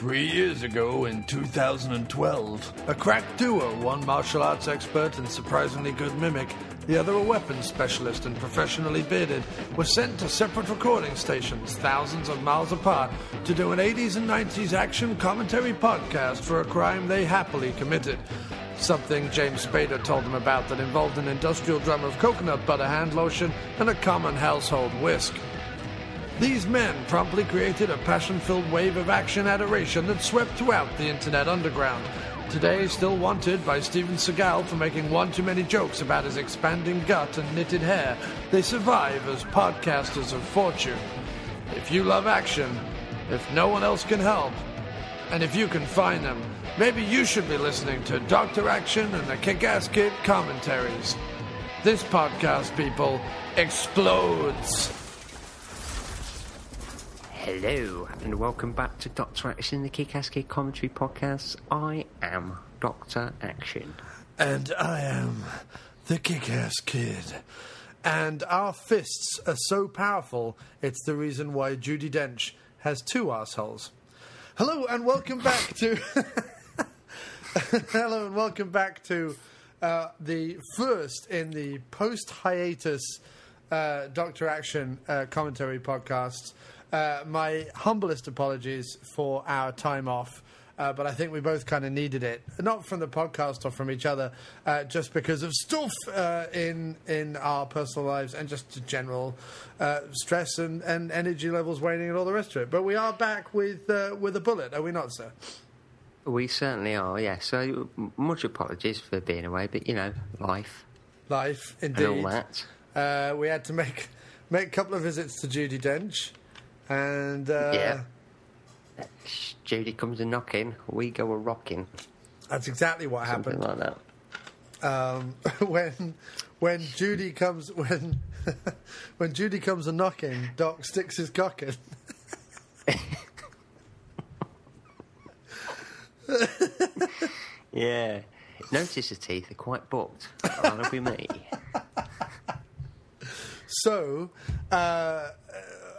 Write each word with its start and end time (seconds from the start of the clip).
Three 0.00 0.30
years 0.30 0.62
ago, 0.62 1.04
in 1.04 1.24
2012, 1.24 2.84
a 2.86 2.94
crack 2.94 3.22
duo, 3.36 3.78
one 3.82 4.02
martial 4.06 4.42
arts 4.42 4.66
expert 4.66 5.18
and 5.18 5.28
surprisingly 5.28 5.92
good 5.92 6.18
mimic, 6.18 6.48
the 6.86 6.96
other 6.96 7.12
a 7.12 7.22
weapons 7.22 7.66
specialist 7.66 8.24
and 8.24 8.34
professionally 8.36 9.02
bearded, 9.02 9.42
were 9.76 9.84
sent 9.84 10.18
to 10.18 10.26
separate 10.26 10.70
recording 10.70 11.14
stations 11.16 11.74
thousands 11.74 12.30
of 12.30 12.42
miles 12.42 12.72
apart 12.72 13.10
to 13.44 13.52
do 13.52 13.72
an 13.72 13.78
80s 13.78 14.16
and 14.16 14.26
90s 14.26 14.72
action 14.72 15.14
commentary 15.16 15.74
podcast 15.74 16.40
for 16.40 16.62
a 16.62 16.64
crime 16.64 17.06
they 17.06 17.26
happily 17.26 17.72
committed. 17.72 18.18
Something 18.76 19.30
James 19.30 19.66
Spader 19.66 20.02
told 20.02 20.24
them 20.24 20.34
about 20.34 20.66
that 20.70 20.80
involved 20.80 21.18
an 21.18 21.28
industrial 21.28 21.78
drum 21.80 22.04
of 22.04 22.18
coconut 22.18 22.64
butter 22.64 22.86
hand 22.86 23.12
lotion 23.12 23.52
and 23.78 23.90
a 23.90 23.94
common 23.96 24.34
household 24.34 24.92
whisk. 25.02 25.34
These 26.40 26.66
men 26.66 26.96
promptly 27.06 27.44
created 27.44 27.90
a 27.90 27.98
passion 27.98 28.40
filled 28.40 28.72
wave 28.72 28.96
of 28.96 29.10
action 29.10 29.46
adoration 29.46 30.06
that 30.06 30.22
swept 30.22 30.52
throughout 30.52 30.88
the 30.96 31.04
internet 31.04 31.48
underground. 31.48 32.02
Today, 32.48 32.86
still 32.86 33.18
wanted 33.18 33.64
by 33.66 33.80
Steven 33.80 34.14
Seagal 34.14 34.64
for 34.64 34.76
making 34.76 35.10
one 35.10 35.30
too 35.30 35.42
many 35.42 35.62
jokes 35.62 36.00
about 36.00 36.24
his 36.24 36.38
expanding 36.38 37.04
gut 37.06 37.36
and 37.36 37.54
knitted 37.54 37.82
hair, 37.82 38.16
they 38.50 38.62
survive 38.62 39.28
as 39.28 39.44
podcasters 39.44 40.32
of 40.32 40.40
fortune. 40.42 40.98
If 41.76 41.92
you 41.92 42.04
love 42.04 42.26
action, 42.26 42.74
if 43.30 43.46
no 43.52 43.68
one 43.68 43.84
else 43.84 44.02
can 44.02 44.18
help, 44.18 44.54
and 45.32 45.42
if 45.42 45.54
you 45.54 45.68
can 45.68 45.84
find 45.84 46.24
them, 46.24 46.42
maybe 46.78 47.02
you 47.02 47.26
should 47.26 47.50
be 47.50 47.58
listening 47.58 48.02
to 48.04 48.18
Dr. 48.20 48.66
Action 48.70 49.14
and 49.14 49.28
the 49.28 49.36
Kick 49.36 49.62
Ass 49.62 49.88
Kid 49.88 50.12
commentaries. 50.24 51.16
This 51.84 52.02
podcast, 52.04 52.74
people, 52.78 53.20
explodes. 53.58 54.99
Hello, 57.42 58.06
and 58.22 58.34
welcome 58.34 58.72
back 58.72 58.98
to 58.98 59.08
Dr. 59.08 59.48
Action, 59.48 59.82
the 59.82 59.88
Kick 59.88 60.14
Ass 60.14 60.28
Kid 60.28 60.48
Commentary 60.48 60.90
Podcast. 60.90 61.56
I 61.70 62.04
am 62.20 62.58
Dr. 62.80 63.32
Action. 63.40 63.94
And 64.38 64.70
I 64.78 65.00
am 65.00 65.44
the 66.06 66.18
kick 66.18 66.50
ass 66.50 66.74
kid. 66.84 67.24
And 68.04 68.42
our 68.42 68.74
fists 68.74 69.40
are 69.46 69.56
so 69.56 69.88
powerful, 69.88 70.58
it's 70.82 71.02
the 71.06 71.14
reason 71.16 71.54
why 71.54 71.76
Judi 71.76 72.10
Dench 72.10 72.52
has 72.80 73.00
two 73.00 73.32
assholes. 73.32 73.90
Hello, 74.56 74.84
and 74.84 75.06
welcome 75.06 75.38
back 75.38 75.74
to. 75.76 75.96
Hello, 77.90 78.26
and 78.26 78.36
welcome 78.36 78.68
back 78.68 79.02
to 79.04 79.34
uh, 79.80 80.08
the 80.20 80.58
first 80.76 81.26
in 81.30 81.52
the 81.52 81.78
post 81.90 82.28
hiatus 82.28 83.20
uh, 83.70 84.08
Doctor 84.08 84.46
Action 84.46 84.98
uh, 85.08 85.24
commentary 85.30 85.80
podcast. 85.80 86.52
Uh, 86.92 87.20
my 87.26 87.66
humblest 87.74 88.26
apologies 88.28 88.96
for 89.14 89.44
our 89.46 89.72
time 89.72 90.08
off. 90.08 90.42
Uh, 90.78 90.94
but 90.94 91.06
I 91.06 91.10
think 91.12 91.30
we 91.30 91.40
both 91.40 91.66
kind 91.66 91.84
of 91.84 91.92
needed 91.92 92.22
it, 92.22 92.40
not 92.58 92.86
from 92.86 93.00
the 93.00 93.06
podcast 93.06 93.66
or 93.66 93.70
from 93.70 93.90
each 93.90 94.06
other, 94.06 94.32
uh, 94.64 94.84
just 94.84 95.12
because 95.12 95.42
of 95.42 95.52
stuff 95.52 95.90
uh, 96.10 96.46
in 96.54 96.96
in 97.06 97.36
our 97.36 97.66
personal 97.66 98.08
lives 98.08 98.32
and 98.32 98.48
just 98.48 98.86
general 98.86 99.36
uh, 99.78 100.00
stress 100.12 100.56
and, 100.58 100.80
and 100.80 101.12
energy 101.12 101.50
levels 101.50 101.82
waning 101.82 102.08
and 102.08 102.16
all 102.16 102.24
the 102.24 102.32
rest 102.32 102.56
of 102.56 102.62
it. 102.62 102.70
But 102.70 102.82
we 102.84 102.94
are 102.94 103.12
back 103.12 103.52
with 103.52 103.90
uh, 103.90 104.16
with 104.18 104.34
a 104.36 104.40
bullet, 104.40 104.72
are 104.72 104.80
we 104.80 104.90
not, 104.90 105.12
sir? 105.12 105.32
We 106.24 106.46
certainly 106.46 106.94
are, 106.96 107.20
yeah. 107.20 107.40
So, 107.40 107.90
much 108.16 108.44
apologies 108.44 109.00
for 109.00 109.20
being 109.20 109.44
away, 109.44 109.68
but 109.70 109.86
you 109.86 109.94
know, 109.94 110.14
life 110.38 110.86
Life, 111.28 111.76
and 111.82 111.90
indeed. 111.98 112.24
all 112.24 112.30
that. 112.30 112.64
Uh, 112.96 113.36
we 113.36 113.48
had 113.48 113.66
to 113.66 113.74
make 113.74 114.08
make 114.48 114.68
a 114.68 114.70
couple 114.70 114.94
of 114.94 115.02
visits 115.02 115.40
to 115.42 115.46
Judi 115.46 115.78
Dench, 115.78 116.30
and 116.90 117.48
uh, 117.48 117.70
Yeah. 117.72 118.02
Judy 119.64 119.92
comes 119.94 120.20
a 120.20 120.26
knocking, 120.26 120.74
we 120.88 121.10
go 121.10 121.30
a 121.32 121.36
rocking. 121.36 121.86
that's 122.50 122.68
exactly 122.68 123.06
what 123.06 123.26
Something 123.26 123.60
happened. 123.62 123.80
like 123.80 123.96
that. 124.82 124.86
um, 124.86 125.34
when 125.68 126.14
when 126.58 126.80
Judy 126.96 127.30
comes 127.32 127.72
when 127.72 128.18
when 129.18 129.32
Judy 129.32 129.58
comes 129.60 129.86
a 129.86 129.92
knocking, 129.92 130.50
Doc 130.56 130.84
sticks 130.84 131.16
his 131.16 131.30
cock 131.30 131.62
in. 131.62 131.74
Yeah. 137.72 138.20
Notice 138.72 139.08
the 139.08 139.14
teeth 139.16 139.50
are 139.50 139.54
quite 139.54 139.88
booked. 139.90 140.28
That'll 140.42 140.90
be 140.90 141.00
me. 141.00 141.26
So 143.68 144.30
uh, 144.70 145.30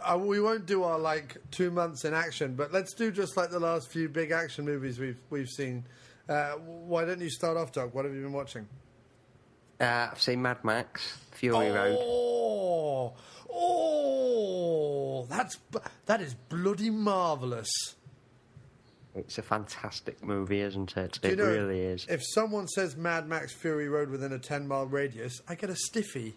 uh, 0.04 0.18
we 0.18 0.40
won't 0.40 0.66
do 0.66 0.82
our 0.82 0.98
like 0.98 1.36
two 1.50 1.70
months 1.70 2.04
in 2.04 2.14
action, 2.14 2.54
but 2.54 2.72
let's 2.72 2.94
do 2.94 3.10
just 3.10 3.36
like 3.36 3.50
the 3.50 3.60
last 3.60 3.90
few 3.90 4.08
big 4.08 4.30
action 4.30 4.64
movies 4.64 4.98
we've 4.98 5.20
we've 5.30 5.48
seen. 5.48 5.84
Uh, 6.28 6.52
why 6.52 7.04
don't 7.04 7.20
you 7.20 7.30
start 7.30 7.56
off, 7.56 7.72
Doc? 7.72 7.94
What 7.94 8.04
have 8.04 8.14
you 8.14 8.22
been 8.22 8.32
watching? 8.32 8.68
Uh, 9.80 10.08
I've 10.12 10.22
seen 10.22 10.40
Mad 10.42 10.64
Max, 10.64 11.18
Fury 11.32 11.70
Road. 11.70 11.98
Oh, 12.00 13.14
oh, 13.52 15.26
that's 15.28 15.58
that 16.06 16.20
is 16.20 16.34
bloody 16.34 16.90
marvelous. 16.90 17.70
It's 19.14 19.36
a 19.36 19.42
fantastic 19.42 20.24
movie, 20.24 20.60
isn't 20.60 20.96
it? 20.96 21.18
Do 21.20 21.28
you 21.28 21.34
it 21.34 21.38
know, 21.38 21.44
really 21.44 21.80
is. 21.80 22.06
If 22.08 22.22
someone 22.24 22.66
says 22.68 22.96
Mad 22.96 23.28
Max 23.28 23.52
Fury 23.52 23.88
Road 23.88 24.08
within 24.08 24.32
a 24.32 24.38
10 24.38 24.66
mile 24.66 24.86
radius, 24.86 25.42
I 25.46 25.54
get 25.54 25.68
a 25.68 25.76
stiffy. 25.76 26.34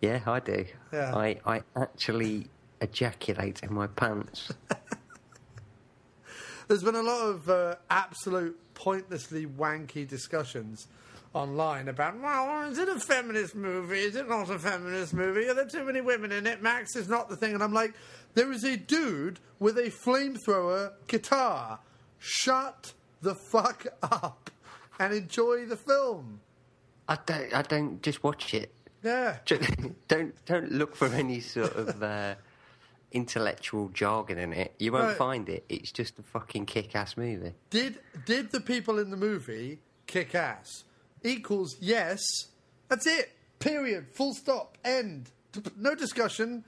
Yeah, 0.00 0.20
I 0.26 0.40
do. 0.40 0.64
Yeah. 0.92 1.14
I, 1.14 1.36
I 1.44 1.62
actually 1.76 2.46
ejaculate 2.80 3.62
in 3.62 3.74
my 3.74 3.86
pants. 3.88 4.52
There's 6.68 6.82
been 6.82 6.94
a 6.94 7.02
lot 7.02 7.28
of 7.28 7.48
uh, 7.48 7.76
absolute 7.90 8.58
pointlessly 8.74 9.46
wanky 9.46 10.06
discussions 10.06 10.86
online 11.34 11.88
about, 11.88 12.20
well, 12.20 12.70
is 12.70 12.78
it 12.78 12.88
a 12.88 13.00
feminist 13.00 13.54
movie? 13.54 14.00
Is 14.00 14.16
it 14.16 14.28
not 14.28 14.50
a 14.50 14.58
feminist 14.58 15.14
movie? 15.14 15.48
Are 15.48 15.54
there 15.54 15.66
too 15.66 15.84
many 15.84 16.00
women 16.00 16.30
in 16.30 16.46
it? 16.46 16.62
Max 16.62 16.94
is 16.94 17.08
not 17.08 17.28
the 17.28 17.36
thing. 17.36 17.54
And 17.54 17.62
I'm 17.62 17.72
like, 17.72 17.94
there 18.34 18.52
is 18.52 18.64
a 18.64 18.76
dude 18.76 19.40
with 19.58 19.78
a 19.78 19.90
flamethrower 19.90 20.92
guitar. 21.06 21.80
Shut 22.18 22.92
the 23.22 23.34
fuck 23.34 23.86
up 24.02 24.50
and 24.98 25.12
enjoy 25.14 25.66
the 25.66 25.76
film. 25.76 26.40
I 27.08 27.18
don't. 27.24 27.54
I 27.54 27.62
don't 27.62 28.02
just 28.02 28.22
watch 28.22 28.52
it. 28.52 28.74
Yeah. 29.02 29.36
Don't 30.08 30.34
don't 30.46 30.72
look 30.72 30.96
for 30.96 31.06
any 31.06 31.40
sort 31.40 31.74
of 31.76 32.02
uh, 32.02 32.34
intellectual 33.12 33.88
jargon 33.90 34.38
in 34.38 34.52
it. 34.52 34.74
You 34.78 34.92
won't 34.92 35.04
Right. 35.08 35.16
find 35.16 35.48
it. 35.48 35.64
It's 35.68 35.92
just 35.92 36.18
a 36.18 36.22
fucking 36.22 36.66
kick-ass 36.66 37.16
movie. 37.16 37.52
Did 37.70 37.98
did 38.26 38.50
the 38.50 38.60
people 38.60 38.98
in 38.98 39.10
the 39.10 39.16
movie 39.16 39.78
kick 40.06 40.34
ass? 40.34 40.84
Equals 41.24 41.76
yes. 41.80 42.20
That's 42.88 43.06
it. 43.06 43.30
Period. 43.58 44.06
Full 44.14 44.34
stop. 44.34 44.78
End. 44.84 45.30
No 45.76 45.94
discussion. 45.94 46.64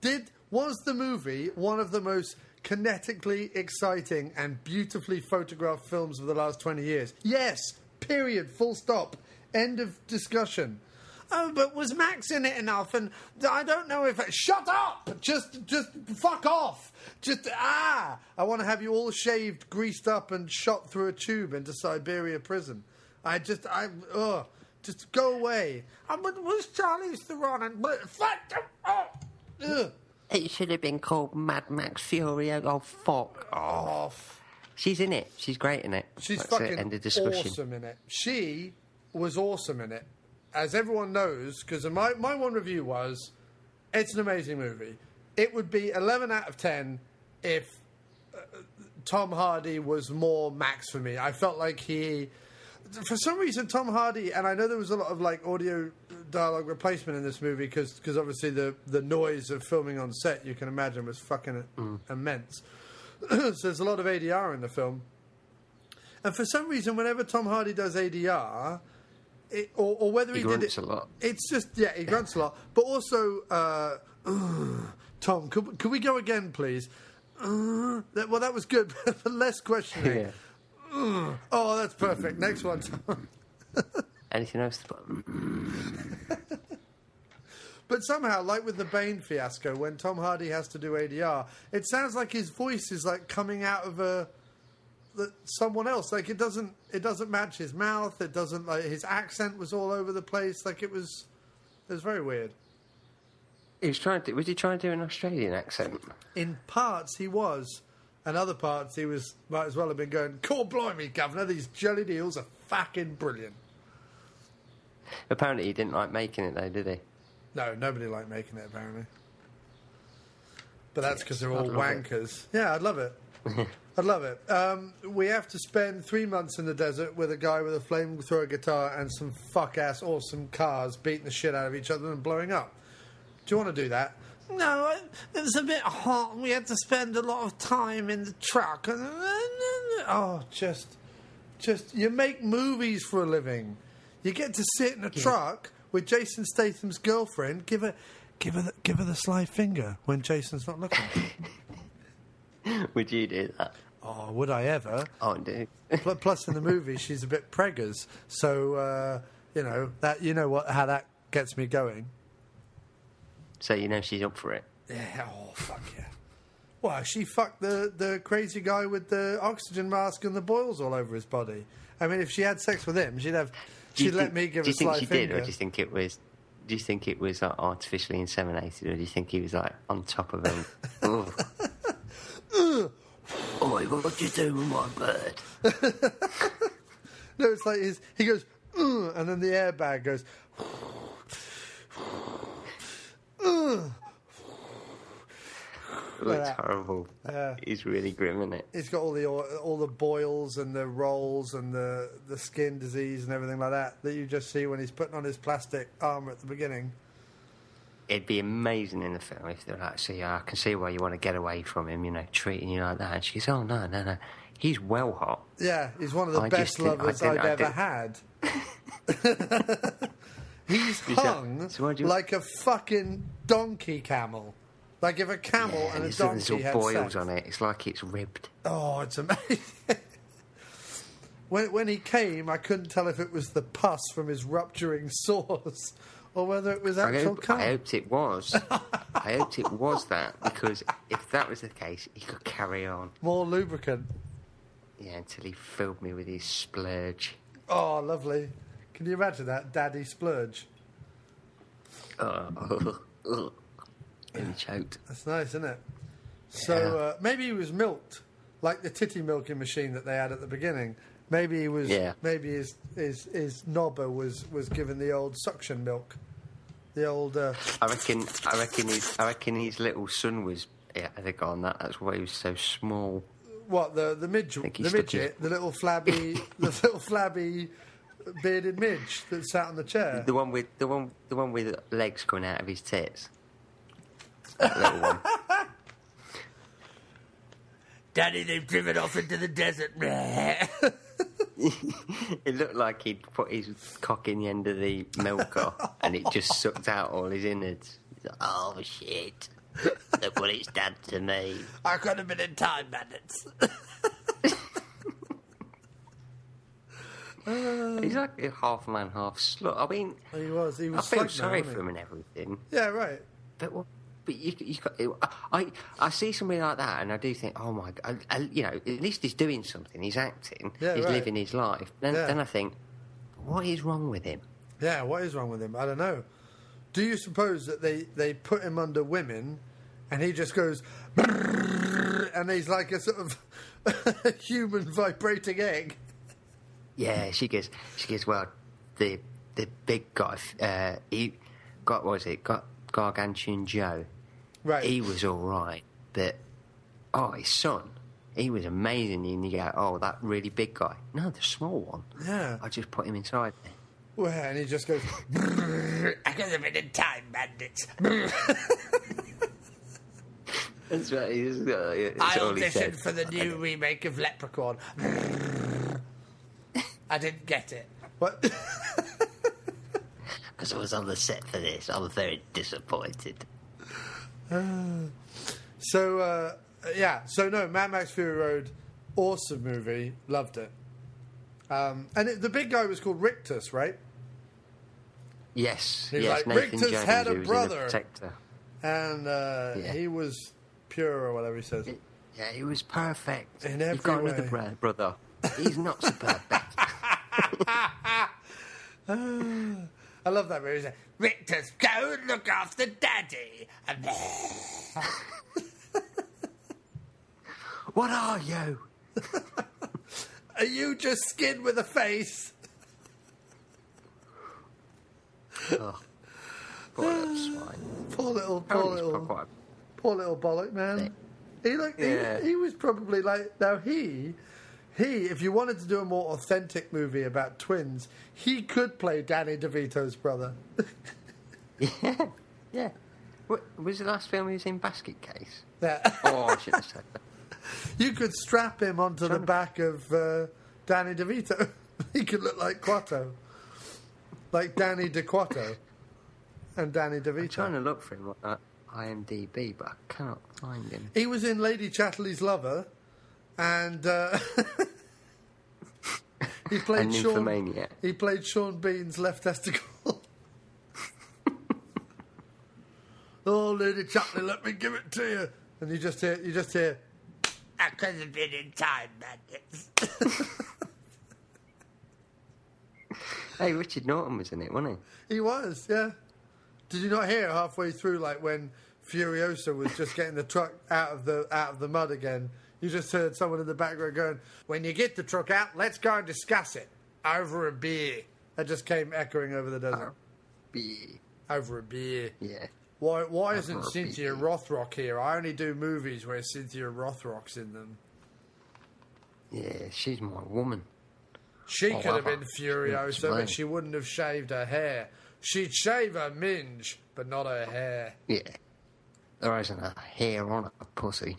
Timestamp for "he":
51.78-52.28, 70.32-70.38, 70.40-70.42, 71.96-72.04, 103.80-103.88, 104.46-104.54, 107.16-107.28, 108.96-109.04, 115.64-115.72, 116.86-116.96, 179.30-179.40, 188.16-188.24, 231.88-231.96, 242.14-242.20, 245.44-245.52, 254.48-254.52, 257.44-257.52, 261.60-261.68, 272.16-272.22, 310.34-310.46, 310.78-310.86, 330.22-330.32, 341.10-341.34, 344.82-345.00, 348.34-348.50, 354.58-354.64, 362.52-362.62, 389.92-390.06, 391.56-391.62, 392.52-392.62, 421.62-421.76, 422.40-422.48, 422.48-422.56, 423.76-424.34, 424.96-425.26, 428.32-428.62, 434.48-434.54, 442.12-442.24, 451.12-451.26, 456.70-456.78, 458.02-458.12, 475.28-475.36, 475.36-475.40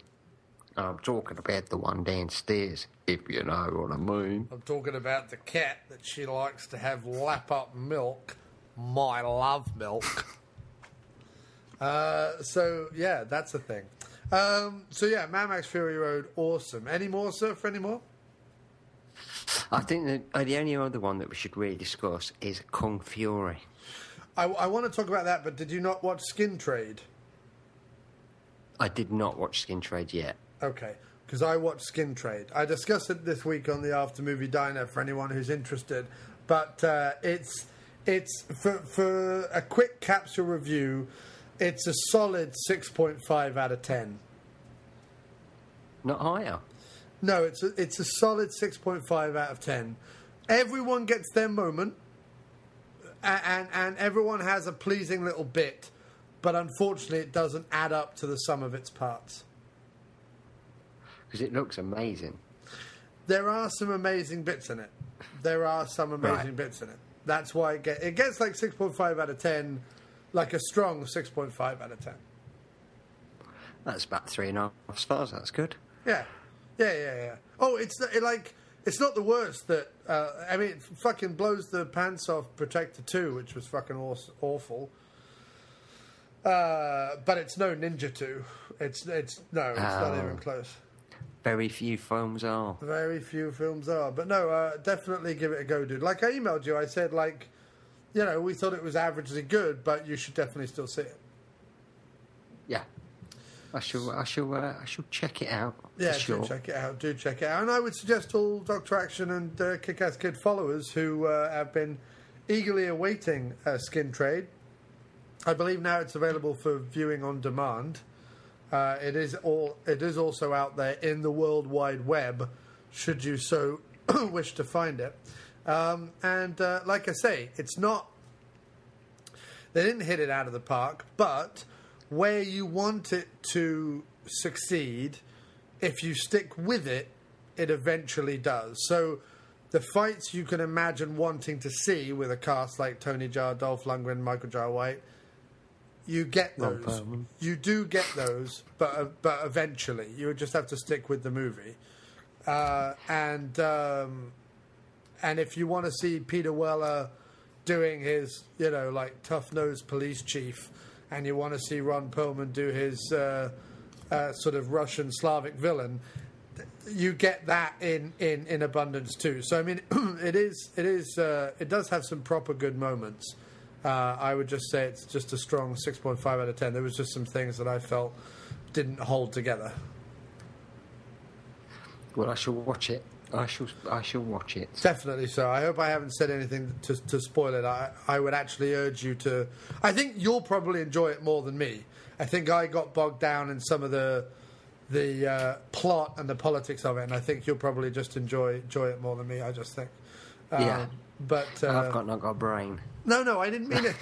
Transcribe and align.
I'm 0.77 0.99
talking 0.99 1.39
about 1.39 1.69
the 1.69 1.77
one 1.77 2.03
downstairs, 2.03 2.85
if 3.07 3.27
you 3.27 3.43
know 3.43 3.69
what 3.73 3.91
I 3.91 3.97
mean. 3.97 4.47
I'm 4.51 4.61
talking 4.61 4.95
about 4.95 5.29
the 5.29 5.37
cat 5.37 5.79
that 5.89 6.05
she 6.05 6.27
likes 6.27 6.67
to 6.67 6.77
have 6.77 7.05
lap 7.05 7.51
up 7.51 7.75
milk. 7.75 8.37
My 8.77 9.21
love 9.21 9.75
milk. 9.75 10.25
uh, 11.81 12.43
so 12.43 12.89
yeah, 12.95 13.23
that's 13.23 13.51
the 13.53 13.59
thing. 13.59 13.85
Um, 14.31 14.83
so 14.91 15.07
yeah, 15.07 15.25
Mad 15.25 15.49
Max 15.49 15.65
Fury 15.65 15.97
Road, 15.97 16.27
awesome. 16.35 16.87
Any 16.87 17.07
more, 17.07 17.31
sir? 17.31 17.55
For 17.55 17.69
any 17.69 17.79
more? 17.79 18.01
I 19.71 19.79
think 19.79 20.05
that 20.05 20.21
uh, 20.33 20.43
the 20.43 20.57
only 20.57 20.75
other 20.75 20.99
one 20.99 21.17
that 21.17 21.29
we 21.29 21.35
should 21.35 21.57
really 21.57 21.75
discuss 21.75 22.31
is 22.39 22.61
Kung 22.71 22.99
Fury. 22.99 23.63
I, 24.35 24.43
I 24.43 24.67
want 24.67 24.85
to 24.85 24.91
talk 24.95 25.09
about 25.09 25.25
that, 25.25 25.43
but 25.43 25.55
did 25.55 25.71
you 25.71 25.79
not 25.79 26.03
watch 26.03 26.21
Skin 26.21 26.59
Trade? 26.59 27.01
I 28.79 28.89
did 28.89 29.11
not 29.11 29.39
watch 29.39 29.61
Skin 29.61 29.81
Trade 29.81 30.13
yet. 30.13 30.35
Okay, 30.61 30.93
because 31.25 31.41
I 31.41 31.57
watched 31.57 31.83
Skin 31.83 32.15
Trade. 32.15 32.47
I 32.55 32.65
discussed 32.65 33.09
it 33.09 33.25
this 33.25 33.45
week 33.45 33.69
on 33.69 33.81
the 33.81 33.95
After 33.95 34.23
Movie 34.23 34.47
Diner 34.47 34.87
for 34.87 35.01
anyone 35.01 35.29
who's 35.29 35.49
interested. 35.49 36.07
But 36.47 36.83
uh, 36.83 37.13
it's 37.21 37.65
it's 38.05 38.43
for 38.43 38.79
for 38.79 39.43
a 39.53 39.61
quick 39.61 39.99
capsule 39.99 40.45
review. 40.45 41.07
It's 41.59 41.85
a 41.87 41.93
solid 42.11 42.53
six 42.65 42.89
point 42.89 43.23
five 43.23 43.57
out 43.57 43.71
of 43.71 43.81
ten. 43.81 44.19
Not 46.03 46.21
higher. 46.21 46.59
No, 47.21 47.43
it's 47.43 47.63
a, 47.63 47.73
it's 47.77 47.99
a 47.99 48.05
solid 48.05 48.53
six 48.53 48.77
point 48.77 49.05
five 49.07 49.35
out 49.35 49.51
of 49.51 49.59
ten. 49.59 49.97
Everyone 50.47 51.05
gets 51.05 51.29
their 51.33 51.49
moment, 51.49 51.95
and, 53.21 53.41
and 53.43 53.67
and 53.73 53.97
everyone 53.97 54.39
has 54.39 54.67
a 54.67 54.71
pleasing 54.71 55.25
little 55.25 55.43
bit, 55.43 55.91
but 56.41 56.55
unfortunately, 56.55 57.19
it 57.19 57.33
doesn't 57.33 57.65
add 57.71 57.91
up 57.91 58.15
to 58.17 58.27
the 58.27 58.37
sum 58.37 58.63
of 58.63 58.73
its 58.73 58.89
parts. 58.89 59.43
Because 61.27 61.41
it 61.41 61.53
looks 61.53 61.77
amazing. 61.77 62.37
There 63.27 63.49
are 63.49 63.69
some 63.69 63.91
amazing 63.91 64.43
bits 64.43 64.69
in 64.69 64.79
it. 64.79 64.89
There 65.43 65.65
are 65.65 65.85
some 65.87 66.13
amazing 66.13 66.47
Right. 66.47 66.55
bits 66.55 66.81
in 66.81 66.89
it. 66.89 66.97
That's 67.25 67.53
why 67.53 67.73
it, 67.73 67.83
get, 67.83 68.01
it 68.01 68.15
gets 68.15 68.39
like 68.39 68.53
6.5 68.53 69.19
out 69.19 69.29
of 69.29 69.37
10, 69.37 69.81
like 70.33 70.53
a 70.53 70.59
strong 70.59 71.03
6.5 71.05 71.81
out 71.81 71.91
of 71.91 71.99
10. 71.99 72.13
That's 73.83 74.05
about 74.05 74.29
three 74.29 74.49
and 74.49 74.57
a 74.57 74.71
half 74.87 74.97
stars. 74.99 75.31
That's 75.31 75.51
good. 75.51 75.75
Yeah. 76.05 76.23
Yeah, 76.77 76.93
yeah, 76.93 77.15
yeah. 77.15 77.35
Oh, 77.59 77.75
it's 77.75 77.99
it, 78.01 78.23
like, 78.23 78.53
it's 78.85 78.99
not 78.99 79.15
the 79.15 79.21
worst 79.23 79.67
that, 79.67 79.91
uh, 80.07 80.29
I 80.49 80.55
mean, 80.57 80.69
it 80.69 80.83
fucking 80.83 81.33
blows 81.33 81.67
the 81.69 81.85
pants 81.85 82.29
off 82.29 82.45
Protector 82.55 83.01
2, 83.01 83.35
which 83.35 83.55
was 83.55 83.65
fucking 83.67 83.95
aw- 83.97 84.15
awful. 84.41 84.89
Uh, 86.45 87.17
but 87.25 87.37
it's 87.37 87.57
no 87.57 87.75
Ninja 87.75 88.13
2. 88.13 88.43
It's, 88.79 89.05
it's, 89.07 89.41
no, 89.51 89.71
it's 89.71 89.79
not 89.79 90.13
Oh. 90.13 90.23
even 90.23 90.37
close. 90.37 90.73
Very 91.47 91.69
few 91.69 91.97
films 91.97 92.43
are. 92.43 92.75
Very 92.81 93.21
few 93.21 93.51
films 93.51 93.87
are, 93.87 94.11
but 94.11 94.27
no, 94.27 94.49
uh, 94.49 94.77
definitely 94.77 95.33
give 95.33 95.53
it 95.53 95.61
a 95.61 95.63
go, 95.63 95.85
dude. 95.85 96.01
Like 96.01 96.23
I 96.23 96.31
emailed 96.31 96.65
you, 96.65 96.75
I 96.75 96.85
said 96.85 97.13
like, 97.13 97.47
you 98.13 98.25
know, 98.25 98.41
we 98.41 98.53
thought 98.53 98.73
it 98.73 98.83
was 98.83 98.95
averagely 98.95 99.47
good, 99.47 99.83
but 99.83 100.05
you 100.05 100.17
should 100.17 100.33
definitely 100.33 100.67
still 100.67 100.87
see 100.87 101.03
it. 101.03 101.17
Yeah. 102.67 102.83
I 103.73 103.79
shall. 103.79 104.11
I 104.11 104.23
shall. 104.23 104.53
Uh, 104.53 104.73
I 104.81 104.85
shall 104.85 105.05
check 105.09 105.41
it 105.41 105.49
out. 105.49 105.75
Yeah, 105.97 106.13
sure. 106.13 106.39
do 106.41 106.47
check 106.47 106.69
it 106.69 106.75
out. 106.75 106.99
Do 106.99 107.13
check 107.13 107.41
it 107.41 107.45
out, 107.45 107.61
and 107.61 107.71
I 107.71 107.79
would 107.79 107.95
suggest 107.95 108.33
all 108.35 108.59
Doctor 108.59 108.97
Action 108.97 109.31
and 109.31 109.61
uh, 109.61 109.77
Kick-Ass 109.77 110.17
Kid 110.17 110.37
followers 110.37 110.91
who 110.91 111.25
uh, 111.27 111.51
have 111.51 111.73
been 111.73 111.97
eagerly 112.49 112.87
awaiting 112.87 113.53
uh, 113.65 113.77
Skin 113.77 114.11
Trade. 114.11 114.47
I 115.45 115.53
believe 115.53 115.81
now 115.81 115.99
it's 115.99 116.15
available 116.15 116.53
for 116.53 116.79
viewing 116.79 117.23
on 117.23 117.39
demand. 117.39 117.99
Uh, 118.71 118.97
it 119.01 119.15
is 119.15 119.35
all. 119.35 119.77
It 119.85 120.01
is 120.01 120.17
also 120.17 120.53
out 120.53 120.75
there 120.75 120.93
in 121.01 121.21
the 121.21 121.31
World 121.31 121.67
Wide 121.67 122.05
Web, 122.05 122.49
should 122.91 123.23
you 123.23 123.37
so 123.37 123.79
wish 124.31 124.53
to 124.55 124.63
find 124.63 124.99
it. 124.99 125.15
Um, 125.65 126.11
and 126.23 126.59
uh, 126.59 126.81
like 126.85 127.07
I 127.07 127.13
say, 127.13 127.49
it's 127.55 127.77
not. 127.77 128.07
They 129.73 129.83
didn't 129.83 130.01
hit 130.01 130.19
it 130.19 130.29
out 130.29 130.47
of 130.47 130.53
the 130.53 130.59
park, 130.59 131.05
but 131.17 131.63
where 132.09 132.41
you 132.41 132.65
want 132.65 133.13
it 133.13 133.27
to 133.51 134.03
succeed, 134.25 135.19
if 135.81 136.03
you 136.03 136.13
stick 136.15 136.57
with 136.57 136.87
it, 136.87 137.09
it 137.57 137.69
eventually 137.69 138.37
does. 138.37 138.77
So 138.87 139.19
the 139.71 139.81
fights 139.81 140.33
you 140.33 140.43
can 140.45 140.61
imagine 140.61 141.17
wanting 141.17 141.59
to 141.59 141.69
see 141.69 142.13
with 142.13 142.31
a 142.31 142.37
cast 142.37 142.79
like 142.79 142.99
Tony 142.99 143.27
Jaa, 143.27 143.57
Dolph 143.57 143.83
Lundgren, 143.83 144.19
Michael 144.19 144.49
Jai 144.49 144.67
White. 144.67 145.01
You 146.07 146.23
get 146.23 146.57
those. 146.57 147.01
You 147.39 147.55
do 147.55 147.85
get 147.85 148.05
those, 148.15 148.63
but 148.77 148.95
uh, 148.97 149.05
but 149.21 149.41
eventually 149.43 150.07
you 150.17 150.27
would 150.27 150.37
just 150.37 150.53
have 150.53 150.67
to 150.67 150.77
stick 150.77 151.09
with 151.09 151.21
the 151.21 151.31
movie. 151.31 151.75
Uh, 152.45 152.93
and 153.09 153.59
um, 153.59 154.31
and 155.21 155.39
if 155.39 155.57
you 155.57 155.67
want 155.67 155.85
to 155.85 155.91
see 155.91 156.19
Peter 156.19 156.53
Weller 156.53 157.09
doing 157.65 158.01
his, 158.01 158.45
you 158.57 158.71
know, 158.71 158.89
like 158.89 159.21
tough 159.23 159.51
nosed 159.51 159.87
police 159.87 160.21
chief, 160.21 160.69
and 161.11 161.25
you 161.25 161.35
want 161.35 161.53
to 161.53 161.59
see 161.59 161.81
Ron 161.81 162.09
Perlman 162.09 162.53
do 162.53 162.67
his 162.69 163.11
uh, 163.11 163.49
uh, 164.09 164.31
sort 164.31 164.55
of 164.55 164.71
Russian 164.71 165.11
Slavic 165.11 165.55
villain, 165.55 165.99
you 166.89 167.13
get 167.13 167.45
that 167.47 167.73
in, 167.81 168.13
in, 168.19 168.45
in 168.47 168.61
abundance 168.61 169.15
too. 169.15 169.41
So 169.41 169.59
I 169.59 169.63
mean, 169.63 169.81
it 170.23 170.35
is 170.35 170.71
it 170.75 170.85
is 170.85 171.17
uh, 171.17 171.51
it 171.59 171.69
does 171.69 171.89
have 171.89 172.05
some 172.05 172.21
proper 172.21 172.53
good 172.53 172.77
moments. 172.77 173.35
Uh, 173.87 174.17
I 174.19 174.35
would 174.35 174.47
just 174.47 174.69
say 174.69 174.83
it's 174.83 175.05
just 175.05 175.31
a 175.31 175.37
strong 175.37 175.75
six 175.77 175.97
point 175.97 176.19
five 176.19 176.41
out 176.41 176.49
of 176.49 176.57
ten. 176.57 176.73
There 176.73 176.83
was 176.83 176.97
just 176.97 177.13
some 177.13 177.25
things 177.25 177.57
that 177.57 177.67
I 177.69 177.79
felt 177.79 178.13
didn't 178.73 178.99
hold 178.99 179.31
together. 179.31 179.71
Well, 182.15 182.29
I 182.29 182.35
shall 182.35 182.53
watch 182.55 182.89
it. 182.89 183.03
I 183.33 183.45
shall. 183.45 183.67
I 183.89 184.01
shall 184.01 184.21
watch 184.21 184.57
it. 184.57 184.69
Definitely 184.81 185.27
so. 185.27 185.49
I 185.49 185.61
hope 185.61 185.79
I 185.79 185.89
haven't 185.89 186.11
said 186.11 186.29
anything 186.31 186.73
to, 186.83 186.95
to 187.07 187.21
spoil 187.21 187.53
it. 187.53 187.63
I, 187.63 187.91
I 188.07 188.19
would 188.19 188.33
actually 188.33 188.73
urge 188.73 189.03
you 189.03 189.15
to. 189.15 189.47
I 189.83 189.91
think 189.93 190.15
you'll 190.17 190.41
probably 190.41 190.81
enjoy 190.81 191.09
it 191.09 191.23
more 191.23 191.41
than 191.41 191.57
me. 191.57 191.85
I 192.19 192.25
think 192.25 192.49
I 192.49 192.67
got 192.67 192.93
bogged 192.93 193.19
down 193.19 193.49
in 193.49 193.59
some 193.59 193.83
of 193.83 193.91
the 193.91 194.25
the 194.89 195.31
uh, 195.31 195.55
plot 195.71 196.15
and 196.17 196.29
the 196.29 196.35
politics 196.35 196.83
of 196.85 196.97
it, 196.97 197.03
and 197.03 197.13
I 197.13 197.19
think 197.19 197.47
you'll 197.47 197.57
probably 197.57 197.91
just 197.91 198.17
enjoy 198.17 198.55
enjoy 198.55 198.87
it 198.87 199.01
more 199.01 199.15
than 199.15 199.27
me. 199.27 199.41
I 199.41 199.51
just 199.53 199.75
think. 199.75 199.89
Um, 200.51 200.61
Yeah. 200.61 200.85
But 201.19 201.63
uh, 201.63 201.69
I've 201.69 201.91
got 201.93 202.05
not 202.05 202.21
got 202.21 202.31
a 202.31 202.33
brain. 202.35 202.79
No, 203.07 203.23
no, 203.23 203.39
I 203.39 203.49
didn't 203.49 203.69
mean 203.69 203.85
it. 203.85 203.95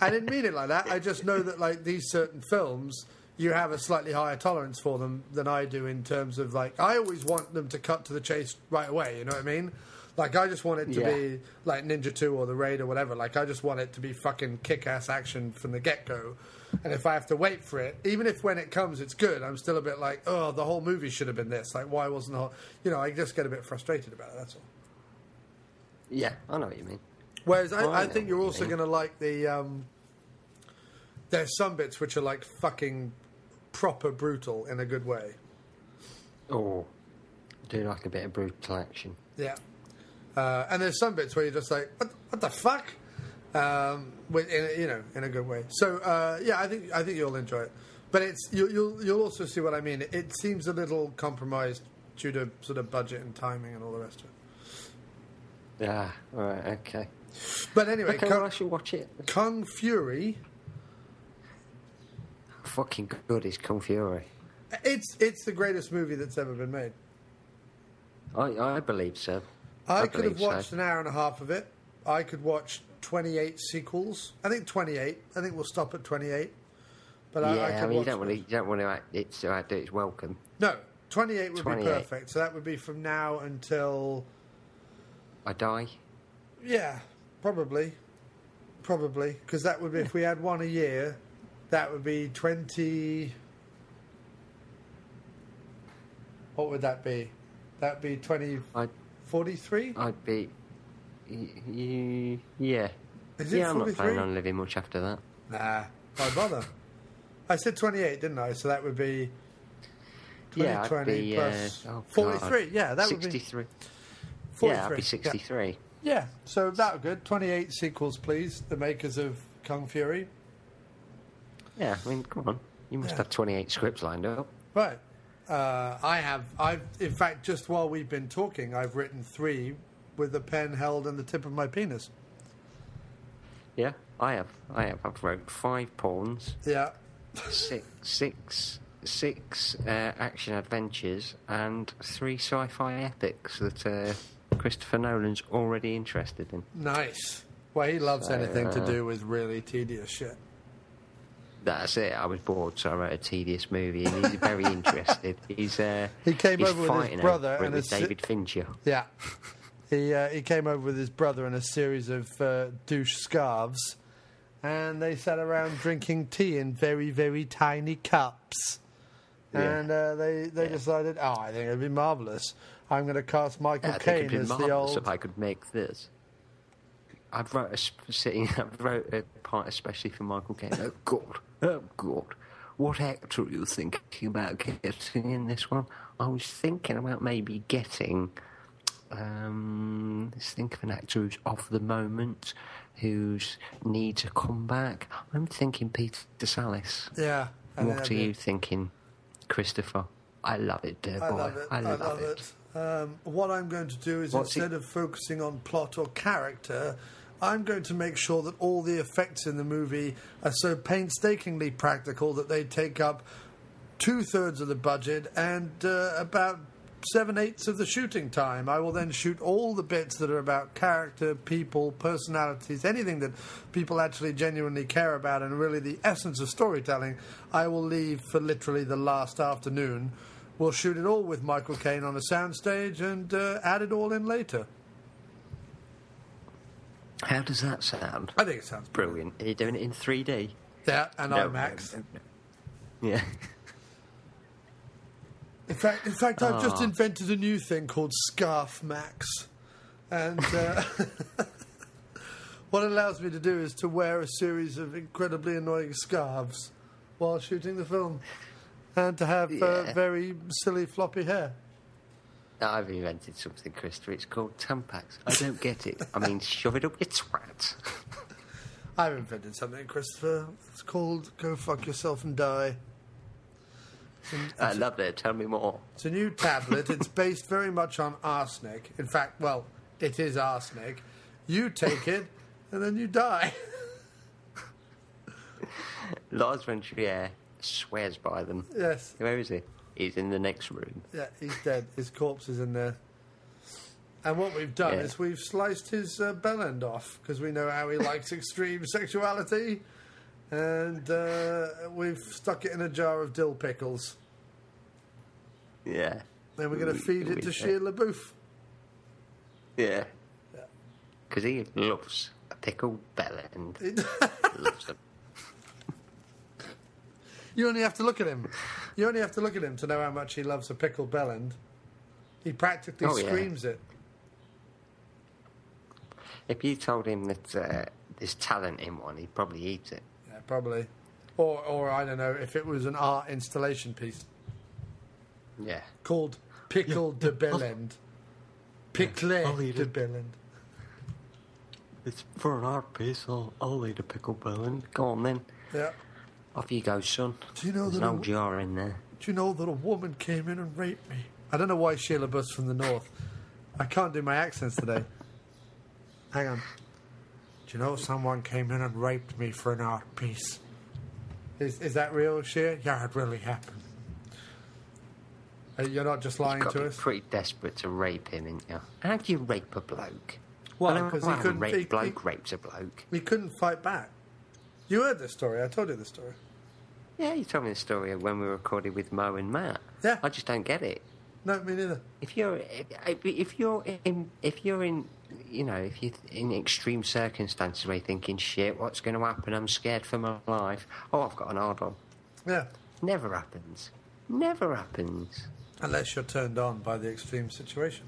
I 0.00 0.10
didn't 0.10 0.30
mean 0.30 0.44
it 0.44 0.54
like 0.54 0.68
that. 0.68 0.90
I 0.90 0.98
just 0.98 1.24
know 1.24 1.40
that 1.40 1.60
like 1.60 1.84
these 1.84 2.10
certain 2.10 2.40
films, 2.40 3.06
you 3.36 3.52
have 3.52 3.70
a 3.70 3.78
slightly 3.78 4.12
higher 4.12 4.36
tolerance 4.36 4.80
for 4.80 4.98
them 4.98 5.22
than 5.32 5.46
I 5.46 5.64
do 5.66 5.86
in 5.86 6.02
terms 6.02 6.38
of 6.38 6.54
like 6.54 6.80
I 6.80 6.96
always 6.96 7.24
want 7.24 7.54
them 7.54 7.68
to 7.68 7.78
cut 7.78 8.06
to 8.06 8.12
the 8.12 8.20
chase 8.20 8.56
right 8.70 8.88
away. 8.88 9.18
You 9.18 9.24
know 9.24 9.32
what 9.32 9.42
I 9.42 9.44
mean? 9.44 9.70
Like 10.16 10.34
I 10.34 10.48
just 10.48 10.64
want 10.64 10.80
it 10.80 10.92
to 10.94 11.00
Yeah. 11.00 11.14
be 11.14 11.40
like 11.64 11.84
Ninja 11.84 12.12
Two 12.12 12.34
or 12.34 12.46
The 12.46 12.54
Raid 12.54 12.80
or 12.80 12.86
whatever. 12.86 13.14
Like 13.14 13.36
I 13.36 13.44
just 13.44 13.62
want 13.62 13.78
it 13.78 13.92
to 13.92 14.00
be 14.00 14.12
fucking 14.12 14.60
kick-ass 14.64 15.08
action 15.08 15.52
from 15.52 15.70
the 15.70 15.78
get-go. 15.78 16.36
And 16.82 16.92
if 16.92 17.06
I 17.06 17.14
have 17.14 17.26
to 17.28 17.36
wait 17.36 17.62
for 17.62 17.78
it, 17.78 17.96
even 18.04 18.26
if 18.26 18.42
when 18.42 18.58
it 18.58 18.70
comes 18.70 19.00
it's 19.00 19.14
good, 19.14 19.42
I'm 19.42 19.56
still 19.56 19.76
a 19.76 19.82
bit 19.82 20.00
like, 20.00 20.22
oh, 20.26 20.50
the 20.50 20.64
whole 20.64 20.80
movie 20.80 21.08
should 21.08 21.28
have 21.28 21.36
been 21.36 21.48
this. 21.50 21.74
Like, 21.74 21.86
why 21.90 22.08
wasn't 22.08 22.34
the 22.34 22.38
whole? 22.40 22.52
You 22.84 22.90
know, 22.90 22.98
I 23.00 23.10
just 23.12 23.36
get 23.36 23.46
a 23.46 23.48
bit 23.48 23.64
frustrated 23.64 24.12
about 24.12 24.30
it. 24.30 24.34
That's 24.38 24.54
all. 24.56 24.62
Yeah, 26.10 26.32
I 26.50 26.58
know 26.58 26.66
what 26.66 26.76
you 26.78 26.84
mean. 26.84 26.98
Whereas 27.44 27.72
I, 27.72 27.84
Oh, 27.84 27.90
I 27.90 28.02
I 28.02 28.06
think 28.06 28.28
you're 28.28 28.40
also 28.40 28.66
going 28.66 28.78
to 28.78 28.86
like 28.86 29.18
the. 29.18 29.46
Um, 29.46 29.84
there's 31.30 31.56
some 31.56 31.76
bits 31.76 32.00
which 32.00 32.16
are 32.16 32.22
like 32.22 32.44
fucking 32.60 33.12
proper 33.72 34.10
brutal 34.10 34.64
in 34.66 34.80
a 34.80 34.84
good 34.86 35.04
way. 35.04 35.32
Oh, 36.50 36.86
I 37.52 37.66
do 37.68 37.84
like 37.84 38.06
a 38.06 38.10
bit 38.10 38.24
of 38.24 38.32
brutal 38.32 38.76
action. 38.76 39.14
Yeah. 39.36 39.54
Uh, 40.36 40.66
and 40.70 40.80
there's 40.80 40.98
some 40.98 41.14
bits 41.14 41.36
where 41.36 41.44
you're 41.44 41.52
just 41.54 41.70
like, 41.70 41.90
what, 41.98 42.10
what 42.30 42.40
the 42.40 42.48
fuck? 42.50 42.86
Um, 43.54 44.12
with, 44.30 44.48
in 44.50 44.64
a, 44.64 44.80
you 44.80 44.86
know, 44.86 45.02
in 45.14 45.24
a 45.24 45.28
good 45.28 45.46
way. 45.46 45.64
So 45.68 45.98
uh, 45.98 46.38
yeah, 46.42 46.60
I 46.60 46.68
think 46.68 46.92
I 46.94 47.02
think 47.02 47.16
you'll 47.16 47.36
enjoy 47.36 47.60
it. 47.62 47.72
But 48.10 48.22
it's 48.22 48.48
you, 48.52 48.68
you'll 48.70 49.04
you'll 49.04 49.22
also 49.22 49.44
see 49.46 49.60
what 49.60 49.74
I 49.74 49.80
mean. 49.80 50.02
It, 50.02 50.14
it 50.14 50.32
seems 50.40 50.66
a 50.66 50.72
little 50.72 51.12
compromised 51.16 51.82
due 52.16 52.32
to 52.32 52.50
sort 52.62 52.78
of 52.78 52.90
budget 52.90 53.20
and 53.22 53.34
timing 53.34 53.74
and 53.74 53.82
all 53.82 53.92
the 53.92 53.98
rest 53.98 54.20
of 54.20 54.26
it. 54.26 55.84
Yeah. 55.84 56.10
all 56.36 56.42
right, 56.42 56.66
okay. 56.66 57.08
But 57.74 57.88
anyway, 57.88 58.10
Okay, 58.16 58.26
Kung, 58.26 58.30
well, 58.30 58.46
I 58.46 58.48
shall 58.50 58.68
watch 58.68 58.94
it. 58.94 59.08
Kung 59.26 59.64
Fury. 59.64 60.38
Fucking 62.64 63.10
good 63.26 63.44
is 63.44 63.56
Kung 63.58 63.80
Fury. 63.80 64.24
It's 64.84 65.16
it's 65.20 65.44
the 65.44 65.52
greatest 65.52 65.92
movie 65.92 66.14
that's 66.14 66.36
ever 66.36 66.52
been 66.52 66.70
made. 66.70 66.92
I, 68.36 68.76
I 68.76 68.80
believe 68.80 69.16
so. 69.16 69.42
I, 69.88 70.06
could 70.06 70.24
have 70.24 70.34
believe 70.34 70.38
so. 70.38 70.46
watched 70.48 70.72
an 70.72 70.80
hour 70.80 70.98
and 70.98 71.08
a 71.08 71.12
half 71.12 71.40
of 71.40 71.50
it. 71.50 71.66
I 72.04 72.22
could 72.22 72.42
watch 72.44 72.82
28 73.00 73.58
sequels. 73.58 74.32
I 74.44 74.50
think 74.50 74.66
28. 74.66 75.18
I 75.34 75.40
think 75.40 75.54
we'll 75.54 75.64
stop 75.64 75.94
at 75.94 76.04
28. 76.04 76.52
But 77.32 77.40
yeah, 77.40 77.62
I 77.62 77.76
I, 77.76 77.80
could 77.80 77.88
mean, 77.90 77.98
you 78.00 78.04
don't 78.04 78.18
want 78.18 78.30
to. 78.30 78.36
those. 78.36 78.44
You 78.50 78.56
don't 78.58 78.68
want 78.68 78.80
to 78.80 78.86
act. 78.86 79.04
It's 79.14 79.44
uh, 79.44 79.48
to 79.48 79.54
outdo 79.54 79.76
its 79.76 79.92
welcome. 79.92 80.36
No, 80.60 80.76
28 81.10 81.52
would 81.54 81.64
be 81.64 81.84
perfect. 81.84 82.30
So 82.30 82.38
that 82.38 82.54
would 82.54 82.64
be 82.64 82.76
from 82.76 83.02
now 83.02 83.38
until. 83.40 84.24
I 85.46 85.52
die. 85.54 85.86
Yeah, 86.62 86.98
probably. 87.42 87.92
Probably. 88.82 89.32
Because 89.44 89.62
that 89.64 89.80
would 89.80 89.92
be, 89.92 89.98
if 90.00 90.14
we 90.14 90.22
had 90.22 90.40
one 90.40 90.62
a 90.62 90.64
year, 90.66 91.16
that 91.70 91.92
would 91.92 92.04
be 92.04 92.30
20. 92.32 93.32
What 96.54 96.70
would 96.70 96.80
that 96.80 97.04
be? 97.04 97.30
That'd 97.80 98.02
be 98.02 98.16
20. 98.16 98.58
I'd. 98.74 98.88
43? 99.26 99.94
I'd 99.96 100.24
be. 100.24 100.48
y- 101.30 101.48
y- 101.68 102.38
yeah. 102.58 102.88
Is 103.38 103.52
it 103.52 103.58
yeah, 103.58 103.70
I'm 103.70 103.78
not 103.78 103.84
43? 103.90 103.94
planning 103.94 104.18
on 104.18 104.34
living 104.34 104.56
much 104.56 104.76
after 104.76 105.00
that. 105.00 105.18
Nah, 105.50 105.84
why 106.16 106.30
bother? 106.34 106.64
I 107.48 107.56
said 107.56 107.76
28, 107.76 108.20
didn't 108.20 108.38
I? 108.38 108.52
So 108.54 108.68
that 108.68 108.82
would 108.82 108.96
be 108.96 109.30
Yeah, 110.56 110.80
I'd 110.82 110.88
2020 110.88 111.20
be. 111.30 111.34
plus 111.34 111.86
uh, 111.86 111.90
oh, 111.92 112.04
43. 112.08 112.64
God. 112.64 112.72
Yeah, 112.72 112.94
that 112.94 113.06
would 113.10 113.18
be 113.20 113.30
63. 113.30 113.64
43. 114.54 114.68
Yeah, 114.76 114.86
I'd 114.86 114.96
be 114.96 115.02
63. 115.02 115.68
Yeah. 115.68 115.74
Yeah, 116.02 116.26
so 116.44 116.70
that 116.72 117.02
good. 117.02 117.24
28 117.24 117.72
sequels, 117.72 118.16
please. 118.16 118.62
The 118.68 118.76
makers 118.76 119.18
of 119.18 119.36
Kung 119.64 119.86
Fury. 119.86 120.28
Yeah, 121.78 121.96
I 122.04 122.08
mean, 122.08 122.22
come 122.24 122.48
on. 122.48 122.60
You 122.90 122.98
must 122.98 123.12
Yeah. 123.12 123.16
have 123.18 123.30
28 123.30 123.70
scripts 123.70 124.02
lined 124.02 124.26
up. 124.26 124.48
Right. 124.74 124.98
Uh, 125.48 125.96
I 126.02 126.18
have. 126.18 126.44
I've. 126.58 126.82
In 127.00 127.12
fact, 127.12 127.44
just 127.44 127.68
while 127.68 127.88
we've 127.88 128.08
been 128.08 128.28
talking, 128.28 128.74
I've 128.74 128.96
written 128.96 129.22
three 129.22 129.76
with 130.16 130.32
the 130.32 130.40
pen 130.40 130.74
held 130.74 131.06
in 131.06 131.16
the 131.16 131.22
tip 131.22 131.46
of 131.46 131.52
my 131.52 131.66
penis. 131.66 132.10
Yeah, 133.76 133.92
I 134.20 134.34
have. 134.34 134.48
I 134.74 134.84
have. 134.86 134.98
I've 135.04 135.22
wrote 135.22 135.50
five 135.50 135.96
pawns. 135.96 136.56
Yeah. 136.66 136.90
six, 137.50 137.86
six, 138.02 138.80
six 139.04 139.76
uh, 139.86 140.12
action 140.18 140.54
adventures, 140.54 141.34
and 141.48 141.92
three 142.02 142.36
sci-fi 142.36 142.94
epics 143.02 143.58
that 143.60 143.86
uh, 143.86 144.12
Christopher 144.56 144.98
Nolan's 144.98 145.42
already 145.52 145.94
interested 145.96 146.52
in. 146.52 146.62
Nice. 146.74 147.44
Well, 147.74 147.88
he 147.88 147.98
loves 147.98 148.28
So, 148.28 148.34
anything 148.34 148.70
to 148.70 148.82
uh, 148.82 148.86
do 148.86 149.04
with 149.04 149.22
really 149.22 149.60
tedious 149.60 150.08
shit. 150.10 150.36
That's 151.64 151.96
it. 151.96 152.12
I 152.14 152.26
was 152.26 152.40
bored, 152.40 152.78
so 152.78 152.90
I 152.90 152.94
wrote 152.94 153.12
a 153.12 153.18
tedious 153.18 153.70
movie, 153.70 154.04
and 154.06 154.24
he's 154.26 154.34
very 154.36 154.64
interested. 154.72 155.36
He's 155.48 155.78
uh, 155.78 156.08
He 156.24 156.32
came 156.32 156.60
he's 156.60 156.68
over 156.68 156.82
with 156.98 157.10
his 157.10 157.20
brother 157.20 157.54
and 157.60 157.74
with 157.74 157.84
a 157.84 157.88
si- 157.88 158.00
David 158.00 158.24
Fincher. 158.24 158.66
Yeah. 158.84 159.04
He 159.90 160.12
uh, 160.14 160.28
he 160.28 160.42
came 160.42 160.66
over 160.66 160.78
with 160.78 160.96
his 160.98 161.10
brother 161.10 161.46
and 161.46 161.54
a 161.54 161.60
series 161.60 162.08
of 162.08 162.28
uh, 162.40 162.66
douche 162.86 163.16
scarves, 163.16 163.96
and 164.62 165.00
they 165.02 165.16
sat 165.16 165.38
around 165.38 165.78
drinking 165.78 166.26
tea 166.28 166.58
in 166.58 166.72
very 166.74 167.10
very 167.10 167.44
tiny 167.44 167.96
cups. 167.96 168.78
Yeah. 169.54 169.60
And 169.78 169.90
uh, 169.90 170.14
they 170.14 170.44
they 170.52 170.64
Yeah. 170.64 170.68
decided, 170.72 171.16
oh, 171.20 171.36
I 171.38 171.52
think 171.52 171.66
it'd 171.68 171.80
be 171.80 171.88
marvelous. 171.88 172.54
I'm 172.90 173.04
going 173.04 173.16
to 173.16 173.22
cast 173.22 173.60
Michael 173.60 173.92
I 173.92 173.98
Caine 173.98 174.30
as 174.34 174.48
the 174.48 174.70
old. 174.70 174.96
if 174.96 175.06
I 175.08 175.16
could 175.16 175.36
make 175.36 175.72
this. 175.72 176.08
I've 177.32 177.52
wrote 177.54 177.72
a 177.72 177.76
sp- 177.76 178.08
sitting. 178.10 178.48
I 178.56 178.64
wrote 178.82 179.12
a 179.12 179.22
part 179.42 179.68
especially 179.68 180.10
for 180.10 180.22
Michael 180.24 180.54
Caine. 180.54 180.72
Oh 180.80 180.92
God! 181.04 181.38
Oh 181.62 181.82
God! 181.96 182.24
What 182.78 183.00
actor 183.00 183.42
are 183.42 183.50
you 183.50 183.64
thinking 183.66 184.28
about 184.28 184.58
getting 184.58 185.30
in 185.30 185.46
this 185.46 185.70
one? 185.70 185.86
I 186.18 186.28
was 186.28 186.44
thinking 186.46 186.96
about 186.96 187.22
maybe 187.22 187.62
getting. 187.68 188.30
Um, 189.10 190.30
let's 190.34 190.52
think 190.52 190.74
of 190.74 190.82
an 190.84 190.90
actor 190.90 191.20
who's 191.20 191.38
of 191.46 191.68
the 191.70 191.80
moment, 191.80 192.54
who's 192.96 193.56
needs 193.84 194.24
a 194.24 194.30
comeback. 194.30 195.08
I'm 195.32 195.46
thinking 195.46 195.88
Peter 195.90 196.18
Sallis. 196.40 197.08
Yeah. 197.16 197.48
I 197.76 197.84
What 197.84 198.10
are 198.10 198.14
you 198.14 198.34
thinking, 198.34 198.90
Christopher? 199.48 200.04
I 200.42 200.56
love 200.56 200.84
it, 200.84 201.00
dear 201.02 201.22
I 201.22 201.30
boy. 201.30 201.36
love 201.36 201.56
it. 201.56 201.68
I 201.70 201.80
love, 201.80 202.20
it. 202.20 202.52
Um, 202.74 203.16
what 203.24 203.50
I'm 203.50 203.68
going 203.68 203.88
to 203.88 203.96
do 203.98 204.22
is 204.22 204.32
What's 204.32 204.54
he- 204.54 204.60
instead 204.60 204.74
of 204.74 204.84
focusing 204.84 205.40
on 205.40 205.58
plot 205.60 205.98
or 205.98 206.06
character, 206.08 206.96
I'm 207.40 207.64
going 207.64 207.82
to 207.84 207.94
make 207.94 208.16
sure 208.16 208.42
that 208.42 208.54
all 208.58 208.82
the 208.82 208.98
effects 208.98 209.46
in 209.46 209.56
the 209.56 209.64
movie 209.64 210.14
are 210.42 210.52
so 210.52 210.76
painstakingly 210.76 211.70
practical 211.70 212.34
that 212.34 212.48
they 212.48 212.64
take 212.64 213.00
up 213.00 213.22
two 213.98 214.22
thirds 214.22 214.60
of 214.60 214.68
the 214.68 214.74
budget 214.74 215.30
and 215.36 215.70
uh, 215.84 216.12
about 216.16 216.60
seven 217.12 217.38
eighths 217.38 217.68
of 217.68 217.78
the 217.78 217.86
shooting 217.86 218.28
time. 218.28 218.68
I 218.68 218.80
will 218.80 218.92
then 218.92 219.10
shoot 219.12 219.40
all 219.40 219.74
the 219.74 219.82
bits 219.84 220.16
that 220.16 220.30
are 220.30 220.38
about 220.38 220.74
character, 220.74 221.34
people, 221.34 221.92
personalities, 221.92 222.84
anything 222.84 223.20
that 223.20 223.32
people 223.72 224.00
actually 224.00 224.32
genuinely 224.32 224.84
care 224.84 225.14
about, 225.14 225.42
and 225.42 225.58
really 225.58 225.78
the 225.80 225.98
essence 226.02 226.40
of 226.40 226.48
storytelling. 226.48 227.16
I 227.52 227.68
will 227.68 227.84
leave 227.84 228.20
for 228.32 228.40
literally 228.40 228.84
the 228.84 228.96
last 228.96 229.38
afternoon 229.38 230.12
we'll 230.58 230.72
shoot 230.72 230.96
it 230.96 231.04
all 231.06 231.22
with 231.22 231.42
Michael 231.42 231.76
Caine 231.76 232.04
on 232.04 232.16
a 232.16 232.20
soundstage 232.32 233.00
and 233.00 233.32
uh, 233.32 233.60
add 233.64 233.82
it 233.82 233.92
all 233.92 234.12
in 234.12 234.26
later. 234.26 234.66
How 237.24 237.42
does 237.42 237.60
that 237.62 237.82
sound? 237.82 238.32
I 238.36 238.44
think 238.44 238.58
it 238.58 238.64
sounds 238.64 238.88
Brilliant. 238.90 239.40
Are 239.42 239.46
you 239.46 239.54
doing 239.54 239.74
it 239.74 239.82
in 239.82 239.90
3D? 239.92 240.50
Yeah, 240.86 241.08
and 241.18 241.30
No, 241.30 241.48
IMAX. 241.48 241.94
no, 241.94 241.98
no, 241.98 242.04
no. 243.02 243.08
Yeah. 243.10 243.22
In 245.68 245.74
fact, 245.74 246.06
in 246.06 246.12
fact, 246.12 246.42
I've 246.42 246.62
just 246.62 246.76
Ah. 246.76 246.84
invented 246.84 247.28
a 247.30 247.36
new 247.36 247.58
thing 247.58 247.86
called 247.86 248.12
Scarf 248.14 248.82
Max, 248.82 249.26
and 250.10 250.42
uh, 250.54 250.82
what 252.70 252.84
it 252.84 252.90
allows 252.90 253.20
me 253.20 253.28
to 253.30 253.38
do 253.38 253.58
is 253.60 253.74
to 253.74 253.88
wear 253.88 254.20
a 254.20 254.26
series 254.38 254.78
of 254.78 254.94
incredibly 254.96 255.56
annoying 255.56 255.92
scarves 255.92 256.70
while 257.18 257.38
shooting 257.38 257.76
the 257.76 257.84
film, 257.84 258.20
and 258.98 259.18
to 259.18 259.26
have 259.26 259.50
uh, 259.62 259.92
very 259.92 260.34
silly 260.48 260.86
floppy 260.86 261.24
hair. 261.24 261.52
I've 262.60 262.90
invented 262.90 263.36
something, 263.36 263.72
Christopher. 263.72 264.12
It's 264.12 264.24
called 264.24 264.56
Tampax. 264.58 265.18
I 265.26 265.34
don't 265.34 265.60
get 265.60 265.86
it. 265.86 266.02
I 266.12 266.18
mean, 266.18 266.40
shove 266.40 266.74
it 266.74 266.84
up 266.84 267.00
your 267.00 267.08
twat. 267.08 267.76
I've 268.98 269.16
invented 269.16 269.54
something, 269.54 269.86
Christopher. 269.86 270.48
It's 270.72 270.82
called 270.82 271.30
"Go 271.36 271.54
Fuck 271.54 271.86
Yourself 271.86 272.24
and 272.24 272.34
Die." 272.36 272.76
I 274.60 274.72
love 274.72 274.98
it. 274.98 275.16
Tell 275.16 275.32
me 275.32 275.46
more. 275.46 275.78
It's 275.94 276.04
a 276.04 276.10
new 276.10 276.30
tablet. 276.30 276.90
it's 276.90 277.08
based 277.08 277.46
very 277.46 277.70
much 277.70 277.98
on 277.98 278.16
arsenic. 278.22 278.90
In 278.98 279.06
fact, 279.06 279.40
well, 279.40 279.64
it 280.00 280.18
is 280.18 280.36
arsenic. 280.36 281.02
You 281.46 281.70
take 281.70 282.08
it, 282.08 282.26
and 282.72 282.82
then 282.82 282.96
you 282.96 283.06
die. 283.06 283.54
Lars 286.30 286.64
von 286.64 286.80
Trier 286.80 287.30
swears 287.60 288.16
by 288.16 288.42
them. 288.44 288.66
yes. 288.76 289.14
Where 289.18 289.38
is 289.38 289.48
he? 289.48 289.62
He's 289.94 290.16
in 290.16 290.30
the 290.30 290.38
next 290.38 290.70
room. 290.70 291.02
Yeah, 291.12 291.26
he's 291.40 291.54
dead. 291.64 291.86
His 291.96 292.08
corpse 292.10 292.48
is 292.48 292.60
in 292.60 292.72
there. 292.72 292.96
And 294.24 294.36
what 294.36 294.54
we've 294.54 294.74
done 294.74 294.94
Yeah. 294.94 295.00
is 295.00 295.18
we've 295.18 295.38
sliced 295.38 295.90
his 295.90 296.20
uh, 296.20 296.32
bell 296.34 296.62
end 296.62 296.82
off 296.84 297.18
because 297.22 297.40
we 297.40 297.50
know 297.52 297.70
how 297.70 297.88
he 297.88 297.98
likes 297.98 298.32
extreme 298.32 298.84
sexuality, 298.86 299.80
and 300.50 301.08
uh, 301.10 301.68
we've 301.90 302.18
stuck 302.18 302.64
it 302.64 302.72
in 302.72 302.80
a 302.80 302.88
jar 302.88 303.22
of 303.22 303.32
dill 303.32 303.54
pickles. 303.54 304.16
Yeah. 305.84 306.20
Then 306.56 306.70
we're 306.70 306.78
going 306.78 306.92
to 306.94 307.00
feed 307.00 307.28
it 307.28 307.42
to 307.42 307.48
Shia 307.50 307.80
LaBeouf. 307.80 308.32
Yeah. 309.76 310.04
Because 311.28 311.44
he 311.44 311.64
loves 311.76 312.30
a 312.50 312.56
pickled 312.56 312.98
bell 313.14 313.36
end. 313.54 313.78
loves 314.58 314.86
them. 314.86 314.96
You 317.58 317.66
only 317.66 317.80
have 317.80 317.94
to 317.94 318.04
look 318.04 318.20
at 318.20 318.28
him. 318.28 318.48
You 318.94 319.08
only 319.08 319.18
have 319.18 319.32
to 319.32 319.40
look 319.40 319.56
at 319.56 319.64
him 319.64 319.74
to 319.78 319.86
know 319.88 320.00
how 320.00 320.12
much 320.12 320.34
he 320.34 320.44
loves 320.44 320.70
a 320.70 320.74
pickled 320.76 321.10
bell 321.10 321.32
end. 321.32 321.54
He 322.44 322.52
practically 322.52 323.08
Oh, 323.08 323.16
yeah. 323.16 323.26
screams 323.26 323.64
it. 323.64 323.80
If 326.46 326.62
you 326.62 326.76
told 326.76 327.04
him 327.06 327.24
that 327.24 327.56
uh, 327.56 327.84
there's 328.18 328.36
talent 328.36 328.78
in 328.78 328.96
one, 328.98 329.16
he'd 329.16 329.34
probably 329.34 329.60
eat 329.60 329.90
it. 329.90 330.04
Yeah, 330.28 330.38
probably. 330.46 330.86
Or, 331.36 331.58
or 331.64 331.90
I 331.90 332.04
don't 332.04 332.18
know 332.18 332.30
if 332.30 332.54
it 332.54 332.64
was 332.64 332.86
an 332.86 332.94
art 332.94 333.28
installation 333.28 333.92
piece 333.92 334.24
Yeah. 335.58 335.80
called 336.04 336.38
Pickle 336.68 337.10
de 337.10 337.32
Bellend. 337.32 337.96
Pickle 338.92 339.32
I'll 339.36 339.56
de 339.56 339.70
it. 339.70 339.92
Bellend. 339.92 340.30
It's 342.06 342.22
for 342.36 342.56
an 342.60 342.64
art 342.64 342.94
piece. 342.94 343.26
I'll, 343.28 343.52
I'll 343.60 343.84
eat 343.84 343.98
a 343.98 344.04
pickled 344.04 344.44
bell 344.44 344.64
end. 344.64 344.84
Go 344.94 345.06
on 345.06 345.24
then. 345.24 345.40
Yeah. 345.74 345.90
Off 346.58 346.72
you 346.72 346.80
go, 346.80 347.00
son. 347.00 347.34
Do 347.54 347.66
you 347.66 347.72
know 347.72 347.82
There's 347.88 347.94
that 347.94 348.00
no 348.12 348.18
a- 348.18 348.20
jar 348.20 348.60
in 348.60 348.74
there. 348.74 348.96
Do 349.20 349.30
you 349.30 349.34
know 349.34 349.52
that 349.52 349.68
a 349.68 349.72
woman 349.72 350.14
came 350.18 350.48
in 350.48 350.58
and 350.58 350.76
raped 350.76 351.08
me? 351.10 351.16
I 351.52 351.56
don't 351.56 351.68
know 351.68 351.76
why 351.76 351.96
Sheila 351.96 352.26
Buss 352.28 352.50
from 352.50 352.66
the 352.66 352.74
north. 352.74 353.08
I 353.78 353.84
can't 353.84 354.12
do 354.12 354.22
my 354.22 354.36
accents 354.36 354.76
today. 354.76 355.04
Hang 356.30 356.46
on. 356.48 356.56
Do 357.66 357.78
you 357.78 357.84
know 357.84 357.96
someone 357.96 358.42
came 358.42 358.70
in 358.70 358.80
and 358.80 358.94
raped 358.96 359.38
me 359.38 359.50
for 359.50 359.72
an 359.72 359.80
art 359.80 360.14
piece? 360.16 360.58
Is 361.58 361.80
is 361.80 361.94
that 361.94 362.12
real, 362.12 362.42
Sheila? 362.42 362.76
Yeah, 362.84 363.04
it 363.04 363.14
really 363.14 363.38
happened. 363.38 363.82
Uh, 365.78 365.84
You're 365.84 366.04
not 366.04 366.20
just 366.20 366.40
lying 366.40 366.58
You've 366.58 366.64
got 366.64 366.72
to 366.72 366.78
to 366.78 366.84
be 366.84 366.88
us. 366.88 366.96
pretty 366.96 367.22
desperate 367.30 367.76
to 367.76 367.88
rape 367.88 368.28
him, 368.28 368.46
ain't 368.46 368.64
you? 368.68 368.80
How 369.00 369.16
do 369.16 369.32
you 369.32 369.38
rape 369.38 369.74
a 369.76 369.80
bloke? 369.80 370.38
Well, 370.78 370.94
because 371.04 371.24
he 371.26 371.32
couldn't- 371.42 371.58
raped 371.60 371.76
he- 371.76 371.84
bloke 371.84 372.20
he- 372.22 372.26
rapes 372.28 372.52
a 372.52 372.58
bloke. 372.58 373.04
We 373.10 373.20
couldn't 373.20 373.50
fight 373.50 373.82
back. 373.82 374.10
You 374.88 375.02
heard 375.02 375.18
this 375.18 375.32
story. 375.32 375.62
I 375.62 375.68
told 375.68 375.88
you 375.88 375.96
the 375.96 376.04
story. 376.04 376.32
Yeah, 377.18 377.34
you 377.34 377.44
told 377.44 377.64
me 377.64 377.70
the 377.70 377.76
story 377.76 378.12
of 378.12 378.22
when 378.22 378.38
we 378.40 378.46
were 378.46 378.52
recorded 378.52 378.94
with 378.94 379.12
Mo 379.12 379.34
and 379.36 379.50
Matt. 379.50 379.80
Yeah. 380.04 380.18
I 380.22 380.28
just 380.28 380.46
don't 380.46 380.62
get 380.62 380.82
it. 380.82 381.02
No, 381.44 381.60
me 381.62 381.74
neither. 381.74 382.00
If 382.20 382.36
you're 382.36 382.60
if, 383.06 383.58
you're 383.58 383.84
in 384.04 384.30
if 384.42 384.64
you're 384.64 384.84
in 384.84 385.06
you 385.50 385.64
know 385.64 385.74
if 385.76 386.02
you're 386.02 386.12
in 386.30 386.52
extreme 386.52 387.02
circumstances 387.04 387.86
where 387.86 387.96
you're 387.96 388.04
thinking 388.04 388.36
shit 388.38 388.78
what's 388.80 389.00
going 389.00 389.14
to 389.14 389.24
happen 389.24 389.52
I'm 389.54 389.68
scared 389.68 390.04
for 390.06 390.18
my 390.18 390.36
life 390.46 390.86
oh 391.12 391.22
I've 391.22 391.36
got 391.36 391.50
an 391.50 391.56
hard 391.58 391.80
on 391.82 391.94
Yeah. 392.46 392.64
never 393.02 393.34
happens 393.34 393.90
never 394.28 394.74
happens 394.74 395.46
Unless 395.82 396.16
you're 396.16 396.24
turned 396.24 396.58
on 396.58 396.78
by 396.78 396.96
the 396.98 397.10
extreme 397.10 397.50
situation. 397.50 398.04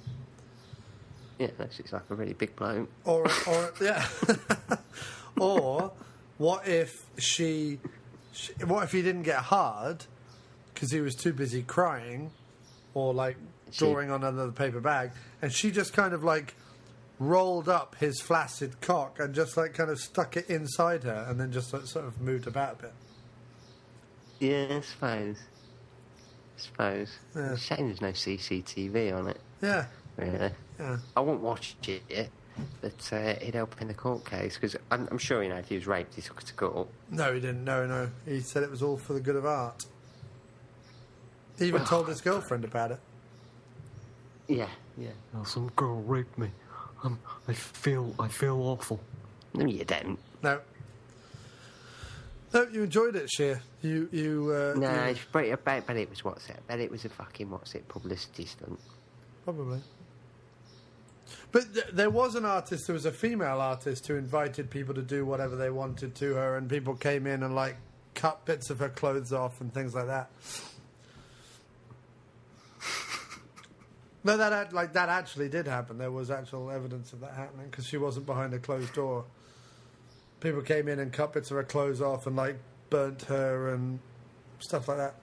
yeah 1.38 1.48
that's 1.58 1.78
it's 1.78 1.92
like 1.92 2.02
a 2.10 2.14
really 2.14 2.32
big 2.34 2.56
bloke 2.56 2.88
Or, 3.04 3.26
or 3.46 3.72
yeah. 3.82 4.06
or 5.38 5.92
what 6.38 6.66
if 6.66 7.04
she? 7.18 7.78
What 8.66 8.84
if 8.84 8.92
he 8.92 9.02
didn't 9.02 9.22
get 9.24 9.38
hard 9.38 10.04
because 10.74 10.90
he 10.92 11.00
was 11.00 11.14
too 11.14 11.32
busy 11.32 11.62
crying, 11.62 12.30
or 12.94 13.12
like 13.14 13.36
She- 13.70 13.84
drawing 13.84 14.10
on 14.10 14.24
another 14.24 14.52
paper 14.52 14.80
bag, 14.80 15.10
and 15.42 15.52
she 15.52 15.70
just 15.70 15.92
kind 15.92 16.14
of 16.14 16.24
like 16.24 16.54
rolled 17.18 17.68
up 17.68 17.96
his 17.96 18.20
flaccid 18.20 18.80
cock 18.80 19.18
and 19.20 19.34
just 19.34 19.56
like 19.56 19.74
kind 19.74 19.90
of 19.90 20.00
stuck 20.00 20.36
it 20.36 20.48
inside 20.48 21.02
her, 21.04 21.26
and 21.28 21.38
then 21.38 21.52
just 21.52 21.72
like, 21.72 21.84
sort 21.86 22.04
of 22.06 22.20
moved 22.20 22.46
about 22.46 22.78
a 22.78 22.82
bit. 22.82 22.92
yeah 24.38 24.78
I 24.78 24.80
suppose 24.80 25.36
I 26.56 26.60
suppose 26.62 27.18
Yeah. 27.36 27.56
shame 27.56 27.86
there's 27.88 28.00
no 28.00 28.12
CCTV 28.12 29.12
on 29.12 29.28
it 29.28 29.40
Yeah, 29.62 29.86
really 30.16 30.50
yeah. 30.78 30.96
I 31.16 31.20
won't 31.20 31.40
watch 31.42 31.76
it 31.86 32.02
yet 32.08 32.30
but 32.80 33.10
uh, 33.12 33.16
it'd 33.40 33.54
help 33.54 33.80
in 33.80 33.88
the 33.88 33.94
court 33.94 34.24
case 34.24 34.54
because 34.54 34.76
I'm, 34.90 35.08
I'm 35.10 35.18
sure 35.18 35.42
you 35.42 35.48
know 35.48 35.56
if 35.56 35.68
he 35.68 35.74
was 35.76 35.86
raped 35.86 36.14
he 36.14 36.22
took 36.22 36.40
it 36.42 36.46
to 36.46 36.54
court 36.54 36.88
No, 37.10 37.32
he 37.34 37.40
didn't. 37.40 37.64
No, 37.64 37.86
no. 37.86 38.10
He 38.26 38.40
said 38.40 38.62
it 38.62 38.70
was 38.70 38.82
all 38.82 38.96
for 38.96 39.12
the 39.12 39.20
good 39.20 39.36
of 39.36 39.44
art. 39.46 39.84
He 41.58 41.66
even 41.66 41.84
told 41.84 42.08
his 42.08 42.20
girlfriend 42.20 42.64
about 42.64 42.90
it. 42.92 43.00
yeah 44.48 44.68
yeah 44.96 45.10
Now 45.34 45.44
some 45.44 45.68
girl 45.76 46.00
raped 46.02 46.38
me. 46.38 46.50
Um, 47.04 47.18
I 47.48 47.52
feel 47.54 48.14
I 48.18 48.28
feel 48.28 48.60
awful. 48.62 49.00
no 49.54 49.66
you 49.66 49.84
don't 49.84 50.18
No. 50.42 50.60
No, 52.52 52.66
you 52.72 52.82
enjoyed 52.82 53.14
it, 53.14 53.30
Sheer. 53.30 53.62
You, 53.80 54.08
you, 54.10 54.50
uh, 54.52 54.74
No, 54.76 54.90
you- 55.04 55.10
it's 55.12 55.20
pretty, 55.24 55.52
I 55.52 55.54
bet, 55.54 55.86
bet 55.86 55.96
it 55.96 56.10
was 56.10 56.24
what's 56.24 56.48
it? 56.48 56.56
I 56.58 56.60
bet 56.66 56.80
it 56.80 56.90
was 56.90 57.04
a 57.04 57.08
fucking 57.08 57.48
what's 57.48 57.76
it 57.76 57.86
publicity 57.86 58.44
stunt. 58.44 58.80
probably. 59.44 59.80
But 61.52 61.74
th- 61.74 61.86
there 61.92 62.10
was 62.10 62.34
an 62.34 62.44
artist, 62.44 62.86
there 62.86 62.94
was 62.94 63.06
a 63.06 63.12
female 63.12 63.60
artist 63.60 64.06
who 64.06 64.16
invited 64.16 64.70
people 64.70 64.94
to 64.94 65.02
do 65.02 65.24
whatever 65.24 65.56
they 65.56 65.70
wanted 65.70 66.14
to 66.16 66.34
her, 66.34 66.56
and 66.56 66.68
people 66.68 66.94
came 66.94 67.26
in 67.26 67.42
and, 67.42 67.54
like, 67.54 67.76
cut 68.14 68.44
bits 68.44 68.70
of 68.70 68.78
her 68.80 68.88
clothes 68.88 69.32
off 69.32 69.60
and 69.60 69.72
things 69.72 69.94
like 69.94 70.06
that. 70.06 70.30
no, 74.24 74.36
that 74.36 74.72
like 74.72 74.92
that 74.94 75.08
actually 75.08 75.48
did 75.48 75.66
happen. 75.66 75.98
There 75.98 76.10
was 76.10 76.30
actual 76.30 76.70
evidence 76.70 77.12
of 77.12 77.20
that 77.20 77.34
happening 77.34 77.68
because 77.70 77.86
she 77.86 77.96
wasn't 77.96 78.26
behind 78.26 78.52
a 78.54 78.58
closed 78.58 78.92
door. 78.94 79.24
People 80.40 80.62
came 80.62 80.88
in 80.88 80.98
and 80.98 81.12
cut 81.12 81.32
bits 81.32 81.50
of 81.50 81.56
her 81.56 81.64
clothes 81.64 82.00
off 82.00 82.26
and 82.26 82.36
like 82.36 82.58
burnt 82.88 83.22
her 83.22 83.72
and 83.72 84.00
stuff 84.58 84.88
like 84.88 84.98
that. 84.98 85.14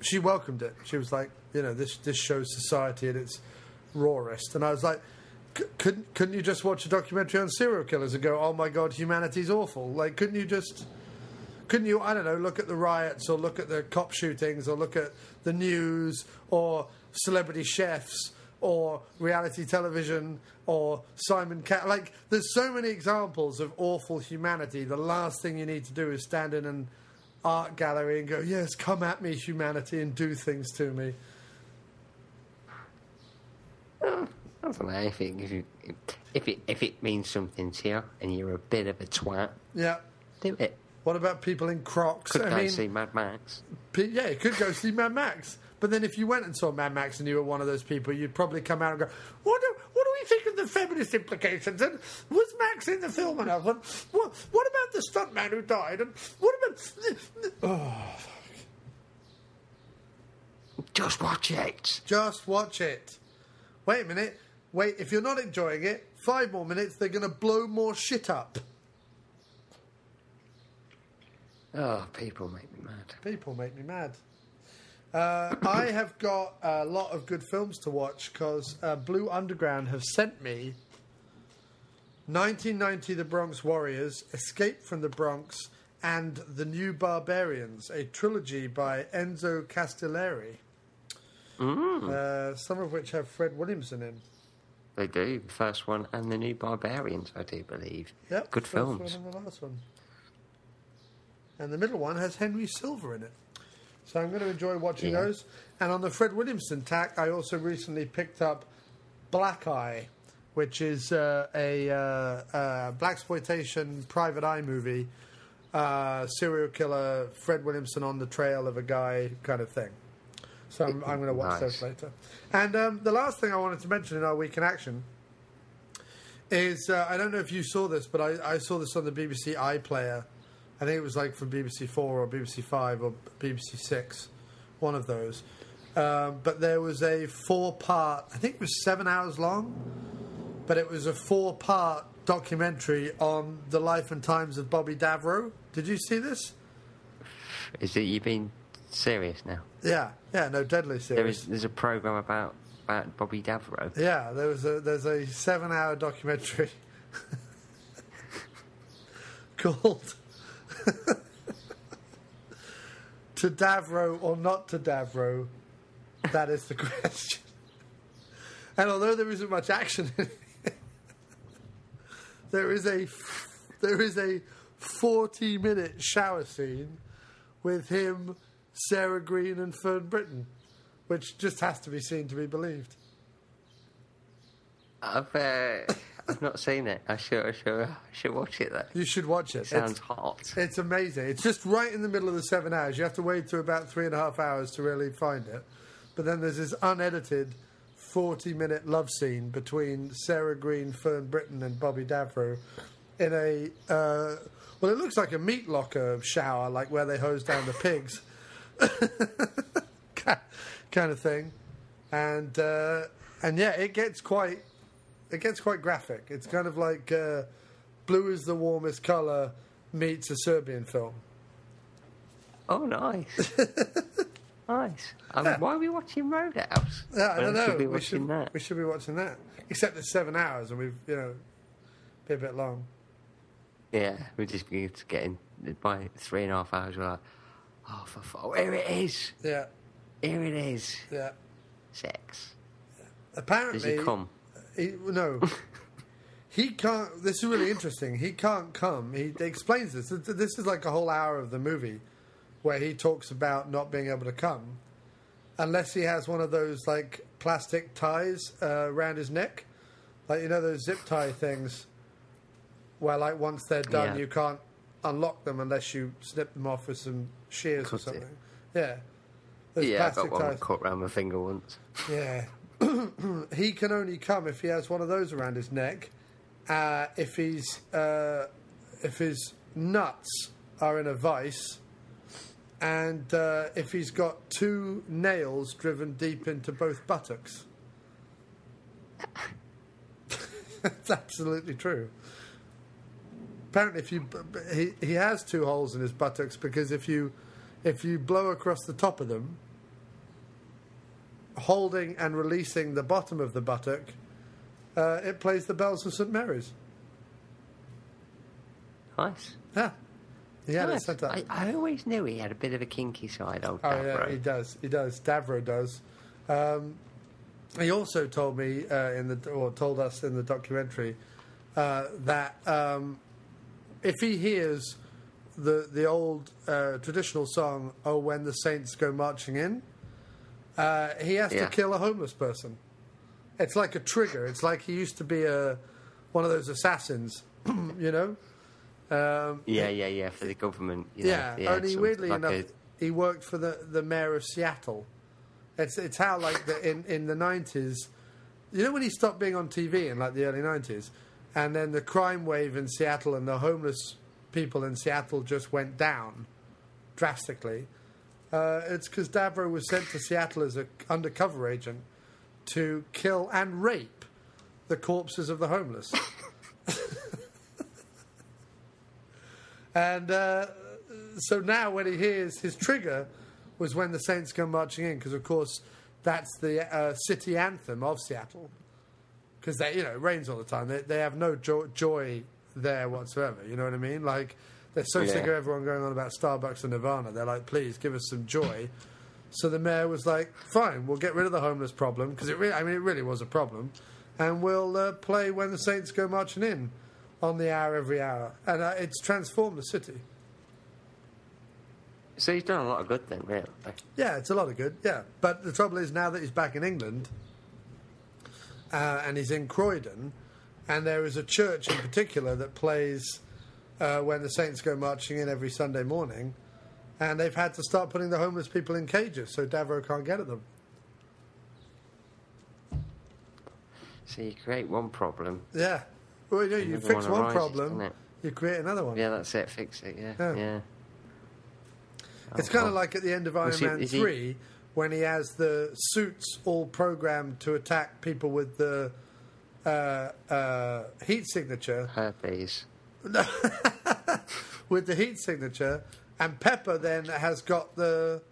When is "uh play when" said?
394.96-395.70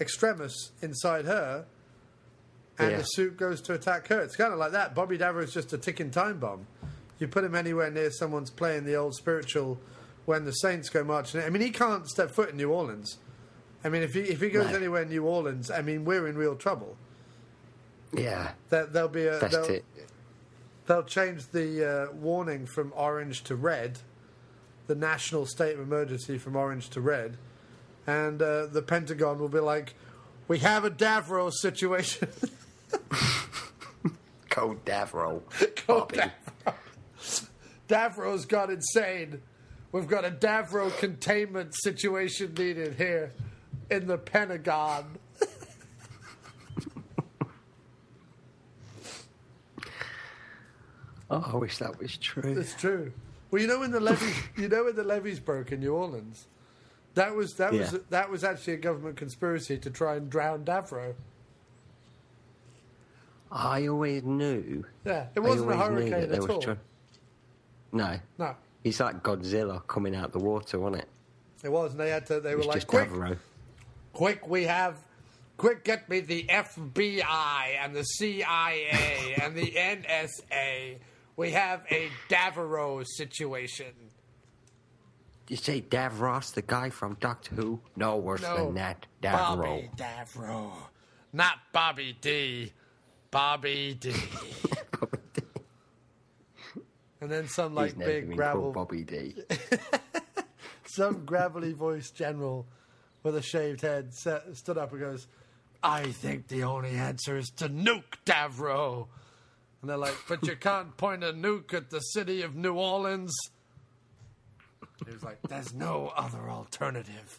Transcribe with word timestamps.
extremis 0.00 0.70
inside 0.82 1.24
her, 1.24 1.66
and 2.78 2.90
Yeah. 2.92 2.96
the 2.98 3.02
suit 3.04 3.36
goes 3.36 3.60
to 3.62 3.74
attack 3.74 4.08
her. 4.08 4.20
It's 4.20 4.36
kind 4.36 4.52
of 4.52 4.58
like 4.58 4.72
that. 4.72 4.94
Bobby 4.94 5.18
Davro's 5.18 5.52
just 5.52 5.72
a 5.72 5.78
ticking 5.78 6.10
time 6.10 6.38
bomb. 6.38 6.66
You 7.18 7.28
put 7.28 7.44
him 7.44 7.54
anywhere 7.54 7.90
near 7.90 8.10
someone's 8.10 8.50
playing 8.50 8.84
the 8.84 8.94
old 8.96 9.14
spiritual 9.14 9.78
when 10.26 10.44
the 10.44 10.52
Saints 10.52 10.88
go 10.88 11.04
marching. 11.04 11.40
in. 11.40 11.46
I 11.46 11.50
mean, 11.50 11.62
he 11.62 11.70
can't 11.70 12.08
step 12.08 12.30
foot 12.32 12.50
in 12.50 12.56
New 12.56 12.70
Orleans. 12.70 13.18
I 13.84 13.88
mean, 13.88 14.02
if 14.02 14.14
he 14.14 14.20
if 14.20 14.40
he 14.40 14.48
goes 14.48 14.70
No. 14.70 14.76
anywhere 14.76 15.02
in 15.02 15.08
New 15.10 15.24
Orleans, 15.24 15.70
I 15.70 15.82
mean, 15.82 16.04
we're 16.04 16.26
in 16.26 16.36
real 16.36 16.56
trouble. 16.56 16.96
Yeah, 18.12 18.52
There, 18.70 18.86
there'll 18.86 19.08
be 19.08 19.26
a 19.26 19.38
there'll, 19.40 19.66
it. 19.66 19.84
They'll 20.86 21.02
change 21.04 21.48
the 21.48 22.08
uh, 22.10 22.12
warning 22.12 22.66
from 22.66 22.92
orange 22.94 23.44
to 23.44 23.56
red, 23.56 23.98
the 24.86 24.94
national 24.94 25.46
state 25.46 25.74
of 25.74 25.80
emergency 25.80 26.38
from 26.38 26.56
orange 26.56 26.90
to 26.90 27.00
red, 27.00 27.36
and 28.06 28.40
uh, 28.42 28.66
the 28.66 28.82
Pentagon 28.82 29.38
will 29.38 29.48
be 29.48 29.60
like, 29.60 29.94
"We 30.48 30.58
have 30.58 30.84
a 30.84 30.90
Davro 31.04 31.52
situation." 31.52 32.28
Cold 34.50 34.84
Davro. 34.84 35.42
Bobby. 35.86 36.18
Davro. 36.18 36.74
Davro's 37.88 38.46
gone 38.46 38.70
insane. 38.70 39.42
We've 39.92 40.06
got 40.06 40.24
a 40.24 40.30
Davro 40.30 40.96
containment 40.98 41.74
situation 41.82 42.54
needed 42.54 42.94
here 42.94 43.32
in 43.90 44.06
the 44.06 44.18
Pentagon. 44.18 45.18
Oh, 51.30 51.50
I 51.54 51.56
wish 51.56 51.78
that 51.78 51.98
was 51.98 52.16
true. 52.16 52.56
It's 52.58 52.74
true. 52.74 53.12
Well, 53.50 53.62
you 53.62 53.68
know 53.68 53.80
when 53.80 53.90
the 53.92 54.00
levees, 54.00 54.34
you 54.56 54.68
know 54.68 54.84
when 54.84 54.96
the 54.96 55.04
levees 55.04 55.40
broke 55.40 55.72
in 55.72 55.80
New 55.80 55.94
Orleans, 55.94 56.46
that 57.14 57.34
was 57.34 57.54
that 57.54 57.72
was 57.72 57.92
that 58.10 58.30
was 58.30 58.44
actually 58.44 58.74
a 58.74 58.78
government 58.78 59.16
conspiracy 59.16 59.78
to 59.78 59.90
try 59.90 60.16
and 60.16 60.28
drown 60.28 60.64
Davro. 60.64 61.14
I 63.50 63.86
always 63.86 64.24
knew. 64.24 64.84
Yeah, 65.04 65.26
it 65.34 65.40
wasn't 65.40 65.70
a 65.70 65.76
hurricane 65.76 66.32
at 66.32 66.38
all. 66.50 66.76
No, 67.92 68.18
No, 68.38 68.56
he's 68.82 68.98
like 68.98 69.22
Godzilla 69.22 69.86
coming 69.86 70.16
out 70.16 70.32
the 70.32 70.40
water, 70.40 70.80
wasn't 70.80 71.02
it? 71.02 71.08
it 71.62 71.70
was, 71.70 71.92
and 71.92 72.00
they 72.00 72.10
had 72.10 72.26
to. 72.26 72.40
They 72.40 72.50
It 72.52 72.58
were 72.58 72.64
like, 72.64 72.86
"Quick, 72.86 73.08
Davro. 73.10 73.38
quick, 74.12 74.48
we 74.48 74.64
have." 74.64 74.96
Quick, 75.56 75.84
get 75.84 76.08
me 76.08 76.18
the 76.18 76.46
FBI 76.48 77.76
and 77.80 77.94
the 77.94 78.02
CIA 78.02 79.36
and 79.40 79.54
the 79.54 79.70
NSA. 79.70 80.96
We 81.36 81.50
have 81.52 81.82
a 81.90 82.10
Davro 82.28 83.04
situation. 83.06 83.92
You 85.48 85.56
say 85.56 85.82
Davros, 85.82 86.54
the 86.54 86.62
guy 86.62 86.90
from 86.90 87.16
Doctor 87.20 87.54
Who? 87.54 87.80
No 87.96 88.16
worse 88.16 88.42
No, 88.42 88.56
than 88.56 88.74
that. 88.74 89.06
Davro. 89.22 89.56
Bobby 89.56 89.90
Davro, 89.96 90.72
not 91.32 91.58
Bobby 91.72 92.16
D. 92.20 92.72
Bobby 93.30 93.94
D. 94.00 94.14
and 97.20 97.30
then 97.30 97.48
some 97.48 97.74
like 97.74 97.98
big 97.98 98.34
gravel, 98.36 98.72
Bobby 98.72 99.02
D. 99.02 99.34
some 100.86 101.26
gravelly 101.26 101.72
voiced 101.72 102.14
general 102.14 102.66
with 103.22 103.36
a 103.36 103.42
shaved 103.42 103.80
head 103.82 104.14
sa 104.14 104.38
stood 104.54 104.78
up 104.78 104.92
and 104.92 105.00
goes, 105.00 105.26
"I 105.82 106.04
think 106.04 106.48
the 106.48 106.62
only 106.62 106.90
answer 106.90 107.36
is 107.36 107.50
to 107.56 107.68
nuke 107.68 108.16
Davro." 108.24 109.08
And 109.84 109.90
they're 109.90 109.98
like, 109.98 110.16
"But 110.26 110.46
you 110.46 110.56
can't 110.56 110.96
point 110.96 111.22
a 111.22 111.34
nuke 111.34 111.74
at 111.74 111.90
the 111.90 112.00
city 112.00 112.40
of 112.40 112.54
New 112.56 112.72
Orleans." 112.72 113.36
He 115.04 115.12
was 115.12 115.22
like, 115.22 115.42
"There's 115.46 115.74
no 115.74 116.08
other 116.16 116.48
alternative. 116.48 117.38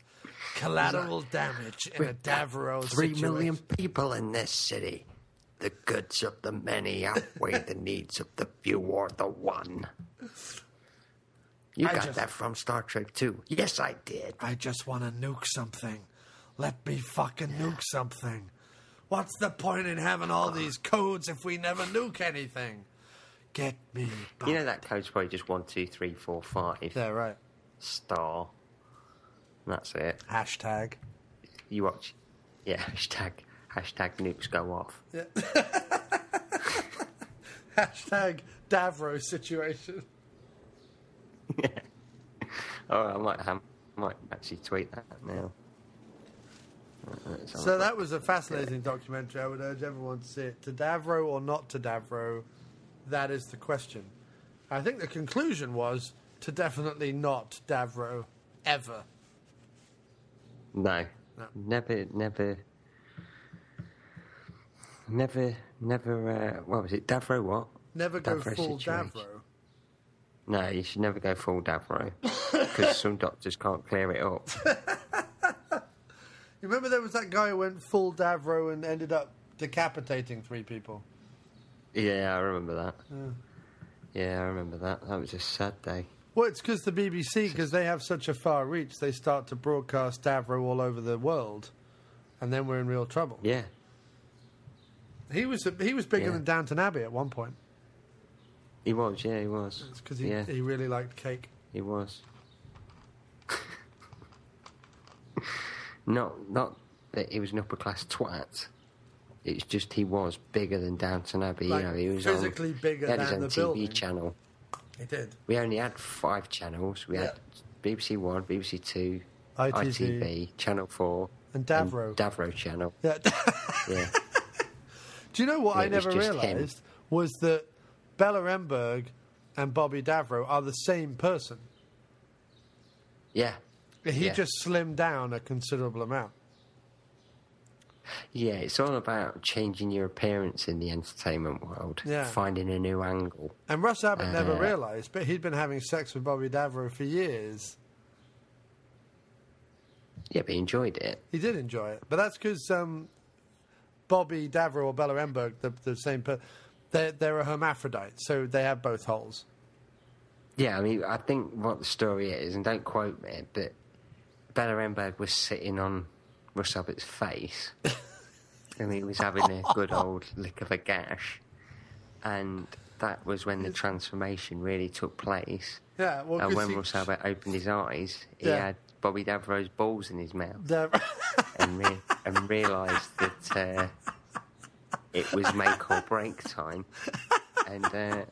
Collateral 0.54 1.22
damage 1.24 1.88
in 1.96 2.04
a 2.04 2.14
Davro 2.14 2.84
Three 2.84 3.16
situation." 3.16 3.22
million 3.22 3.58
people 3.58 4.14
in 4.14 4.32
this 4.32 4.52
city. 4.52 5.08
The 5.58 5.72
goods 5.72 6.22
of 6.22 6.40
the 6.44 6.52
many 6.52 7.04
outweigh 7.08 7.64
the 7.64 7.74
needs 7.74 8.20
of 8.20 8.28
the 8.36 8.48
few 8.62 8.78
or 8.80 9.10
the 9.10 9.26
one. 9.26 9.90
You 11.76 11.88
I 11.88 11.94
got 11.96 12.04
just- 12.06 12.16
that 12.20 12.30
from 12.30 12.54
Star 12.54 12.84
Trek 12.84 13.12
too. 13.16 13.42
Yes, 13.48 13.80
I 13.80 13.96
did. 14.06 14.36
I 14.40 14.54
just 14.54 14.86
want 14.86 15.04
to 15.04 15.10
nuke 15.10 15.46
something. 15.48 16.06
Let 16.60 16.86
me 16.86 17.00
fucking 17.00 17.54
nuke 17.54 17.82
something. 17.90 18.52
What's 19.10 19.38
the 19.38 19.50
point 19.50 19.88
in 19.88 19.98
having 19.98 20.32
all 20.32 20.52
these 20.52 20.78
codes 20.78 21.30
if 21.30 21.46
we 21.46 21.58
never 21.58 21.84
nuke 21.84 22.22
anything? 22.22 22.86
Get 23.54 23.76
me. 23.94 24.08
Back. 24.40 24.50
You 24.50 24.56
know 24.56 24.66
that 24.66 24.82
code's 24.82 25.10
probably 25.10 25.30
just 25.30 25.48
one, 25.48 25.64
two, 25.64 25.88
three, 25.88 26.14
four, 26.14 26.42
five. 26.42 26.78
Yeah, 26.96 27.08
right. 27.08 27.38
Star. 27.80 28.50
And 29.66 29.74
that's 29.74 29.94
it. 29.96 30.22
Hashtag. 30.30 30.94
You 31.70 31.84
watch. 31.84 32.16
Yeah, 32.66 32.78
hashtag 32.78 33.32
hashtag 33.76 34.18
nukes 34.18 34.50
go 34.50 34.72
off. 34.72 35.02
Yeah. 35.14 35.24
hashtag 37.78 38.40
Davro 38.70 39.22
situation. 39.22 40.04
Yeah. 41.62 41.68
Oh, 42.90 43.04
I 43.04 43.18
might 43.18 43.40
have, 43.42 43.62
might 43.96 44.16
actually 44.32 44.58
tweet 44.58 44.92
that 44.94 45.06
now. 45.26 45.52
So 47.46 47.78
that 47.78 47.96
was 47.96 48.12
a 48.12 48.20
fascinating 48.20 48.82
documentary. 48.82 49.42
I 49.42 49.48
would 49.48 49.62
urge 49.62 49.84
everyone 49.84 50.20
to 50.20 50.28
see 50.28 50.42
it. 50.42 50.62
To 50.64 50.72
Davro 50.72 51.26
or 51.26 51.42
not 51.42 51.70
to 51.70 51.80
Davro, 51.80 52.44
that 53.08 53.32
is 53.32 53.48
the 53.48 53.58
question. 53.58 54.04
I 54.70 54.82
think 54.82 55.00
the 55.00 55.08
conclusion 55.08 55.74
was 55.74 56.14
to 56.42 56.52
definitely 56.52 57.12
not 57.12 57.60
Davro 57.68 58.26
ever. 58.66 59.04
No. 60.74 61.06
No. 61.38 61.46
Never, 61.54 62.06
never, 62.14 62.58
never, 65.08 65.56
never. 65.82 66.30
Uh, 66.30 66.64
what 66.66 66.84
was 66.84 66.94
it? 66.94 67.08
Davro 67.08 67.44
what? 67.44 67.68
Never 67.94 68.20
go 68.20 68.36
Davro 68.36 68.56
full 68.56 68.80
situation. 68.80 69.12
Davro. 69.12 69.42
No, 70.48 70.70
you 70.70 70.84
should 70.84 71.02
never 71.02 71.20
go 71.20 71.34
full 71.36 71.62
Davro 71.62 72.12
because 72.22 72.98
some 72.98 73.18
doctors 73.18 73.56
can't 73.56 73.88
clear 73.88 74.12
it 74.12 74.22
up. 74.24 74.48
You 76.62 76.68
remember 76.68 76.90
there 76.90 77.02
was 77.02 77.12
that 77.14 77.30
guy 77.30 77.50
who 77.50 77.58
went 77.58 77.82
full 77.82 78.14
Davro 78.14 78.74
and 78.74 78.84
ended 78.86 79.12
up 79.12 79.32
decapitating 79.58 80.42
three 80.42 80.64
people? 80.64 81.04
Yeah, 81.94 82.36
I 82.36 82.40
remember 82.40 82.76
that. 82.76 82.96
Yeah, 84.14 84.40
I 84.40 84.44
remember 84.44 84.78
that. 84.78 85.08
That 85.08 85.20
was 85.20 85.34
a 85.34 85.40
sad 85.40 85.82
day. 85.82 86.06
Well, 86.34 86.48
it's 86.48 86.60
because 86.62 86.82
the 86.82 86.92
BBC, 86.92 87.50
because 87.50 87.72
they 87.72 87.86
have 87.86 88.02
such 88.04 88.28
a 88.28 88.34
far 88.34 88.66
reach, 88.66 89.00
they 89.00 89.12
start 89.12 89.48
to 89.48 89.56
broadcast 89.56 90.24
Davro 90.24 90.62
all 90.64 90.82
over 90.82 91.00
the 91.00 91.18
world, 91.18 91.70
and 92.42 92.52
then 92.52 92.68
we're 92.68 92.80
in 92.80 92.88
real 92.88 93.06
trouble. 93.06 93.40
Yeah, 93.42 93.62
He 95.32 95.46
was 95.46 95.68
he 95.80 95.94
was 95.94 96.06
bigger 96.06 96.26
Yeah. 96.26 96.32
than 96.32 96.44
Downton 96.44 96.80
Abbey 96.80 97.04
at 97.04 97.12
one 97.12 97.30
point. 97.30 97.54
he 98.84 98.94
was. 98.94 99.24
Yeah, 99.24 99.40
he 99.40 99.48
was. 99.48 99.86
It's 99.90 100.02
because 100.02 100.20
he, 100.20 100.30
yeah, 100.30 100.44
he 100.46 100.60
really 100.62 100.88
liked 100.88 101.16
cake. 101.16 101.50
he 101.72 101.82
was. 101.82 102.22
Not, 106.06 106.50
not 106.50 106.78
that 107.14 107.32
he 107.32 107.40
was 107.40 107.52
an 107.52 107.60
upper 107.60 107.76
class 107.76 108.06
twat. 108.06 108.68
It's 109.44 109.64
just 109.64 109.94
he 109.94 110.04
was 110.04 110.38
bigger 110.52 110.80
than 110.80 110.96
Downton 110.96 111.44
Abbey. 111.44 111.68
Like, 111.68 111.84
you 111.84 111.88
know, 111.90 111.96
he 111.96 112.10
was 112.10 112.24
physically 112.24 112.70
on, 112.72 112.80
bigger 112.82 113.06
he 113.06 113.12
had 113.12 113.20
his 113.22 113.30
than 113.30 113.40
the 113.42 113.48
TV 113.48 113.56
building. 113.56 113.88
channel. 113.90 114.36
He 114.98 115.06
did. 115.06 115.36
We 115.48 115.58
only 115.58 115.78
had 115.78 115.98
five 116.00 116.50
channels. 116.50 117.08
We 117.08 117.18
had 117.18 117.34
BBC 117.84 118.18
One, 118.18 118.44
BBC 118.44 118.84
Two, 118.84 119.22
ITV. 119.58 119.74
ITV, 120.22 120.50
Channel 120.58 120.88
Four, 120.88 121.30
And 121.54 121.66
Davro. 121.66 122.08
and 122.08 122.18
Davro 122.18 122.54
channel. 122.54 122.94
Yeah. 123.04 123.18
Yeah, 123.88 124.10
Do 125.34 125.44
you 125.44 125.48
know 125.48 125.60
what 125.60 125.76
Yeah, 125.76 125.82
I 125.84 125.88
never 125.90 126.10
realised 126.10 126.82
was 127.12 127.32
that 127.42 127.66
Bella 128.18 128.40
Emberg 128.42 129.06
and 129.56 129.72
Bobby 129.76 130.02
Davro 130.02 130.44
are 130.50 130.64
the 130.64 130.72
same 130.72 131.14
person. 131.14 131.60
yeah, 133.34 133.54
He 134.06 134.28
Yeah. 134.28 134.34
just 134.34 134.52
slimmed 134.64 134.96
down 134.96 135.34
a 135.34 135.40
considerable 135.40 136.02
amount. 136.02 136.32
yeah. 138.32 138.54
It's 138.54 138.80
all 138.80 138.96
about 138.96 139.42
changing 139.42 139.90
your 139.92 140.06
appearance 140.06 140.68
in 140.68 140.78
the 140.80 140.92
entertainment 140.92 141.66
world. 141.68 142.02
Yeah. 142.06 142.24
finding 142.26 142.70
a 142.70 142.78
new 142.80 143.02
angle. 143.02 143.56
And 143.68 143.82
Russ 143.82 144.04
Abbott 144.04 144.32
never 144.32 144.54
Uh, 144.54 144.60
realised, 144.60 145.12
but 145.12 145.24
he'd 145.24 145.42
been 145.42 145.54
having 145.54 145.80
sex 145.82 146.14
with 146.14 146.24
Bobby 146.24 146.48
Davro 146.50 146.92
for 146.92 147.04
years. 147.04 147.78
Yeah, 150.30 150.42
but 150.42 150.52
he 150.52 150.58
enjoyed 150.60 150.98
it. 150.98 151.24
He 151.32 151.40
did 151.40 151.56
enjoy 151.56 151.92
it, 151.92 152.04
but 152.10 152.16
that's 152.18 152.38
because 152.38 152.70
um, 152.72 153.08
Bobby 154.08 154.50
Davro 154.50 154.86
or 154.86 154.94
Bella 154.94 155.16
Emberg, 155.16 155.54
the, 155.62 155.72
the 155.84 155.96
same 155.96 156.22
person, 156.22 156.42
they're, 156.92 157.12
they're 157.12 157.40
a 157.40 157.46
hermaphrodite, 157.46 158.14
so 158.18 158.46
they 158.46 158.64
have 158.64 158.82
both 158.82 159.06
holes. 159.06 159.46
Yeah, 160.58 160.78
I 160.78 160.82
mean, 160.82 161.04
I 161.04 161.18
think 161.18 161.52
what 161.54 161.80
the 161.80 161.86
story 161.86 162.32
is, 162.32 162.56
and 162.56 162.64
don't 162.64 162.84
quote 162.84 163.22
me, 163.22 163.44
but 163.54 163.74
Bella 164.56 164.74
Emberg 164.82 165.20
was 165.20 165.32
sitting 165.34 165.78
on 165.80 166.08
Russ 166.56 166.76
Abbott's 166.76 167.04
face, 167.04 167.74
and 168.80 168.92
he 168.92 169.04
was 169.04 169.20
having 169.20 169.44
a 169.52 169.62
good 169.76 169.92
old 169.92 170.26
lick 170.36 170.62
of 170.62 170.72
a 170.72 170.78
gash, 170.78 171.40
and 172.24 172.66
that 173.00 173.24
was 173.26 173.46
when 173.46 173.62
the 173.64 173.72
transformation 173.72 174.62
really 174.62 174.90
took 174.90 175.18
place. 175.18 175.80
Yeah, 176.00 176.24
well, 176.24 176.40
and 176.42 176.56
when 176.56 176.70
he- 176.70 176.76
Russ 176.76 176.96
Abbott 176.96 177.20
opened 177.24 177.54
his 177.54 177.68
eyes, 177.68 178.26
he 178.38 178.48
Yeah. 178.48 178.66
had 178.68 178.76
Bobby 179.02 179.24
Davro's 179.24 179.68
balls 179.70 180.10
in 180.10 180.18
his 180.18 180.34
mouth, 180.34 180.66
Dav- 180.66 180.94
and 181.60 181.78
re- 181.78 182.02
and 182.26 182.50
realised 182.50 183.10
that 183.20 183.58
uh, 184.34 184.40
it 185.14 185.32
was 185.34 185.54
make 185.54 185.92
or 185.92 186.02
break 186.08 186.42
time, 186.44 186.86
and. 187.68 187.86
Uh, 187.86 188.26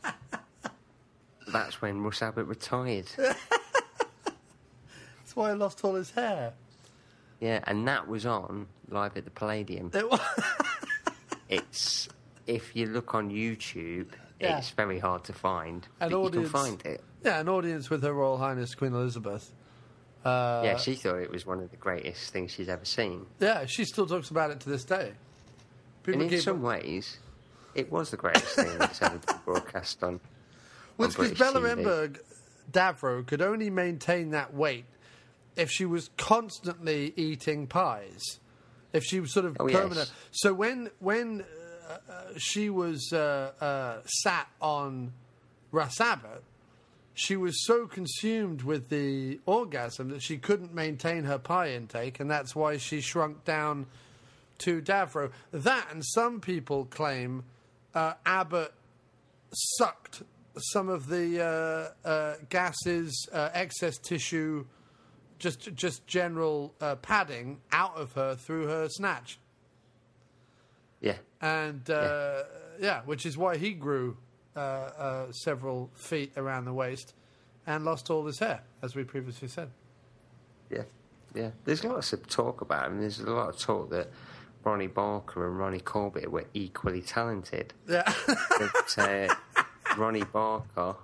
that's 1.51 1.81
when 1.81 2.01
Russ 2.01 2.21
Abbott 2.21 2.45
retired. 2.47 3.05
that's 5.33 5.35
why 5.47 5.51
he 5.51 5.57
lost 5.57 5.83
all 5.83 5.95
his 5.95 6.11
hair. 6.11 6.53
Yeah, 7.39 7.59
and 7.65 7.87
that 7.87 8.07
was 8.07 8.25
on 8.25 8.67
live 8.89 9.17
at 9.17 9.25
the 9.25 9.31
Palladium. 9.31 9.89
It 9.93 10.09
wa- 10.09 10.19
It's 11.49 12.07
if 12.47 12.75
you 12.75 12.85
look 12.87 13.13
on 13.15 13.29
YouTube, 13.31 14.07
Yeah. 14.39 14.57
it's 14.59 14.69
very 14.71 14.99
hard 14.99 15.23
to 15.25 15.33
find, 15.33 15.87
An 15.99 16.13
audience- 16.13 16.35
you 16.35 16.41
can 16.41 16.49
find 16.49 16.85
it. 16.85 17.03
yeah, 17.23 17.39
an 17.39 17.49
audience 17.49 17.89
with 17.89 18.03
Her 18.03 18.13
Royal 18.13 18.37
Highness 18.37 18.75
Queen 18.75 18.93
Elizabeth. 18.93 19.51
Uh, 20.25 20.61
yeah, 20.63 20.77
she 20.77 20.93
thought 20.95 21.17
it 21.17 21.29
was 21.31 21.45
one 21.45 21.59
of 21.59 21.69
the 21.71 21.77
greatest 21.77 22.31
things 22.31 22.51
she's 22.51 22.69
ever 22.69 22.85
seen. 22.85 23.25
Yeah, 23.39 23.65
she 23.65 23.85
still 23.85 24.05
talks 24.07 24.29
about 24.29 24.51
it 24.51 24.59
to 24.61 24.69
this 24.69 24.83
day. 24.85 25.11
People 26.03 26.21
and 26.21 26.31
in 26.33 26.41
some 26.41 26.61
ways, 26.61 27.17
it 27.75 27.91
was 27.91 28.11
the 28.11 28.17
greatest 28.17 28.45
thing 28.55 28.77
that's 28.77 29.01
ever 29.01 29.17
been 29.17 29.35
broadcast 29.45 30.01
on. 30.03 30.19
Well, 30.97 31.07
on 31.07 31.09
it's 31.09 31.15
because 31.15 31.37
Bella 31.53 31.59
TV. 31.67 31.83
Emberg, 31.83 32.19
Davro, 32.71 33.25
could 33.25 33.41
only 33.41 33.69
maintain 33.69 34.29
that 34.31 34.53
weight 34.53 34.85
if 35.55 35.69
she 35.69 35.85
was 35.85 36.09
constantly 36.17 37.13
eating 37.15 37.67
pies. 37.67 38.39
If 38.91 39.03
she 39.03 39.19
was 39.19 39.33
sort 39.33 39.45
of 39.45 39.57
Oh, 39.59 39.67
yes. 39.67 39.79
permanent. 39.81 40.11
So 40.31 40.53
when 40.53 40.89
when 40.99 41.43
uh, 41.89 41.93
uh, 41.93 42.21
she 42.37 42.69
was 42.69 43.11
uh, 43.11 43.51
uh, 43.59 44.01
sat 44.05 44.47
on 44.61 45.13
Russ 45.71 45.99
Abbott, 45.99 46.43
she 47.15 47.35
was 47.35 47.65
so 47.65 47.87
consumed 47.87 48.61
with 48.63 48.89
the 48.89 49.39
orgasm 49.45 50.09
that 50.09 50.21
she 50.21 50.37
couldn't 50.37 50.73
maintain 50.73 51.23
her 51.25 51.37
pie 51.39 51.71
intake, 51.71 52.19
and 52.19 52.29
that's 52.29 52.55
why 52.55 52.77
she 52.77 53.01
shrunk 53.01 53.43
down 53.45 53.85
to 54.59 54.81
Davro. 54.81 55.31
That, 55.51 55.87
and 55.91 56.03
some 56.05 56.39
people 56.39 56.85
claim 56.85 57.43
uh, 57.95 58.13
Abbott 58.25 58.73
sucked 59.77 60.23
some 60.57 60.89
of 60.89 61.07
the 61.07 61.93
uh, 62.05 62.07
uh, 62.07 62.35
gases, 62.49 63.27
uh, 63.33 63.49
excess 63.53 63.97
tissue, 63.97 64.65
just 65.43 65.73
just 65.75 66.07
general 66.07 66.73
uh, 66.81 66.95
padding 66.95 67.59
out 67.71 67.95
of 67.97 68.13
her 68.13 68.33
through 68.35 68.67
her 68.67 68.87
snatch, 68.89 69.37
Yeah, 71.01 71.17
and 71.41 71.87
uh, 71.89 72.43
yeah. 72.79 73.01
which 73.05 73.25
is 73.25 73.37
why 73.37 73.57
he 73.57 73.73
grew 73.73 74.15
uh, 74.55 74.59
uh, 74.59 75.31
several 75.31 75.89
feet 75.95 76.31
around 76.37 76.65
the 76.65 76.73
waist 76.73 77.13
and 77.67 77.83
lost 77.85 78.09
all 78.09 78.25
his 78.25 78.39
hair, 78.39 78.61
as 78.81 78.95
we 78.95 79.03
previously 79.03 79.47
said. 79.49 79.69
yeah, 80.71 80.83
yeah. 81.35 81.51
There's 81.65 81.83
lots 81.83 82.13
of 82.13 82.25
talk 82.27 82.61
about 82.61 82.87
him. 82.87 82.99
There's 83.01 83.19
a 83.19 83.29
lot 83.29 83.49
of 83.49 83.59
talk 83.59 83.89
that 83.91 84.09
Ronnie 84.63 84.87
Barker 84.87 85.45
and 85.47 85.59
Ronnie 85.59 85.79
Corbett 85.81 86.31
were 86.31 86.45
equally 86.53 87.01
talented. 87.01 87.73
Yeah, 87.87 88.03
that 88.27 89.29
uh, 89.57 89.63
Ronnie 89.97 90.23
Barker 90.23 90.95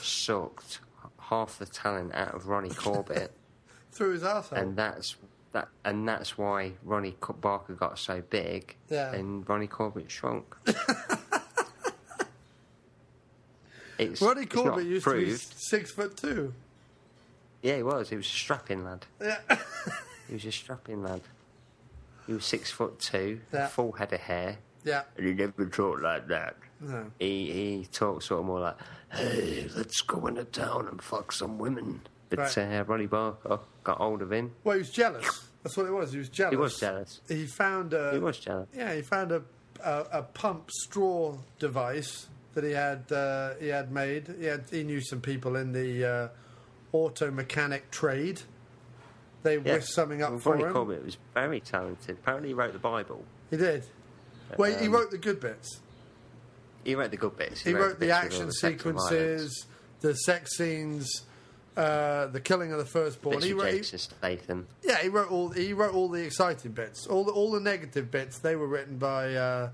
sucked 0.00 0.80
half 1.18 1.58
the 1.58 1.66
talent 1.66 2.14
out 2.14 2.34
of 2.34 2.48
Ronnie 2.48 2.70
Corbett, 2.70 3.32
through 3.92 4.12
his 4.12 4.22
arsehole. 4.22 4.52
and 4.52 4.76
that's 4.76 5.16
that, 5.52 5.68
and 5.84 6.06
that's 6.08 6.38
why 6.38 6.72
Ronnie 6.84 7.16
Barker 7.40 7.74
got 7.74 7.98
so 7.98 8.22
big, 8.30 8.76
Yeah. 8.88 9.12
and 9.12 9.48
Ronnie 9.48 9.66
Corbett 9.66 10.10
shrunk. 10.10 10.54
it's, 13.98 14.22
Ronnie 14.22 14.46
Corbett 14.46 14.86
used 14.86 15.04
to 15.06 15.14
be 15.14 15.34
six 15.34 15.90
foot 15.90 16.16
two. 16.16 16.54
Yeah, 17.62 17.76
he 17.76 17.82
was. 17.82 18.08
He 18.08 18.16
was 18.16 18.26
a 18.26 18.30
strapping 18.30 18.84
lad. 18.84 19.06
Yeah. 19.20 19.38
He 20.28 20.34
was 20.34 20.44
a 20.44 20.52
strapping 20.52 21.02
lad. 21.02 21.22
He 22.28 22.32
was 22.34 22.44
six 22.44 22.70
foot 22.70 23.00
two, 23.00 23.40
Yeah. 23.52 23.66
full 23.66 23.90
head 23.90 24.12
of 24.12 24.20
hair, 24.20 24.58
Yeah. 24.84 25.02
and 25.16 25.26
he 25.26 25.34
never 25.34 25.66
talked 25.66 26.02
like 26.02 26.28
that. 26.28 26.54
No. 26.78 27.10
He 27.18 27.50
he 27.52 27.88
talks 27.90 28.26
sort 28.26 28.38
of 28.38 28.46
more 28.46 28.60
like, 28.60 28.76
"Hey, 29.12 29.68
let's 29.74 30.00
go 30.02 30.28
into 30.28 30.44
town 30.44 30.86
and 30.86 31.02
fuck 31.02 31.32
some 31.32 31.58
women." 31.58 32.02
But 32.30 32.38
Right. 32.38 32.58
uh, 32.58 32.84
Ronnie 32.86 33.06
Barker 33.06 33.58
got 33.84 33.98
hold 33.98 34.22
of 34.22 34.32
him. 34.32 34.52
Well, 34.64 34.76
he 34.76 34.80
was 34.80 34.90
jealous. 34.90 35.48
That's 35.62 35.76
what 35.76 35.86
it 35.86 35.90
was. 35.92 36.12
He 36.12 36.18
was 36.18 36.28
jealous. 36.30 36.52
He 36.52 36.56
was 36.56 36.78
jealous. 36.80 37.20
He 37.28 37.46
found 37.46 37.92
a. 37.92 38.12
He 38.12 38.18
was 38.18 38.38
jealous. 38.38 38.68
Yeah, 38.74 38.94
he 38.94 39.02
found 39.02 39.32
a 39.32 39.42
a, 39.84 40.04
a 40.12 40.22
pump 40.22 40.70
straw 40.70 41.36
device 41.58 42.28
that 42.54 42.64
he 42.64 42.70
had 42.72 43.10
uh, 43.12 43.54
he 43.60 43.68
had 43.68 43.90
made. 43.92 44.34
He 44.38 44.46
had 44.46 44.64
he 44.70 44.84
knew 44.84 45.00
some 45.00 45.20
people 45.20 45.56
in 45.56 45.72
the 45.72 46.04
uh, 46.04 46.28
auto 46.92 47.30
mechanic 47.30 47.90
trade. 47.90 48.42
They 49.42 49.56
Yeah. 49.56 49.74
whisked 49.74 49.92
something 49.92 50.22
up 50.22 50.30
Well, 50.30 50.38
for 50.38 50.52
Ronnie 50.52 50.64
him. 50.66 50.72
Corbett 50.72 51.04
was 51.04 51.16
very 51.34 51.60
talented. 51.60 52.16
Apparently, 52.22 52.48
he 52.50 52.54
wrote 52.54 52.72
the 52.72 52.78
Bible. 52.78 53.24
He 53.50 53.56
did. 53.56 53.84
Well, 54.56 54.78
he 54.78 54.86
Um, 54.86 54.92
wrote 54.92 55.10
the 55.10 55.18
good 55.18 55.40
bits. 55.40 55.80
He 56.84 56.94
wrote 56.94 57.10
the 57.10 57.16
good 57.16 57.36
bits. 57.36 57.60
He 57.62 57.72
wrote 57.74 57.98
the 57.98 58.06
bits 58.06 58.08
with 58.08 58.10
all 58.10 58.16
action 58.16 58.46
the 58.46 58.52
sequences, 58.52 59.66
the 60.00 60.14
sex 60.14 60.56
scenes, 60.56 61.08
uh, 61.80 62.26
the 62.26 62.40
killing 62.40 62.72
of 62.72 62.78
the 62.78 62.84
firstborn. 62.84 63.40
He 63.40 63.52
wrote, 63.52 63.72
he- 63.72 63.82
Statham. 63.82 64.66
Yeah, 64.82 64.98
he 64.98 65.08
wrote 65.08 65.30
all. 65.30 65.48
He 65.48 65.72
wrote 65.72 65.94
all 65.94 66.08
the 66.08 66.22
exciting 66.22 66.72
bits. 66.72 67.06
All 67.06 67.24
the 67.24 67.32
all 67.32 67.50
the 67.50 67.60
negative 67.60 68.10
bits. 68.10 68.38
They 68.38 68.56
were 68.56 68.66
written 68.66 68.98
by. 68.98 69.34
Uh, 69.34 69.70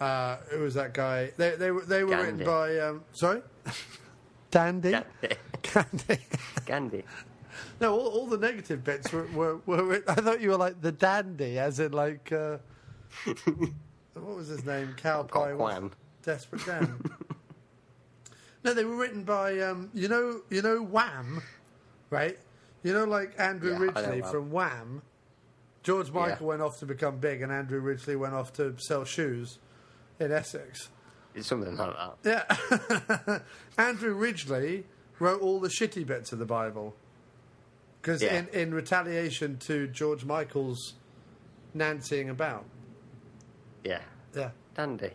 uh, 0.00 0.36
who 0.50 0.60
was 0.60 0.74
that 0.74 0.94
guy? 0.94 1.32
They 1.36 1.56
they 1.56 1.70
were 1.70 1.84
they 1.84 2.04
were 2.04 2.16
written 2.16 2.44
by. 2.44 2.78
Um, 2.78 3.04
sorry, 3.12 3.42
Dandy. 4.50 4.96
Gandhi. 5.74 6.18
Gandhi. 6.64 7.04
no, 7.80 7.92
all, 7.92 8.06
all 8.08 8.26
the 8.26 8.38
negative 8.38 8.84
bits 8.84 9.12
were, 9.12 9.26
were, 9.34 9.56
were 9.66 9.84
written. 9.84 10.08
I 10.08 10.14
thought 10.14 10.40
you 10.40 10.50
were 10.50 10.56
like 10.56 10.80
the 10.80 10.92
dandy, 10.92 11.58
as 11.58 11.80
in 11.80 11.92
like. 11.92 12.32
Uh, 12.32 12.58
what 14.14 14.36
was 14.36 14.48
his 14.48 14.64
name? 14.64 14.94
Cow 14.96 15.24
Pie. 15.24 15.88
Desperate 16.22 16.64
Dan. 16.64 17.00
No, 18.68 18.74
they 18.74 18.84
were 18.84 18.96
written 18.96 19.24
by 19.24 19.58
um, 19.60 19.90
you 19.94 20.08
know 20.08 20.42
you 20.50 20.60
know 20.62 20.82
Wham, 20.82 21.42
right? 22.10 22.38
You 22.82 22.92
know 22.92 23.04
like 23.04 23.32
Andrew 23.38 23.72
Yeah, 23.72 23.78
Ridgeley 23.78 24.22
from 24.30 24.50
Wham. 24.50 25.02
George 25.82 26.10
Michael 26.10 26.36
Yeah. 26.40 26.46
went 26.48 26.62
off 26.62 26.78
to 26.80 26.86
become 26.86 27.16
big, 27.18 27.40
and 27.40 27.50
Andrew 27.50 27.80
Ridgeley 27.80 28.14
went 28.16 28.34
off 28.34 28.52
to 28.54 28.74
sell 28.78 29.04
shoes 29.04 29.58
in 30.20 30.30
Essex. 30.32 30.90
It's 31.34 31.46
something 31.46 31.76
like 31.76 31.94
that. 32.22 32.42
Yeah, 33.28 33.38
Andrew 33.78 34.14
Ridgeley 34.14 34.84
wrote 35.18 35.40
all 35.40 35.60
the 35.60 35.68
shitty 35.68 36.06
bits 36.06 36.32
of 36.32 36.38
the 36.38 36.44
Bible 36.46 36.94
because 38.02 38.22
Yeah. 38.22 38.34
in, 38.38 38.48
in 38.48 38.74
retaliation 38.74 39.56
to 39.60 39.86
George 39.88 40.24
Michael's 40.24 40.94
nancying 41.74 42.28
about. 42.28 42.64
Yeah. 43.84 44.00
Yeah, 44.34 44.50
Dandy. 44.74 45.12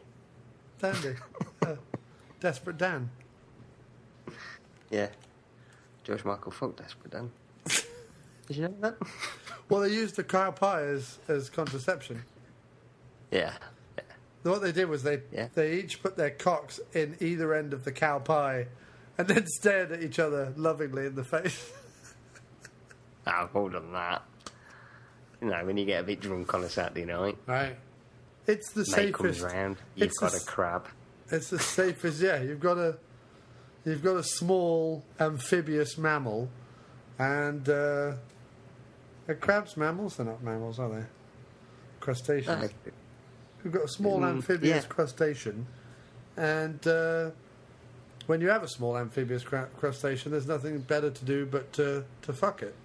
dandy, 0.79 1.15
Yeah. 1.61 1.75
desperate 2.39 2.77
Dan. 2.77 3.11
Yeah. 4.93 5.07
George 6.03 6.23
Michael 6.25 6.51
fucked 6.51 6.77
Desperate 6.77 7.11
Dan. 7.11 7.31
Did 8.47 8.57
you 8.57 8.61
know 8.63 8.75
that? 8.81 8.95
Well, 9.69 9.79
they 9.81 9.89
used 9.93 10.17
the 10.17 10.23
cow 10.25 10.51
pie 10.51 10.81
as, 10.83 11.17
as 11.29 11.49
contraception. 11.49 12.23
yeah. 13.31 13.53
yeah. 13.97 14.03
What 14.43 14.61
they 14.61 14.73
did 14.73 14.89
was 14.89 15.01
they 15.03 15.21
Yeah. 15.31 15.47
they 15.55 15.75
each 15.79 16.03
put 16.03 16.17
their 16.17 16.29
cocks 16.31 16.79
in 16.93 17.15
either 17.21 17.53
end 17.53 17.73
of 17.73 17.85
the 17.85 17.91
cow 17.93 18.19
pie, 18.19 18.67
and 19.17 19.27
then 19.27 19.47
stared 19.59 19.93
at 19.93 20.03
each 20.03 20.19
other 20.19 20.53
lovingly 20.57 21.05
in 21.05 21.15
the 21.15 21.23
face. 21.23 21.71
Ah, 23.25 23.43
I've 23.43 23.55
all 23.55 23.69
done 23.69 23.93
that. 23.93 24.21
You 25.41 25.47
know, 25.49 25.65
when 25.65 25.77
you 25.77 25.85
get 25.85 26.01
a 26.01 26.03
bit 26.03 26.19
drunk 26.19 26.53
on 26.53 26.61
a 26.65 26.69
Saturday 26.69 27.05
night, 27.05 27.37
Right. 27.47 27.77
It's 28.47 28.69
the 28.73 28.81
mate 28.97 29.13
comes 29.13 29.37
safest. 29.37 29.53
round, 29.55 29.77
you've 29.95 30.09
it's 30.09 30.19
got 30.19 30.31
the 30.31 30.37
a 30.37 30.39
s- 30.41 30.45
crab. 30.45 30.87
It's 31.31 31.49
the 31.49 31.59
safest. 31.59 32.19
Yeah, 32.21 32.41
you've 32.41 32.59
got 32.59 32.77
a 32.77 32.97
you've 33.86 34.03
got 34.03 34.15
a 34.17 34.23
small 34.23 35.03
amphibious 35.19 35.97
mammal, 35.97 36.49
and 37.19 37.67
uh, 37.69 38.13
are 39.27 39.36
crabs 39.39 39.77
mammals? 39.77 40.17
They're 40.17 40.25
not 40.25 40.43
mammals, 40.43 40.79
are 40.79 40.89
they? 40.89 41.05
Crustaceans. 41.99 42.61
No, 42.86 42.91
You've 43.63 43.73
got 43.73 43.84
a 43.86 43.88
small 43.89 44.19
Mm, 44.19 44.29
amphibious 44.29 44.84
yeah. 44.84 44.89
crustacean, 44.89 45.65
and 46.36 46.86
uh, 46.86 47.29
when 48.25 48.41
you 48.41 48.49
have 48.49 48.61
a 48.63 48.67
small 48.67 48.97
amphibious 48.97 49.43
cra- 49.43 49.69
crustacean, 49.77 50.31
there's 50.34 50.47
nothing 50.47 50.79
better 50.79 51.09
to 51.09 51.25
do 51.25 51.45
but 51.45 51.71
to, 51.73 52.03
to 52.23 52.34
fuck 52.34 52.61
it. 52.61 52.75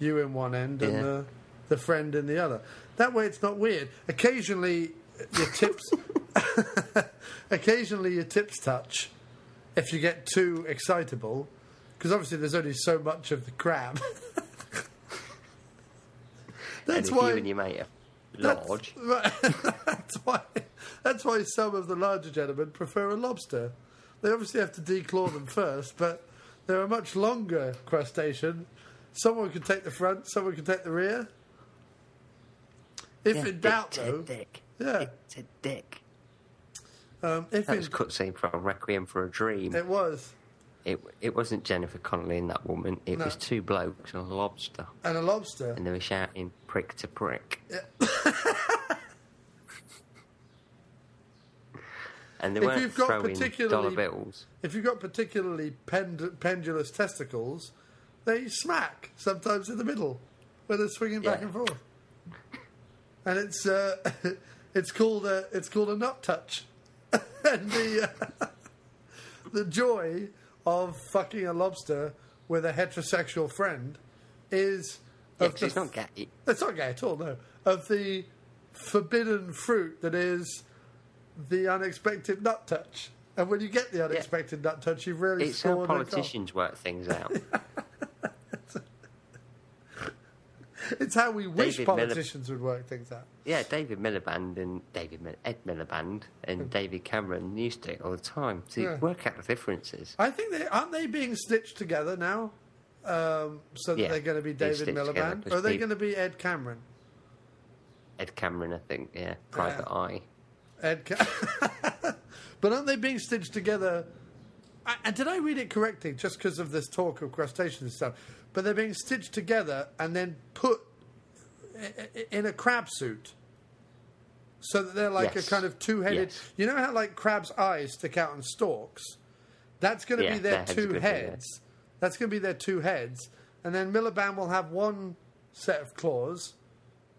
You 0.00 0.18
in 0.18 0.32
one 0.34 0.54
end 0.54 0.82
and 0.82 1.04
the, 1.04 1.24
the 1.68 1.76
friend 1.76 2.14
in 2.14 2.26
the 2.28 2.38
other. 2.42 2.60
That 2.96 3.12
way, 3.12 3.26
it's 3.26 3.42
not 3.42 3.58
weird. 3.58 3.88
Occasionally, 4.08 4.90
your 5.36 5.46
tips, 5.50 5.90
occasionally 7.50 8.14
your 8.14 8.24
tips 8.24 8.58
touch 8.60 9.10
if 9.78 9.92
you 9.92 10.00
get 10.00 10.26
too 10.26 10.64
excitable, 10.68 11.48
because 11.98 12.12
obviously 12.12 12.38
there's 12.38 12.54
only 12.54 12.72
so 12.74 12.98
much 12.98 13.30
of 13.32 13.44
the 13.44 13.50
crab. 13.52 14.00
That's 16.86 17.08
if 17.10 17.14
why 17.14 17.30
you 17.32 17.36
and 17.36 17.46
your 17.46 17.56
mate 17.56 17.82
that's- 18.38 18.68
large, 18.68 18.94
Right. 19.02 19.32
that's 19.84 20.16
why. 20.24 20.40
That's 21.02 21.24
why 21.24 21.42
some 21.42 21.74
of 21.74 21.86
the 21.86 21.96
larger 21.96 22.30
gentlemen 22.30 22.70
prefer 22.70 23.10
a 23.10 23.14
lobster. 23.16 23.72
They 24.22 24.30
obviously 24.30 24.60
have 24.60 24.72
to 24.72 24.80
declaw 24.80 25.32
them 25.32 25.46
first, 25.46 25.96
but 25.96 26.26
they're 26.66 26.82
a 26.82 26.88
much 26.88 27.14
longer 27.14 27.74
crustacean. 27.86 28.66
Someone 29.12 29.50
can 29.50 29.62
take 29.62 29.84
the 29.84 29.90
front, 29.90 30.28
someone 30.30 30.54
can 30.54 30.64
take 30.64 30.84
the 30.84 30.90
rear. 30.90 31.28
If 33.24 33.36
yeah, 33.36 33.46
in 33.46 33.60
doubt, 33.60 33.88
it's 33.88 33.98
a 33.98 34.02
though, 34.12 34.22
dick. 34.22 34.62
Yeah. 34.78 35.06
It's 35.26 35.36
a 35.36 35.44
dick. 35.62 36.00
Um, 37.22 37.46
if 37.50 37.66
That 37.66 37.72
in, 37.72 37.78
was 37.78 37.88
cutscene 37.88 38.36
from 38.36 38.62
Requiem 38.62 39.06
for 39.06 39.24
a 39.24 39.30
Dream. 39.30 39.74
it 39.74 39.86
was, 39.86 40.32
It 40.84 41.00
it 41.20 41.34
wasn't 41.34 41.64
Jennifer 41.64 41.98
Connelly 41.98 42.38
and 42.38 42.48
that 42.50 42.66
woman. 42.66 43.00
It 43.06 43.18
No. 43.18 43.24
was 43.26 43.36
two 43.36 43.60
blokes 43.62 44.12
and 44.14 44.22
a 44.22 44.34
lobster, 44.34 44.86
and 45.04 45.16
a 45.16 45.22
lobster. 45.22 45.72
and 45.72 45.86
they 45.86 45.90
were 45.90 46.00
shouting 46.00 46.52
prick 46.66 46.94
to 46.96 47.08
prick. 47.08 47.60
and 52.40 52.54
they 52.54 52.60
If 52.60 52.66
weren't 52.66 52.80
you've 52.82 52.94
got 52.94 53.06
throwing 53.08 53.34
particularly- 53.34 53.70
dollar 53.70 53.90
bills. 53.96 54.46
If 54.62 54.74
you've 54.74 54.84
got 54.84 55.00
particularly 55.00 55.72
pend- 55.86 56.38
pendulous 56.40 56.90
testicles, 56.90 57.72
they 58.24 58.48
smack 58.48 59.10
sometimes 59.16 59.68
in 59.68 59.78
the 59.78 59.84
middle 59.84 60.20
when 60.66 60.78
they're 60.78 60.88
swinging 60.88 61.20
back 61.22 61.38
Yeah. 61.38 61.44
and 61.46 61.52
forth. 61.52 61.78
And 63.24 63.38
it's 63.38 63.66
uh, 63.66 63.96
it's 64.74 64.92
called 64.92 65.26
a 65.26 65.46
it's 65.52 65.68
called 65.68 65.90
a 65.90 65.96
nut 65.96 66.22
touch, 66.22 66.64
and 67.44 67.70
the 67.70 68.10
uh, 68.40 68.46
the 69.52 69.64
joy 69.64 70.28
of 70.66 70.96
fucking 71.12 71.46
a 71.46 71.52
lobster 71.52 72.14
with 72.48 72.64
a 72.64 72.72
heterosexual 72.72 73.50
friend 73.50 73.98
is 74.50 74.98
Yeah, 75.40 75.48
the 75.48 75.66
it's 75.66 75.76
not 75.76 75.92
gay. 75.92 76.28
it's 76.46 76.60
not 76.60 76.76
gay 76.76 76.82
at 76.90 77.02
all, 77.02 77.16
no. 77.16 77.36
Of 77.64 77.88
the 77.88 78.24
forbidden 78.72 79.52
fruit 79.52 80.00
that 80.02 80.14
is 80.14 80.62
the 81.48 81.68
unexpected 81.68 82.42
nut 82.42 82.66
touch. 82.66 83.10
And 83.36 83.48
when 83.48 83.60
you 83.60 83.68
get 83.68 83.92
the 83.92 84.04
unexpected 84.04 84.62
nut 84.64 84.82
touch, 84.82 85.06
you've 85.06 85.20
really 85.20 85.46
It's 85.46 85.62
how 85.62 85.70
scored 85.70 85.84
a 85.84 85.86
goal. 85.88 85.96
politicians 86.04 86.54
work 86.54 86.76
things 86.76 87.08
out. 87.08 87.32
It's 91.00 91.14
how 91.14 91.30
we 91.30 91.46
wish 91.46 91.76
David 91.76 91.86
politicians 91.86 92.48
would 92.50 92.60
work 92.60 92.86
things 92.86 93.10
out. 93.12 93.26
yeah, 93.44 93.62
David 93.62 93.98
Miliband 93.98 94.56
and 94.58 94.80
David 94.92 95.22
Mil- 95.22 95.34
Ed 95.44 95.56
Miliband 95.66 96.22
and 96.44 96.70
David 96.70 97.04
Cameron 97.04 97.56
used 97.56 97.82
to 97.82 97.92
it 97.92 98.00
all 98.02 98.12
the 98.12 98.16
time 98.18 98.62
to 98.70 98.82
Yeah. 98.82 98.98
work 98.98 99.26
out 99.26 99.36
the 99.36 99.42
differences. 99.42 100.14
I 100.18 100.30
think 100.30 100.52
they 100.52 100.66
aren't 100.66 100.92
they 100.92 101.06
being 101.06 101.34
stitched 101.36 101.76
together 101.78 102.16
now, 102.16 102.52
um, 103.04 103.60
so 103.74 103.94
that 103.94 104.00
Yeah, 104.02 104.08
they're 104.08 104.20
going 104.20 104.36
to 104.38 104.42
be 104.42 104.52
David 104.52 104.88
Miliband, 104.94 105.50
or 105.50 105.56
are 105.56 105.60
they 105.60 105.76
going 105.76 105.90
to 105.90 105.96
be 105.96 106.16
Ed 106.16 106.38
Cameron? 106.38 106.78
Ed 108.18 108.34
Cameron, 108.34 108.72
I 108.72 108.78
think, 108.78 109.10
yeah, 109.14 109.34
Private 109.50 109.86
Yeah. 109.88 109.94
Eye. 109.96 110.22
Ed, 110.82 111.04
but 112.60 112.72
aren't 112.72 112.86
they 112.86 112.96
being 112.96 113.18
stitched 113.18 113.52
together? 113.52 114.06
I, 114.86 114.96
and 115.04 115.14
did 115.14 115.28
I 115.28 115.38
read 115.38 115.58
it 115.58 115.70
correctly? 115.70 116.12
Just 116.12 116.38
because 116.38 116.58
of 116.58 116.70
this 116.70 116.88
talk 116.88 117.20
of 117.22 117.30
crustaceans 117.32 117.82
and 117.82 117.92
stuff, 117.92 118.14
but 118.52 118.64
they're 118.64 118.74
being 118.74 118.94
stitched 118.94 119.32
together 119.32 119.88
and 119.98 120.14
then 120.16 120.36
put 120.54 120.80
in 122.30 122.46
a 122.46 122.52
crab 122.52 122.88
suit, 122.90 123.34
so 124.60 124.82
that 124.82 124.94
they're 124.94 125.10
like 125.10 125.34
Yes. 125.34 125.46
a 125.46 125.50
kind 125.50 125.64
of 125.64 125.78
two-headed. 125.78 126.28
Yes. 126.30 126.52
You 126.56 126.66
know 126.66 126.76
how 126.76 126.92
like 126.92 127.14
crabs' 127.14 127.52
eyes 127.52 127.92
stick 127.94 128.16
out 128.16 128.30
on 128.30 128.42
stalks? 128.42 129.02
That's 129.80 130.04
going 130.04 130.18
to 130.18 130.24
Yeah, 130.24 130.32
be 130.34 130.38
their 130.40 130.64
two 130.64 130.72
are 130.72 130.86
gonna 130.86 130.94
be 130.94 130.98
there. 131.00 131.30
heads. 131.30 131.60
That's 132.00 132.16
going 132.16 132.30
to 132.30 132.34
be 132.34 132.40
their 132.40 132.54
two 132.54 132.80
heads, 132.80 133.30
and 133.64 133.74
then 133.74 133.92
Miliband 133.92 134.36
will 134.36 134.48
have 134.48 134.70
one 134.72 135.16
set 135.52 135.80
of 135.80 135.94
claws, 135.94 136.54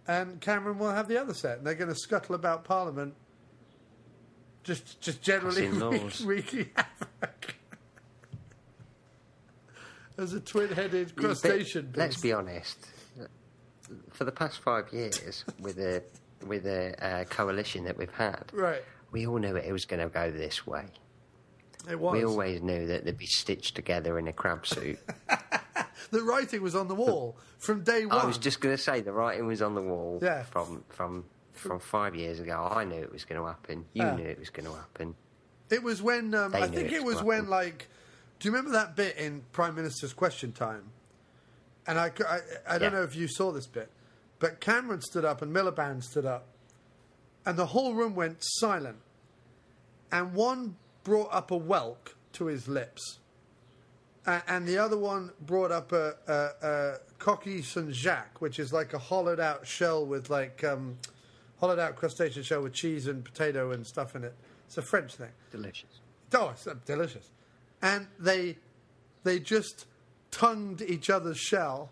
and 0.07 0.39
Cameron 0.41 0.77
will 0.79 0.91
have 0.91 1.07
the 1.07 1.17
other 1.17 1.33
set, 1.33 1.57
and 1.59 1.67
they're 1.67 1.73
going 1.75 1.89
to 1.89 1.95
scuttle 1.95 2.35
about 2.35 2.63
Parliament, 2.65 3.13
just 4.63 4.99
just 5.01 5.21
generally 5.21 5.67
wreaking 6.23 6.69
havoc. 6.75 7.55
As 10.19 10.33
a 10.33 10.39
twin-headed 10.41 11.13
But 11.15 11.23
crustacean. 11.23 11.93
Let's 11.95 12.19
be 12.19 12.33
honest. 12.33 12.77
For 14.11 14.25
the 14.25 14.31
past 14.31 14.59
five 14.59 14.91
years, 14.91 15.45
with 15.59 15.77
the 15.77 16.03
with 16.45 16.63
the 16.63 16.93
uh, 17.03 17.23
coalition 17.25 17.85
that 17.85 17.97
we've 17.97 18.13
had, 18.13 18.43
right. 18.53 18.83
we 19.11 19.25
all 19.25 19.37
knew 19.37 19.55
it 19.55 19.71
was 19.71 19.85
going 19.85 20.01
to 20.01 20.09
go 20.09 20.29
this 20.29 20.67
way. 20.67 20.85
It 21.89 21.99
was. 21.99 22.13
We 22.13 22.23
always 22.25 22.61
knew 22.61 22.85
that 22.87 23.05
they'd 23.05 23.17
be 23.17 23.25
stitched 23.25 23.75
together 23.75 24.19
in 24.19 24.27
a 24.27 24.33
crab 24.33 24.67
suit. 24.67 24.99
the 26.11 26.21
writing 26.21 26.61
was 26.61 26.75
on 26.75 26.87
the 26.87 26.95
wall 26.95 27.37
from 27.57 27.83
day 27.83 28.05
one. 28.05 28.17
I 28.17 28.25
was 28.25 28.37
just 28.37 28.59
going 28.61 28.75
to 28.75 28.81
say 28.81 29.01
the 29.01 29.13
writing 29.13 29.47
was 29.47 29.61
on 29.61 29.73
the 29.73 29.81
wall 29.81 30.19
Yeah. 30.21 30.43
from 30.43 30.83
from 30.89 31.25
from 31.53 31.79
five 31.79 32.15
years 32.15 32.39
ago. 32.39 32.69
I 32.71 32.83
knew 32.83 33.01
it 33.01 33.11
was 33.11 33.25
going 33.25 33.41
to 33.41 33.47
happen. 33.47 33.85
You 33.93 34.03
knew 34.11 34.25
it 34.25 34.39
was 34.39 34.49
going 34.49 34.65
to 34.67 34.73
happen. 34.73 35.15
It 35.69 35.81
was 35.81 36.01
when 36.01 36.35
um, 36.35 36.53
I 36.53 36.67
think 36.67 36.91
it 36.91 36.97
it 36.97 37.03
was 37.03 37.23
when 37.23 37.49
like. 37.49 37.87
Do 38.39 38.47
you 38.47 38.51
remember 38.55 38.71
that 38.71 38.95
bit 38.95 39.17
in 39.17 39.43
Prime 39.51 39.75
Minister's 39.75 40.13
Question 40.13 40.51
Time? 40.51 40.91
And 41.87 41.99
I—I 41.99 42.77
don't 42.77 42.93
Yeah. 42.93 42.99
know 42.99 43.03
if 43.03 43.15
you 43.15 43.27
saw 43.27 43.51
this 43.51 43.67
bit, 43.67 43.89
but 44.39 44.59
Cameron 44.61 45.01
stood 45.01 45.25
up 45.25 45.41
and 45.41 45.53
Miliband 45.53 46.03
stood 46.03 46.25
up, 46.25 46.45
and 47.45 47.57
the 47.57 47.67
whole 47.67 47.93
room 47.95 48.15
went 48.15 48.37
silent. 48.41 48.97
And 50.11 50.33
one 50.33 50.77
brought 51.03 51.29
up 51.31 51.51
a 51.51 51.59
whelk 51.59 52.15
to 52.33 52.45
his 52.45 52.67
lips, 52.67 53.19
a- 54.25 54.43
and 54.47 54.67
the 54.67 54.77
other 54.77 54.97
one 54.97 55.31
brought 55.41 55.71
up 55.71 55.91
a, 55.91 56.15
a, 56.27 56.67
a 56.67 56.97
coquille 57.17 57.63
Saint 57.63 57.93
Jacques, 57.93 58.39
which 58.41 58.59
is 58.59 58.71
like 58.71 58.93
a 58.93 58.99
hollowed 58.99 59.39
out 59.39 59.65
shell 59.67 60.05
with 60.05 60.29
like 60.29 60.63
um, 60.63 60.97
hollowed 61.59 61.79
out 61.79 61.95
crustacean 61.95 62.43
shell 62.43 62.61
with 62.61 62.73
cheese 62.73 63.07
and 63.07 63.23
potato 63.25 63.71
and 63.71 63.85
stuff 63.85 64.15
in 64.15 64.23
it. 64.23 64.33
It's 64.67 64.77
a 64.77 64.81
French 64.83 65.15
thing. 65.15 65.31
Delicious. 65.51 65.99
Oh, 66.33 66.49
it's 66.49 66.67
uh, 66.67 66.75
delicious 66.85 67.31
and 67.81 68.07
they 68.19 68.57
they 69.23 69.39
just 69.39 69.85
tongued 70.31 70.81
each 70.81 71.09
other's 71.09 71.37
shell. 71.39 71.91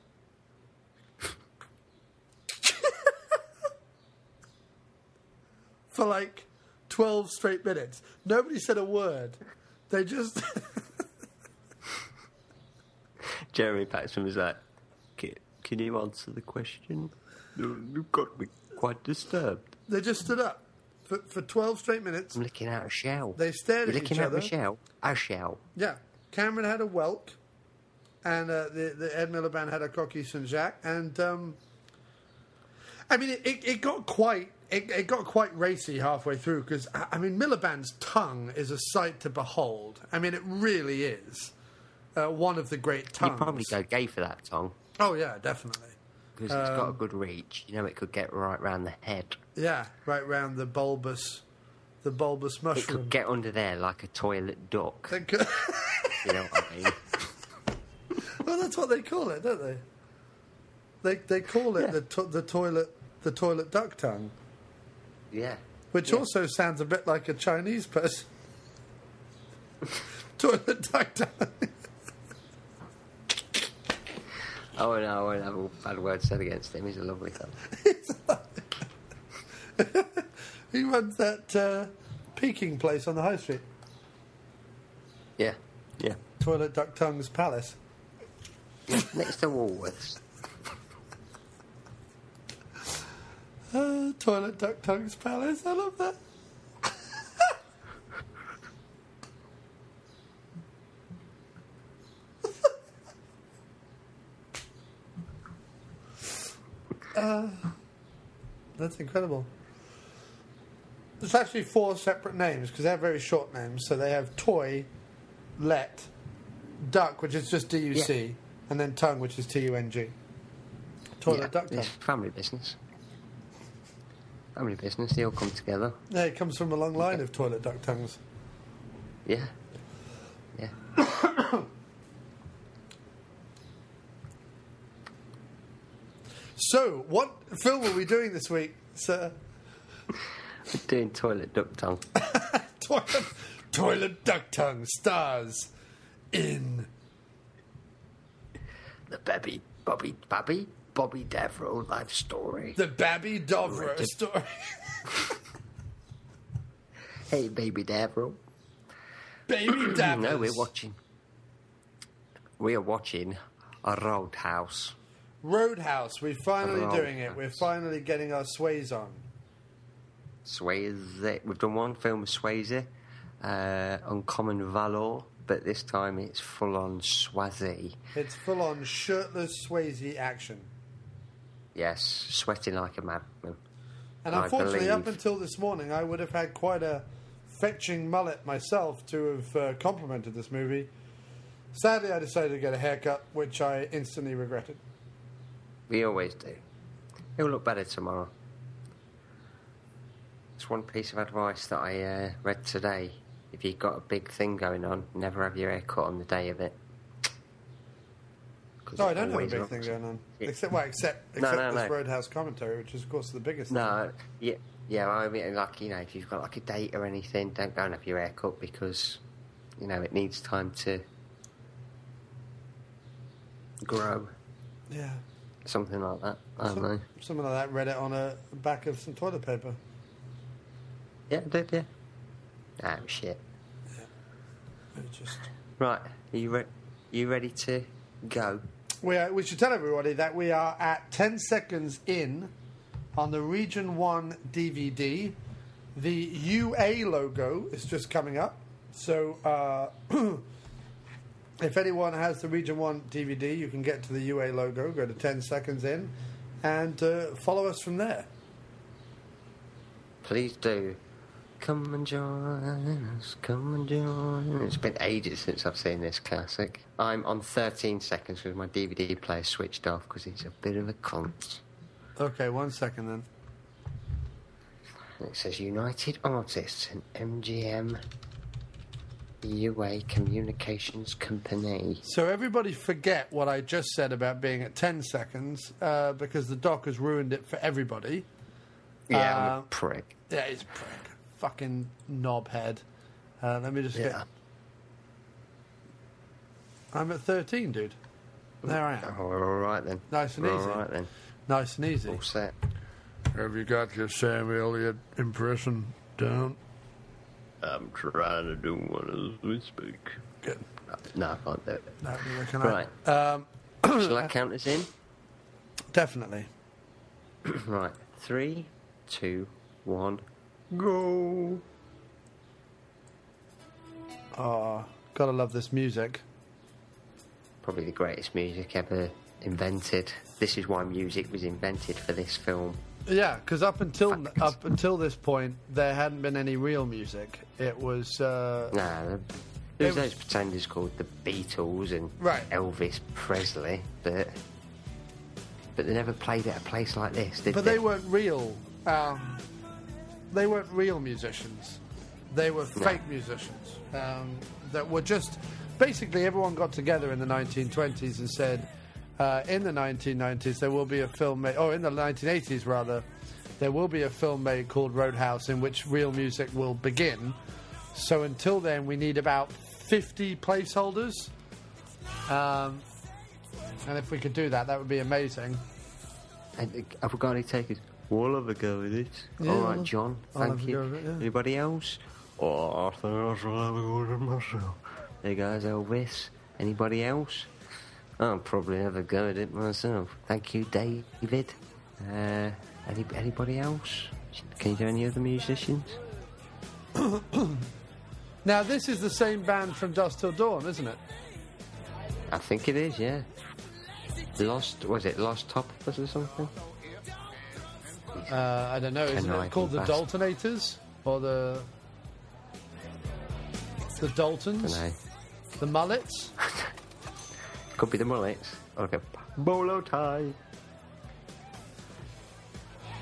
For 5.89 6.05
like 6.05 6.45
12 6.89 7.31
straight 7.31 7.65
minutes. 7.65 8.03
Nobody 8.23 8.59
said 8.59 8.77
a 8.77 8.83
word. 8.83 9.35
They 9.89 10.03
just. 10.03 10.43
Jeremy 13.51 13.85
Paxman 13.85 14.23
was 14.23 14.38
like, 14.38 14.57
Can 15.17 15.79
you 15.79 15.99
answer 15.99 16.29
the 16.31 16.41
question? 16.41 17.09
You've 17.57 18.11
got 18.11 18.39
me 18.39 18.45
quite 18.75 19.03
disturbed. 19.03 19.75
They 19.89 20.01
just 20.01 20.21
stood 20.21 20.39
up 20.39 20.66
for, 21.08 21.20
for 21.28 21.41
12 21.41 21.80
straight 21.80 22.03
minutes. 22.03 22.36
I'm 22.36 22.43
licking 22.43 22.68
out 22.68 22.86
a 22.86 22.89
shell. 22.89 23.34
They 23.38 23.51
stared 23.51 23.88
You're 23.88 23.97
at 23.97 24.03
each 24.03 24.10
licking 24.10 24.24
out 24.24 24.28
other. 24.28 24.38
a 24.39 24.41
shell? 24.41 24.78
A 25.01 25.16
shell. 25.16 25.58
Yeah. 25.76 25.95
Cameron 26.32 26.66
had 26.70 26.82
a 26.82 26.86
whelk, 26.86 27.30
and 28.26 28.51
uh, 28.51 28.66
the, 28.70 28.93
the 28.97 29.12
Ed 29.18 29.32
Miliband 29.32 29.72
had 29.72 29.82
a 29.82 29.88
coquille 29.88 30.26
Saint 30.26 30.47
Jacques. 30.47 30.80
And, 30.84 31.18
um, 31.20 31.55
I 33.10 33.18
mean, 33.18 33.30
it, 33.30 33.41
it, 33.45 33.68
it 33.68 33.82
got 33.82 34.05
quite. 34.05 34.51
It, 34.70 34.91
it 34.91 35.08
got 35.08 35.24
quite 35.24 35.58
racy 35.58 35.97
halfway 35.97 36.36
through 36.36 36.64
because 36.64 36.89
I 36.93 37.18
mean 37.18 37.39
Miliband's 37.39 37.93
tongue 38.01 38.51
is 38.53 38.70
a 38.70 38.78
sight 38.78 39.22
to 39.22 39.30
behold. 39.30 40.01
I 40.12 40.20
mean 40.20 40.34
it 40.34 40.41
really 40.43 41.05
is 41.05 41.53
uh, 42.18 42.26
one 42.26 42.58
of 42.58 42.70
the 42.70 42.76
great 42.76 43.14
tongues. 43.14 43.30
You'd 43.30 43.38
probably 43.38 43.64
go 43.70 43.82
gay 43.84 44.08
for 44.08 44.20
that 44.20 44.43
tongue 44.43 44.74
Oh 44.99 45.14
yeah, 45.14 45.38
definitely. 45.41 45.88
Because 46.38 46.51
it's 46.51 46.69
got 46.69 46.85
a 46.85 46.89
Um, 46.91 46.95
good 46.97 47.13
reach. 47.13 47.65
You 47.67 47.75
know, 47.75 47.85
it 47.85 47.95
could 47.95 48.11
get 48.11 48.31
right 48.33 48.59
round 48.61 48.85
the 48.85 48.93
head. 49.01 49.35
Yeah, 49.55 49.88
right 50.05 50.25
round 50.25 50.55
the 50.57 50.65
bulbous, 50.65 51.41
the 52.03 52.11
bulbous 52.11 52.61
mushroom. 52.63 52.83
It 52.83 52.88
could 53.01 53.09
get 53.09 53.27
under 53.27 53.51
there 53.51 53.75
like 53.75 54.03
a 54.03 54.07
toilet 54.07 54.69
duck. 54.69 55.01
Could- 55.03 55.29
You 56.25 56.33
know 56.33 56.43
what 56.43 56.65
I 56.71 56.75
mean? 56.75 56.85
well, 58.45 58.59
that's 58.61 58.75
what 58.77 58.89
they 58.89 59.01
call 59.01 59.29
it, 59.29 59.43
don't 59.43 59.61
they? 59.61 59.77
They 61.03 61.15
they 61.27 61.41
call 61.41 61.77
it 61.77 61.91
the 61.91 62.01
to- 62.01 62.23
the 62.23 62.41
toilet 62.41 62.89
the 63.23 63.31
toilet 63.31 63.71
duck 63.71 63.95
tongue, 63.97 64.31
Yeah. 65.31 65.55
which 65.91 66.11
Yeah. 66.11 66.17
also 66.19 66.45
sounds 66.47 66.81
a 66.81 66.85
bit 66.85 67.07
like 67.07 67.29
a 67.29 67.33
Chinese 67.33 67.88
person. 67.88 68.25
toilet 70.38 70.81
duck 70.91 71.13
tongue. 71.13 71.47
Oh, 74.80 74.99
no, 74.99 75.07
I 75.07 75.21
won't 75.21 75.43
have 75.43 75.55
a 75.57 75.69
bad 75.84 75.99
word 75.99 76.21
said 76.21 76.39
against 76.41 76.73
him. 76.75 76.86
He's 76.86 76.97
a 76.97 77.03
lovely 77.03 77.32
fellow. 77.32 78.39
he 80.71 80.84
runs 80.84 81.15
that 81.17 81.55
uh, 81.55 81.88
Peking 82.36 82.78
place 82.78 83.07
on 83.07 83.15
the 83.15 83.21
high 83.23 83.38
street. 83.38 83.61
Yeah. 85.38 85.53
Yeah. 85.99 86.13
Toilet 86.39 86.73
Duck 86.73 86.95
Tongue's 86.95 87.30
Palace. 87.30 87.75
Next 89.15 89.38
to 89.38 89.47
Woolworths. 89.47 90.19
Uh, 93.73 94.13
Toilet 94.17 94.57
Duck 94.57 94.82
Tongue's 94.82 95.13
Palace. 95.13 95.65
I 95.65 95.73
love 95.73 95.97
that. 95.97 96.15
Uh, 107.18 107.47
that's 108.78 108.99
incredible. 108.99 109.45
There's 111.20 111.36
actually 111.36 111.63
four 111.63 111.97
separate 111.97 112.36
names 112.36 112.70
because 112.70 112.84
they're 112.84 112.97
very 112.97 113.20
short 113.20 113.53
names. 113.53 113.86
So 113.88 113.97
they 113.97 114.11
have 114.11 114.36
Toy, 114.36 114.86
Let, 115.59 116.03
Duck, 116.91 117.22
which 117.22 117.34
is 117.34 117.49
just 117.49 117.70
D 117.70 117.80
U 117.80 117.95
C, 117.95 118.36
and 118.70 118.80
then 118.80 118.93
Tongue, 118.93 119.20
which 119.20 119.39
is 119.39 119.47
T 119.47 119.61
U 119.61 119.76
N 119.76 119.89
G. 119.89 120.07
Toilet 121.20 121.39
yeah, 121.39 121.47
Duck 121.47 121.70
Tongue. 121.70 121.84
family 121.99 122.30
business. 122.30 122.76
Family 124.53 124.76
business. 124.76 125.11
They 125.13 125.24
all 125.24 125.32
come 125.32 125.51
together. 125.51 125.93
Yeah, 126.09 126.24
it 126.24 126.36
comes 126.36 126.57
from 126.57 126.72
a 126.72 126.76
long 126.76 126.93
line 126.93 127.20
of 127.20 127.32
toilet 127.32 127.61
duck 127.61 127.82
tongues. 127.82 128.18
Yeah. 129.28 129.38
Yeah. 129.38 129.45
So, 136.70 137.05
what 137.07 137.32
film 137.61 137.86
are 137.86 137.91
we 137.95 138.03
doing 138.05 138.34
this 138.34 138.49
week, 138.49 138.74
sir? 138.95 139.32
We're 140.09 140.80
Doing 140.88 141.11
toilet 141.11 141.53
duck 141.53 141.76
tongue. 141.78 141.99
Toilet, 142.82 143.26
toilet 143.72 144.24
duck 144.24 144.49
tongue 144.51 144.86
stars 144.86 145.70
in 146.32 146.86
the 149.09 149.18
Bobby, 149.20 149.61
Bobby, 149.86 150.15
Bobby, 150.30 150.68
Bobby 150.93 151.26
Devereaux 151.30 151.86
life 151.89 152.11
story. 152.11 152.74
the 152.78 152.88
Babby 152.88 153.39
Dobro 153.39 153.88
Right. 153.97 154.07
story. 154.07 154.43
Hey, 157.30 157.49
baby 157.49 157.84
Devereaux. 157.84 158.36
Baby 159.47 159.93
Dabbers. 159.95 160.22
No, 160.32 160.38
we're 160.38 160.53
watching. 160.55 160.95
We 162.57 162.74
are 162.74 162.80
watching 162.82 163.36
a 163.84 163.95
Roadhouse. 164.01 164.93
Roadhouse. 165.43 166.21
We're 166.21 166.35
finally 166.35 166.95
doing 166.95 167.19
it. 167.19 167.35
We're 167.35 167.51
finally 167.59 167.99
getting 168.01 168.33
our 168.33 168.43
sways 168.45 168.91
on. 168.91 169.09
Swayze. 170.45 171.43
We've 171.45 171.57
done 171.57 171.75
one 171.75 171.95
film 171.95 172.21
with 172.21 172.29
Swayze, 172.29 172.85
uh, 173.43 173.97
Uncommon 174.07 174.71
Valor, 174.71 175.23
but 175.45 175.63
this 175.65 175.83
time 175.83 176.19
it's 176.19 176.39
full 176.39 176.77
on 176.77 177.01
Swazi. 177.01 177.95
It's 178.15 178.33
full 178.33 178.61
on 178.61 178.83
shirtless 178.83 179.67
Swayze 179.67 180.17
action. 180.17 180.59
Yes, 181.75 182.25
sweating 182.29 182.73
like 182.73 182.97
a 182.97 183.01
madman. 183.01 183.55
And 184.25 184.33
I 184.35 184.45
unfortunately, 184.45 184.89
up 184.89 185.05
until 185.05 185.38
this 185.38 185.59
morning, 185.59 185.91
I 185.91 186.03
would 186.03 186.19
have 186.19 186.31
had 186.31 186.53
quite 186.53 186.81
a 186.81 187.03
fetching 187.61 188.09
mullet 188.09 188.45
myself 188.45 189.05
to 189.07 189.35
have 189.35 189.55
uh, 189.55 189.73
complimented 189.75 190.33
this 190.33 190.51
movie. 190.51 190.89
Sadly, 191.73 192.11
I 192.11 192.19
decided 192.19 192.49
to 192.49 192.59
get 192.59 192.73
a 192.73 192.77
haircut, 192.77 193.23
which 193.33 193.61
I 193.61 193.88
instantly 193.91 194.33
regretted. 194.33 194.77
We 195.89 196.03
always 196.03 196.33
do. 196.33 196.53
It'll 197.38 197.51
look 197.51 197.63
better 197.65 197.83
tomorrow. 197.83 198.29
It's 200.55 200.69
one 200.69 200.83
piece 200.83 201.13
of 201.13 201.19
advice 201.19 201.67
that 201.67 201.77
I 201.79 202.01
uh, 202.01 202.29
read 202.43 202.65
today. 202.65 203.11
If 203.53 203.63
you've 203.63 203.79
got 203.79 203.95
a 203.97 204.01
big 204.01 204.29
thing 204.29 204.57
going 204.57 204.83
on, 204.83 205.03
never 205.15 205.43
have 205.43 205.55
your 205.55 205.69
hair 205.71 205.81
cut 205.81 206.05
on 206.05 206.17
the 206.19 206.25
day 206.25 206.49
of 206.49 206.59
it. 206.59 206.73
No, 208.97 209.07
I 209.07 209.13
don't 209.13 209.31
have 209.31 209.39
a 209.41 209.45
big 209.45 209.67
thing 209.67 209.81
going 209.81 210.03
on. 210.05 210.19
it- 210.39 210.49
Except, 210.49 210.71
well, 210.73 210.85
except, 210.85 211.35
No, 211.35 211.49
except 211.49 211.57
no, 211.57 211.73
this 211.81 211.89
no. 211.89 211.95
Roadhouse 211.95 212.27
commentary, 212.27 212.77
which 212.77 212.95
is, 212.95 213.03
of 213.03 213.09
course, 213.09 213.29
the 213.31 213.39
biggest 213.39 213.71
No, 213.71 214.11
yeah, 214.39 214.55
yeah. 214.88 215.07
I 215.09 215.27
mean, 215.29 215.53
like 215.55 215.81
you 215.81 215.89
know, 215.89 215.97
if 215.97 216.15
you've 216.15 216.29
got 216.29 216.41
like 216.41 216.55
a 216.57 216.61
date 216.61 216.95
or 216.95 217.05
anything, 217.05 217.49
don't 217.49 217.75
go 217.75 217.83
and 217.83 217.93
have 217.93 218.07
your 218.07 218.17
hair 218.19 218.31
cut 218.35 218.59
because 218.61 219.17
you 219.79 219.88
know 219.88 220.01
it 220.01 220.13
needs 220.13 220.39
time 220.39 220.71
to 220.77 221.01
grow. 223.83 224.27
Yeah. 224.89 225.11
Something 225.68 226.01
like 226.01 226.22
that. 226.22 226.38
I 226.59 226.65
don't 226.65 226.74
Some- 226.74 226.84
know. 226.84 226.99
Something 227.22 227.45
like 227.45 227.53
that, 227.53 227.72
read 227.74 227.88
it 227.88 227.97
on 227.97 228.13
a 228.13 228.36
back 228.53 228.88
of 228.88 228.99
some 228.99 229.13
toilet 229.13 229.41
paper. 229.41 229.74
Yeah, 231.30 231.41
did 231.47 231.70
yeah. 231.72 231.82
Oh 232.84 232.97
shit. 233.05 233.39
It 234.95 235.11
just... 235.11 235.38
Right, 235.80 235.99
are 236.34 236.38
you 236.38 236.49
re- 236.49 236.65
you 237.11 237.28
ready 237.28 237.49
to 237.49 237.84
go? 238.30 238.59
We, 239.01 239.18
are, 239.18 239.32
we 239.32 239.43
should 239.43 239.59
tell 239.59 239.74
everybody 239.74 240.13
that 240.13 240.34
we 240.34 240.51
are 240.51 240.76
at 240.80 241.11
10 241.11 241.38
seconds 241.38 241.99
in 242.07 242.49
on 243.18 243.32
the 243.32 243.41
Region 243.41 243.95
1 243.95 244.38
DVD. 244.51 245.32
The 245.97 246.13
UA 246.13 247.07
logo 247.07 247.68
is 247.72 247.86
just 247.86 248.09
coming 248.09 248.38
up. 248.38 248.55
So 248.91 249.38
uh, 249.45 249.89
if 251.62 251.78
anyone 251.78 252.14
has 252.14 252.41
the 252.41 252.47
Region 252.47 252.78
1 252.78 253.01
DVD, 253.10 253.58
you 253.58 253.68
can 253.68 253.82
get 253.82 254.03
to 254.03 254.14
the 254.14 254.22
UA 254.22 254.47
logo, 254.53 254.91
go 254.91 255.05
to 255.05 255.14
10 255.14 255.41
seconds 255.41 255.84
in, 255.84 256.10
and 256.64 257.01
uh, 257.01 257.36
follow 257.36 257.66
us 257.66 257.82
from 257.82 257.97
there. 257.97 258.26
Please 260.24 260.55
do. 260.58 260.95
Come 261.60 261.93
and 261.95 262.05
join 262.05 263.10
us, 263.18 263.36
come 263.41 263.74
and 263.74 263.89
join 263.89 264.58
us. 264.58 264.68
It's 264.68 264.78
been 264.78 264.97
ages 265.01 265.39
since 265.39 265.66
I've 265.66 265.78
seen 265.78 266.01
this 266.01 266.20
classic. 266.20 266.82
I'm 266.99 267.26
on 267.26 267.41
13 267.41 267.99
seconds 267.99 268.41
because 268.41 268.55
my 268.55 268.68
DVD 268.68 269.20
player 269.20 269.43
switched 269.43 269.88
off 269.88 270.03
because 270.08 270.28
it's 270.28 270.43
a 270.43 270.51
bit 270.62 270.78
of 270.78 270.88
a 270.88 270.93
cunt. 270.93 271.60
Okay, 272.20 272.49
one 272.49 272.70
second 272.70 273.08
then. 273.08 273.24
It 275.20 275.36
says 275.36 275.60
United 275.60 276.20
Artists 276.24 276.89
and 276.91 277.01
MGM 277.43 277.97
UA 279.43 280.01
Communications 280.07 281.13
Company. 281.13 281.99
So 282.03 282.27
everybody 282.27 282.73
forget 282.73 283.31
what 283.31 283.47
I 283.47 283.61
just 283.61 283.89
said 283.89 284.11
about 284.11 284.41
being 284.41 284.61
at 284.63 284.75
10 284.75 285.01
seconds 285.03 285.73
uh, 285.81 286.13
because 286.13 286.47
the 286.47 286.55
doc 286.55 286.85
has 286.85 286.99
ruined 286.99 287.33
it 287.33 287.47
for 287.47 287.57
everybody. 287.59 288.25
Yeah, 289.09 289.38
I'm 289.38 289.51
Uh, 289.51 289.59
a 289.59 289.61
prick. 289.69 290.15
Yeah, 290.29 290.41
he's 290.47 290.63
a 290.63 290.65
prick. 290.65 291.11
Fucking 291.38 291.89
knobhead. 292.11 292.79
Uh, 293.41 293.59
let 293.61 293.73
me 293.73 293.81
just 293.83 293.97
Yeah. 293.97 294.09
get. 294.09 294.27
I'm 296.93 297.11
at 297.11 297.21
13, 297.21 297.71
dude. 297.71 297.93
There 298.63 298.83
I 298.83 298.93
am. 298.95 299.15
Oh, 299.19 299.27
we're 299.27 299.45
alright 299.65 299.85
then. 299.85 300.01
Nice 300.11 300.38
and 300.38 300.45
We're 300.47 300.57
easy. 300.59 300.69
Alright 300.69 300.89
then. 300.89 301.07
Nice 301.47 301.77
and 301.77 301.85
easy. 301.85 302.09
All 302.09 302.21
set. 302.21 302.53
Have 303.35 303.55
you 303.55 303.63
got 303.65 303.95
your 303.95 304.09
Sam 304.09 304.49
Elliott 304.55 304.95
impression 305.17 305.93
down? 306.17 306.55
I'm 307.76 307.91
trying 307.93 308.45
to 308.45 308.55
do 308.55 308.76
one 308.76 309.34
as 309.38 309.43
we 309.43 309.59
speak. 309.59 310.11
Good. 310.41 310.59
No, 311.15 311.32
I 311.32 311.36
can't 311.43 311.65
do 311.65 311.72
it. 311.72 311.84
No, 312.03 312.11
neither 312.32 312.45
can 312.45 312.59
Right. 312.61 312.88
I. 313.05 313.11
Um, 313.11 313.45
Shall 313.86 314.18
I 314.18 314.28
count 314.28 314.53
us 314.53 314.65
in? 314.68 314.86
definitely. 315.93 316.45
right. 317.68 317.91
Three, 318.20 318.65
two, 319.07 319.47
one, 319.86 320.20
go. 320.76 321.59
Oh, 324.38 324.86
gotta 325.13 325.32
love 325.32 325.51
this 325.51 325.74
music. 325.74 326.22
Probably 327.63 327.86
the 327.86 327.91
greatest 327.91 328.34
music 328.36 328.76
ever 328.76 329.09
invented. 329.41 330.11
This 330.39 330.57
is 330.57 330.68
why 330.68 330.84
music 330.84 331.32
was 331.32 331.43
invented 331.43 331.97
for 331.97 332.13
this 332.13 332.38
film. 332.38 332.78
Yeah, 333.10 333.36
because 333.36 333.64
up 333.64 333.82
until 333.82 334.28
up 334.41 334.66
until 334.66 334.97
this 334.97 335.16
point, 335.16 335.55
there 335.70 335.93
hadn't 335.93 336.22
been 336.22 336.36
any 336.38 336.58
real 336.58 336.86
music. 336.86 337.39
It 337.60 337.78
was 337.78 338.20
uh, 338.20 338.70
Nah, 338.74 339.18
there's 339.78 339.95
those 339.95 340.14
pretenders 340.14 340.66
called 340.66 340.91
the 340.97 341.05
Beatles 341.26 341.91
and 341.91 342.10
Right. 342.20 342.47
Elvis 342.49 342.99
Presley, 343.14 343.82
but 344.03 344.28
but 345.76 345.86
they 345.88 345.93
never 345.93 346.14
played 346.14 346.47
at 346.47 346.58
a 346.58 346.62
place 346.62 346.97
like 346.97 347.14
this, 347.14 347.41
did 347.41 347.53
but 347.53 347.64
they? 347.64 347.74
they 347.74 347.80
weren't 347.80 348.03
real. 348.08 348.55
Um, 348.86 349.38
they 350.34 350.47
weren't 350.47 350.70
real 350.72 350.99
musicians. 350.99 351.80
They 352.36 352.51
were 352.51 352.66
fake 352.66 353.01
musicians 353.10 353.78
um, 353.93 354.36
that 354.72 354.89
were 354.89 355.01
just 355.01 355.39
basically 355.80 356.26
everyone 356.26 356.55
got 356.55 356.72
together 356.72 357.12
in 357.12 357.20
the 357.20 357.26
1920s 357.26 358.20
and 358.20 358.30
said, 358.30 358.68
uh, 359.20 359.41
in 359.47 359.63
the 359.63 359.72
1990s 359.72 360.59
there 360.59 360.72
will 360.72 360.86
be 360.86 361.01
a 361.01 361.07
film 361.07 361.41
made, 361.41 361.57
or 361.57 361.74
in 361.74 361.82
the 361.82 361.89
1980s 361.89 362.65
rather, 362.65 363.03
there 363.59 363.72
will 363.72 363.88
be 363.88 364.03
a 364.03 364.09
film 364.09 364.43
made 364.43 364.68
called 364.68 364.93
Roadhouse 364.93 365.49
in 365.49 365.59
which 365.61 365.88
real 365.88 366.11
music 366.11 366.49
will 366.53 366.76
begin. 366.76 367.34
So 367.95 368.24
until 368.24 368.59
then, 368.59 368.86
we 368.86 368.95
need 368.95 369.18
about 369.18 369.51
50 369.51 370.36
placeholders. 370.36 371.30
Um, 372.30 372.80
and 373.88 373.97
if 373.97 374.11
we 374.11 374.20
could 374.20 374.34
do 374.34 374.49
that, 374.49 374.68
that 374.68 374.78
would 374.78 374.88
be 374.89 374.99
amazing. 374.99 375.57
And, 376.57 376.76
uh, 376.76 376.97
Have 377.01 377.13
we 377.13 377.20
got 377.20 377.32
any 377.32 377.43
takers? 377.43 377.78
We'll 378.09 378.36
have 378.36 378.47
a 378.47 378.53
go 378.53 378.84
at 378.84 378.91
it. 378.91 379.07
Yeah, 379.39 379.51
All 379.51 379.61
right, 379.61 379.84
John. 379.84 380.18
I'll 380.36 380.49
Thank 380.55 380.68
you. 380.68 380.82
it, 380.82 381.03
yeah. 381.03 381.11
Anybody 381.13 381.57
else? 381.57 381.99
Oh, 382.39 382.88
I 382.88 382.91
think 382.91 383.13
I 383.13 383.36
shall 383.36 383.63
have 383.63 383.76
a 383.76 383.82
go 383.82 384.03
at 384.03 384.09
it 384.11 384.18
myself. 384.20 384.76
There 385.24 385.36
goes 385.36 385.63
Elvis. 385.63 386.30
Anybody 386.59 387.03
else? 387.03 387.45
I'll 388.20 388.39
probably 388.39 388.80
have 388.80 388.95
a 388.95 389.03
go 389.03 389.30
at 389.30 389.38
it 389.38 389.53
myself. 389.53 390.15
Thank 390.28 390.53
you, 390.53 390.65
David. 390.65 391.53
Uh, 392.11 392.49
any, 392.89 393.05
anybody 393.15 393.59
else? 393.59 394.07
Can 394.59 394.72
you 394.72 394.78
do 394.78 394.88
any 394.88 395.05
other 395.05 395.20
musicians? 395.20 395.84
Now, 398.45 398.63
this 398.63 398.88
is 398.88 399.01
the 399.01 399.09
same 399.09 399.41
band 399.41 399.76
from 399.76 399.91
Dusk 399.91 400.20
Till 400.20 400.32
Dawn, 400.32 400.65
isn't 400.65 400.88
it? 400.88 400.97
I 402.32 402.38
think 402.38 402.70
it 402.70 402.78
is, 402.78 402.97
yeah. 402.97 403.24
Lost, 404.39 404.86
was 404.86 405.05
it 405.05 405.20
Lost 405.20 405.49
Topaz 405.49 405.99
or 405.99 406.07
something? 406.07 406.47
Uh, 408.32 408.70
I 408.72 408.80
don't 408.80 408.93
know. 408.93 409.03
Isn't 409.03 409.24
Conniving 409.24 409.47
it 409.47 409.51
called 409.51 409.72
the. 409.72 409.82
Daltonators 409.82 410.78
or 411.03 411.20
the 411.20 411.59
the 413.99 414.07
Daltons, 414.09 414.93
the 415.59 415.68
Mullets? 415.68 416.32
Could 417.78 417.91
be 417.91 417.97
the 417.97 418.05
Mullets. 418.05 418.55
Or 418.75 418.84
like 418.84 418.93
a 418.93 419.01
bolo 419.39 419.82
tie. 419.82 420.25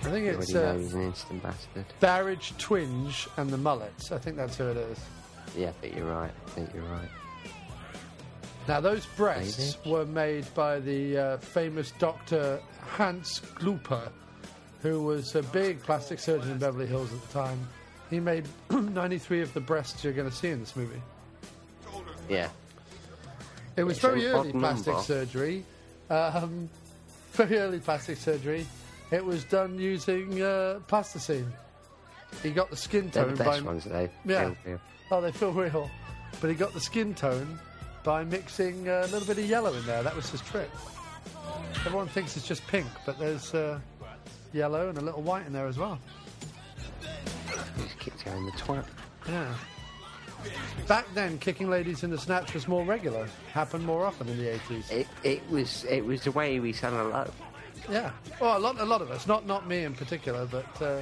I 0.03 0.09
think 0.09 0.27
it's 0.27 0.53
already 0.53 0.69
uh, 0.69 0.73
know 0.73 0.79
he's 0.79 0.93
an 0.93 1.01
instant 1.01 1.41
bastard. 1.41 1.85
Barrage 1.99 2.51
Twinge 2.59 3.27
and 3.37 3.49
the 3.49 3.57
Mullets. 3.57 4.11
I 4.11 4.19
think 4.19 4.35
that's 4.37 4.57
who 4.57 4.65
it 4.65 4.77
is. 4.77 4.99
Yeah, 5.57 5.69
I 5.69 5.71
think 5.71 5.95
you're 5.95 6.05
right. 6.05 6.31
I 6.45 6.49
think 6.51 6.69
you're 6.73 6.83
right. 6.83 7.09
Now, 8.67 8.79
those 8.81 9.05
breasts 9.05 9.77
Maybe. 9.83 9.95
were 9.95 10.05
made 10.05 10.51
by 10.53 10.79
the 10.79 11.17
uh, 11.17 11.37
famous 11.37 11.91
doctor 11.99 12.59
Hans 12.81 13.39
Gluper, 13.55 14.09
who 14.81 15.01
was 15.03 15.35
a 15.35 15.43
big 15.43 15.81
plastic 15.81 16.19
surgeon 16.19 16.51
in 16.51 16.57
Beverly 16.57 16.87
Hills 16.87 17.13
at 17.13 17.21
the 17.21 17.33
time. 17.33 17.67
He 18.09 18.19
made 18.19 18.45
93 18.69 19.41
of 19.41 19.53
the 19.53 19.59
breasts 19.59 20.03
you're 20.03 20.13
going 20.13 20.29
to 20.29 20.35
see 20.35 20.49
in 20.49 20.59
this 20.59 20.75
movie. 20.75 21.01
Yeah. 22.27 22.49
It 23.77 23.83
was 23.83 23.97
It's 23.97 24.01
very 24.05 24.25
early 24.27 24.51
plastic 24.51 24.87
number. 24.87 25.01
surgery. 25.03 25.65
Um, 26.09 26.69
very 27.33 27.57
early 27.57 27.79
plastic 27.79 28.17
surgery. 28.17 28.65
It 29.11 29.23
was 29.23 29.43
done 29.45 29.77
using 29.79 30.41
uh, 30.41 30.79
plasticine. 30.87 31.51
He 32.43 32.51
got 32.51 32.69
the 32.69 32.75
skin 32.77 33.09
They're 33.11 33.23
tone 33.25 33.35
the 33.35 33.43
best 33.43 33.59
by 33.61 33.65
ones, 33.65 33.83
they. 33.85 34.09
Yeah. 34.25 34.53
feel- 34.63 34.79
oh, 35.11 35.21
they 35.21 35.31
feel 35.31 35.51
real, 35.51 35.89
but 36.41 36.49
he 36.49 36.55
got 36.55 36.73
the 36.73 36.79
skin 36.81 37.13
tone 37.13 37.59
by 38.03 38.23
mixing 38.23 38.87
uh, 38.89 39.01
a 39.05 39.07
little 39.07 39.27
bit 39.27 39.37
of 39.37 39.49
yellow 39.49 39.73
in 39.73 39.85
there. 39.85 40.03
That 40.03 40.15
was 40.15 40.29
his 40.29 40.41
trick. 40.41 40.69
Everyone 41.85 42.07
thinks 42.07 42.35
it's 42.37 42.47
just 42.47 42.65
pink, 42.67 42.87
but 43.05 43.17
there's 43.19 43.53
uh, 43.53 43.79
yellow 44.53 44.89
and 44.89 44.97
a 44.97 45.01
little 45.01 45.21
white 45.21 45.45
in 45.45 45.53
there 45.53 45.67
as 45.67 45.77
well. 45.77 45.99
He's 47.77 47.93
kicked 47.99 48.21
her 48.21 48.35
in 48.35 48.45
the 48.45 48.51
twat. 48.53 48.85
Yeah. 49.27 49.53
Back 50.87 51.05
then, 51.13 51.37
kicking 51.39 51.69
ladies 51.69 52.03
in 52.03 52.11
the 52.11 52.17
snatch 52.17 52.53
was 52.53 52.67
more 52.67 52.85
regular. 52.85 53.27
Happened 53.53 53.85
more 53.85 54.05
often 54.05 54.29
in 54.29 54.37
the 54.37 54.45
80s. 54.45 54.91
It, 54.91 55.07
it 55.23 55.41
was 55.49 55.83
it 55.85 56.05
was 56.05 56.21
the 56.23 56.31
way 56.31 56.59
we 56.59 56.73
sang 56.73 56.91
hello. 56.93 57.29
Yeah. 57.89 58.11
Well, 58.39 58.57
a 58.57 58.59
lot, 58.59 58.79
a 58.79 58.85
lot 58.85 59.01
of 59.01 59.11
us. 59.11 59.27
Not, 59.27 59.45
not 59.45 59.67
me 59.67 59.83
in 59.83 59.93
particular, 59.93 60.45
but 60.45 60.65
uh, 60.81 61.01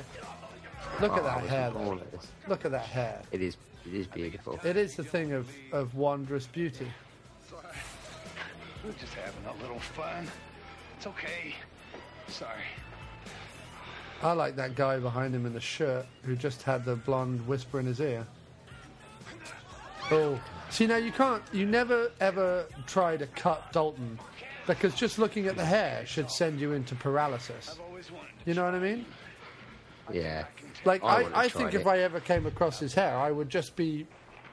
look 1.01 1.13
at 1.13 1.19
Oh, 1.19 1.23
that 1.23 1.45
hair. 1.47 1.71
all 1.75 1.83
Though. 1.85 1.91
of 1.93 2.13
us. 2.13 2.27
Look 2.47 2.65
at 2.65 2.71
that 2.71 2.85
hair. 2.85 3.21
It 3.31 3.41
is 3.41 3.57
it 3.85 3.93
is 3.93 4.07
beautiful. 4.07 4.59
It 4.63 4.77
is 4.77 4.95
the 4.95 5.03
thing 5.03 5.33
of, 5.33 5.49
of 5.73 5.93
wondrous 5.95 6.47
beauty. 6.47 6.87
We're 8.83 8.91
just 8.93 9.13
having 9.13 9.45
a 9.45 9.61
little 9.61 9.79
fun. 9.79 10.27
It's 10.97 11.07
okay. 11.07 11.55
Sorry. 12.27 12.63
I 14.21 14.31
like 14.33 14.55
that 14.55 14.75
guy 14.75 14.99
behind 14.99 15.35
him 15.35 15.45
in 15.45 15.53
the 15.53 15.59
shirt 15.61 16.05
who 16.23 16.35
just 16.35 16.61
had 16.63 16.85
the 16.85 16.95
blonde 16.95 17.45
whisper 17.47 17.79
in 17.79 17.85
his 17.85 17.99
ear. 17.99 18.25
Oh, 20.11 20.39
see 20.69 20.87
now 20.87 20.97
you 20.97 21.11
can't. 21.11 21.43
You 21.51 21.65
never 21.65 22.11
ever 22.19 22.65
try 22.87 23.17
to 23.17 23.27
cut 23.27 23.71
Dalton 23.71 24.19
because 24.67 24.93
just 24.95 25.19
looking 25.19 25.47
at 25.47 25.55
the 25.55 25.65
hair 25.65 26.05
should 26.05 26.29
send 26.29 26.59
you 26.59 26.73
into 26.73 26.95
paralysis. 26.95 27.77
Always 27.87 28.11
wanted 28.11 28.27
to 28.27 28.49
You 28.49 28.53
know 28.53 28.65
what 28.65 28.75
I 28.75 28.79
mean? 28.79 29.05
Yeah. 30.11 30.45
Like 30.85 31.03
I 31.03 31.23
I, 31.23 31.39
I, 31.41 31.47
think 31.49 31.71
tried 31.71 31.81
if. 31.81 31.87
I 31.87 31.99
ever 31.99 32.19
came 32.19 32.45
across 32.45 32.79
his 32.79 32.93
hair, 32.93 33.15
I 33.15 33.31
would 33.31 33.49
just 33.49 33.75
be 33.75 34.05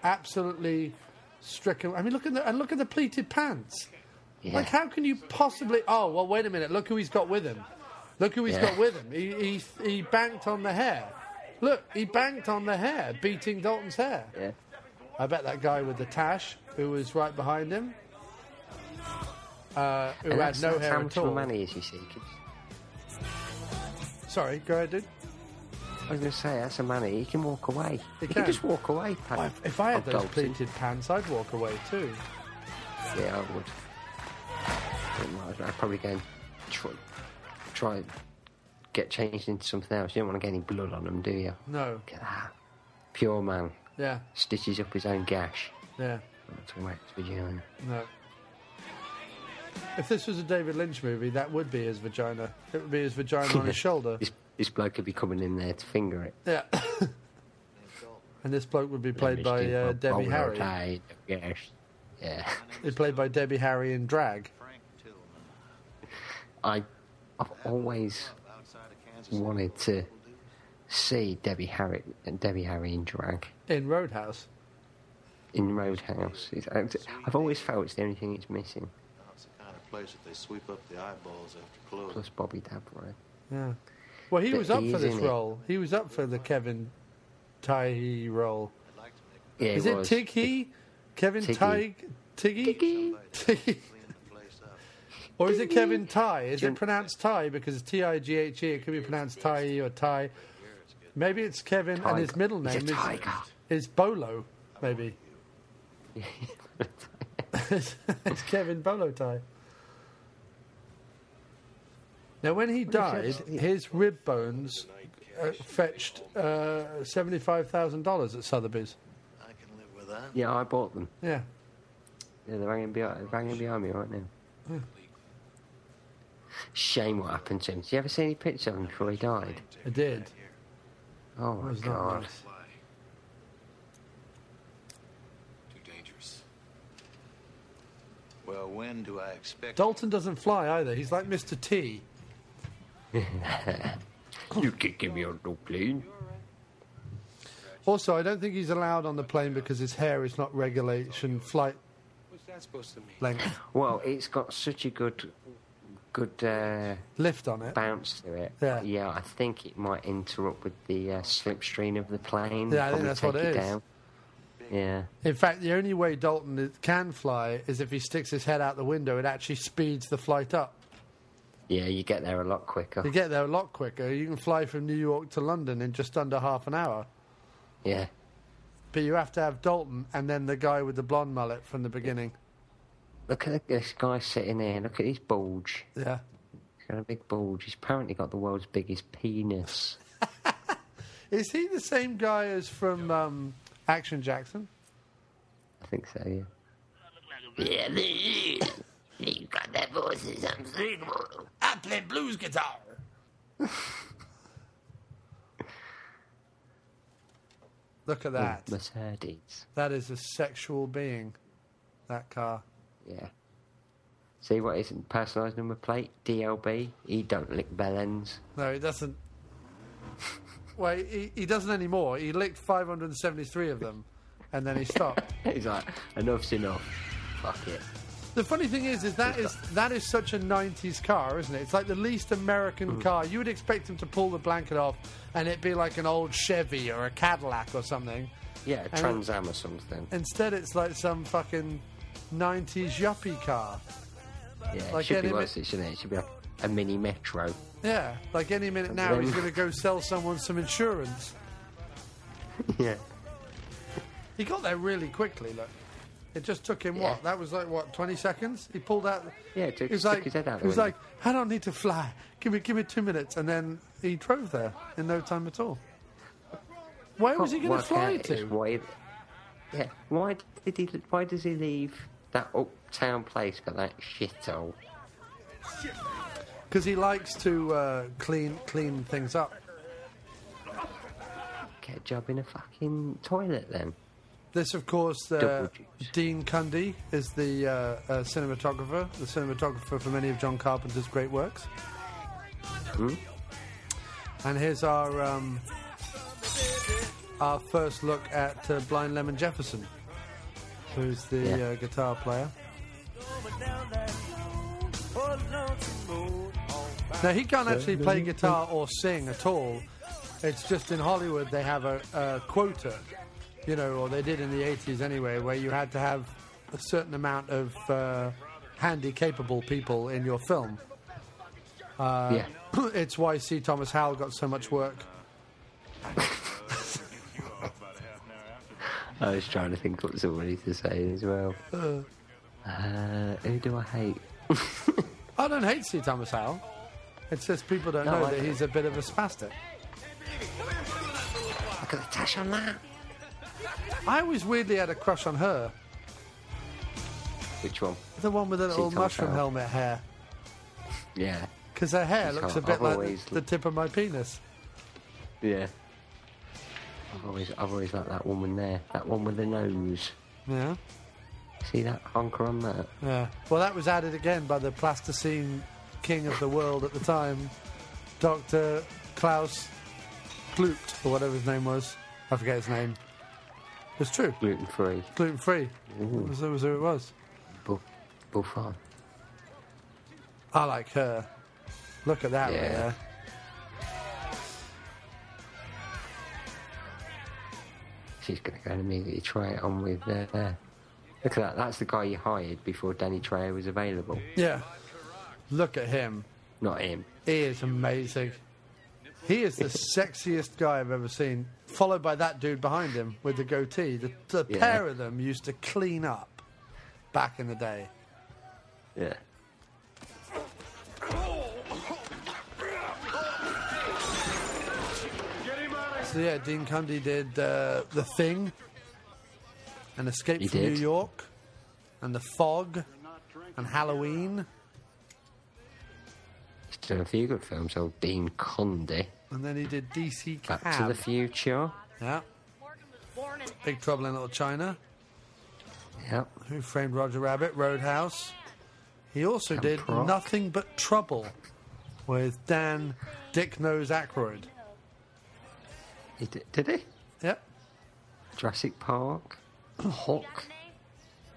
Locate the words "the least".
231.89-232.31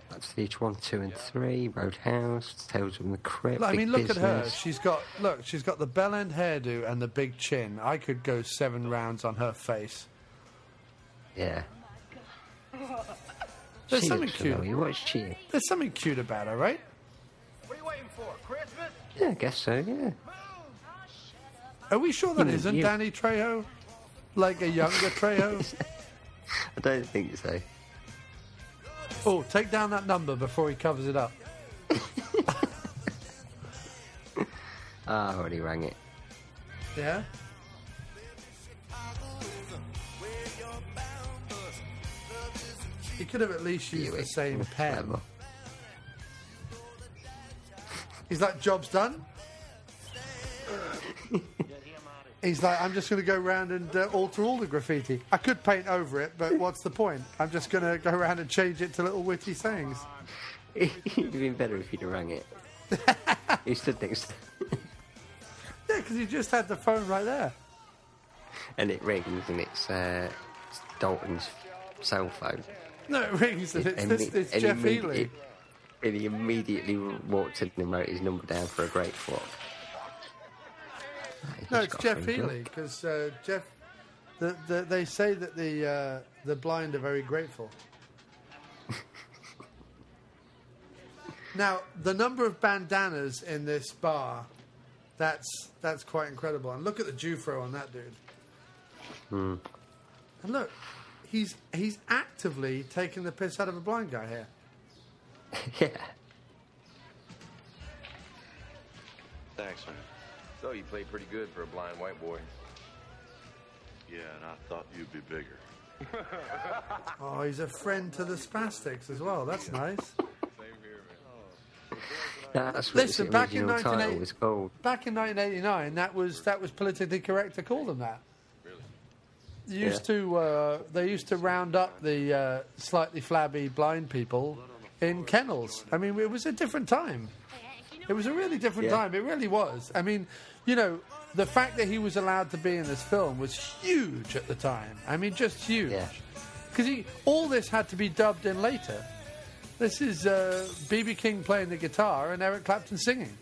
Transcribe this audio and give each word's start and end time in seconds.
That's 0.10 0.28
Future 0.28 0.60
1, 0.60 0.76
2 0.76 1.02
and 1.02 1.14
3. 1.16 1.70
Roadhouse. 1.70 2.54
Tales 2.68 2.98
from 2.98 3.12
the 3.12 3.18
Crypt. 3.18 3.64
I 3.64 3.72
Big 3.72 3.80
mean, 3.80 3.92
look 3.92 4.10
at 4.12 4.18
her. 4.18 4.42
Business. 4.44 4.54
She's 4.54 4.78
got 4.78 5.02
look. 5.22 5.40
She's 5.44 5.64
got 5.64 5.80
the 5.80 5.88
bell 5.88 6.14
end 6.14 6.32
hairdo 6.34 6.88
and 6.88 7.02
the 7.02 7.08
big 7.08 7.38
chin. 7.38 7.80
I 7.82 7.98
could 7.98 8.22
go 8.24 8.44
seven 8.44 8.90
rounds 8.90 9.26
on 9.26 9.36
her 9.38 9.54
face. 9.54 10.06
Yeah. 11.36 11.64
There's 13.90 14.04
she 14.04 14.08
something 14.10 14.28
looks 14.28 14.40
cute. 14.42 14.56
familiar. 14.56 14.78
What 14.78 14.90
is 14.92 14.98
she? 14.98 15.36
There's 15.52 15.68
something 15.68 15.92
cute 15.92 16.20
about 16.20 16.48
her, 16.48 16.58
right? 16.58 16.80
What 17.68 17.78
are 17.78 17.82
you 17.82 17.86
waiting 17.88 18.06
for? 18.16 18.26
Christmas? 18.46 18.92
Yeah, 19.20 19.30
I 19.30 19.34
guess 19.34 19.58
so, 19.58 19.84
yeah. 19.88 20.12
Are 21.92 22.00
we 22.00 22.12
sure 22.12 22.34
that 22.36 22.48
You- 22.48 22.54
isn't 22.54 22.76
you- 22.76 22.82
Danny 22.84 23.12
Trejo? 23.12 23.64
Like 24.36 24.62
a 24.62 24.70
younger 24.70 25.10
Trejo? 25.10 25.74
I 26.78 26.82
don't 26.82 27.06
think 27.06 27.38
so. 27.38 27.60
oh, 29.26 29.44
take 29.50 29.72
down 29.72 29.90
that 29.92 30.08
number 30.08 30.36
before 30.36 30.70
he 30.70 30.76
covers 30.76 31.08
it 31.08 31.16
up. 31.16 31.32
Ah, 35.06 35.34
I 35.34 35.36
already 35.36 35.60
rang 35.60 35.84
it. 35.84 35.96
Yeah. 36.98 37.24
He 43.18 43.26
could 43.26 43.42
have 43.42 43.52
at 43.52 43.64
least 43.64 43.92
used 43.92 44.14
the 44.14 44.24
same 44.26 44.66
pen. 44.66 45.14
Is 48.30 48.40
that 48.40 48.62
job's 48.62 48.88
done. 48.88 49.24
He's 52.44 52.62
like, 52.62 52.80
I'm 52.82 52.94
just 52.94 53.10
going 53.10 53.22
to 53.22 53.26
go 53.26 53.40
around 53.40 53.72
and 53.72 53.96
uh, 53.96 54.08
alter 54.12 54.44
all 54.44 54.58
the 54.58 54.68
graffiti. 54.68 55.22
I 55.32 55.38
could 55.38 55.64
paint 55.64 55.88
over 55.88 56.20
it, 56.20 56.34
but 56.38 56.58
what's 56.58 56.82
the 56.82 56.90
point? 56.90 57.22
I'm 57.40 57.50
just 57.50 57.70
going 57.70 57.84
to 57.86 57.98
go 57.98 58.12
around 58.12 58.40
and 58.40 58.50
change 58.50 58.82
it 58.82 58.94
to 58.96 59.04
little 59.04 59.24
witty 59.24 59.54
sayings. 59.54 59.98
It'd 60.76 61.32
been 61.32 61.54
better 61.54 61.78
if 61.78 61.92
you'd 61.94 62.02
have 62.02 62.12
rang 62.12 62.32
it. 62.32 62.46
he 63.66 63.74
stood 63.76 64.02
next 64.02 64.28
to 64.28 64.34
Yeah, 65.90 65.98
because 65.98 66.18
he 66.18 66.26
just 66.26 66.52
had 66.52 66.68
the 66.68 66.76
phone 66.76 67.08
right 67.08 67.24
there. 67.24 67.54
and 68.78 68.92
it 68.92 69.02
rings 69.04 69.44
and 69.48 69.62
it's, 69.62 69.90
uh, 69.90 70.30
it's 70.70 70.82
Dalton's 71.00 71.50
cell 72.02 72.28
phone. 72.30 72.64
No, 73.08 73.22
it 73.22 73.32
rings 73.34 73.74
and 73.76 73.86
it's, 73.86 74.02
And 74.02 74.12
this, 74.12 74.22
it's 74.34 74.52
and 74.54 74.62
Jeff 74.62 74.84
Healey. 74.84 75.30
And 76.04 76.14
he 76.16 76.26
immediately 76.26 76.98
walked 76.98 77.62
in 77.62 77.72
and 77.78 77.90
wrote 77.92 78.10
his 78.10 78.20
number 78.20 78.46
down 78.46 78.68
for 78.68 78.84
a 78.84 78.88
great 78.88 79.16
swap. 79.16 79.42
He's 81.60 81.72
No, 81.72 81.82
it's 81.82 81.98
Jeff 81.98 82.28
a 82.28 82.32
Healey 82.32 82.64
because 82.64 83.04
uh, 83.04 83.32
Jeff. 83.46 83.64
The, 84.40 84.56
the, 84.68 84.82
they 84.82 85.06
say 85.06 85.34
that 85.34 85.56
the 85.56 85.88
uh, 85.88 86.20
the 86.46 86.56
blind 86.56 86.96
are 86.96 87.00
very 87.00 87.22
grateful. 87.22 87.70
now, 91.56 91.82
the 92.02 92.14
number 92.14 92.46
of 92.46 92.60
bandanas 92.60 93.44
in 93.44 93.66
this 93.66 93.92
bar, 93.94 94.46
that's 95.18 95.70
that's 95.82 96.04
quite 96.04 96.30
incredible. 96.30 96.72
And 96.72 96.84
look 96.84 97.00
at 97.00 97.06
the 97.06 97.14
Jufro 97.14 97.62
on 97.62 97.72
that 97.74 97.94
dude. 97.94 98.14
Hmm. 99.30 99.56
And 100.44 100.52
look, 100.52 100.72
he's 101.30 101.56
he's 101.74 101.98
actively 102.10 102.84
taking 102.84 103.24
the 103.24 103.32
piss 103.32 103.60
out 103.60 103.70
of 103.70 103.78
a 103.78 103.82
blind 103.82 104.12
guy 104.12 104.28
here. 104.28 104.48
yeah. 105.80 105.98
Thanks, 109.56 109.86
man. 109.86 109.96
So 110.64 110.72
you 110.72 110.84
played 110.84 111.12
pretty 111.12 111.26
good 111.30 111.50
for 111.50 111.64
a 111.64 111.68
blind 111.68 112.00
white 112.00 112.20
boy. 112.22 112.38
Yeah, 114.10 114.20
and 114.38 114.46
I 114.46 114.54
thought 114.70 114.86
you'd 114.98 115.12
be 115.12 115.20
bigger. 115.30 115.58
Oh, 117.22 117.42
he's 117.44 117.60
a 117.60 117.68
friend 117.68 118.12
to 118.14 118.26
the 118.26 118.36
spastics 118.36 119.10
as 119.10 119.20
well. 119.20 119.46
That's 119.46 119.72
nice. 119.72 119.98
That's 122.54 122.94
what 122.94 123.04
Listen, 123.04 123.30
back 123.30 123.54
in 123.54 123.70
original 123.70 123.78
title 123.78 123.92
1980 123.92 124.20
was 124.20 124.32
called. 124.32 124.82
back 124.82 125.08
in 125.08 125.16
1989, 125.16 125.96
that 125.96 126.14
was 126.14 126.42
that 126.44 126.62
was 126.62 126.72
politically 126.72 127.20
correct 127.20 127.56
to 127.56 127.64
call 127.64 127.86
them 127.86 128.00
that. 128.00 128.20
They 129.68 129.76
used 129.76 130.06
to 130.06 130.36
uh, 130.36 130.78
they 130.92 131.10
used 131.10 131.28
to 131.30 131.38
round 131.38 131.76
up 131.76 132.02
the 132.02 132.34
uh, 132.34 132.64
slightly 132.78 133.22
flabby 133.22 133.70
blind 133.70 134.10
people 134.10 134.58
in 135.02 135.24
kennels. 135.26 135.86
I 135.92 135.98
mean, 135.98 136.20
it 136.20 136.30
was 136.30 136.46
a 136.46 136.52
different 136.52 136.88
time. 136.88 137.30
It 138.08 138.14
was 138.14 138.26
a 138.26 138.34
really 138.34 138.58
different 138.58 138.90
Yeah. 138.90 138.98
time. 138.98 139.16
It 139.16 139.24
really 139.24 139.48
was. 139.48 139.92
I 139.96 140.02
mean, 140.02 140.28
you 140.66 140.76
know, 140.76 141.00
the 141.36 141.46
fact 141.46 141.78
that 141.78 141.88
he 141.88 141.98
was 141.98 142.18
allowed 142.18 142.52
to 142.52 142.58
be 142.58 142.76
in 142.78 142.84
this 142.84 143.02
film 143.02 143.40
was 143.40 143.56
huge 143.56 144.36
at 144.36 144.48
the 144.48 144.56
time. 144.56 144.98
I 145.08 145.18
mean, 145.18 145.34
just 145.34 145.58
huge. 145.64 145.94
Because 146.70 146.86
he 146.86 147.06
all 147.26 147.48
this 147.48 147.70
had 147.70 147.88
to 147.90 147.96
be 147.96 148.10
dubbed 148.10 148.46
in 148.46 148.62
later. 148.62 149.04
This 149.80 150.02
is 150.02 150.26
uh, 150.26 150.68
BB 150.90 151.18
King 151.18 151.44
playing 151.44 151.70
the 151.70 151.78
guitar 151.78 152.34
and 152.34 152.42
Eric 152.44 152.64
Clapton 152.64 152.98
singing. 152.98 153.36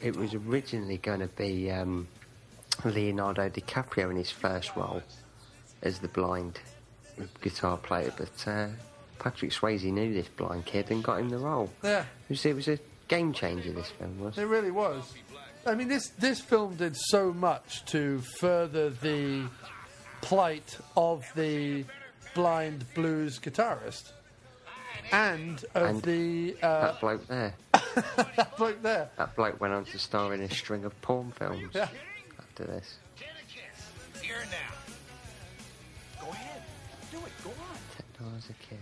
It 0.00 0.16
was 0.16 0.34
originally 0.34 0.98
going 0.98 1.20
to 1.20 1.26
be 1.28 1.70
um, 1.70 2.06
Leonardo 2.84 3.48
DiCaprio 3.48 4.10
in 4.10 4.16
his 4.16 4.30
first 4.30 4.76
role 4.76 5.02
as 5.82 5.98
the 5.98 6.08
blind 6.08 6.60
guitar 7.40 7.76
player, 7.76 8.12
but 8.16 8.46
uh, 8.48 8.68
Patrick 9.18 9.50
Swayze 9.52 9.84
knew 9.84 10.12
this 10.14 10.28
blind 10.28 10.64
kid 10.66 10.90
and 10.90 11.02
got 11.02 11.20
him 11.20 11.28
the 11.28 11.38
role. 11.38 11.70
Yeah. 11.82 12.00
It 12.28 12.30
was, 12.30 12.46
it 12.46 12.54
was 12.56 12.68
a 12.68 12.78
game 13.08 13.32
changer. 13.32 13.72
This 13.72 13.88
film 13.90 14.18
was. 14.20 14.38
It 14.38 14.44
really 14.46 14.70
was. 14.70 15.12
I 15.66 15.74
mean, 15.74 15.88
this 15.88 16.08
this 16.18 16.40
film 16.40 16.76
did 16.76 16.96
so 16.96 17.32
much 17.32 17.84
to 17.86 18.20
further 18.38 18.90
the 18.90 19.46
plight 20.22 20.78
of 20.96 21.24
the 21.34 21.84
blind 22.34 22.84
blues 22.94 23.38
guitarist 23.38 24.12
and 25.12 25.64
of 25.74 25.86
And 25.88 26.02
the 26.02 26.56
uh, 26.62 26.80
that 26.92 27.00
bloke 27.00 27.26
there. 27.26 27.54
that 27.72 28.56
bloke 28.56 28.82
there. 28.82 29.10
That 29.18 29.34
bloke 29.36 29.60
went 29.60 29.74
on 29.74 29.84
to 29.86 29.98
star 29.98 30.32
in 30.34 30.40
a 30.42 30.50
string 30.50 30.84
of 30.84 30.98
porn 31.02 31.32
films 31.32 31.72
Yeah. 31.74 31.88
after 32.38 32.64
this. 32.64 32.96
Here 34.22 34.36
now. 34.50 36.22
Go 36.24 36.30
ahead. 36.30 36.62
Do 37.10 37.16
it. 37.18 37.32
Go 37.42 37.50
on. 37.50 37.78
Ten 37.96 38.26
dollars 38.26 38.48
a 38.50 38.52
kid. 38.64 38.78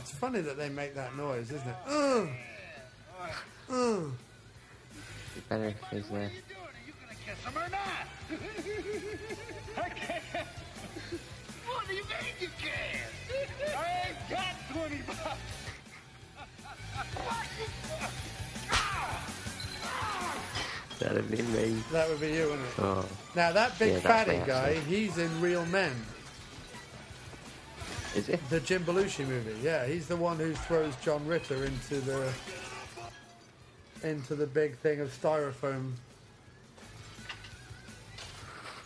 It's 0.00 0.10
funny 0.12 0.40
that 0.40 0.56
they 0.56 0.68
make 0.68 0.94
that 0.94 1.16
noise, 1.16 1.50
isn't 1.50 1.66
it? 1.66 1.74
Ugh. 1.88 2.28
Ugh. 3.70 4.12
It'd 4.12 4.12
be 5.34 5.40
better 5.48 5.64
if 5.66 5.76
there's 5.90 6.10
uh, 6.10 6.14
Are 6.14 6.22
you 6.22 6.30
kiss 7.24 7.44
him 7.44 7.56
or 7.56 7.68
not? 7.68 8.06
I 9.78 9.88
can't. 9.90 10.46
What 11.66 11.88
do 11.88 11.94
you 11.94 12.02
mean 12.02 12.34
you 12.40 12.48
can't? 12.58 13.76
I 13.76 14.08
ain't 14.08 14.30
got 14.30 14.54
20 14.72 15.02
bucks. 15.06 15.40
that'd 20.98 21.30
be 21.30 21.42
me. 21.42 21.82
That 21.92 22.08
would 22.08 22.20
be 22.20 22.28
you, 22.28 22.42
wouldn't 22.44 22.60
it? 22.60 22.78
Oh, 22.78 23.04
Now 23.34 23.52
that 23.52 23.78
big 23.78 23.94
Yeah, 23.94 24.00
fatty 24.00 24.40
guy, 24.46 24.74
he's 24.88 25.18
in 25.18 25.40
Real 25.40 25.66
Men. 25.66 25.92
Is 28.16 28.28
it? 28.28 28.40
The 28.50 28.60
Jim 28.60 28.82
Belushi 28.84 29.26
movie. 29.26 29.54
Yeah, 29.62 29.86
he's 29.86 30.06
the 30.08 30.16
one 30.16 30.38
who 30.38 30.52
throws 30.54 30.94
John 30.96 31.24
Ritter 31.26 31.64
into 31.64 32.00
the 32.00 32.32
into 34.02 34.34
the 34.34 34.46
big 34.46 34.76
thing 34.78 35.00
of 35.00 35.08
styrofoam. 35.20 35.92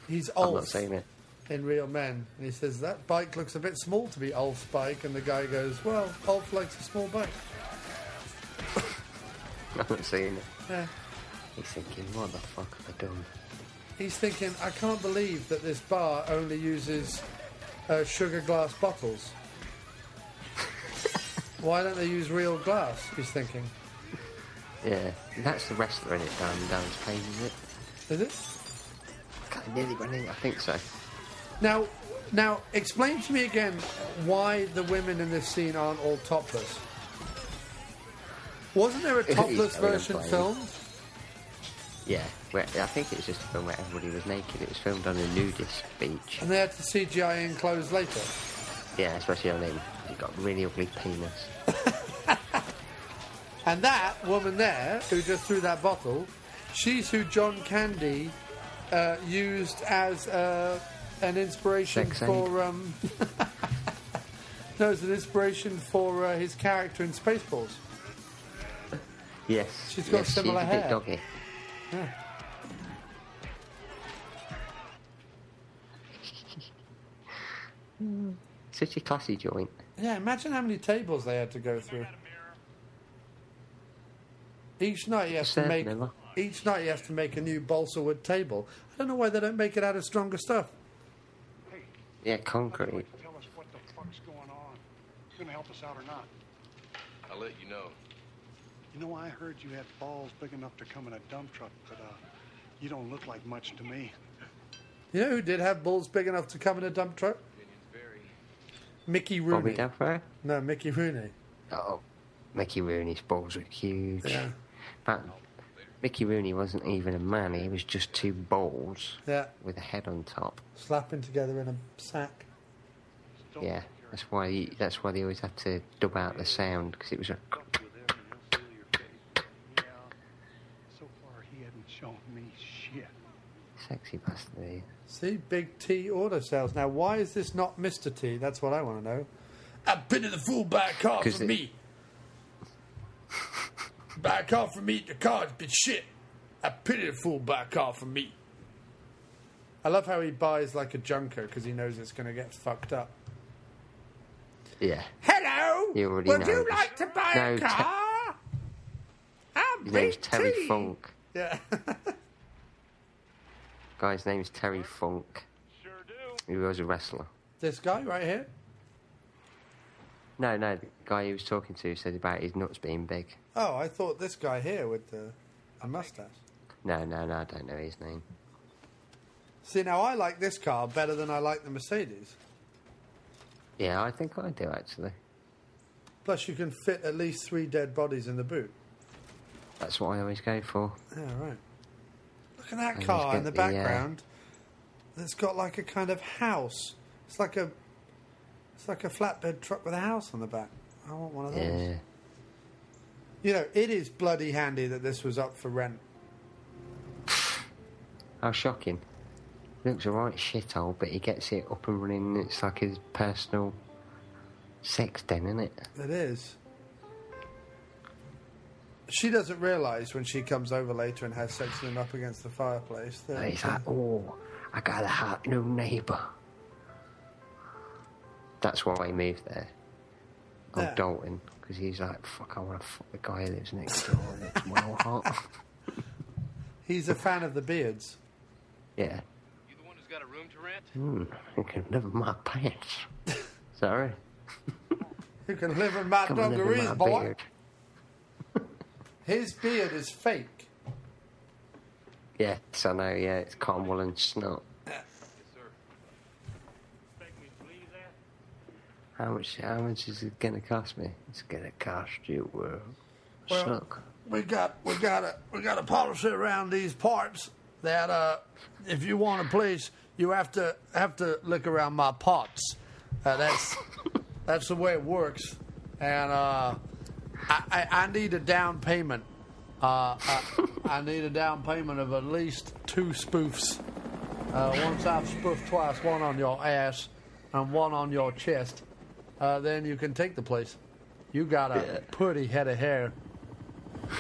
He's 0.08 0.30
I'm 0.36 0.54
not 0.54 0.66
seen 0.66 0.92
it. 0.92 1.04
in 1.48 1.64
Real 1.64 1.86
Men, 1.86 2.26
and 2.36 2.44
he 2.46 2.50
says 2.50 2.80
that 2.80 3.06
bike 3.06 3.36
looks 3.36 3.54
a 3.54 3.60
bit 3.60 3.76
small 3.78 4.08
to 4.08 4.18
be 4.18 4.32
Ulf's 4.34 4.64
bike, 4.66 5.04
and 5.04 5.14
the 5.14 5.20
guy 5.20 5.46
goes, 5.46 5.82
"Well, 5.84 6.12
Ulf 6.26 6.52
likes 6.52 6.78
a 6.78 6.82
small 6.82 7.06
bike." 7.08 7.28
I've 9.78 9.88
not 9.88 10.04
seen 10.04 10.36
it. 10.36 10.42
Yeah. 10.68 10.86
He's 11.56 11.66
thinking, 11.66 12.04
what 12.14 12.32
the 12.32 12.38
fuck 12.38 12.76
have 12.78 12.94
I 12.94 13.02
done? 13.02 13.24
He's 13.98 14.16
thinking, 14.16 14.54
I 14.62 14.70
can't 14.70 15.00
believe 15.02 15.48
that 15.48 15.62
this 15.62 15.78
bar 15.80 16.24
only 16.28 16.56
uses 16.56 17.22
uh, 17.90 18.04
sugar 18.04 18.40
glass 18.40 18.72
bottles. 18.74 19.32
Why 21.60 21.82
don't 21.82 21.96
they 21.96 22.06
use 22.06 22.30
real 22.30 22.56
glass? 22.58 23.06
He's 23.16 23.30
thinking. 23.30 23.64
Yeah, 24.86 25.10
that's 25.38 25.68
the 25.68 25.74
wrestler 25.74 26.14
in 26.14 26.22
it, 26.22 26.30
down 26.38 26.54
Darren's 26.68 27.04
page, 27.04 27.18
is 27.18 27.42
it? 27.42 27.52
Is 28.08 28.20
it? 28.22 29.66
Of 29.66 29.74
nearly 29.74 29.94
running, 29.96 30.28
I 30.28 30.32
think 30.34 30.60
so. 30.60 30.76
Now, 31.60 31.86
now, 32.32 32.62
explain 32.72 33.20
to 33.22 33.32
me 33.32 33.44
again 33.44 33.74
why 34.24 34.66
the 34.66 34.84
women 34.84 35.20
in 35.20 35.30
this 35.30 35.46
scene 35.46 35.76
aren't 35.76 36.00
all 36.00 36.16
topless. 36.18 36.78
Wasn't 38.74 39.02
there 39.02 39.18
a 39.18 39.24
topless 39.34 39.76
version 39.76 40.22
filmed? 40.22 40.66
Yeah, 42.06 42.24
where, 42.52 42.64
I 42.64 42.86
think 42.86 43.12
it 43.12 43.16
was 43.16 43.26
just 43.26 43.40
a 43.40 43.44
film 43.48 43.66
where 43.66 43.78
everybody 43.78 44.12
was 44.14 44.26
naked. 44.26 44.62
It 44.62 44.68
was 44.68 44.78
filmed 44.78 45.06
on 45.06 45.16
a 45.16 45.26
nudist 45.28 45.84
beach. 45.98 46.38
And 46.40 46.50
they 46.50 46.58
had 46.58 46.72
to 46.72 46.82
CGI 46.82 47.44
in 47.44 47.54
clothes 47.56 47.92
later. 47.92 48.20
Yeah, 48.98 49.16
especially 49.16 49.50
on 49.50 49.62
him. 49.62 49.80
He 50.08 50.14
got 50.14 50.36
a 50.36 50.40
really 50.40 50.64
ugly 50.64 50.88
penis. 51.02 51.46
And 53.66 53.82
that 53.82 54.14
woman 54.26 54.56
there, 54.56 55.00
who 55.10 55.20
just 55.22 55.44
threw 55.44 55.60
that 55.60 55.82
bottle, 55.82 56.26
she's 56.72 57.10
who 57.10 57.24
John 57.24 57.60
Candy 57.62 58.30
uh, 58.90 59.16
used 59.26 59.82
as 59.82 60.26
uh, 60.28 60.78
an 61.22 61.36
inspiration 61.36 62.06
Sex 62.06 62.18
for. 62.20 62.62
Um, 62.62 62.94
no, 64.80 64.90
as 64.90 65.02
an 65.02 65.12
inspiration 65.12 65.76
for 65.76 66.24
uh, 66.24 66.36
his 66.36 66.54
character 66.54 67.04
in 67.04 67.10
Spaceballs. 67.10 67.70
Yes. 69.46 69.68
She's 69.90 70.08
got 70.08 70.18
yes, 70.18 70.28
similar 70.28 70.60
she's 70.60 70.68
a 70.68 70.72
bit 70.72 70.82
hair. 70.82 70.90
doggy. 70.90 71.20
Yeah. 71.92 72.08
Such 78.72 78.96
a 78.96 79.00
classy 79.00 79.36
joint. 79.36 79.70
Yeah, 80.00 80.16
imagine 80.16 80.52
how 80.52 80.62
many 80.62 80.78
tables 80.78 81.24
they 81.24 81.36
had 81.36 81.50
to 81.52 81.58
go 81.58 81.80
through. 81.80 82.06
Each 84.80 85.06
night 85.08 85.28
he 85.28 85.34
has 85.34 85.52
to 85.54 85.66
make. 85.66 85.84
Miller. 85.86 86.10
Each 86.36 86.64
night 86.64 86.82
he 86.82 86.86
has 86.86 87.02
to 87.02 87.12
make 87.12 87.36
a 87.36 87.40
new 87.40 87.60
balsa 87.60 88.00
wood 88.00 88.24
table. 88.24 88.66
I 88.94 88.98
don't 88.98 89.08
know 89.08 89.14
why 89.14 89.28
they 89.28 89.40
don't 89.40 89.56
make 89.56 89.76
it 89.76 89.84
out 89.84 89.96
of 89.96 90.04
stronger 90.04 90.38
stuff. 90.38 90.70
Yeah, 92.24 92.38
concrete. 92.38 93.06
Tell 93.22 93.36
us 93.36 93.44
what 93.54 93.66
the 93.72 93.78
fuck's 93.94 94.20
going 94.26 94.38
on. 94.38 94.74
Gonna 95.38 95.52
help 95.52 95.70
us 95.70 95.82
out 95.84 95.96
or 95.96 96.02
not? 96.06 96.24
I'll 97.30 97.38
let 97.38 97.52
you 97.62 97.68
know. 97.68 97.88
You 98.94 99.00
know, 99.00 99.14
I 99.14 99.28
heard 99.28 99.56
you 99.60 99.70
had 99.70 99.84
balls 99.98 100.30
big 100.40 100.52
enough 100.52 100.76
to 100.78 100.84
come 100.84 101.06
in 101.06 101.12
a 101.14 101.18
dump 101.30 101.52
truck, 101.52 101.70
but 101.88 101.98
uh, 101.98 102.12
you 102.80 102.88
don't 102.88 103.10
look 103.10 103.26
like 103.26 103.44
much 103.46 103.74
to 103.76 103.84
me. 103.84 104.12
You 105.12 105.22
know 105.22 105.30
who 105.30 105.42
did 105.42 105.60
have 105.60 105.82
balls 105.82 106.08
big 106.08 106.26
enough 106.26 106.46
to 106.48 106.58
come 106.58 106.78
in 106.78 106.84
a 106.84 106.90
dump 106.90 107.16
truck? 107.16 107.38
Mickey 109.06 109.40
Bobby 109.40 109.76
Rooney. 109.76 110.20
No, 110.44 110.60
Mickey 110.60 110.90
Rooney. 110.90 111.30
Oh, 111.72 112.00
Mickey 112.54 112.80
Rooney's 112.80 113.20
balls 113.20 113.56
were 113.56 113.64
huge. 113.68 114.24
Yeah. 114.30 114.48
But 115.04 115.22
Mickey 116.02 116.24
Rooney 116.24 116.54
wasn't 116.54 116.86
even 116.86 117.14
a 117.14 117.18
man, 117.18 117.54
he 117.54 117.68
was 117.68 117.84
just 117.84 118.12
two 118.12 118.32
balls 118.32 119.18
Yeah, 119.26 119.46
with 119.62 119.76
a 119.76 119.80
head 119.80 120.08
on 120.08 120.24
top. 120.24 120.60
slapping 120.76 121.20
together 121.22 121.60
in 121.60 121.68
a 121.68 121.74
sack. 121.96 122.46
Yeah, 123.60 123.82
that's 124.10 124.22
why 124.30 124.50
he, 124.50 124.72
that's 124.78 125.02
why 125.02 125.12
they 125.12 125.22
always 125.22 125.40
had 125.40 125.56
to 125.58 125.80
dub 125.98 126.16
out 126.16 126.38
the 126.38 126.44
sound 126.44 126.92
because 126.92 127.12
it 127.12 127.18
was 127.18 127.30
a. 127.30 127.36
So 130.98 131.06
far, 131.22 131.44
he 131.52 131.62
hadn't 131.64 131.84
shown 131.88 132.16
me 132.34 132.42
shit. 132.58 133.06
Sexy 133.88 134.18
bastard. 134.18 134.82
He. 135.10 135.26
See, 135.26 135.36
big 135.48 135.78
T 135.78 136.10
auto 136.10 136.40
sales. 136.40 136.74
Now, 136.74 136.88
why 136.88 137.16
is 137.18 137.32
this 137.34 137.54
not 137.54 137.80
Mr. 137.80 138.14
T? 138.14 138.36
That's 138.36 138.60
what 138.62 138.72
I 138.72 138.82
want 138.82 139.02
to 139.02 139.04
know. 139.04 139.26
Ah, 139.86 139.92
I 139.92 139.96
pity 139.96 140.28
the 140.28 140.38
fool 140.38 140.64
back 140.64 141.04
off 141.04 141.24
'Cause 141.24 141.36
from 141.38 141.44
it- 141.44 141.48
me. 141.48 141.72
back 144.18 144.48
car 144.48 144.68
for 144.74 144.82
me. 144.82 145.04
The 145.06 145.14
car's 145.14 145.52
been 145.52 145.68
shit. 145.70 146.04
I 146.62 146.68
pity 146.70 147.06
the 147.06 147.12
fool 147.12 147.38
back 147.38 147.76
off 147.76 147.98
from 147.98 148.12
me. 148.12 148.34
I 149.82 149.88
love 149.88 150.06
how 150.06 150.20
he 150.20 150.30
buys 150.30 150.74
like 150.74 150.92
a 150.92 150.98
junker 150.98 151.42
because 151.46 151.64
he 151.64 151.72
knows 151.72 151.98
it's 151.98 152.12
going 152.12 152.26
to 152.26 152.34
get 152.34 152.52
fucked 152.52 152.92
up. 152.92 153.08
Yeah. 154.78 155.02
Hello. 155.22 155.92
You 155.94 156.10
already 156.10 156.28
Would 156.28 156.40
know 156.40 156.46
you 156.52 156.66
like 156.68 156.96
to 156.96 157.06
buy 157.06 157.32
No, 157.34 157.54
a 157.54 157.58
Te- 157.58 157.64
car? 157.64 158.34
I'm 159.56 159.84
His 159.84 159.92
name's 159.94 160.16
Big 160.16 160.22
Terry 160.22 160.52
T. 160.52 160.68
Funk. 160.68 161.10
Yeah. 161.34 161.58
Guy's 164.00 164.24
name 164.24 164.40
is 164.40 164.48
Terry 164.48 164.82
Funk. 164.82 165.44
Sure 165.82 165.92
do. 166.08 166.14
He 166.50 166.56
was 166.56 166.78
a 166.78 166.86
wrestler. 166.86 167.26
this 167.60 167.78
guy 167.78 168.00
right 168.00 168.22
here. 168.22 168.46
No, 170.38 170.56
no, 170.56 170.76
the 170.76 170.86
guy 171.04 171.26
he 171.26 171.32
was 171.34 171.44
talking 171.44 171.76
to 171.76 171.94
said 171.94 172.14
about 172.14 172.40
his 172.40 172.56
nuts 172.56 172.78
being 172.78 173.04
big. 173.04 173.26
Oh, 173.54 173.76
I 173.76 173.88
thought 173.88 174.18
this 174.18 174.36
guy 174.36 174.60
here 174.60 174.88
with 174.88 175.10
the, 175.10 175.32
the 175.82 175.86
mustache. 175.86 176.30
No, 176.82 177.04
no, 177.04 177.26
no, 177.26 177.34
I 177.34 177.44
don't 177.44 177.66
know 177.66 177.76
his 177.76 178.00
name. 178.00 178.22
See, 179.64 179.82
now 179.82 180.00
I 180.00 180.14
like 180.14 180.40
this 180.40 180.56
car 180.56 180.88
better 180.88 181.14
than 181.14 181.28
I 181.28 181.38
like 181.38 181.62
the 181.62 181.70
Mercedes. 181.70 182.34
Yeah, 183.78 184.02
I 184.02 184.10
think 184.10 184.38
I 184.38 184.48
do 184.48 184.64
actually. 184.64 185.12
Plus, 186.24 186.48
you 186.48 186.54
can 186.54 186.70
fit 186.70 187.02
at 187.04 187.16
least 187.16 187.44
three 187.44 187.66
dead 187.66 187.94
bodies 187.94 188.28
in 188.28 188.36
the 188.36 188.44
boot. 188.44 188.70
That's 189.78 190.00
what 190.00 190.16
I 190.16 190.20
always 190.20 190.40
go 190.40 190.62
for. 190.62 190.90
Yeah, 191.14 191.24
right. 191.38 191.56
Look 192.70 192.80
at 192.80 192.84
that 192.84 192.96
And 192.96 193.04
car 193.06 193.36
in 193.36 193.44
the 193.44 193.50
the, 193.50 193.62
uh, 193.62 193.66
background. 193.68 194.22
That's 195.16 195.34
got 195.34 195.56
like 195.56 195.78
a 195.78 195.82
kind 195.82 196.10
of 196.10 196.20
house. 196.20 196.94
It's 197.26 197.40
like 197.40 197.56
a, 197.56 197.70
it's 198.74 198.88
like 198.88 199.04
a 199.04 199.08
flatbed 199.08 199.60
truck 199.60 199.84
with 199.84 199.94
a 199.94 200.00
house 200.00 200.32
on 200.34 200.40
the 200.40 200.46
back. 200.46 200.68
I 201.08 201.12
want 201.12 201.34
one 201.34 201.46
of 201.46 201.54
those. 201.54 201.64
Yeah. 201.64 201.94
You 203.42 203.52
know, 203.54 203.64
it 203.74 203.90
is 203.90 204.08
bloody 204.08 204.52
handy 204.52 204.86
that 204.86 205.02
this 205.02 205.24
was 205.24 205.38
up 205.38 205.56
for 205.56 205.68
rent. 205.68 205.98
How 208.40 208.52
shocking. 208.52 209.00
Looks 209.84 210.04
a 210.04 210.10
right 210.10 210.36
shithole, 210.36 210.94
but 210.98 211.08
he 211.08 211.18
gets 211.18 211.50
it 211.52 211.66
up 211.70 211.88
and 211.88 212.02
running. 212.02 212.36
It's 212.36 212.62
like 212.62 212.80
his 212.80 212.98
personal 213.14 213.72
sex 214.82 215.22
den, 215.22 215.46
isn't 215.46 215.60
it? 215.60 215.88
It 215.98 216.10
is. 216.10 216.56
She 219.10 219.30
doesn't 219.30 219.60
realise 219.60 220.14
when 220.14 220.24
she 220.24 220.42
comes 220.42 220.72
over 220.72 220.92
later 220.94 221.24
and 221.26 221.34
has 221.34 221.52
sex 221.52 221.80
with 221.82 221.90
him 221.90 221.98
up 221.98 222.12
against 222.14 222.42
the 222.42 222.48
fireplace. 222.48 223.20
That, 223.28 223.48
he's 223.50 223.64
like, 223.64 223.86
oh, 223.88 224.36
I 224.72 224.80
got 224.80 225.04
a 225.04 225.08
hot 225.08 225.46
new 225.46 225.64
neighbour. 225.64 226.20
That's 228.60 228.84
why 228.84 229.06
he 229.06 229.12
moved 229.12 229.44
there. 229.46 229.68
On 230.74 230.84
Yeah. 230.84 230.94
Dalton, 230.94 231.40
because 231.60 231.76
he's 231.76 231.98
like, 232.00 232.24
fuck, 232.26 232.54
I 232.56 232.60
want 232.60 232.80
to 232.80 232.86
fuck 232.86 233.10
the 233.12 233.18
guy 233.22 233.46
who 233.46 233.52
lives 233.54 233.72
next 233.72 234.06
door. 234.06 234.20
and 234.34 234.42
It's 234.54 234.66
well 234.66 234.96
hot. 235.00 235.36
he's 236.86 237.08
a 237.08 237.14
fan 237.14 237.42
of 237.42 237.54
the 237.54 237.62
beards. 237.62 238.18
yeah. 238.96 239.20
You 239.68 239.76
the 239.76 239.86
one 239.86 239.96
who's 239.96 240.06
got 240.08 240.22
a 240.22 240.26
room 240.26 240.46
to 240.52 240.60
rent? 240.60 240.84
Hmm, 240.92 241.60
I 241.60 241.62
can 241.64 241.84
live 241.90 242.04
in 242.04 242.12
my 242.18 242.34
pants. 242.44 242.98
Sorry. 243.80 244.12
You 245.48 245.56
can 245.56 245.76
live 245.76 245.96
in 245.96 246.08
my 246.08 246.26
Come 246.26 246.38
and 246.38 246.50
live 246.52 246.60
in 246.60 246.66
dungarees, 246.66 246.88
my 246.90 246.94
boy. 246.94 247.20
beard. 247.22 247.36
His 249.30 249.52
beard 249.52 249.92
is 249.92 250.10
fake. 250.10 250.66
Yes, 252.36 252.58
I 252.84 252.92
know, 252.92 253.14
yeah, 253.14 253.38
it's 253.38 253.54
Cornwall 253.54 254.00
and 254.00 254.18
snot. 254.18 254.60
How 259.16 259.32
much, 259.34 259.56
how 259.58 259.82
much 259.82 260.08
is 260.08 260.24
it 260.24 260.36
going 260.40 260.54
to 260.54 260.60
cost 260.60 260.98
me? 260.98 261.10
It's 261.28 261.42
going 261.42 261.62
to 261.62 261.70
cost 261.78 262.10
you, 262.26 262.50
uh, 262.56 262.78
Well- 263.48 263.64
snook. 263.64 264.02
We 264.28 264.42
got 264.42 264.76
we 264.84 264.94
got 264.96 265.22
a 265.24 265.36
we 265.52 265.60
got 265.60 265.78
a 265.78 265.82
policy 265.82 266.28
around 266.28 266.70
these 266.70 266.92
parts 266.92 267.50
that 267.82 268.10
uh, 268.10 268.38
if 268.86 269.04
you 269.04 269.16
want 269.16 269.46
a 269.46 269.50
place, 269.50 269.90
you 270.16 270.30
have 270.30 270.50
to 270.52 270.74
have 270.94 271.16
to 271.16 271.38
look 271.44 271.66
around 271.68 271.94
my 271.94 272.12
pots. 272.12 272.76
Uh, 273.24 273.36
that's 273.36 273.76
that's 274.46 274.68
the 274.68 274.76
way 274.76 274.92
it 274.92 275.04
works, 275.04 275.56
and 276.00 276.30
uh, 276.30 276.74
I, 277.48 277.62
I, 277.70 277.86
I 278.02 278.06
need 278.08 278.34
a 278.34 278.38
down 278.38 278.80
payment. 278.80 279.24
Uh, 279.82 280.16
I, 280.20 280.42
I 280.84 281.00
need 281.00 281.24
a 281.24 281.30
down 281.30 281.62
payment 281.62 282.00
of 282.00 282.12
at 282.12 282.24
least 282.24 282.74
two 282.86 283.06
spoofs. 283.06 283.80
Uh, 284.52 284.76
once 284.84 285.06
I've 285.06 285.28
spoofed 285.28 285.66
twice, 285.68 286.02
one 286.02 286.22
on 286.22 286.38
your 286.38 286.64
ass 286.64 287.08
and 287.52 287.72
one 287.72 287.92
on 287.92 288.12
your 288.12 288.32
chest. 288.32 288.82
uh, 289.40 289.60
then 289.60 289.84
you 289.84 289.96
can 289.96 290.12
take 290.12 290.36
the 290.36 290.42
place. 290.42 290.76
You 291.32 291.44
got 291.44 291.70
a 291.70 292.02
pretty 292.10 292.46
head 292.46 292.66
of 292.68 292.76
hair. 292.78 293.12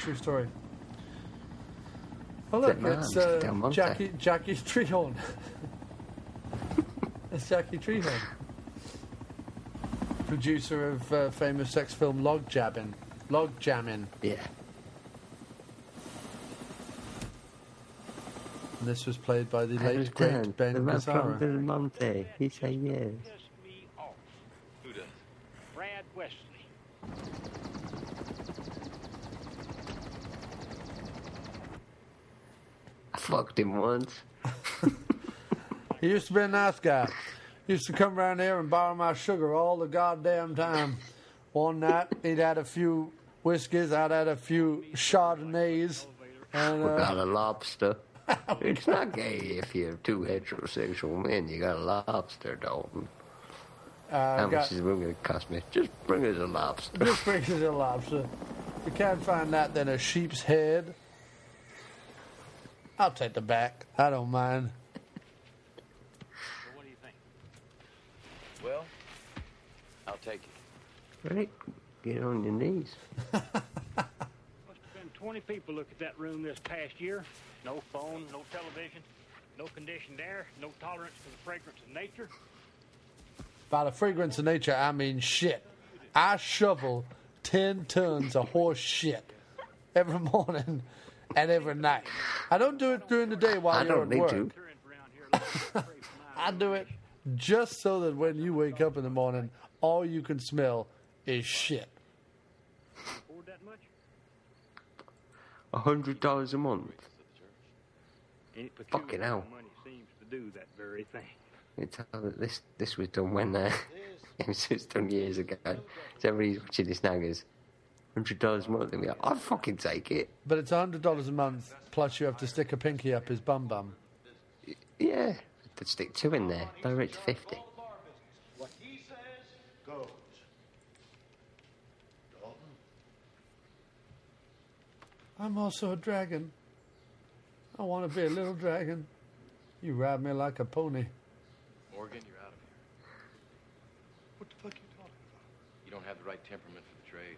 True 0.00 0.14
story. 0.14 0.46
Oh 2.52 2.60
look, 2.60 2.76
it's 2.82 3.16
uh, 3.16 3.68
Jackie 3.72 4.12
Jackie 4.18 4.54
Treehorn. 4.54 5.14
it's 7.32 7.48
Jackie 7.48 7.78
Treehorn, 7.78 8.20
producer 10.26 10.90
of 10.90 11.12
uh, 11.12 11.30
famous 11.30 11.70
sex 11.70 11.94
film 11.94 12.22
Log 12.22 12.48
Jabbing. 12.48 12.94
Log 13.30 13.58
Jamming. 13.60 14.06
Yeah. 14.22 14.34
And 18.80 18.88
this 18.88 19.06
was 19.06 19.16
played 19.16 19.48
by 19.50 19.66
the 19.66 19.78
I 19.78 19.94
late 19.94 20.14
great 20.14 20.32
returned. 20.32 20.56
Ben 20.56 20.74
the 20.74 20.80
man 20.80 21.00
from 21.00 21.14
Gazzara. 21.14 21.40
Del 21.40 21.48
Monte. 21.50 22.26
He 22.38 22.48
said 22.48 22.74
yes. 22.74 23.12
Who 24.82 24.92
does? 24.92 25.02
Brad 25.74 26.04
Wesley. 26.14 26.36
I 33.14 33.18
fucked 33.18 33.58
him 33.58 33.76
once. 33.76 34.20
He 36.00 36.08
used 36.08 36.26
to 36.26 36.34
be 36.34 36.40
a 36.42 36.48
nice 36.48 36.78
guy. 36.78 37.08
Used 37.66 37.86
to 37.86 37.92
come 37.92 38.18
around 38.18 38.40
here 38.40 38.58
and 38.60 38.70
borrow 38.70 38.94
my 38.94 39.12
sugar 39.14 39.54
all 39.54 39.76
the 39.76 39.86
goddamn 39.88 40.54
time. 40.54 40.98
One 41.52 41.80
night 41.80 42.08
he'd 42.22 42.38
had 42.38 42.58
a 42.58 42.64
few 42.64 43.12
whiskeys, 43.42 43.92
I'd 43.92 44.10
had 44.12 44.28
a 44.28 44.36
few 44.36 44.84
chardonnays, 44.94 46.06
and 46.52 46.84
We 46.84 46.90
uh, 46.90 46.96
got 46.98 47.16
a 47.16 47.24
lobster. 47.24 47.96
it's 48.60 48.86
not 48.86 49.12
gay 49.12 49.38
if 49.62 49.74
you're 49.74 49.94
two 50.04 50.20
heterosexual 50.20 51.24
men. 51.26 51.48
You 51.48 51.60
got 51.60 51.76
a 51.76 51.80
lobster, 51.80 52.56
Dalton. 52.56 53.08
uh, 54.12 54.36
How 54.36 54.46
got, 54.48 54.52
much 54.52 54.72
is 54.72 54.78
it 54.78 54.82
going 54.84 55.00
to 55.06 55.14
cost 55.22 55.50
me? 55.50 55.60
Just 55.70 55.90
bring 56.06 56.24
us 56.26 56.36
a 56.36 56.46
lobster. 56.46 57.04
just 57.04 57.24
brings 57.24 57.48
us 57.50 57.62
a 57.62 57.70
lobster. 57.70 58.28
You 58.84 58.92
can't 58.92 59.22
find 59.22 59.52
that, 59.52 59.74
then 59.74 59.88
a 59.88 59.98
sheep's 59.98 60.42
head. 60.42 60.94
I'll 62.98 63.10
take 63.10 63.34
the 63.34 63.40
back. 63.40 63.86
I 63.98 64.10
don't 64.10 64.30
mind. 64.30 64.70
So 66.34 66.70
what 66.74 66.84
do 66.84 66.88
you 66.90 66.96
think? 67.02 67.14
Well, 68.64 68.84
I'll 70.08 70.16
take 70.24 70.42
it. 70.44 70.50
Right? 71.30 71.50
Get 72.02 72.22
on 72.22 72.44
your 72.44 72.52
knees. 72.52 72.94
Must 73.32 73.44
have 73.54 74.06
been 74.94 75.10
20 75.14 75.40
people 75.40 75.74
look 75.74 75.88
at 75.90 75.98
that 75.98 76.18
room 76.18 76.42
this 76.42 76.58
past 76.60 77.00
year. 77.00 77.24
No 77.64 77.82
phone, 77.92 78.26
no 78.32 78.42
television, 78.52 79.02
no 79.58 79.64
conditioned 79.74 80.20
air, 80.20 80.46
no 80.60 80.70
tolerance 80.80 81.14
to 81.24 81.30
the 81.30 81.38
fragrance 81.38 81.78
of 81.86 81.94
nature. 81.94 82.28
By 83.70 83.84
the 83.84 83.92
fragrance 83.92 84.38
of 84.38 84.44
nature, 84.44 84.74
I 84.76 84.92
mean 84.92 85.18
shit. 85.18 85.64
I 86.14 86.36
shovel 86.36 87.04
10 87.42 87.86
tons 87.86 88.36
of 88.36 88.48
horse 88.50 88.78
shit 88.78 89.24
every 89.94 90.18
morning 90.20 90.82
and 91.34 91.50
every 91.50 91.74
night. 91.74 92.04
I 92.50 92.58
don't 92.58 92.78
do 92.78 92.92
it 92.92 93.08
during 93.08 93.30
the 93.30 93.36
day 93.36 93.58
while 93.58 93.78
I 93.78 93.82
you're 93.82 93.96
don't 93.96 94.02
at 94.02 94.08
need 94.10 94.20
work. 94.20 94.30
to. 94.30 94.36
Current 94.36 94.54
around 94.88 95.10
here 95.12 95.26
like 95.32 95.42
a 95.42 95.46
spray 95.46 95.82
from 95.82 95.92
I 96.36 96.50
do 96.52 96.74
it 96.74 96.86
just 97.34 97.80
so 97.80 98.00
that 98.00 98.14
when 98.16 98.36
you 98.38 98.54
wake 98.54 98.80
up 98.80 98.96
in 98.96 99.02
the 99.02 99.10
morning, 99.10 99.50
all 99.80 100.04
you 100.06 100.22
can 100.22 100.38
smell 100.38 100.86
is 101.26 101.44
shit. 101.44 101.88
afford 102.96 103.46
that 103.46 103.62
much? 103.64 103.78
A 105.74 105.78
hundred 105.78 106.20
dollars 106.20 106.54
a 106.54 106.58
month. 106.58 106.92
Fucking 108.90 109.20
hell. 109.20 109.44
money 109.50 109.68
seems 109.84 110.06
to 110.18 110.24
do 110.36 110.50
that 110.54 110.66
very 110.78 111.04
thing. 111.04 111.26
It's 111.76 111.96
how 111.96 112.20
that 112.20 112.38
this 112.40 112.62
this 112.78 112.96
was 112.96 113.08
done 113.08 113.32
when 113.34 113.54
uh, 113.54 113.70
it 114.38 114.46
was 114.48 114.86
done 114.86 115.10
years 115.10 115.38
ago. 115.38 115.56
So 115.64 116.28
everybody's 116.28 116.62
watching 116.62 116.86
this 116.86 117.02
now 117.02 117.18
goes, 117.18 117.44
hundred 118.14 118.38
dollars 118.38 118.66
a 118.66 118.70
month. 118.70 118.92
And 118.92 119.02
we 119.02 119.08
go, 119.08 119.14
I'd 119.22 119.38
fucking 119.38 119.76
take 119.76 120.10
it. 120.10 120.30
But 120.46 120.58
it's 120.58 120.72
a 120.72 120.76
$100 120.76 121.28
a 121.28 121.32
month, 121.32 121.74
plus 121.90 122.18
you 122.18 122.26
have 122.26 122.38
to 122.38 122.46
stick 122.46 122.72
a 122.72 122.76
pinky 122.78 123.12
up 123.12 123.28
his 123.28 123.40
bum 123.40 123.66
bum. 123.66 123.94
Yeah, 124.98 125.34
I'd 125.78 125.86
stick 125.86 126.14
two 126.14 126.34
in 126.34 126.48
there. 126.48 126.68
It 126.82 127.12
to 127.12 127.18
fifty. 127.18 127.56
What 128.56 128.70
he 128.80 129.02
says 129.06 129.16
goes. 129.86 130.06
Dalton, 132.40 132.56
I'm 135.38 135.58
also 135.58 135.92
a 135.92 135.96
dragon. 135.96 136.50
I 137.78 137.82
want 137.82 138.10
to 138.10 138.16
be 138.16 138.24
a 138.24 138.30
little 138.30 138.54
dragon. 138.54 139.06
You 139.82 139.92
ride 139.94 140.22
me 140.22 140.32
like 140.32 140.60
a 140.60 140.64
pony. 140.64 141.04
Morgan, 141.94 142.22
you're 142.26 142.40
out 142.40 142.48
of 142.48 142.54
here. 142.58 143.10
what 144.38 144.48
the 144.48 144.56
fuck 144.56 144.72
are 144.72 144.76
you 144.76 144.88
talking 144.96 145.12
about? 145.30 145.84
You 145.84 145.90
don't 145.90 146.06
have 146.06 146.16
the 146.18 146.24
right 146.24 146.42
temperament 146.48 146.82
for 146.86 146.94
the 147.04 147.10
trade. 147.10 147.36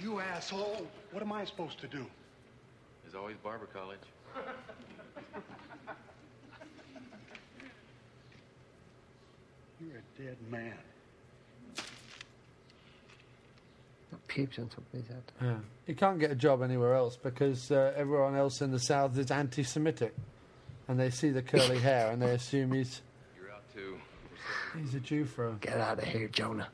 You 0.00 0.20
asshole! 0.20 0.86
What 1.10 1.22
am 1.22 1.32
I 1.32 1.44
supposed 1.44 1.80
to 1.80 1.88
do? 1.88 2.06
There's 3.02 3.16
always 3.16 3.36
barber 3.42 3.66
college. 3.66 3.98
You're 9.80 9.98
a 9.98 10.02
dead 10.22 10.36
man. 10.50 10.78
Got 11.76 11.84
pubes 14.28 14.58
on 14.58 14.68
top 14.68 14.78
of 14.92 15.00
his 15.00 15.08
head. 15.08 15.22
Yeah. 15.40 15.56
He 15.86 15.94
can't 15.94 16.18
get 16.18 16.30
a 16.30 16.34
job 16.34 16.62
anywhere 16.62 16.94
else 16.94 17.16
because 17.16 17.70
uh, 17.70 17.92
everyone 17.96 18.36
else 18.36 18.60
in 18.60 18.70
the 18.70 18.78
South 18.78 19.16
is 19.18 19.30
anti 19.30 19.62
Semitic. 19.62 20.14
And 20.88 20.98
they 21.00 21.10
see 21.10 21.30
the 21.30 21.42
curly 21.42 21.78
hair 21.80 22.10
and 22.10 22.20
they 22.20 22.30
assume 22.30 22.72
he's, 22.72 23.00
You're 23.36 23.50
out 23.50 23.62
too. 23.74 23.96
he's 24.78 24.94
a 24.94 25.00
Jew 25.00 25.24
for 25.24 25.52
Get 25.60 25.78
out 25.78 25.98
of 25.98 26.04
here, 26.04 26.28
Jonah. 26.28 26.68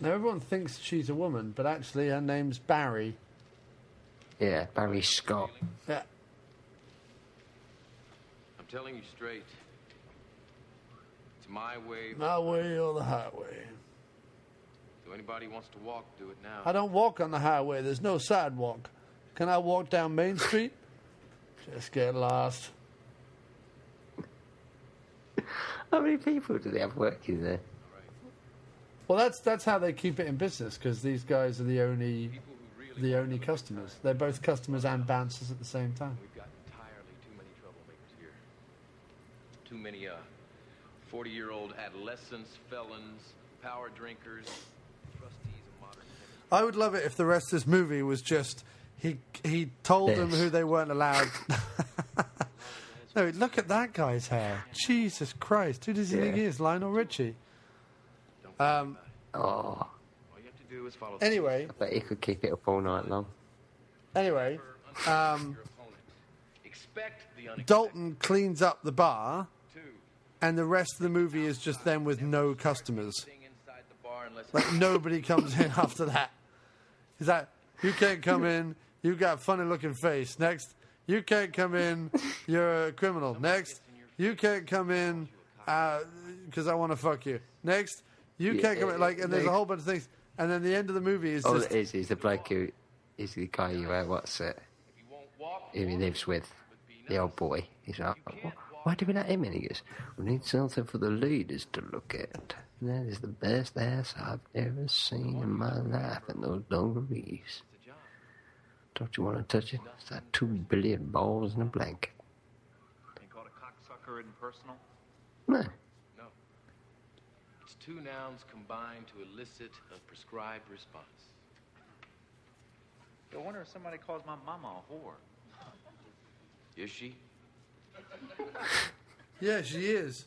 Now, 0.00 0.10
everyone 0.12 0.40
thinks 0.40 0.78
she's 0.78 1.08
a 1.08 1.14
woman, 1.14 1.52
but 1.56 1.66
actually 1.66 2.08
her 2.08 2.20
name's 2.20 2.58
Barry. 2.58 3.14
Yeah, 4.40 4.66
Barry 4.74 5.00
Scott. 5.02 5.50
Yeah. 5.88 6.02
I'm 8.58 8.66
telling 8.66 8.96
you 8.96 9.02
straight. 9.16 9.44
It's 11.44 11.52
my 11.52 11.76
way. 11.76 12.14
My 12.16 12.38
way 12.38 12.78
or 12.78 12.94
the 12.94 13.02
highway. 13.02 13.66
So 15.04 15.12
anybody 15.12 15.46
wants 15.46 15.68
to 15.68 15.78
walk, 15.78 16.06
do 16.18 16.30
it 16.30 16.38
now. 16.42 16.62
I 16.64 16.72
don't 16.72 16.90
walk 16.90 17.20
on 17.20 17.30
the 17.30 17.38
highway, 17.38 17.82
there's 17.82 18.00
no 18.00 18.16
sidewalk. 18.16 18.88
Can 19.34 19.50
I 19.50 19.58
walk 19.58 19.90
down 19.90 20.14
Main 20.14 20.38
Street? 20.38 20.72
Just 21.70 21.92
get 21.92 22.14
lost. 22.14 22.70
How 25.90 26.00
many 26.00 26.16
people 26.16 26.56
do 26.56 26.70
they 26.70 26.80
have 26.80 26.96
working 26.96 27.42
there? 27.42 27.60
Well, 29.06 29.18
that's 29.18 29.40
that's 29.40 29.66
how 29.66 29.78
they 29.78 29.92
keep 29.92 30.18
it 30.18 30.26
in 30.26 30.36
business 30.36 30.78
because 30.78 31.02
these 31.02 31.24
guys 31.24 31.60
are 31.60 31.64
the 31.64 31.82
only 31.82 32.40
the 32.96 33.16
only 33.16 33.38
customers. 33.38 33.96
They're 34.02 34.14
both 34.14 34.40
customers 34.40 34.86
and 34.86 35.06
bouncers 35.06 35.50
at 35.50 35.58
the 35.58 35.64
same 35.66 35.92
time. 35.92 36.16
We've 36.22 36.34
got 36.34 36.48
entirely 36.64 37.12
too 37.22 37.36
many 37.36 37.50
troublemakers 37.60 38.18
here. 38.18 38.32
Too 39.68 39.76
many, 39.76 40.08
uh, 40.08 40.14
40 41.14 41.30
year 41.30 41.52
old 41.52 41.72
adolescents, 41.78 42.58
felons, 42.68 43.34
power 43.62 43.88
drinkers, 43.94 44.46
trustees 45.16 45.62
of 45.76 45.80
modern 45.80 46.02
I 46.50 46.64
would 46.64 46.74
love 46.74 46.96
it 46.96 47.04
if 47.04 47.14
the 47.14 47.24
rest 47.24 47.52
of 47.52 47.60
this 47.60 47.68
movie 47.68 48.02
was 48.02 48.20
just 48.20 48.64
he 48.98 49.18
he 49.44 49.70
told 49.84 50.16
them 50.16 50.30
who 50.30 50.50
they 50.50 50.64
weren't 50.64 50.90
allowed. 50.90 51.28
no, 53.14 53.26
look 53.28 53.58
at 53.58 53.68
that 53.68 53.92
guy's 53.92 54.26
hair. 54.26 54.64
Jesus 54.72 55.32
Christ, 55.38 55.84
who 55.84 55.92
does 55.92 56.10
he 56.10 56.18
think 56.18 56.34
he 56.34 56.42
is? 56.42 56.58
Lionel 56.58 56.90
Richie. 56.90 57.36
Um. 58.58 58.98
Oh, 59.34 59.38
All 59.40 59.88
you 60.38 60.46
have 60.46 60.68
to 60.68 60.74
do 60.76 60.84
is 60.88 60.96
follow 60.96 61.18
Anyway, 61.20 61.68
I 61.70 61.72
bet 61.78 61.92
he 61.92 62.00
could 62.00 62.20
keep 62.22 62.42
it 62.42 62.52
up 62.52 62.66
all 62.66 62.80
night 62.80 63.08
long. 63.08 63.26
anyway, 64.16 64.58
um, 65.06 65.06
opponent. 65.06 65.56
Expect 66.64 67.22
the 67.36 67.50
unexpected. 67.50 67.66
Dalton 67.66 68.16
cleans 68.18 68.62
up 68.62 68.82
the 68.82 68.92
bar, 68.92 69.42
Two, 69.42 69.48
and 70.44 70.58
the 70.58 70.64
rest 70.64 70.94
of 70.94 70.98
the 71.00 71.08
movie 71.08 71.46
is 71.46 71.56
just 71.58 71.84
them 71.84 72.04
with 72.04 72.20
no 72.20 72.54
customers. 72.54 73.20
thing 73.24 73.40
inside 73.42 73.82
the 73.88 73.94
bar 74.02 74.26
unless 74.28 74.52
Like 74.52 74.72
nobody 74.74 75.22
comes 75.22 75.58
in 75.58 75.70
after 75.76 76.04
that. 76.04 76.30
Is 77.18 77.28
that 77.28 77.48
you 77.82 77.92
can't 77.92 78.22
come 78.22 78.44
in? 78.44 78.76
You've 79.02 79.18
got 79.18 79.34
a 79.34 79.36
funny 79.38 79.64
looking 79.64 79.94
face. 79.94 80.38
Next, 80.38 80.74
you 81.06 81.22
can't 81.22 81.52
come 81.52 81.74
in. 81.74 82.10
You're 82.46 82.88
a 82.88 82.92
criminal. 82.92 83.38
Next, 83.40 83.80
you 84.18 84.34
can't 84.34 84.66
come 84.66 84.90
in 84.90 85.28
because 85.64 86.66
I 86.68 86.74
want 86.74 86.92
to 86.92 86.96
fuck 86.96 87.24
you. 87.24 87.40
Next, 87.62 88.02
you 88.36 88.58
can't 88.60 88.78
come 88.78 88.90
in. 88.90 89.00
Like, 89.00 89.20
and 89.20 89.32
there's 89.32 89.46
a 89.46 89.50
whole 89.52 89.64
bunch 89.64 89.80
of 89.80 89.86
things. 89.86 90.08
And 90.36 90.50
then 90.50 90.62
the 90.62 90.74
end 90.74 90.88
of 90.90 90.94
the 90.94 91.00
movie 91.00 91.32
is 91.32 91.44
All 91.44 91.54
just 91.54 91.70
it 91.70 91.78
is 91.78 91.94
is 91.94 92.08
the 92.08 92.16
bloke 92.16 92.48
who 92.48 92.68
is 93.16 93.34
the 93.34 93.48
guy 93.50 93.72
who, 93.72 93.90
uh, 93.90 94.04
what's 94.04 94.40
it, 94.40 94.58
you 94.98 95.04
who 95.84 95.88
he 95.88 95.96
lives 95.96 96.26
with, 96.26 96.52
the 97.08 97.18
old 97.18 97.36
boy. 97.36 97.66
He's 97.82 97.98
like, 97.98 98.16
"Wh- 98.42 98.48
why 98.84 98.94
do 98.94 99.06
we 99.06 99.14
let 99.14 99.26
him 99.26 99.44
in? 99.44 99.52
He 99.52 99.60
goes, 99.60 99.82
we 100.18 100.26
need 100.26 100.44
something 100.44 100.84
for 100.84 100.98
the 100.98 101.08
leaders 101.10 101.66
to 101.72 101.82
look 101.92 102.14
at. 102.14 102.54
And 102.80 102.88
that 102.90 103.10
is 103.10 103.18
the 103.18 103.28
best 103.28 103.76
ass 103.78 104.14
I've 104.18 104.40
ever 104.54 104.86
seen 104.88 105.40
in 105.42 105.50
my 105.50 105.80
life 105.80 106.22
in 106.28 106.42
those 106.42 106.62
dungarees. 106.70 107.62
Don't 108.94 109.16
you 109.16 109.24
want 109.24 109.38
to 109.38 109.42
touch 109.60 109.72
it? 109.74 109.80
It's 109.98 110.10
like 110.10 110.30
two 110.32 110.46
billion 110.46 111.06
balls 111.06 111.54
in 111.54 111.62
a 111.62 111.64
blanket. 111.64 112.10
Tucker 113.88 114.20
isn't 114.20 114.40
personal? 114.40 114.76
No. 115.48 115.62
No. 116.18 116.24
It's 117.62 117.74
two 117.84 118.00
nouns 118.02 118.44
combined 118.50 119.06
to 119.08 119.22
elicit 119.32 119.70
a 119.94 119.98
prescribed 120.00 120.70
response. 120.70 121.04
I 123.34 123.38
wonder 123.38 123.62
if 123.62 123.68
somebody 123.68 123.96
calls 123.98 124.22
my 124.26 124.36
mama 124.46 124.68
a 124.78 124.92
whore. 124.92 125.16
Is 126.76 126.90
she? 126.90 127.14
Yeah, 129.40 129.62
she 129.62 129.86
is. 129.86 130.24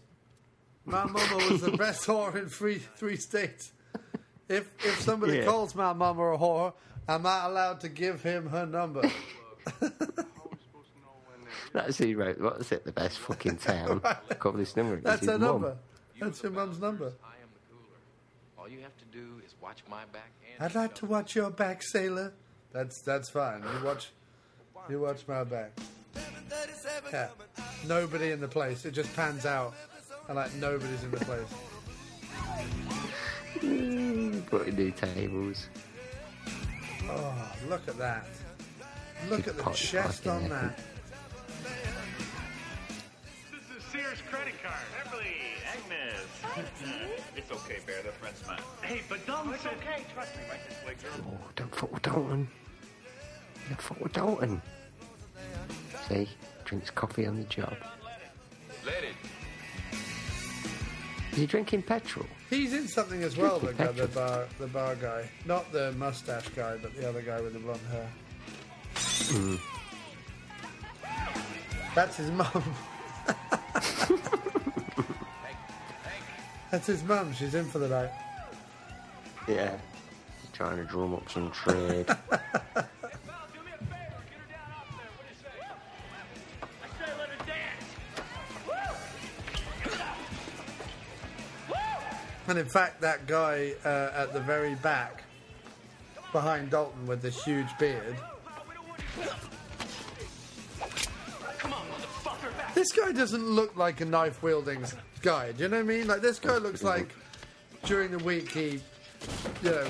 My 0.86 1.06
mama 1.06 1.36
was 1.50 1.62
the 1.62 1.72
best 1.72 2.06
whore 2.08 2.36
in 2.36 2.50
three 2.50 2.80
three 2.98 3.16
states. 3.18 3.72
If 4.48 4.70
if 4.86 5.00
somebody 5.02 5.38
Yeah. 5.38 5.46
calls 5.46 5.74
my 5.76 5.94
mama 5.94 6.34
a 6.34 6.38
whore, 6.38 6.74
am 7.08 7.26
I 7.26 7.46
allowed 7.46 7.80
to 7.82 7.90
give 7.90 8.22
him 8.22 8.48
her 8.50 8.66
number? 8.66 9.02
That's 11.74 11.98
who 11.98 12.16
wrote, 12.18 12.40
What's 12.40 12.72
it, 12.72 12.86
the 12.86 12.92
best 12.92 13.18
fucking 13.20 13.58
town? 13.58 14.02
Call 14.40 14.54
this 14.54 14.76
number. 14.76 14.98
That's 14.98 15.26
her 15.26 15.38
mum. 15.38 15.62
number. 15.62 15.78
That's 16.20 16.42
your 16.42 16.52
mum's 16.52 16.80
number. 16.80 17.06
I 17.24 17.36
am 17.42 17.50
the 17.54 17.60
cooler. 17.70 17.98
All 18.58 18.68
you 18.70 18.80
have 18.82 18.98
to 18.98 19.06
do 19.06 19.42
is 19.46 19.54
watch 19.62 19.84
my 19.90 20.04
back 20.12 20.32
and 20.56 20.66
I'd 20.66 20.76
like 20.76 20.96
to 20.96 21.06
watch 21.06 21.36
your 21.36 21.50
back, 21.50 21.84
sailor. 21.84 22.34
That's 22.72 23.02
that's 23.02 23.30
fine. 23.30 23.62
You 23.64 23.86
watch, 23.86 24.10
you 24.90 25.00
watch 25.00 25.28
my 25.28 25.44
back. 25.44 25.72
Yeah. 27.12 27.30
Nobody 27.88 28.32
in 28.32 28.42
the 28.42 28.48
place. 28.48 28.86
It 28.86 28.92
just 28.92 29.14
pans 29.16 29.46
out, 29.46 29.74
and 30.28 30.36
like 30.36 30.54
nobody's 30.56 31.04
in 31.04 31.12
the 31.12 31.18
place. 31.18 31.48
Putting 34.50 34.76
new 34.76 34.92
tables. 34.92 35.68
Oh, 37.10 37.52
look 37.70 37.88
at 37.88 37.98
that! 37.98 38.26
Look 39.30 39.48
at 39.48 39.58
the 39.58 39.64
Pot- 39.64 39.76
chest 39.76 40.24
fucking 40.24 40.44
on 40.44 40.50
that. 40.50 40.80
This 43.52 43.78
is 43.78 43.84
Sears 43.92 44.22
credit 44.30 44.54
card. 44.62 44.76
Beverly, 45.04 45.36
Agnes. 45.74 46.68
it's 47.36 47.52
okay, 47.52 47.78
Bear. 47.86 48.04
They're 48.04 48.12
friends 48.14 48.42
of 48.42 48.48
mine. 48.48 48.60
Hey, 48.82 49.02
but 49.10 49.26
Dalton 49.26 49.52
oh, 49.52 49.56
It's 49.56 49.66
okay. 49.66 50.04
Trust 50.14 50.36
me, 50.36 50.42
right? 50.50 50.60
This 50.68 50.78
way, 50.86 50.96
girl. 51.02 51.34
Oh, 51.34 51.50
don't 51.56 51.74
fuck 51.76 51.94
with 51.94 52.04
Dalton. 52.04 52.48
Don't 53.70 53.82
fuck 53.82 54.00
with 54.02 54.14
Dalton. 54.14 54.62
See? 56.08 56.30
Drinks 56.66 56.90
coffee 56.90 57.26
on 57.26 57.38
the 57.38 57.44
job. 57.46 57.76
Let 58.86 59.04
it. 59.04 59.16
Is 61.32 61.38
he 61.38 61.46
drinking 61.46 61.84
petrol? 61.84 62.26
He's 62.50 62.74
in 62.74 62.88
something 62.88 63.22
as 63.24 63.38
well. 63.38 63.60
The 63.60 63.74
guy, 63.74 63.92
the 63.92 64.08
bar, 64.08 64.48
the 64.60 64.68
bar 64.68 64.96
guy, 64.96 65.30
not 65.46 65.72
the 65.72 65.92
mustache 65.94 66.50
guy, 66.50 66.78
but 66.78 66.96
the 66.96 67.08
other 67.08 67.22
guy 67.22 67.42
with 67.42 67.54
the 67.54 67.60
blonde 67.60 67.80
hair. 67.92 68.10
Mm. 68.96 69.60
That's 71.94 72.18
his 72.18 72.32
mum. 72.32 72.64
That's 76.72 76.88
his 76.88 77.04
mum. 77.04 77.34
She's 77.34 77.56
in 77.56 77.66
for 77.66 77.80
the 77.80 77.90
night. 77.90 78.12
Yeah. 79.48 79.78
He's 80.42 80.52
trying 80.52 80.78
to 80.78 80.84
drum 80.84 81.14
up 81.14 81.30
some 81.30 81.52
trade. 81.52 82.08
And 92.48 92.58
in 92.58 92.66
fact, 92.66 93.02
that 93.02 93.28
guy 93.28 93.74
uh, 93.84 94.12
at 94.16 94.34
the 94.34 94.40
very 94.40 94.76
back, 94.76 95.24
behind 96.32 96.70
Dalton 96.70 97.08
with 97.08 97.22
the 97.22 97.30
huge 97.30 97.68
beard. 97.80 98.16
This 102.74 102.92
guy 102.92 103.12
doesn't 103.12 103.44
look 103.44 103.76
like 103.76 104.02
a 104.02 104.06
knife 104.06 104.44
wielding 104.44 104.86
guy. 105.22 105.52
Do 105.52 105.64
you 105.64 105.70
know 105.70 105.78
what 105.78 105.84
I 105.84 105.88
mean? 105.88 106.08
Like 106.08 106.22
this 106.22 106.40
guy 106.40 106.58
looks 106.58 106.84
like 106.84 107.10
during 107.86 108.12
the 108.12 108.20
week 108.20 108.52
he, 108.52 108.80
you 109.64 109.72
know, 109.72 109.88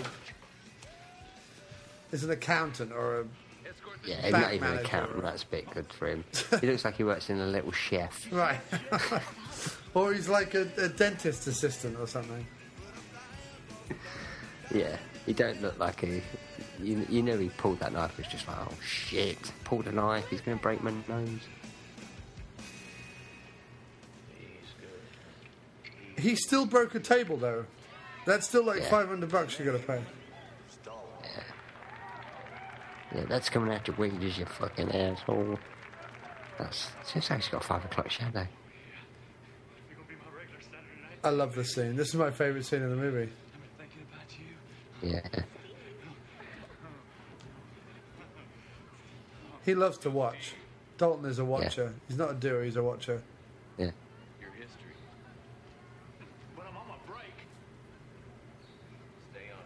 is 2.11 2.23
an 2.23 2.31
accountant 2.31 2.93
or 2.93 3.21
a 3.21 3.25
Yeah, 4.05 4.21
he's 4.21 4.31
not 4.31 4.53
even 4.53 4.69
an 4.69 4.77
accountant. 4.77 5.21
That's 5.21 5.43
a 5.43 5.47
bit 5.47 5.69
good 5.71 5.91
for 5.91 6.07
him. 6.07 6.23
he 6.61 6.67
looks 6.67 6.85
like 6.85 6.95
he 6.95 7.03
works 7.03 7.29
in 7.29 7.39
a 7.39 7.47
little 7.47 7.73
chef. 7.73 8.25
right, 8.31 8.61
or 9.93 10.13
he's 10.13 10.27
like 10.29 10.53
a, 10.53 10.67
a 10.77 10.89
dentist 10.89 11.47
assistant 11.47 11.97
or 11.99 12.07
something. 12.07 12.45
Yeah, 14.73 14.97
he 15.25 15.33
don't 15.33 15.61
look 15.61 15.77
like 15.79 16.03
a. 16.03 16.21
You, 16.81 17.05
you 17.09 17.23
know, 17.23 17.37
he 17.37 17.49
pulled 17.49 17.79
that 17.79 17.93
knife. 17.93 18.19
It's 18.19 18.27
just 18.27 18.47
like, 18.47 18.57
oh 18.59 18.73
shit! 18.83 19.37
Pulled 19.63 19.87
a 19.87 19.91
knife. 19.91 20.27
He's 20.29 20.41
to 20.41 20.55
break 20.55 20.83
my 20.83 20.91
nose. 21.07 21.39
He 26.17 26.35
still 26.35 26.65
broke 26.65 26.95
a 26.95 26.99
table 26.99 27.37
though. 27.37 27.65
That's 28.25 28.47
still 28.47 28.63
like 28.65 28.79
Yeah. 28.81 28.89
five 28.89 29.07
hundred 29.07 29.31
bucks 29.31 29.57
you 29.59 29.65
got 29.65 29.73
to 29.73 29.79
pay. 29.79 30.01
Yeah, 33.15 33.23
that's 33.29 33.49
coming 33.49 33.73
out 33.73 33.87
your 33.87 33.95
wages, 33.95 34.37
you 34.37 34.45
fucking 34.45 34.91
asshole. 34.91 35.57
That's 36.59 36.91
seems 37.05 37.29
like 37.29 37.39
he's 37.39 37.47
got 37.47 37.63
five 37.63 37.85
o'clock 37.85 38.11
shadow. 38.11 38.45
I 41.27 41.31
love 41.31 41.53
this 41.55 41.73
scene. 41.73 41.97
This 41.97 42.07
is 42.07 42.15
my 42.15 42.31
favourite 42.31 42.65
scene 42.65 42.81
in 42.81 42.89
the 42.89 42.95
movie. 42.95 43.29
Yeah, 45.03 45.19
He 49.65 49.75
loves 49.75 49.97
to 49.99 50.09
watch. 50.09 50.53
Dalton 50.97 51.29
is 51.29 51.37
a 51.39 51.45
watcher. 51.45 51.93
He's 52.07 52.17
not 52.17 52.31
a 52.31 52.33
doer, 52.33 52.63
he's 52.63 52.77
a 52.77 52.81
watcher. 52.81 53.21
yeah. 53.77 53.91
Your 54.39 54.49
history. 54.51 54.93
But 56.55 56.65
I'm 56.69 56.77
on 56.77 56.87
my 56.87 56.95
break. 57.05 57.33
Stay 59.31 59.49
on 59.51 59.59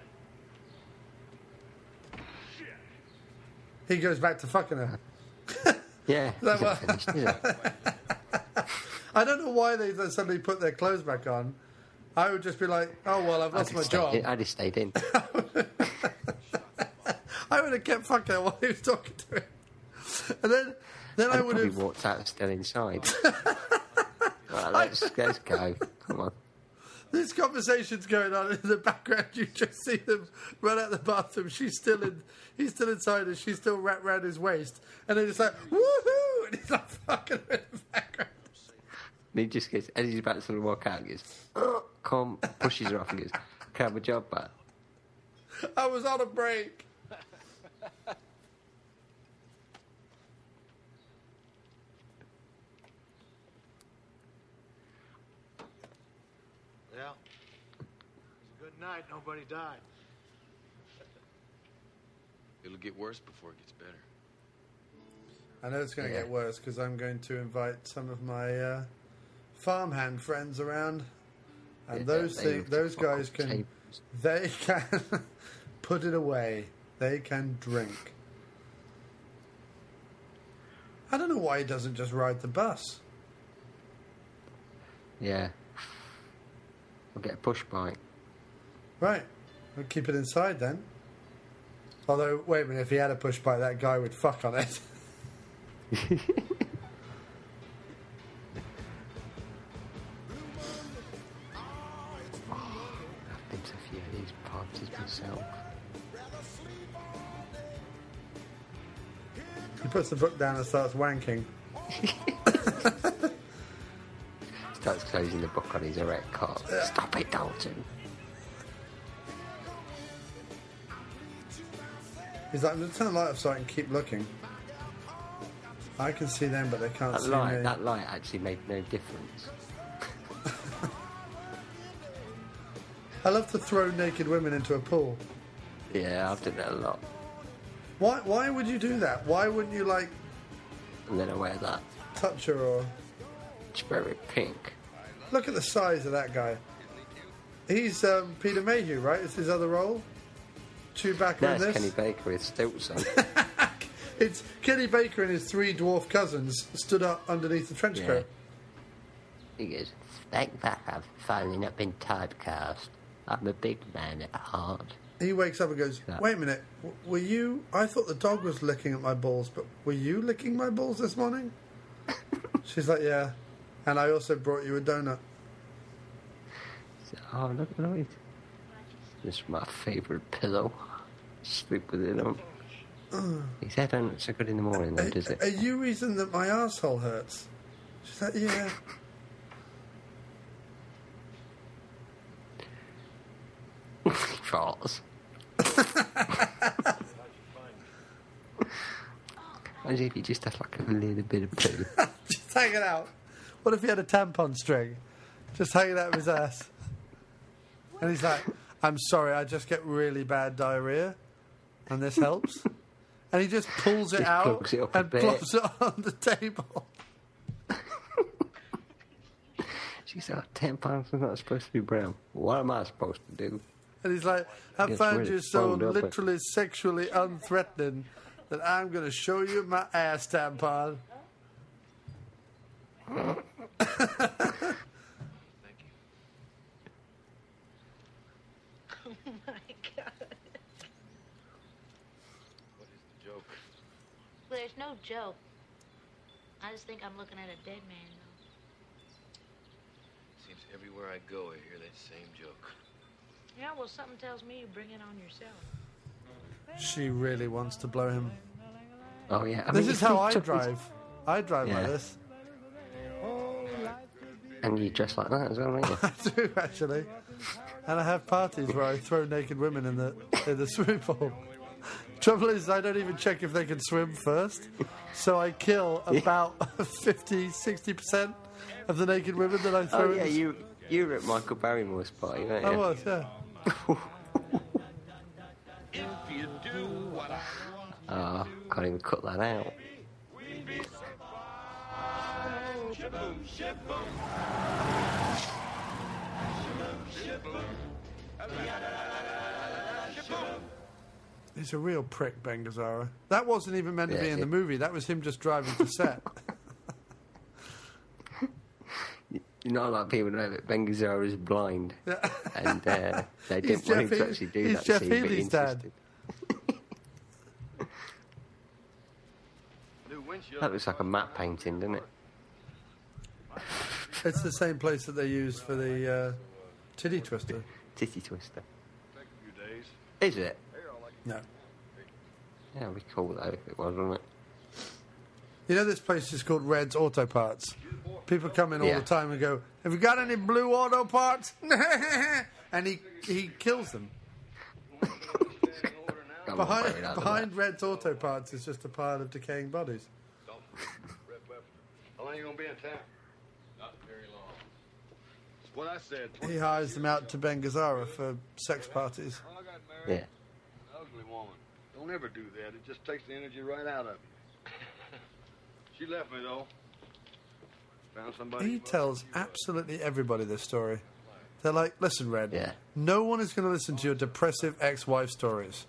it. 2.20 2.24
Shit. 2.58 2.74
He 3.96 4.02
goes 4.02 4.18
back 4.20 4.40
to 4.40 4.48
fucking 4.48 4.80
her. 4.80 5.00
Yeah, 6.08 6.32
That 6.42 6.56
isn't 6.56 6.62
wa- 6.68 6.76
finished, 6.76 7.10
is 7.10 7.24
it? 7.24 7.56
I 9.14 9.24
don't 9.24 9.44
know 9.44 9.52
why 9.52 9.76
they 9.76 9.94
suddenly 10.10 10.40
put 10.40 10.60
their 10.60 10.72
clothes 10.72 11.02
back 11.04 11.28
on. 11.28 11.54
I 12.16 12.30
would 12.32 12.44
just 12.44 12.60
be 12.60 12.68
like, 12.68 12.94
oh, 13.06 13.24
well, 13.24 13.42
I've 13.42 13.54
lost 13.54 13.74
my 13.74 13.84
job. 13.84 14.14
in- 14.16 14.26
I'd 14.26 14.40
have 14.40 14.48
stayed 14.48 14.78
in. 14.78 14.92
I 17.52 17.62
would 17.62 17.74
have 17.74 17.84
kept 17.84 18.06
fucking 18.06 18.36
while 18.36 18.58
he 18.62 18.68
was 18.68 18.82
talking 18.82 19.14
to 19.30 19.36
him. 19.36 19.44
And 20.44 20.52
then, 20.52 20.76
then 21.16 21.30
I 21.30 21.40
I'd 21.40 21.58
have. 21.58 21.78
walked 21.78 22.06
out 22.06 22.18
and 22.18 22.28
still 22.28 22.50
inside. 22.50 23.08
right, 24.52 24.72
let's, 24.74 25.18
let's 25.18 25.40
go. 25.40 25.76
Come 26.08 26.20
on. 26.22 26.32
This 27.12 27.34
conversation's 27.34 28.06
going 28.06 28.34
on 28.34 28.52
in 28.54 28.60
the 28.64 28.78
background. 28.78 29.26
You 29.34 29.46
just 29.46 29.84
see 29.84 29.98
them 29.98 30.30
run 30.62 30.80
out 30.80 30.92
the 30.92 30.98
bathroom. 30.98 31.50
She's 31.50 31.76
still 31.78 32.02
in. 32.04 32.24
He's 32.56 32.72
still 32.72 32.90
inside, 32.90 33.28
and 33.28 33.38
she's 33.38 33.58
still 33.58 33.78
wrapped 33.78 34.06
around 34.06 34.24
his 34.24 34.40
waist. 34.40 34.82
And 35.10 35.18
then 35.18 35.28
it's 35.28 35.40
like 35.40 35.54
woohoo, 35.70 36.48
and 36.48 36.56
he's 36.56 36.70
like 36.72 36.88
fucking 36.90 37.40
in 37.52 37.60
the 37.74 37.80
background. 37.92 38.31
And 39.34 39.40
he 39.41 39.48
just 39.48 39.72
goes, 39.72 39.90
as 39.95 40.08
he's 40.08 40.20
about 40.20 40.36
to 40.36 40.41
sort 40.41 40.58
of 40.58 40.64
walk 40.66 40.86
out, 40.88 41.03
he 41.03 41.10
goes, 41.10 41.24
oh, 41.56 41.86
come, 42.03 42.38
pushes 42.60 42.90
her 42.90 42.99
off 42.99 43.12
and 43.12 43.22
goes, 43.22 43.32
can 43.74 43.86
I 43.86 43.90
have 43.90 43.95
a 43.95 44.02
job 44.02 44.30
back? 44.30 44.49
I 45.78 45.88
was 45.88 46.06
on 46.06 46.20
a 46.22 46.26
break. 46.26 46.86
Yeah. 56.95 57.12
It 57.80 57.80
was 57.80 58.60
a 58.60 58.64
good 58.64 58.80
night. 58.80 59.03
Nobody 59.10 59.41
died. 59.49 59.78
It'll 62.64 62.78
get 62.78 62.98
worse 62.98 63.20
before 63.20 63.52
it 63.52 63.58
gets 63.60 63.72
better. 63.72 63.91
I 65.64 65.70
know 65.70 65.82
it's 65.82 65.94
going 65.95 66.10
to 66.10 66.14
Yeah. 66.14 66.22
get 66.22 66.30
worse 66.30 66.58
because 66.60 66.80
I'm 66.80 66.98
going 66.98 67.20
to 67.20 67.38
invite 67.38 67.88
some 67.88 68.10
of 68.10 68.22
my 68.22 68.56
uh, 68.60 68.84
farmhand 69.62 70.22
friends 70.22 70.60
around, 70.60 71.04
and 71.88 72.00
Yeah, 72.00 72.06
those 72.06 72.36
they 72.38 72.44
thing, 72.44 72.64
those 72.70 72.96
guys 72.96 73.30
can 73.30 73.48
tables. 73.48 74.02
they 74.22 74.50
can 74.62 75.02
put 75.82 76.04
it 76.04 76.14
away. 76.14 76.66
They 77.00 77.20
can 77.20 77.58
drink. 77.60 78.14
I 81.12 81.18
don't 81.18 81.30
know 81.30 81.38
why 81.38 81.60
he 81.60 81.64
doesn't 81.64 81.96
just 81.96 82.12
ride 82.14 82.42
the 82.42 82.48
bus. 82.48 83.00
Yeah. 85.20 85.50
I'll 87.16 87.22
get 87.22 87.34
a 87.34 87.38
push 87.38 87.64
bike. 87.64 87.98
Right, 89.00 89.24
we'll 89.76 89.86
keep 89.88 90.08
it 90.10 90.16
inside 90.16 90.60
then. 90.60 90.82
Although, 92.08 92.44
wait 92.48 92.62
a 92.62 92.66
minute, 92.66 92.82
if 92.82 92.90
he 92.90 92.96
had 92.96 93.12
a 93.12 93.16
push 93.16 93.40
bike, 93.40 93.60
that 93.60 93.80
guy 93.80 93.98
would 93.98 94.14
fuck 94.14 94.44
on 94.46 94.56
it. 94.56 94.80
the 110.12 110.18
book 110.18 110.38
down 110.38 110.58
and 110.58 110.66
starts 110.66 110.94
wanking. 110.94 111.44
starts 114.74 115.04
closing 115.06 115.40
the 115.40 115.48
book 115.48 115.74
on 115.74 115.82
his 115.82 115.96
erect 115.96 116.30
cock. 116.34 116.62
Stop 116.84 117.16
it, 117.18 117.32
Dalton. 117.32 117.82
He's 122.52 122.64
like, 122.64 122.74
I'm 122.74 122.80
going 122.80 122.92
to 122.92 122.98
turn 122.98 123.08
the 123.14 123.14
light 123.20 123.30
off 123.30 123.40
so 123.40 123.52
I 123.52 123.56
can 123.56 123.64
keep 123.66 123.90
looking. 123.90 124.28
I 125.98 126.12
can 126.12 126.28
see 126.28 126.48
them, 126.48 126.68
but 126.70 126.82
they 126.82 126.90
can't 126.90 127.14
That 127.14 127.22
see 127.22 127.30
light, 127.30 127.56
me. 127.58 127.64
that 127.64 127.82
light 127.82 128.06
actually 128.10 128.40
made 128.40 128.60
no 128.68 128.82
difference. 128.82 129.48
I 133.24 133.30
love 133.30 133.50
to 133.52 133.60
throw 133.60 133.90
naked 133.92 134.28
women 134.28 134.52
into 134.52 134.74
a 134.74 134.80
pool. 134.80 135.16
Yeah, 135.94 136.30
I've 136.30 136.44
done 136.44 136.58
that 136.58 136.72
a 136.74 136.76
lot. 136.76 137.00
Why? 138.02 138.19
Why 138.23 138.49
would 138.49 138.65
you 138.68 138.80
do 138.80 138.98
that? 138.99 139.26
Why 139.28 139.48
wouldn't 139.48 139.73
you 139.76 139.84
like 139.86 140.10
And 141.10 141.19
then 141.19 141.30
I 141.30 141.36
wear 141.36 141.53
that. 141.61 141.82
touch 142.15 142.48
her 142.48 142.60
or 142.60 142.86
It's 143.69 143.82
very 143.82 144.15
pink. 144.30 144.73
look 145.32 145.48
at 145.48 145.53
the 145.53 145.61
size 145.61 146.06
of 146.07 146.11
that 146.14 146.34
guy? 146.34 146.57
He's 147.68 148.03
um, 148.03 148.36
Peter 148.41 148.61
Mayhew, 148.61 148.99
right? 148.99 149.19
It's 149.22 149.36
his 149.36 149.49
other 149.49 149.68
role? 149.68 150.02
Chewbacca 150.95 151.41
No, 151.41 151.48
in 151.49 151.53
it's 151.56 151.64
this. 151.65 151.76
Kenny 151.78 151.90
Baker 151.91 152.32
with 152.32 152.44
stilts 152.44 152.90
on. 152.90 153.03
It's 154.19 154.44
Kenny 154.61 154.88
Baker 154.88 155.22
and 155.23 155.32
his 155.32 155.45
three 155.49 155.73
dwarf 155.73 156.10
cousins 156.10 156.68
stood 156.73 157.02
up 157.03 157.23
underneath 157.30 157.69
the 157.69 157.76
trench 157.76 158.06
coat. 158.06 158.26
he 159.57 159.65
goes, 159.68 159.91
thank 160.32 160.60
that 160.61 160.80
I've 160.88 161.06
finally 161.19 161.57
not 161.57 161.78
been 161.78 161.94
typecast. 161.94 162.90
I'm 163.28 163.48
a 163.48 163.53
big 163.53 163.78
man 163.94 164.23
at 164.23 164.36
heart. 164.40 164.94
He 165.22 165.34
wakes 165.34 165.61
up 165.61 165.69
and 165.69 165.77
goes, 165.77 166.02
Yeah. 166.07 166.19
"Wait 166.19 166.35
a 166.35 166.38
minute, 166.38 166.64
w- 166.81 166.98
were 167.06 167.18
you? 167.18 167.64
I 167.73 167.85
thought 167.85 168.07
the 168.07 168.15
dog 168.15 168.43
was 168.43 168.61
licking 168.64 168.93
at 168.93 169.02
my 169.02 169.14
balls, 169.14 169.49
but 169.53 169.65
were 169.85 169.93
you 169.93 170.22
licking 170.22 170.56
my 170.57 170.69
balls 170.69 170.98
this 170.98 171.15
morning?" 171.15 171.52
She's 172.64 172.89
like, 172.89 173.02
"Yeah," 173.02 173.31
and 173.85 173.99
I 173.99 174.10
also 174.11 174.35
brought 174.35 174.65
you 174.65 174.76
a 174.77 174.81
donut. 174.81 175.19
Oh, 177.34 177.53
look 177.57 177.68
at 177.77 177.85
it. 177.98 178.07
This 179.23 179.35
is 179.35 179.43
my 179.49 179.64
favourite 179.65 180.30
pillow. 180.31 180.72
Sleep 181.43 181.91
with 181.91 182.03
it 182.03 182.19
on. 182.22 182.39
Head 183.76 183.91
don't 183.91 184.07
look 184.07 184.19
so 184.22 184.31
good 184.34 184.48
in 184.48 184.56
the 184.57 184.64
morning, 184.64 184.95
though, 184.95 185.03
Are, 185.03 185.10
does 185.10 185.27
it? 185.27 185.41
are 185.43 185.49
you 185.49 185.77
reason 185.77 186.15
that 186.15 186.31
my 186.31 186.48
asshole 186.48 186.99
hurts? 186.99 187.48
She's 188.03 188.22
like, 188.22 188.34
"Yeah." 188.35 188.69
Charles. 194.49 195.02
Imagine 199.85 200.07
if 200.07 200.15
you 200.15 200.22
just 200.22 200.43
had 200.43 200.60
like 200.60 200.80
a 200.80 200.84
little 200.91 201.23
bit 201.23 201.43
of 201.43 201.52
poo. 201.52 201.85
Just 202.30 202.53
hanging 202.53 202.77
out. 202.77 203.07
What 203.64 203.73
if 203.73 203.81
he 203.81 203.88
had 203.88 203.99
a 203.99 204.03
tampon 204.03 204.56
string? 204.56 204.95
Just 205.56 205.73
hanging 205.73 205.98
out 205.98 206.10
of 206.10 206.15
his 206.15 206.27
ass. 206.27 206.69
And 207.99 208.10
he's 208.10 208.23
like, 208.23 208.41
I'm 208.81 208.98
sorry, 208.98 209.34
I 209.34 209.43
just 209.43 209.68
get 209.68 209.85
really 209.85 210.23
bad 210.23 210.56
diarrhea. 210.56 211.15
And 211.89 212.02
this 212.02 212.15
helps. 212.15 212.64
And 213.31 213.41
he 213.41 213.48
just 213.48 213.68
pulls 213.68 214.14
it 214.14 214.19
Just 214.19 214.30
out 214.30 214.73
it 214.73 214.89
and 214.93 215.11
plops 215.11 215.53
it 215.53 215.64
on 215.80 215.93
the 215.98 216.11
table. 216.11 216.85
She's 220.06 220.30
like, 220.30 220.53
tampons 220.53 221.14
are 221.14 221.18
not 221.18 221.38
supposed 221.38 221.68
to 221.68 221.73
be 221.73 221.80
brown. 221.80 222.15
What 222.34 222.60
am 222.60 222.72
I 222.72 222.84
supposed 222.84 223.22
to 223.30 223.49
do? 223.49 223.60
And 224.03 224.14
he's 224.14 224.23
like, 224.26 224.48
I 224.78 224.88
Gets 224.88 224.98
find 224.98 225.18
really 225.19 225.32
you 225.32 225.40
so 225.41 225.69
foamed 225.69 225.84
up. 225.84 225.94
literally 225.94 226.38
sexually 226.40 227.06
unthreatening 227.07 228.03
that 228.49 228.60
I'm 228.68 228.90
going 228.90 229.06
to 229.06 229.11
show 229.11 229.41
you 229.41 229.64
my 229.64 229.86
ass 229.94 230.28
tampon. 230.28 230.98
Oh 233.10 233.38
my 239.48 239.53
god. 239.95 240.28
What 242.78 242.88
is 242.90 243.02
the 243.06 243.23
joke? 243.23 243.49
Well, 244.49 244.60
there's 244.60 244.78
no 244.78 244.95
joke. 245.03 245.36
I 246.64 246.72
just 246.72 246.86
think 246.88 247.03
I'm 247.06 247.18
looking 247.18 247.38
at 247.38 247.45
a 247.45 247.57
dead 247.65 247.82
man, 247.88 248.10
though. 248.10 248.38
Seems 250.48 250.61
everywhere 250.73 251.10
I 251.10 251.19
go, 251.32 251.52
I 251.52 251.56
hear 251.69 251.80
that 251.80 251.95
same 251.98 252.28
joke. 252.40 252.72
Yeah, 253.60 253.69
well, 253.78 253.88
something 253.88 254.18
tells 254.18 254.44
me 254.44 254.61
you 254.61 254.68
bring 254.73 254.90
it 254.91 255.02
on 255.02 255.18
yourself. 255.22 255.53
She 256.80 257.10
really 257.10 257.48
wants 257.48 257.76
to 257.78 257.88
blow 257.88 258.10
him. 258.10 258.32
Oh, 259.30 259.45
yeah. 259.45 259.64
I 259.68 259.72
this 259.72 259.86
mean, 259.86 259.94
is 259.94 260.02
how 260.02 260.19
I 260.19 260.32
took 260.32 260.41
his- 260.41 260.45
drive. 260.45 260.90
I 261.28 261.41
drive 261.41 261.69
like 261.69 261.86
this. 261.88 262.18
And 264.64 264.78
you 264.78 264.90
dress 264.90 265.18
like 265.18 265.30
that 265.30 265.52
as 265.52 265.57
well, 265.57 265.72
don't 265.72 265.90
you? 265.90 265.98
I 266.03 266.30
do 266.36 266.53
actually, 266.57 267.06
and 267.88 267.99
I 267.99 268.03
have 268.03 268.28
parties 268.28 268.72
where 268.73 268.86
I 268.86 268.98
throw 268.98 269.26
naked 269.26 269.57
women 269.57 269.88
in 269.88 269.95
the 269.95 270.15
in 270.45 270.57
the 270.57 270.68
swimming 270.76 270.99
pool. 270.99 271.32
Trouble 272.19 272.49
is, 272.49 272.69
I 272.69 272.80
don't 272.80 272.98
even 272.98 273.18
check 273.18 273.41
if 273.41 273.53
they 273.53 273.65
can 273.65 273.80
swim 273.80 274.14
first, 274.14 274.69
so 275.14 275.40
I 275.40 275.49
kill 275.49 276.03
about 276.06 276.53
50, 276.86 277.49
60 277.49 277.94
percent 277.94 278.36
of 278.88 278.98
the 278.99 279.07
naked 279.07 279.36
women 279.36 279.61
that 279.64 279.73
I 279.73 279.80
oh, 279.80 279.86
throw. 279.88 279.99
Oh, 279.99 280.11
in 280.11 280.18
yeah, 280.18 280.23
the 280.26 280.32
you, 280.32 280.56
you 280.90 281.07
were 281.07 281.15
at 281.15 281.23
Michael 281.23 281.56
Barrymore's 281.56 282.11
party, 282.11 282.44
weren't 282.44 282.64
you? 282.64 282.72
I 282.72 282.76
was, 282.76 282.99
yeah. 283.03 283.26
Oh, 288.10 288.46
can't 288.72 288.88
even 288.88 289.00
cut 289.00 289.24
that 289.24 289.40
out. 289.40 289.74
He's 301.56 301.74
a 301.74 301.78
real 301.78 302.04
prick, 302.04 302.42
Ben 302.44 302.64
Gazzara. 302.66 303.10
That 303.30 303.46
wasn't 303.46 303.76
even 303.76 303.94
meant 303.96 304.12
to 304.12 304.18
Yeah, 304.18 304.24
be 304.24 304.30
in 304.30 304.38
it- 304.38 304.42
the 304.42 304.46
movie. 304.48 304.78
That 304.78 304.94
was 304.94 305.06
him 305.06 305.22
just 305.22 305.40
driving 305.40 305.74
to 305.76 305.86
set. 305.86 306.22
You're 309.64 309.74
not 309.74 309.92
like 309.92 310.10
people 310.10 310.32
know 310.32 310.50
that 310.50 310.68
Ben 310.68 310.88
Gazzara 310.88 311.26
is 311.26 311.36
blind. 311.36 311.94
and 312.56 312.88
uh, 312.88 313.24
they 313.48 313.62
didn't 313.62 313.88
want 313.88 314.02
him 314.02 314.10
to 314.10 314.30
actually 314.30 314.48
do 314.48 314.64
he's 314.64 314.78
that 314.78 314.86
Jeff 314.86 315.00
scene, 315.02 315.10
but 315.10 315.18
he 315.18 315.28
Healey's 315.28 315.50
dad. 315.50 315.92
That 320.60 320.72
looks 320.72 320.88
like 320.88 321.00
a 321.00 321.04
map 321.04 321.36
painting, 321.36 321.80
doesn't 321.80 321.96
it? 321.96 322.04
it's 324.26 324.42
the 324.42 324.52
same 324.52 324.80
place 324.80 325.06
that 325.06 325.14
they 325.14 325.28
used 325.28 325.62
for 325.62 325.76
the 325.76 326.14
uh, 326.14 326.32
titty 326.98 327.22
twister. 327.22 327.64
Titty 327.96 328.22
twister. 328.22 328.64
few 329.44 329.66
days. 329.66 329.86
Is 330.22 330.38
it? 330.38 330.58
No. 331.26 331.40
Yeah, 332.76 332.84
it'd 332.84 332.96
be 332.96 333.02
cool 333.14 333.30
though 333.30 333.50
if 333.50 333.68
it 333.68 333.78
was, 333.78 333.96
wouldn't 333.96 334.16
it? 334.16 334.22
You 335.68 335.76
know 335.76 335.86
this 335.86 336.00
place 336.00 336.34
is 336.34 336.44
called 336.44 336.64
Red's 336.64 336.96
Auto 336.96 337.26
Parts. 337.26 337.76
People 338.26 338.50
come 338.50 338.74
in 338.74 338.82
all 338.82 338.88
Yeah. 338.88 339.00
the 339.00 339.06
time 339.06 339.32
and 339.32 339.40
go, 339.40 339.62
"Have 339.84 339.92
you 339.94 339.98
got 340.00 340.20
any 340.20 340.36
blue 340.36 340.74
auto 340.74 341.06
parts?" 341.06 341.54
and 342.72 342.88
he 342.88 343.00
he 343.24 343.50
kills 343.60 343.92
them. 343.92 344.10
Come 345.02 345.12
on, 346.50 346.58
behind 346.58 346.84
Barry, 346.94 347.06
out 347.06 347.18
of 347.18 347.24
behind 347.24 347.56
Red's 347.56 347.84
Auto 347.84 348.14
Parts 348.14 348.54
is 348.54 348.66
just 348.66 348.84
a 348.86 348.90
pile 348.90 349.22
of 349.22 349.32
decaying 349.32 349.70
bodies. 349.70 350.08
How 352.18 352.26
long 352.26 352.36
you 352.36 352.44
gonna 352.44 352.56
be 352.58 352.66
in 352.66 352.76
town? 352.76 353.00
Not 353.80 353.94
very 354.08 354.28
long. 354.34 354.50
That's 355.64 355.76
what 355.76 355.88
I 355.88 355.98
said. 355.98 356.30
He 356.50 356.58
hires 356.58 356.94
them 356.94 357.06
out 357.06 357.30
to 357.30 357.38
Ben 357.38 357.62
Gazzara 357.62 358.08
for 358.08 358.36
sex 358.58 358.88
parties. 358.88 359.42
I 359.50 359.56
got 359.56 359.66
married. 360.08 360.08
Yeah. 360.08 360.16
An 360.16 361.02
ugly 361.02 361.24
woman. 361.30 361.54
Don't 361.98 362.12
ever 362.12 362.28
do 362.30 362.44
that. 362.58 362.68
It 362.70 362.86
just 362.86 363.04
takes 363.06 363.24
the 363.28 363.34
energy 363.36 363.62
right 363.62 363.88
out 363.88 364.06
of 364.06 364.14
you. 364.14 364.28
She 366.02 366.07
left 366.07 366.32
me 366.32 366.40
though. 366.41 366.65
Found 368.15 368.34
somebody. 368.38 368.69
He 368.72 368.80
tells 368.80 369.23
absolutely 369.36 370.02
everybody 370.02 370.44
this 370.44 370.61
story. 370.64 370.99
They're 371.61 371.72
like, 371.72 371.94
"Listen, 371.99 372.32
Red, 372.32 372.52
Yeah. 372.53 372.72
no 372.95 373.23
one 373.23 373.40
is 373.40 373.53
going 373.53 373.68
to 373.68 373.72
listen 373.72 373.95
to 373.98 374.07
your 374.07 374.15
depressive 374.15 374.76
ex-wife 374.82 375.30
stories. 375.30 375.86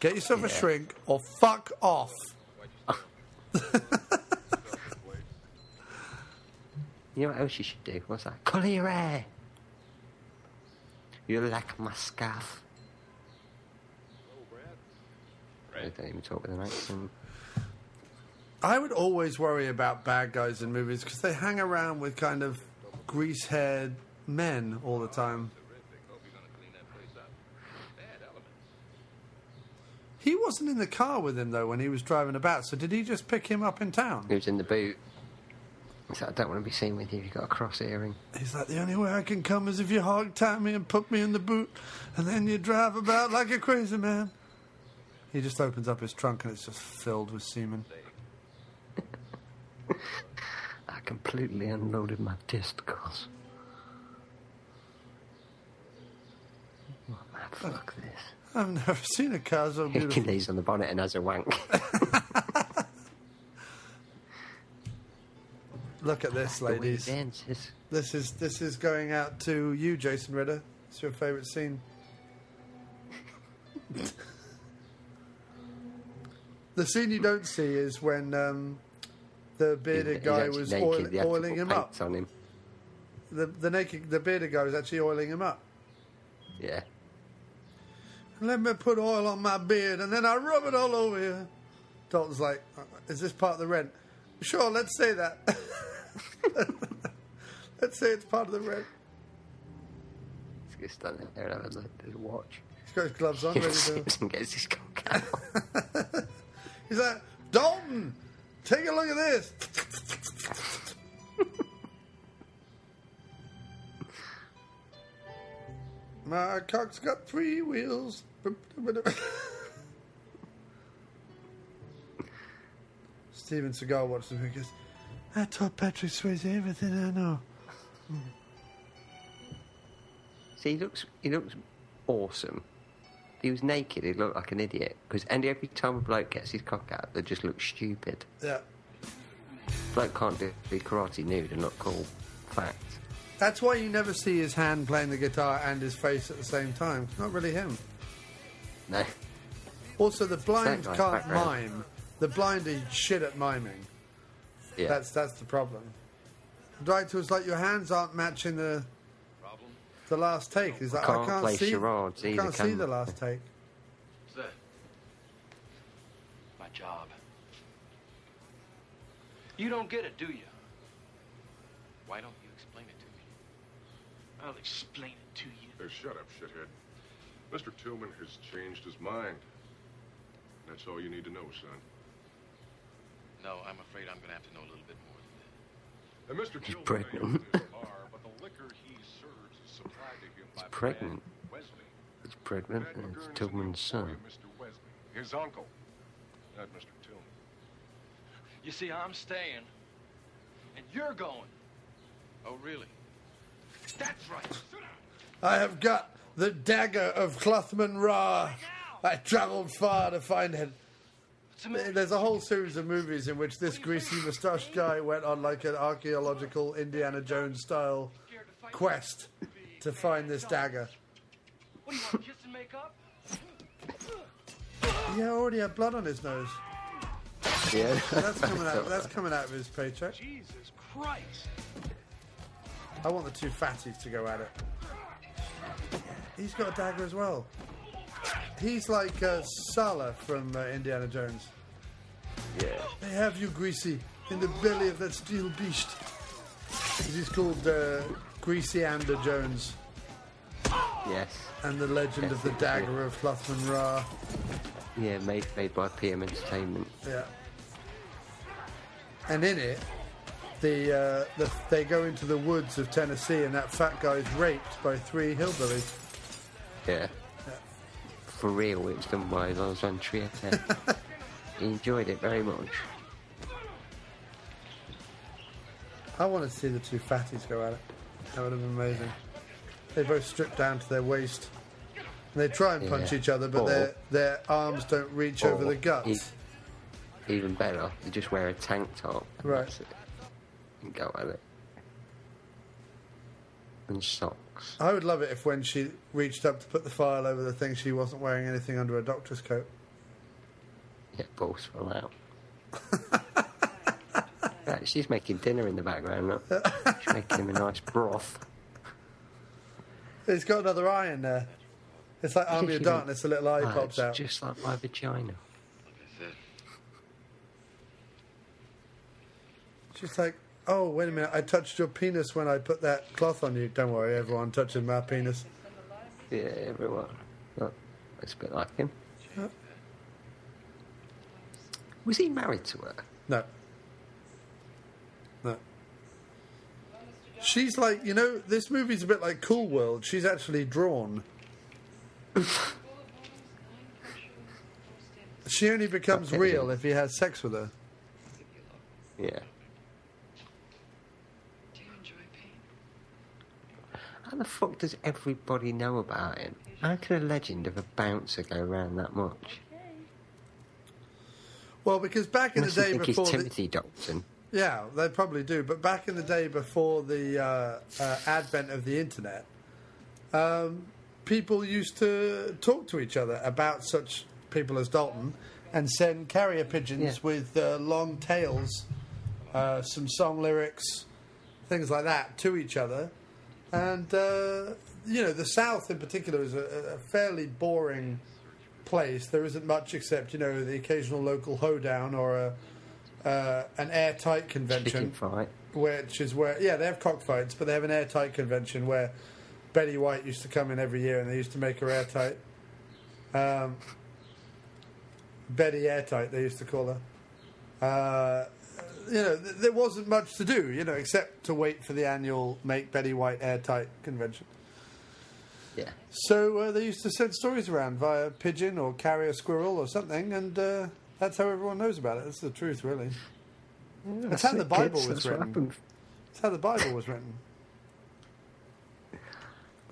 Get 0.00 0.16
yourself 0.16 0.42
a 0.42 0.48
shrink 0.48 0.94
or 1.06 1.20
fuck 1.40 1.70
off." 1.80 2.12
You 7.14 7.24
know 7.26 7.32
what 7.34 7.42
else 7.42 7.58
you 7.58 7.64
should 7.64 7.84
do? 7.84 8.00
What's 8.06 8.24
that? 8.24 8.42
Colour 8.44 8.66
your 8.66 8.88
hair. 8.88 9.26
You 11.26 11.42
like 11.42 11.78
my 11.78 11.92
scarf. 11.92 12.62
I 15.76 15.88
don't 15.88 16.08
even 16.08 16.20
talk 16.22 16.40
with 16.42 16.52
an 16.52 16.62
accent. 16.62 17.10
I 18.62 18.78
would 18.78 18.92
always 18.92 19.38
worry 19.38 19.68
about 19.68 20.04
bad 20.04 20.32
guys 20.32 20.62
in 20.62 20.72
movies 20.72 21.02
because 21.02 21.20
they 21.20 21.32
hang 21.32 21.58
around 21.58 22.00
with 22.00 22.16
kind 22.16 22.42
of 22.42 22.60
grease-haired 23.06 23.96
men 24.26 24.80
all 24.84 25.00
the 25.00 25.08
time. 25.08 25.50
He 30.20 30.36
wasn't 30.36 30.70
in 30.70 30.78
the 30.78 30.86
car 30.86 31.20
with 31.20 31.36
him 31.36 31.50
though 31.50 31.66
when 31.66 31.80
he 31.80 31.88
was 31.88 32.00
driving 32.00 32.36
about. 32.36 32.64
So 32.64 32.76
did 32.76 32.92
he 32.92 33.02
just 33.02 33.26
pick 33.26 33.48
him 33.48 33.64
up 33.64 33.82
in 33.82 33.90
town? 33.90 34.26
He 34.28 34.36
was 34.36 34.46
in 34.46 34.56
the 34.56 34.64
boot. 34.64 34.96
I 36.20 36.30
don't 36.30 36.48
want 36.48 36.60
to 36.60 36.64
be 36.64 36.70
seen 36.70 36.96
with 36.96 37.12
you 37.12 37.18
if 37.18 37.24
you've 37.24 37.34
got 37.34 37.44
a 37.44 37.48
cross 37.48 37.80
earring. 37.80 38.14
He's 38.38 38.54
like, 38.54 38.68
the 38.68 38.78
only 38.78 38.94
way 38.94 39.10
I 39.10 39.22
can 39.22 39.42
come 39.42 39.66
is 39.66 39.80
if 39.80 39.90
you 39.90 40.02
hog 40.02 40.34
tie 40.34 40.58
me 40.58 40.74
and 40.74 40.86
put 40.86 41.10
me 41.10 41.22
in 41.22 41.32
the 41.32 41.38
boot, 41.38 41.70
and 42.16 42.26
then 42.26 42.46
you 42.46 42.58
drive 42.58 42.96
about 42.96 43.32
like 43.32 43.50
a 43.50 43.58
crazy 43.58 43.96
man. 43.96 44.30
He 45.32 45.40
just 45.40 45.60
opens 45.60 45.88
up 45.88 46.00
his 46.00 46.12
trunk 46.12 46.44
and 46.44 46.52
it's 46.52 46.66
just 46.66 46.78
filled 46.78 47.30
with 47.32 47.42
semen. 47.42 47.86
I 50.88 51.00
completely 51.04 51.66
unloaded 51.68 52.20
my 52.20 52.34
testicles. 52.46 53.28
Oh, 57.10 57.18
man, 57.32 57.42
fuck 57.52 57.94
this. 57.96 58.20
I've 58.54 58.68
never 58.70 58.94
seen 59.02 59.32
a 59.32 59.38
car 59.38 59.72
so 59.72 59.88
He 59.88 59.98
beautiful. 60.00 60.24
lays 60.24 60.48
on 60.48 60.56
the 60.56 60.62
bonnet 60.62 60.90
and 60.90 61.00
has 61.00 61.14
a 61.14 61.20
wank. 61.22 61.46
Look 66.02 66.24
at 66.24 66.34
this, 66.34 66.58
The 66.58 66.66
he 66.74 66.80
ladies. 66.80 67.06
This 67.90 68.14
is 68.14 68.32
this 68.32 68.60
is 68.60 68.76
going 68.76 69.12
out 69.12 69.38
to 69.40 69.72
you, 69.72 69.96
Jason 69.96 70.34
Ritter. 70.34 70.60
It's 70.88 71.00
your 71.00 71.12
favourite 71.12 71.46
scene. 71.46 71.80
the 76.74 76.86
scene 76.86 77.10
you 77.10 77.20
don't 77.20 77.46
see 77.46 77.62
is 77.64 78.02
when 78.02 78.34
um, 78.34 78.78
the 79.70 79.76
bearded 79.76 80.16
He's 80.16 80.24
guy 80.24 80.40
actually 80.46 80.60
was 80.60 80.72
oil, 80.74 81.26
oiling 81.26 81.56
him 81.56 81.70
up. 81.70 81.94
on 82.00 82.14
him. 82.14 82.26
The 83.30 83.46
the 83.46 83.70
naked 83.70 84.10
the 84.10 84.20
bearded 84.20 84.52
guy 84.52 84.62
was 84.64 84.74
actually 84.74 85.00
oiling 85.00 85.28
him 85.28 85.42
up. 85.42 85.60
Yeah. 86.60 86.80
Let 88.40 88.60
me 88.60 88.74
put 88.74 88.98
oil 88.98 89.26
on 89.28 89.40
my 89.40 89.58
beard 89.58 90.00
and 90.00 90.12
then 90.12 90.26
I 90.26 90.36
rub 90.36 90.66
it 90.66 90.74
all 90.74 90.94
over 90.94 91.20
you. 91.20 91.46
Dalton's 92.10 92.40
like, 92.40 92.62
"Uh, 92.76 92.82
is 93.08 93.20
this 93.20 93.32
part 93.32 93.54
of 93.54 93.58
the 93.60 93.66
rent? 93.66 93.90
Sure, 94.40 94.68
let's 94.70 94.96
say 94.96 95.12
that. 95.12 95.38
let's 97.80 97.96
say 97.96 98.08
it's 98.08 98.24
part 98.24 98.48
of 98.48 98.52
the 98.52 98.60
rent. 98.60 98.84
He's 100.78 100.88
to 100.88 100.94
stand 100.94 101.26
there 101.34 101.46
and 101.46 101.62
have 101.62 101.72
a 101.72 101.74
look 101.74 101.84
at 102.00 102.12
the 102.12 102.18
watch. 102.18 102.60
He's 102.84 102.92
got 102.94 103.02
his 103.04 103.12
gloves 103.12 103.44
on, 103.44 103.54
ready 103.60 103.72
to. 103.72 104.28
Gets 104.28 104.52
his 104.52 104.66
cock 104.66 105.02
out. 105.10 105.22
He's 106.88 106.98
like, 106.98 107.22
Dalton, 107.52 108.14
take 108.64 108.86
a 108.88 108.92
look 108.92 109.08
at 109.08 109.16
this. 109.16 109.52
My 116.26 116.60
cock's 116.60 116.98
got 116.98 117.26
three 117.26 117.62
wheels. 117.62 118.22
Steven 123.32 123.72
Seagal 123.72 124.06
watches 124.08 124.32
and 124.32 124.54
goes, 124.54 124.66
I 125.34 125.44
taught 125.46 125.76
Patrick 125.76 126.10
Swayze 126.10 126.56
everything 126.56 126.92
I 126.92 127.10
know. 127.10 127.38
See, 130.56 130.70
he 130.70 130.78
looks, 130.78 131.04
he 131.22 131.30
looks 131.30 131.54
awesome. 132.06 132.62
He 133.42 133.50
was 133.50 133.62
naked, 133.62 134.04
he 134.04 134.12
looked 134.12 134.36
like 134.36 134.52
an 134.52 134.60
idiot. 134.60 134.96
Because 135.08 135.24
and 135.24 135.44
every 135.44 135.68
time 135.68 135.96
a 135.96 136.00
bloke 136.00 136.30
gets 136.30 136.52
his 136.52 136.62
cock 136.62 136.90
out, 136.92 137.12
they 137.12 137.22
just 137.22 137.42
look 137.44 137.60
stupid. 137.60 138.24
Yeah. 138.42 138.58
Bloke 139.94 140.14
can't 140.14 140.38
do 140.38 140.52
be 140.70 140.78
karate 140.78 141.24
nude 141.24 141.52
and 141.52 141.60
look 141.60 141.78
cool. 141.78 142.06
Fact. 142.46 142.82
That's 143.38 143.60
why 143.60 143.74
you 143.74 143.88
never 143.88 144.14
see 144.14 144.38
his 144.38 144.54
hand 144.54 144.86
playing 144.86 145.10
the 145.10 145.16
guitar 145.16 145.60
and 145.64 145.82
his 145.82 145.94
face 145.94 146.30
at 146.30 146.38
the 146.38 146.44
same 146.44 146.72
time. 146.74 147.08
It's 147.10 147.18
not 147.18 147.32
really 147.32 147.50
him. 147.50 147.76
No. 148.88 149.04
Also, 149.98 150.26
the 150.26 150.36
blind 150.36 150.84
can't 150.84 150.96
background. 150.96 151.46
mime. 151.46 151.84
The 152.20 152.28
blind 152.28 152.66
is 152.66 152.80
shit 152.92 153.22
at 153.22 153.36
miming. 153.36 153.84
Yeah. 154.76 154.88
That's 154.88 155.10
that's 155.10 155.32
the 155.34 155.44
problem. 155.44 155.82
The 156.78 156.84
director 156.84 157.16
was 157.16 157.30
like, 157.30 157.44
"Your 157.46 157.56
hands 157.56 157.90
aren't 157.90 158.14
matching 158.14 158.56
the 158.56 158.84
the 160.08 160.16
last 160.16 160.52
take." 160.52 160.76
He's 160.78 160.92
like, 160.92 161.04
Can't 161.04 161.18
"I 161.20 161.26
can't 161.26 161.42
play 161.42 161.56
see. 161.56 161.70
charades 161.70 162.24
I 162.24 162.36
can't 162.36 162.54
see 162.54 162.62
can 162.62 162.78
the 162.78 162.86
last 162.86 163.16
take." 163.16 163.40
What's 164.24 164.36
that? 164.36 164.52
My 166.58 166.66
job. 166.72 167.08
You 169.56 169.68
don't 169.68 169.88
get 169.88 170.04
it, 170.04 170.16
do 170.18 170.26
you? 170.26 170.48
Why 172.06 172.20
don't 172.20 172.34
you 172.42 172.48
explain 172.56 172.86
it 172.88 172.98
to 172.98 173.06
me? 173.16 173.22
I'll 174.44 174.56
explain 174.58 175.12
it 175.12 175.34
to 175.40 175.46
you. 175.46 175.68
Hey, 175.78 175.92
shut 175.92 176.12
up, 176.12 176.26
shithead. 176.40 176.66
Mr. 177.52 177.70
Tillman 177.82 178.08
has 178.18 178.38
changed 178.50 178.82
his 178.84 178.98
mind. 178.98 179.36
That's 180.66 180.86
all 180.86 181.00
you 181.00 181.10
need 181.10 181.24
to 181.24 181.30
know, 181.30 181.44
son. 181.60 181.70
No, 183.44 183.58
I'm 183.68 183.76
afraid 183.90 184.08
I'm 184.08 184.18
gonna 184.20 184.32
have 184.32 184.46
to 184.48 184.54
know 184.54 184.60
a 184.60 184.68
little 184.72 184.86
bit 184.88 184.96
more 185.06 185.20
than 185.20 186.32
And 186.32 186.36
Mr. 186.40 186.58
He's 186.64 186.74
Tillman 186.80 186.84
pregnant. 186.84 187.12
may 187.12 187.20
own 187.20 187.40
his 187.52 187.62
bar, 187.70 188.08
but 188.10 188.20
the 188.24 188.32
liquor 188.42 188.64
he 188.72 188.72
serves 188.72 188.80
is 188.80 188.81
supplied 190.64 190.98
to 190.98 191.04
him 191.04 191.20
by 191.50 191.58
He's 191.58 191.66
pregnant. 191.66 191.82
It's 192.24 192.34
pregnant 192.44 192.86
and 192.94 193.16
it's 193.16 193.26
McGurn's 193.26 193.38
Tillman's 193.38 193.80
son. 193.80 194.04
boy 194.04 194.10
of 194.10 194.18
Mr. 194.18 194.58
Wesley, 194.58 194.74
his 195.14 195.34
uncle, 195.34 195.66
not 196.56 196.66
Mr. 196.68 196.86
Tillman. 197.02 197.22
You 198.64 198.70
see, 198.72 198.92
I'm 198.92 199.14
staying, 199.14 199.64
and 200.76 200.84
you're 200.92 201.14
going. 201.14 201.48
Oh, 202.46 202.56
really? 202.62 202.86
That's 203.98 204.28
right. 204.30 204.60
I 205.42 205.56
have 205.56 205.80
got 205.80 206.16
the 206.36 206.50
dagger 206.50 207.00
of 207.00 207.38
Clothman 207.38 208.00
Ra. 208.00 208.52
I 209.04 209.16
travelled 209.16 209.72
far 209.72 210.10
to 210.10 210.20
find 210.20 210.54
it. 210.54 210.70
There's 211.94 212.10
a 212.10 212.18
whole 212.18 212.40
series 212.40 212.76
of 212.76 212.86
movies 212.86 213.28
in 213.28 213.38
which 213.38 213.58
this 213.58 213.78
greasy 213.78 214.16
moustached 214.24 214.72
guy 214.72 215.00
went 215.00 215.24
on 215.24 215.42
like 215.42 215.64
an 215.64 215.76
archaeological 215.76 216.74
Indiana 216.74 217.20
Jones 217.20 217.60
style 217.60 218.10
quest 218.72 219.28
to 219.82 219.92
find 219.92 220.28
this 220.28 220.44
dagger. 220.44 220.88
What 221.84 221.92
do 221.92 221.96
you 221.96 222.02
want, 222.12 222.26
kiss 222.26 222.34
and 222.44 222.52
make 222.52 222.74
up? 222.74 222.94
He 225.14 225.22
already 225.22 225.58
had 225.58 225.74
blood 225.74 225.94
on 225.94 226.04
his 226.04 226.22
nose. 226.22 226.48
Yeah. 227.72 227.98
That's 228.12 228.40
coming 228.40 228.66
out. 228.66 228.88
That's 228.88 229.06
coming 229.14 229.32
out 229.32 229.44
of 229.44 229.50
his 229.50 229.68
paycheck. 229.68 230.14
Jesus 230.14 230.72
Christ. 230.92 231.48
I 233.04 233.08
want 233.08 233.24
the 233.24 233.32
two 233.32 233.48
fatties 233.48 234.00
to 234.02 234.08
go 234.08 234.26
at 234.26 234.40
it. 234.40 234.50
He's 236.36 236.54
got 236.54 236.72
a 236.72 236.76
dagger 236.76 237.04
as 237.04 237.14
well. 237.14 237.46
He's 238.60 238.88
like 238.88 239.22
uh, 239.22 239.42
Sallah 239.42 240.12
from 240.12 240.54
uh, 240.54 240.66
Indiana 240.66 241.08
Jones. 241.08 241.48
Yeah. 242.60 242.68
They 243.00 243.10
have 243.10 243.40
you, 243.40 243.48
Greasy, 243.48 243.98
in 244.30 244.38
the 244.38 244.48
belly 244.62 244.88
of 244.88 244.98
that 244.98 245.12
steel 245.14 245.50
beast. 245.58 245.88
He's 247.12 247.28
called 247.28 247.66
uh, 247.66 248.02
Greasy 248.42 248.84
Ander 248.84 249.14
Jones, 249.24 249.72
Yes. 251.08 251.28
and 251.62 251.78
the 251.78 251.86
legend 251.86 252.32
of 252.32 252.42
the 252.42 252.50
Yes, 252.50 252.60
dagger 252.60 253.04
of 253.04 253.16
Clothman 253.20 253.70
Ra. 253.70 254.04
Yeah, 254.96 255.18
made 255.18 255.46
made 255.56 255.72
by 255.74 255.86
PM 255.88 256.24
Entertainment. 256.24 256.88
Yeah. 257.06 257.22
And 259.28 259.44
in 259.44 259.58
it, 259.58 259.78
the, 260.60 260.92
uh, 260.92 261.24
the 261.38 261.50
they 261.70 261.84
go 261.84 262.02
into 262.02 262.26
the 262.26 262.36
woods 262.36 262.78
of 262.78 262.90
Tennessee, 262.90 263.44
and 263.44 263.54
that 263.54 263.70
fat 263.70 263.98
guy 264.00 264.14
is 264.14 264.32
raped 264.32 264.82
by 264.82 264.98
three 264.98 265.36
hillbillies. 265.36 265.96
Yeah. 266.88 267.06
For 268.26 268.50
real, 268.50 268.88
it's 268.88 269.06
done 269.06 269.28
by 269.28 269.52
von 269.52 269.98
Trier. 270.00 270.28
he 271.60 271.66
enjoyed 271.66 272.08
it 272.08 272.20
very 272.20 272.42
much. 272.42 272.66
I 276.18 276.26
want 276.26 276.42
to 276.42 276.50
see 276.50 276.66
the 276.66 276.80
two 276.80 276.98
fatties 276.98 277.48
go 277.48 277.64
at 277.64 277.74
it. 277.74 277.78
That 278.34 278.42
would 278.42 278.52
have 278.52 278.60
been 278.60 278.70
amazing. 278.70 279.12
They 279.94 280.02
both 280.04 280.26
strip 280.26 280.56
down 280.56 280.78
to 280.78 280.88
their 280.88 281.02
waist. 281.02 281.48
And 281.96 282.40
they 282.42 282.48
try 282.48 282.76
and 282.76 282.88
punch 282.88 283.12
Yeah. 283.12 283.18
each 283.18 283.28
other, 283.28 283.46
but 283.48 283.62
Or- 283.62 283.68
their 283.68 283.94
their 284.10 284.40
arms 284.48 284.84
don't 284.84 285.10
reach 285.12 285.44
over 285.44 285.64
the 285.64 285.76
guts. 285.76 286.08
e- 287.28 287.32
even 287.34 287.54
better, 287.54 287.92
you 288.04 288.10
just 288.10 288.32
wear 288.32 288.48
a 288.48 288.54
tank 288.54 288.88
top. 288.96 289.26
and 289.38 289.44
Right. 289.50 289.80
it. 289.80 289.86
And 290.82 290.94
go 290.94 291.10
at 291.18 291.26
it. 291.26 291.40
And 293.88 294.02
socks. 294.02 294.76
I 294.80 294.92
would 294.92 295.04
love 295.04 295.20
it 295.22 295.30
if 295.30 295.44
when 295.44 295.62
she 295.62 295.90
reached 296.14 296.46
up 296.46 296.60
to 296.60 296.66
put 296.68 296.84
the 296.84 296.90
file 296.90 297.26
over 297.26 297.42
the 297.42 297.52
thing, 297.52 297.74
she 297.74 297.92
wasn't 297.92 298.22
wearing 298.22 298.46
anything 298.46 298.78
under 298.78 298.96
a 298.98 299.02
doctor's 299.02 299.42
coat. 299.42 299.66
Yeah, 301.18 301.26
balls 301.36 301.66
fell 301.66 301.92
out. 301.92 302.12
She's 304.84 305.08
making 305.10 305.38
dinner 305.38 305.66
in 305.66 305.76
the 305.76 305.82
background. 305.82 306.28
Look. 306.28 306.44
She's 307.02 307.14
making 307.14 307.38
him 307.38 307.50
a 307.50 307.52
nice 307.54 307.80
broth. 307.80 308.44
It's 310.26 310.44
got 310.44 310.60
another 310.60 310.88
eye 310.88 311.12
in 311.12 311.22
there. 311.22 311.48
It's 312.22 312.36
like 312.36 312.50
Army 312.50 312.76
of 312.76 312.82
Darkness, 312.82 313.24
a 313.24 313.28
little 313.28 313.48
eye 313.48 313.62
Oh, 313.62 313.72
pops 313.72 313.84
it's 313.84 313.98
out. 313.98 314.14
Just 314.14 314.42
like 314.42 314.62
my 314.62 314.76
vagina. 314.76 315.34
She's 319.96 320.18
like, 320.18 320.34
oh, 320.66 320.88
wait 320.88 321.08
a 321.08 321.12
minute, 321.12 321.30
I 321.32 321.42
touched 321.42 321.78
your 321.78 321.88
penis 321.88 322.34
when 322.34 322.48
I 322.48 322.58
put 322.58 322.80
that 322.82 323.12
cloth 323.16 323.44
on 323.44 323.54
you. 323.54 323.68
Don't 323.68 323.92
worry, 323.92 324.16
everyone 324.16 324.50
touching 324.50 324.86
my 324.86 325.00
penis. 325.00 325.44
Yeah, 326.30 326.38
everyone. 326.66 327.06
Look, 327.56 327.72
it's 328.20 328.32
a 328.32 328.36
bit 328.36 328.52
like 328.52 328.74
him. 328.76 328.90
Yeah. 329.36 329.48
Was 332.04 332.16
he 332.16 332.28
married 332.28 332.64
to 332.64 332.78
her? 332.78 332.94
No. 333.28 333.44
She's 337.42 337.76
like, 337.76 338.04
you 338.04 338.14
know, 338.14 338.38
this 338.38 338.70
movie's 338.70 339.02
a 339.02 339.06
bit 339.06 339.20
like 339.20 339.40
Cool 339.40 339.66
World. 339.68 340.04
She's 340.04 340.24
actually 340.24 340.64
drawn. 340.64 341.22
she 345.48 345.68
only 345.70 345.86
becomes 345.88 346.28
Okay. 346.28 346.38
real 346.38 346.70
if 346.70 346.82
he 346.82 346.90
has 346.90 347.16
sex 347.16 347.42
with 347.42 347.52
her. 347.52 347.70
Yeah. 349.18 349.40
How 354.22 354.36
the 354.38 354.44
fuck 354.44 354.78
does 354.78 354.96
everybody 355.04 355.72
know 355.72 355.98
about 355.98 356.38
him? 356.38 356.56
How 356.80 356.96
can 356.96 357.22
a 357.22 357.24
legend 357.24 357.66
of 357.66 357.76
a 357.76 357.82
bouncer 357.96 358.42
go 358.42 358.56
around 358.56 358.96
that 358.96 359.14
much? 359.14 359.60
Well, 361.84 361.98
because 361.98 362.26
back 362.26 362.56
in 362.56 362.62
the 362.62 362.68
Unless 362.68 362.86
day 362.86 362.96
before, 362.96 363.24
he's 363.24 363.32
the, 363.32 363.38
Timothy 363.38 363.68
Dalton. 363.68 364.24
Yeah, 364.52 364.84
they 364.94 365.08
probably 365.08 365.42
do. 365.42 365.62
But 365.62 365.80
back 365.82 366.08
in 366.08 366.14
the 366.14 366.22
day 366.22 366.46
before 366.48 367.02
the 367.02 367.42
uh, 367.42 367.78
uh, 368.02 368.18
advent 368.26 368.70
of 368.70 368.84
the 368.84 368.98
internet, 369.00 369.44
um, 370.32 370.84
people 371.24 371.64
used 371.64 371.96
to 371.98 372.56
talk 372.60 372.86
to 372.88 373.00
each 373.00 373.16
other 373.16 373.40
about 373.44 373.84
such 373.84 374.24
people 374.50 374.78
as 374.78 374.88
Dalton 374.88 375.34
and 375.72 375.90
send 375.90 376.28
carrier 376.28 376.64
pigeons 376.64 377.02
Yeah. 377.16 377.20
with 377.22 377.56
uh, 377.56 377.78
long 377.78 378.18
tails, 378.18 378.84
uh, 379.54 379.80
some 379.82 380.06
song 380.08 380.42
lyrics, 380.42 381.06
things 381.68 381.90
like 381.90 382.04
that 382.04 382.36
to 382.38 382.56
each 382.56 382.76
other. 382.76 383.10
And 383.72 384.12
uh, 384.12 384.74
you 385.06 385.22
know, 385.22 385.32
the 385.32 385.46
South 385.46 385.90
in 385.90 385.98
particular 385.98 386.42
is 386.42 386.52
a, 386.54 386.94
a 386.94 386.98
fairly 387.10 387.46
boring 387.46 388.20
place. 388.84 389.26
There 389.28 389.44
isn't 389.46 389.64
much 389.64 389.94
except 389.94 390.34
you 390.34 390.38
know 390.38 390.62
the 390.62 390.74
occasional 390.76 391.22
local 391.22 391.56
hoedown 391.56 392.14
or 392.14 392.36
a 392.36 392.52
uh, 393.24 393.64
an 393.78 393.90
airtight 393.90 394.48
convention, 394.48 395.12
which 395.74 396.20
is 396.20 396.34
where 396.34 396.60
yeah 396.60 396.76
they 396.76 396.86
have 396.86 397.00
cockfights, 397.00 397.54
but 397.54 397.66
they 397.66 397.72
have 397.72 397.84
an 397.84 397.90
airtight 397.90 398.34
convention 398.34 398.86
where 398.86 399.12
Betty 399.72 399.96
White 399.96 400.26
used 400.26 400.42
to 400.42 400.48
come 400.48 400.70
in 400.70 400.78
every 400.78 401.00
year 401.00 401.20
and 401.20 401.30
they 401.30 401.36
used 401.36 401.52
to 401.52 401.58
make 401.58 401.80
her 401.80 401.90
airtight. 401.90 402.36
Um, 403.34 403.76
Betty 405.50 405.88
Airtight, 405.88 406.32
they 406.32 406.42
used 406.42 406.58
to 406.58 406.64
call 406.64 406.86
her. 406.86 406.98
Uh, 407.86 408.44
you 409.08 409.22
know, 409.22 409.36
th- 409.36 409.56
there 409.56 409.72
wasn't 409.72 410.08
much 410.08 410.34
to 410.36 410.44
do, 410.44 410.70
you 410.70 410.84
know, 410.84 410.92
except 410.92 411.44
to 411.44 411.54
wait 411.54 411.84
for 411.84 411.92
the 411.92 412.06
annual 412.06 412.58
Make 412.64 412.92
Betty 412.92 413.12
White 413.12 413.38
Airtight 413.40 413.88
convention. 414.02 414.46
Yeah. 415.76 415.90
So 416.10 416.58
uh, 416.58 416.72
they 416.72 416.84
used 416.84 417.02
to 417.02 417.10
send 417.10 417.34
stories 417.34 417.68
around 417.68 417.98
via 417.98 418.30
pigeon 418.30 418.78
or 418.78 418.92
carrier 418.92 419.32
squirrel 419.32 419.78
or 419.78 419.86
something, 419.86 420.32
and 420.32 420.58
uh, 420.58 420.86
that's 421.22 421.36
how 421.36 421.48
everyone 421.48 421.78
knows 421.78 421.98
about 421.98 422.18
it. 422.18 422.24
That's 422.24 422.40
the 422.40 422.50
truth, 422.50 422.82
really. 422.82 423.10
that's, 424.04 424.42
how 424.42 424.54
the 424.54 424.64
Bible 424.64 424.98
kids, 424.98 425.06
was 425.08 425.24
written. 425.24 425.72
That's 426.32 426.40
how 426.40 426.50
the 426.50 426.58
Bible 426.58 426.92
was 426.94 427.06
written 427.06 427.34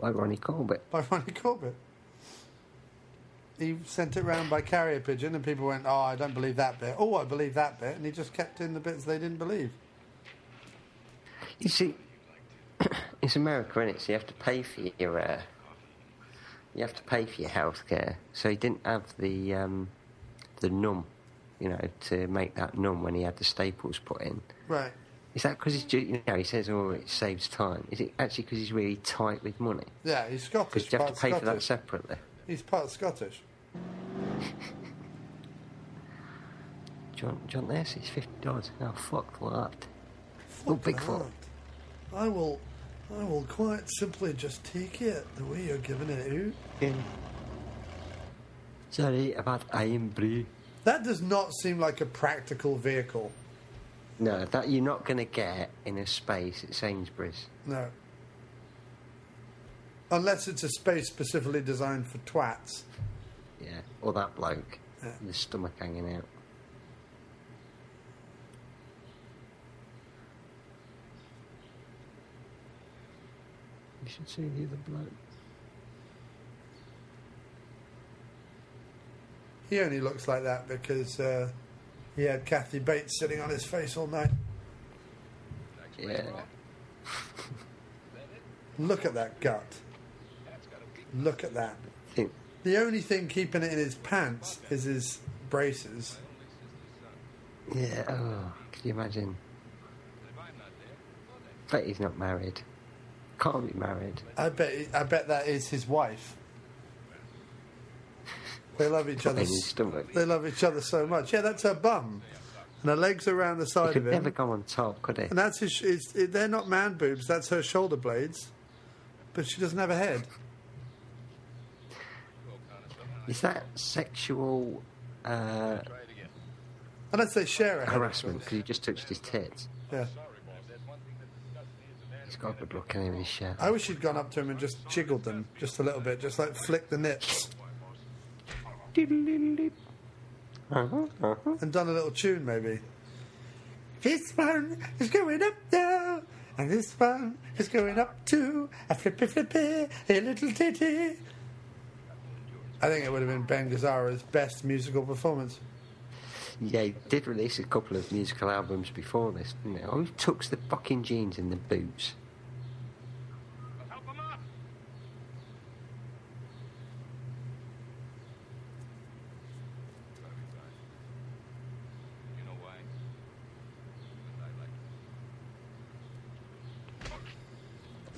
Like 0.01 0.17
Ronnie 0.17 0.39
Corbett. 0.39 0.91
by 0.91 1.05
Ronnie 1.09 1.33
Corbett. 1.33 1.77
He 3.61 3.77
sent 3.85 4.17
it 4.17 4.25
round 4.25 4.51
by 4.51 4.61
carrier 4.61 4.99
pigeon, 4.99 5.37
and 5.37 5.45
people 5.45 5.69
went, 5.69 5.85
"Oh, 5.87 6.01
I 6.01 6.17
don't 6.17 6.35
believe 6.35 6.57
that 6.57 6.81
bit. 6.81 6.97
Oh, 6.99 7.15
I 7.15 7.25
believe 7.25 7.55
that 7.55 7.79
bit," 7.79 7.95
and 7.95 8.05
he 8.05 8.11
just 8.11 8.33
kept 8.33 8.61
in 8.61 8.75
the 8.75 8.81
bits 8.81 9.05
they 9.05 9.19
didn't 9.19 9.39
believe. 9.39 9.71
You 11.61 11.69
see, 11.69 11.95
it's 13.23 13.37
America, 13.37 13.81
isn't 13.83 13.97
it? 13.97 14.01
So 14.01 14.13
you 14.13 14.19
have 14.19 14.27
to 14.27 14.35
pay 14.35 14.63
for 14.63 14.81
your, 14.99 15.21
uh, 15.21 15.43
you 16.75 16.81
have 16.81 16.95
to 16.95 17.03
pay 17.05 17.25
for 17.27 17.43
your 17.43 17.51
health 17.51 17.85
care. 17.89 18.19
So 18.33 18.49
he 18.51 18.57
didn't 18.57 18.85
have 18.85 19.15
the, 19.19 19.55
um, 19.55 19.91
the 20.61 20.71
numb, 20.71 21.05
you 21.61 21.69
know, 21.69 21.89
to 22.01 22.27
make 22.27 22.55
that 22.57 22.77
numb 22.77 23.03
when 23.03 23.15
he 23.15 23.23
had 23.23 23.37
the 23.37 23.45
staples 23.45 23.99
put 23.99 24.23
in. 24.23 24.41
Right. 24.67 24.91
Is 25.35 25.43
that 25.45 25.59
because 25.59 25.75
he's, 25.75 25.93
you 25.93 26.21
know, 26.27 26.35
he 26.35 26.43
says, 26.43 26.69
oh, 26.69 26.91
it 26.91 27.09
saves 27.09 27.47
time. 27.47 27.87
Is 27.91 28.01
it 28.01 28.13
actually 28.19 28.45
because 28.45 28.59
he's 28.59 28.73
really 28.73 28.97
tight 28.97 29.45
with 29.45 29.61
money? 29.61 29.85
Yeah, 30.03 30.29
he's 30.29 30.43
Scottish. 30.45 30.73
Because 30.73 30.93
you 30.93 30.99
have 30.99 31.15
to 31.15 31.21
pay 31.21 31.33
for 31.33 31.45
that 31.45 31.63
separately. 31.63 32.17
He's 32.49 32.63
part 32.63 32.91
Scottish. 32.91 33.43
John, 37.15 37.39
John 37.47 37.69
this, 37.69 37.93
he's 37.93 38.09
fifty 38.09 38.33
dollars. 38.41 38.71
Oh 38.81 38.93
fuck 38.93 39.39
that. 39.41 39.87
Oh, 40.67 40.77
Fuck 40.77 40.81
Bigfoot. 40.83 41.31
I 42.15 42.29
will, 42.29 42.59
I 43.17 43.23
will 43.23 43.45
quite 43.49 43.89
simply 43.99 44.33
just 44.33 44.65
take 44.65 45.03
it 45.03 45.27
the 45.37 45.45
way 45.45 45.63
you're 45.67 45.79
giving 45.79 46.09
it 46.09 46.33
out. 46.33 46.55
Yeah. 46.81 46.93
Sorry 48.91 49.35
about 49.35 49.63
I 49.73 49.85
am 49.85 50.09
blue. 50.09 50.47
That 50.91 51.05
does 51.05 51.23
not 51.23 51.55
seem 51.55 51.79
like 51.79 52.01
a 52.01 52.05
practical 52.05 52.77
vehicle. 52.77 53.31
No, 54.19 54.45
that 54.47 54.69
you're 54.71 54.83
not 54.83 55.05
going 55.05 55.19
to 55.19 55.25
get 55.25 55.71
in 55.87 55.99
a 55.99 56.05
space 56.05 56.65
at 56.65 56.75
Sainsbury's. 56.75 57.47
No. 57.65 57.87
Unless 60.11 60.49
it's 60.49 60.65
a 60.65 60.69
space 60.69 61.07
specifically 61.07 61.61
designed 61.61 62.09
for 62.09 62.19
twats. 62.19 62.83
Yeah, 63.61 63.83
or 64.03 64.13
that 64.15 64.35
bloke 64.35 64.81
Yeah. 65.01 65.11
with 65.21 65.29
his 65.29 65.37
stomach 65.37 65.75
hanging 65.79 66.13
out. 66.17 66.25
You 74.05 74.11
should 74.11 74.29
see 74.29 74.43
the 74.43 74.65
other 74.65 74.79
bloke. 74.89 75.13
He 79.71 79.81
only 79.81 80.01
looks 80.01 80.27
like 80.27 80.43
that 80.43 80.67
because 80.67 81.19
uh, 81.21 81.49
he 82.17 82.25
had 82.25 82.45
Kathy 82.45 82.81
Bates 82.81 83.19
sitting 83.19 83.41
on 83.41 83.49
his 83.49 83.65
face 83.65 83.97
all 83.97 84.09
night. 84.09 84.31
Yeah. 85.99 86.23
Look 88.79 89.05
at 89.05 89.15
that 89.15 89.41
gut. 89.41 89.77
Look 91.15 91.45
at 91.45 91.55
that. 91.55 91.77
The 92.63 92.77
only 92.77 93.01
thing 93.01 93.29
keeping 93.29 93.63
it 93.63 93.73
in 93.73 93.79
his 93.79 93.95
pants 93.95 94.61
is 94.69 94.85
his 94.85 95.19
braces. 95.49 96.19
yeah, 97.75 98.05
oh, 98.09 98.53
can 98.73 98.83
you 98.85 98.91
imagine? 98.91 99.37
Bet 101.71 101.87
he's 101.87 102.01
not 102.01 102.19
married. 102.19 102.61
Can't 103.39 103.73
be 103.73 103.79
married. 103.79 104.21
I 104.37 104.51
bet. 104.51 104.89
I 104.93 105.05
bet 105.05 105.29
that 105.29 105.49
is 105.49 105.69
his 105.69 105.87
wife. 105.89 106.37
They 108.81 108.89
love 108.89 109.11
each 109.11 109.27
other. 109.27 109.45
They 110.15 110.25
love 110.25 110.47
each 110.47 110.65
other 110.65 110.81
so 110.81 111.07
much. 111.07 111.35
Yeah, 111.35 111.43
that's 111.43 111.65
her 111.65 111.75
bum, 111.75 112.23
and 112.81 112.89
her 112.89 112.97
legs 112.97 113.29
are 113.29 113.39
around 113.39 113.59
the 113.59 113.67
side 113.67 113.95
of 113.95 114.07
him. 114.07 114.11
never 114.11 114.31
go 114.31 114.53
on 114.53 114.63
top, 114.63 115.03
could 115.03 115.19
he? 115.19 115.25
And 115.25 115.37
that's 115.39 115.59
his. 115.59 115.83
It's, 115.83 116.15
it, 116.15 116.33
they're 116.33 116.49
not 116.49 116.67
man 116.67 116.95
boobs. 116.95 117.27
That's 117.27 117.51
her 117.51 117.63
shoulder 117.63 117.97
blades. 117.97 118.49
But 119.35 119.47
she 119.47 119.61
doesn't 119.61 119.79
have 119.79 119.91
a 119.91 119.97
head. 119.97 120.23
Is 123.29 123.43
that 123.43 123.65
sexual 123.75 124.83
uh, 125.27 125.77
Unless 127.13 127.35
they 127.35 127.45
share 127.45 127.83
a 127.83 127.85
head. 127.85 127.95
harassment 127.95 128.39
because 128.39 128.53
he 128.57 128.63
just 128.63 128.83
touched 128.83 129.11
his 129.11 129.19
tits? 129.19 129.69
Yeah. 129.93 130.07
He's 132.25 132.37
got 132.37 132.57
a 132.57 132.61
good 132.61 132.73
look 132.73 132.95
in 132.95 133.03
him 133.03 133.13
in 133.13 133.19
his 133.19 133.29
shirt. 133.29 133.57
I 133.61 133.71
wish 133.71 133.89
he'd 133.89 134.01
gone 134.01 134.17
up 134.17 134.31
to 134.33 134.41
him 134.41 134.49
and 134.51 134.59
just 134.59 134.89
jiggled 134.89 135.25
them 135.25 135.47
just 135.59 135.81
a 135.81 135.83
little 135.83 136.01
bit, 136.01 136.19
just 136.19 136.39
like 136.39 136.55
flick 136.57 136.89
the 136.89 136.97
nips, 136.97 137.51
Uh-huh, 140.71 141.07
uh-huh. 141.23 141.57
and 141.61 141.73
done 141.73 141.89
a 141.89 141.93
little 141.93 142.11
tune 142.11 142.45
maybe. 142.45 142.81
This 144.03 144.33
one 144.37 144.79
is 144.99 145.11
going 145.11 145.43
up 145.43 145.55
now, 145.73 146.23
and 146.57 146.71
this 146.71 146.93
one 146.95 147.37
is 147.59 147.69
going 147.69 147.99
up 147.99 148.25
too. 148.25 148.71
A 148.89 148.95
flippy 148.95 149.27
flippy, 149.27 149.87
a 150.09 150.21
little 150.21 150.53
titty. 150.53 151.17
I 152.83 152.89
think 152.89 153.05
it 153.05 153.13
would 153.13 153.21
have 153.21 153.31
been 153.31 153.43
Ben 153.43 153.71
Gazzara's 153.71 154.23
best 154.23 154.65
musical 154.65 155.03
performance. 155.03 155.61
Yeah, 156.63 156.83
he 156.83 156.95
did 157.09 157.27
release 157.27 157.59
a 157.59 157.65
couple 157.65 157.97
of 157.97 158.11
musical 158.11 158.51
albums 158.51 158.91
before 158.91 159.33
this, 159.33 159.55
didn't 159.63 159.79
he? 159.79 159.85
Oh, 159.85 160.03
he 160.03 160.11
tucks 160.17 160.49
the 160.49 160.57
fucking 160.57 161.03
jeans 161.03 161.39
in 161.39 161.51
the 161.51 161.57
boots. 161.57 162.15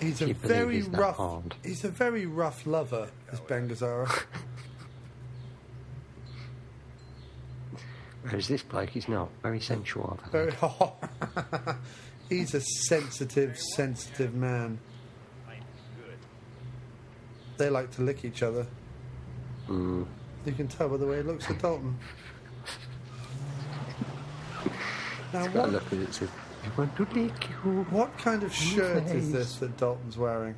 He's 0.02 0.16
a 0.20 0.24
Can 0.24 0.28
you 0.28 0.34
believe 0.34 0.56
very 0.56 0.74
he's 0.76 0.88
rough. 0.88 1.16
hard? 1.16 1.54
He's 1.64 1.84
a 1.84 1.88
very 1.88 2.26
rough 2.26 2.66
lover, 2.66 3.08
is 3.32 3.40
Ben 3.40 3.68
Gazzara. 3.68 4.10
Whereas 8.22 8.48
this 8.48 8.62
bloke, 8.62 8.90
he's 8.90 9.08
not. 9.08 9.28
Very 9.42 9.60
sensual. 9.60 10.18
Very 10.30 10.52
hot. 10.52 10.94
He's 12.28 12.54
a 12.54 12.60
sensitive, 12.60 13.58
sensitive 13.58 14.32
man. 14.32 14.78
They 17.58 17.68
like 17.68 17.90
to 17.92 18.02
lick 18.02 18.24
each 18.24 18.42
other. 18.44 18.66
Mm. 19.68 20.06
You 20.46 20.52
can 20.52 20.68
tell 20.68 20.88
by 20.88 20.96
the 20.98 21.06
way 21.06 21.16
he 21.18 21.22
looks 21.24 21.50
at 21.50 21.60
Dalton. 21.60 21.98
Now 25.32 25.44
It's 25.44 25.54
got 25.54 25.68
a 25.68 25.72
what? 25.72 25.72
look 25.72 25.92
as 25.94 25.98
it's 25.98 26.22
a 26.22 26.28
I 26.64 26.68
want 26.78 26.96
to 26.96 27.02
lick 27.14 27.48
you. 27.64 27.86
What 27.90 28.16
kind 28.18 28.42
of 28.42 28.52
shirt 28.54 29.04
is 29.06 29.32
this 29.32 29.56
that 29.56 29.76
Dalton's 29.76 30.16
wearing? 30.16 30.54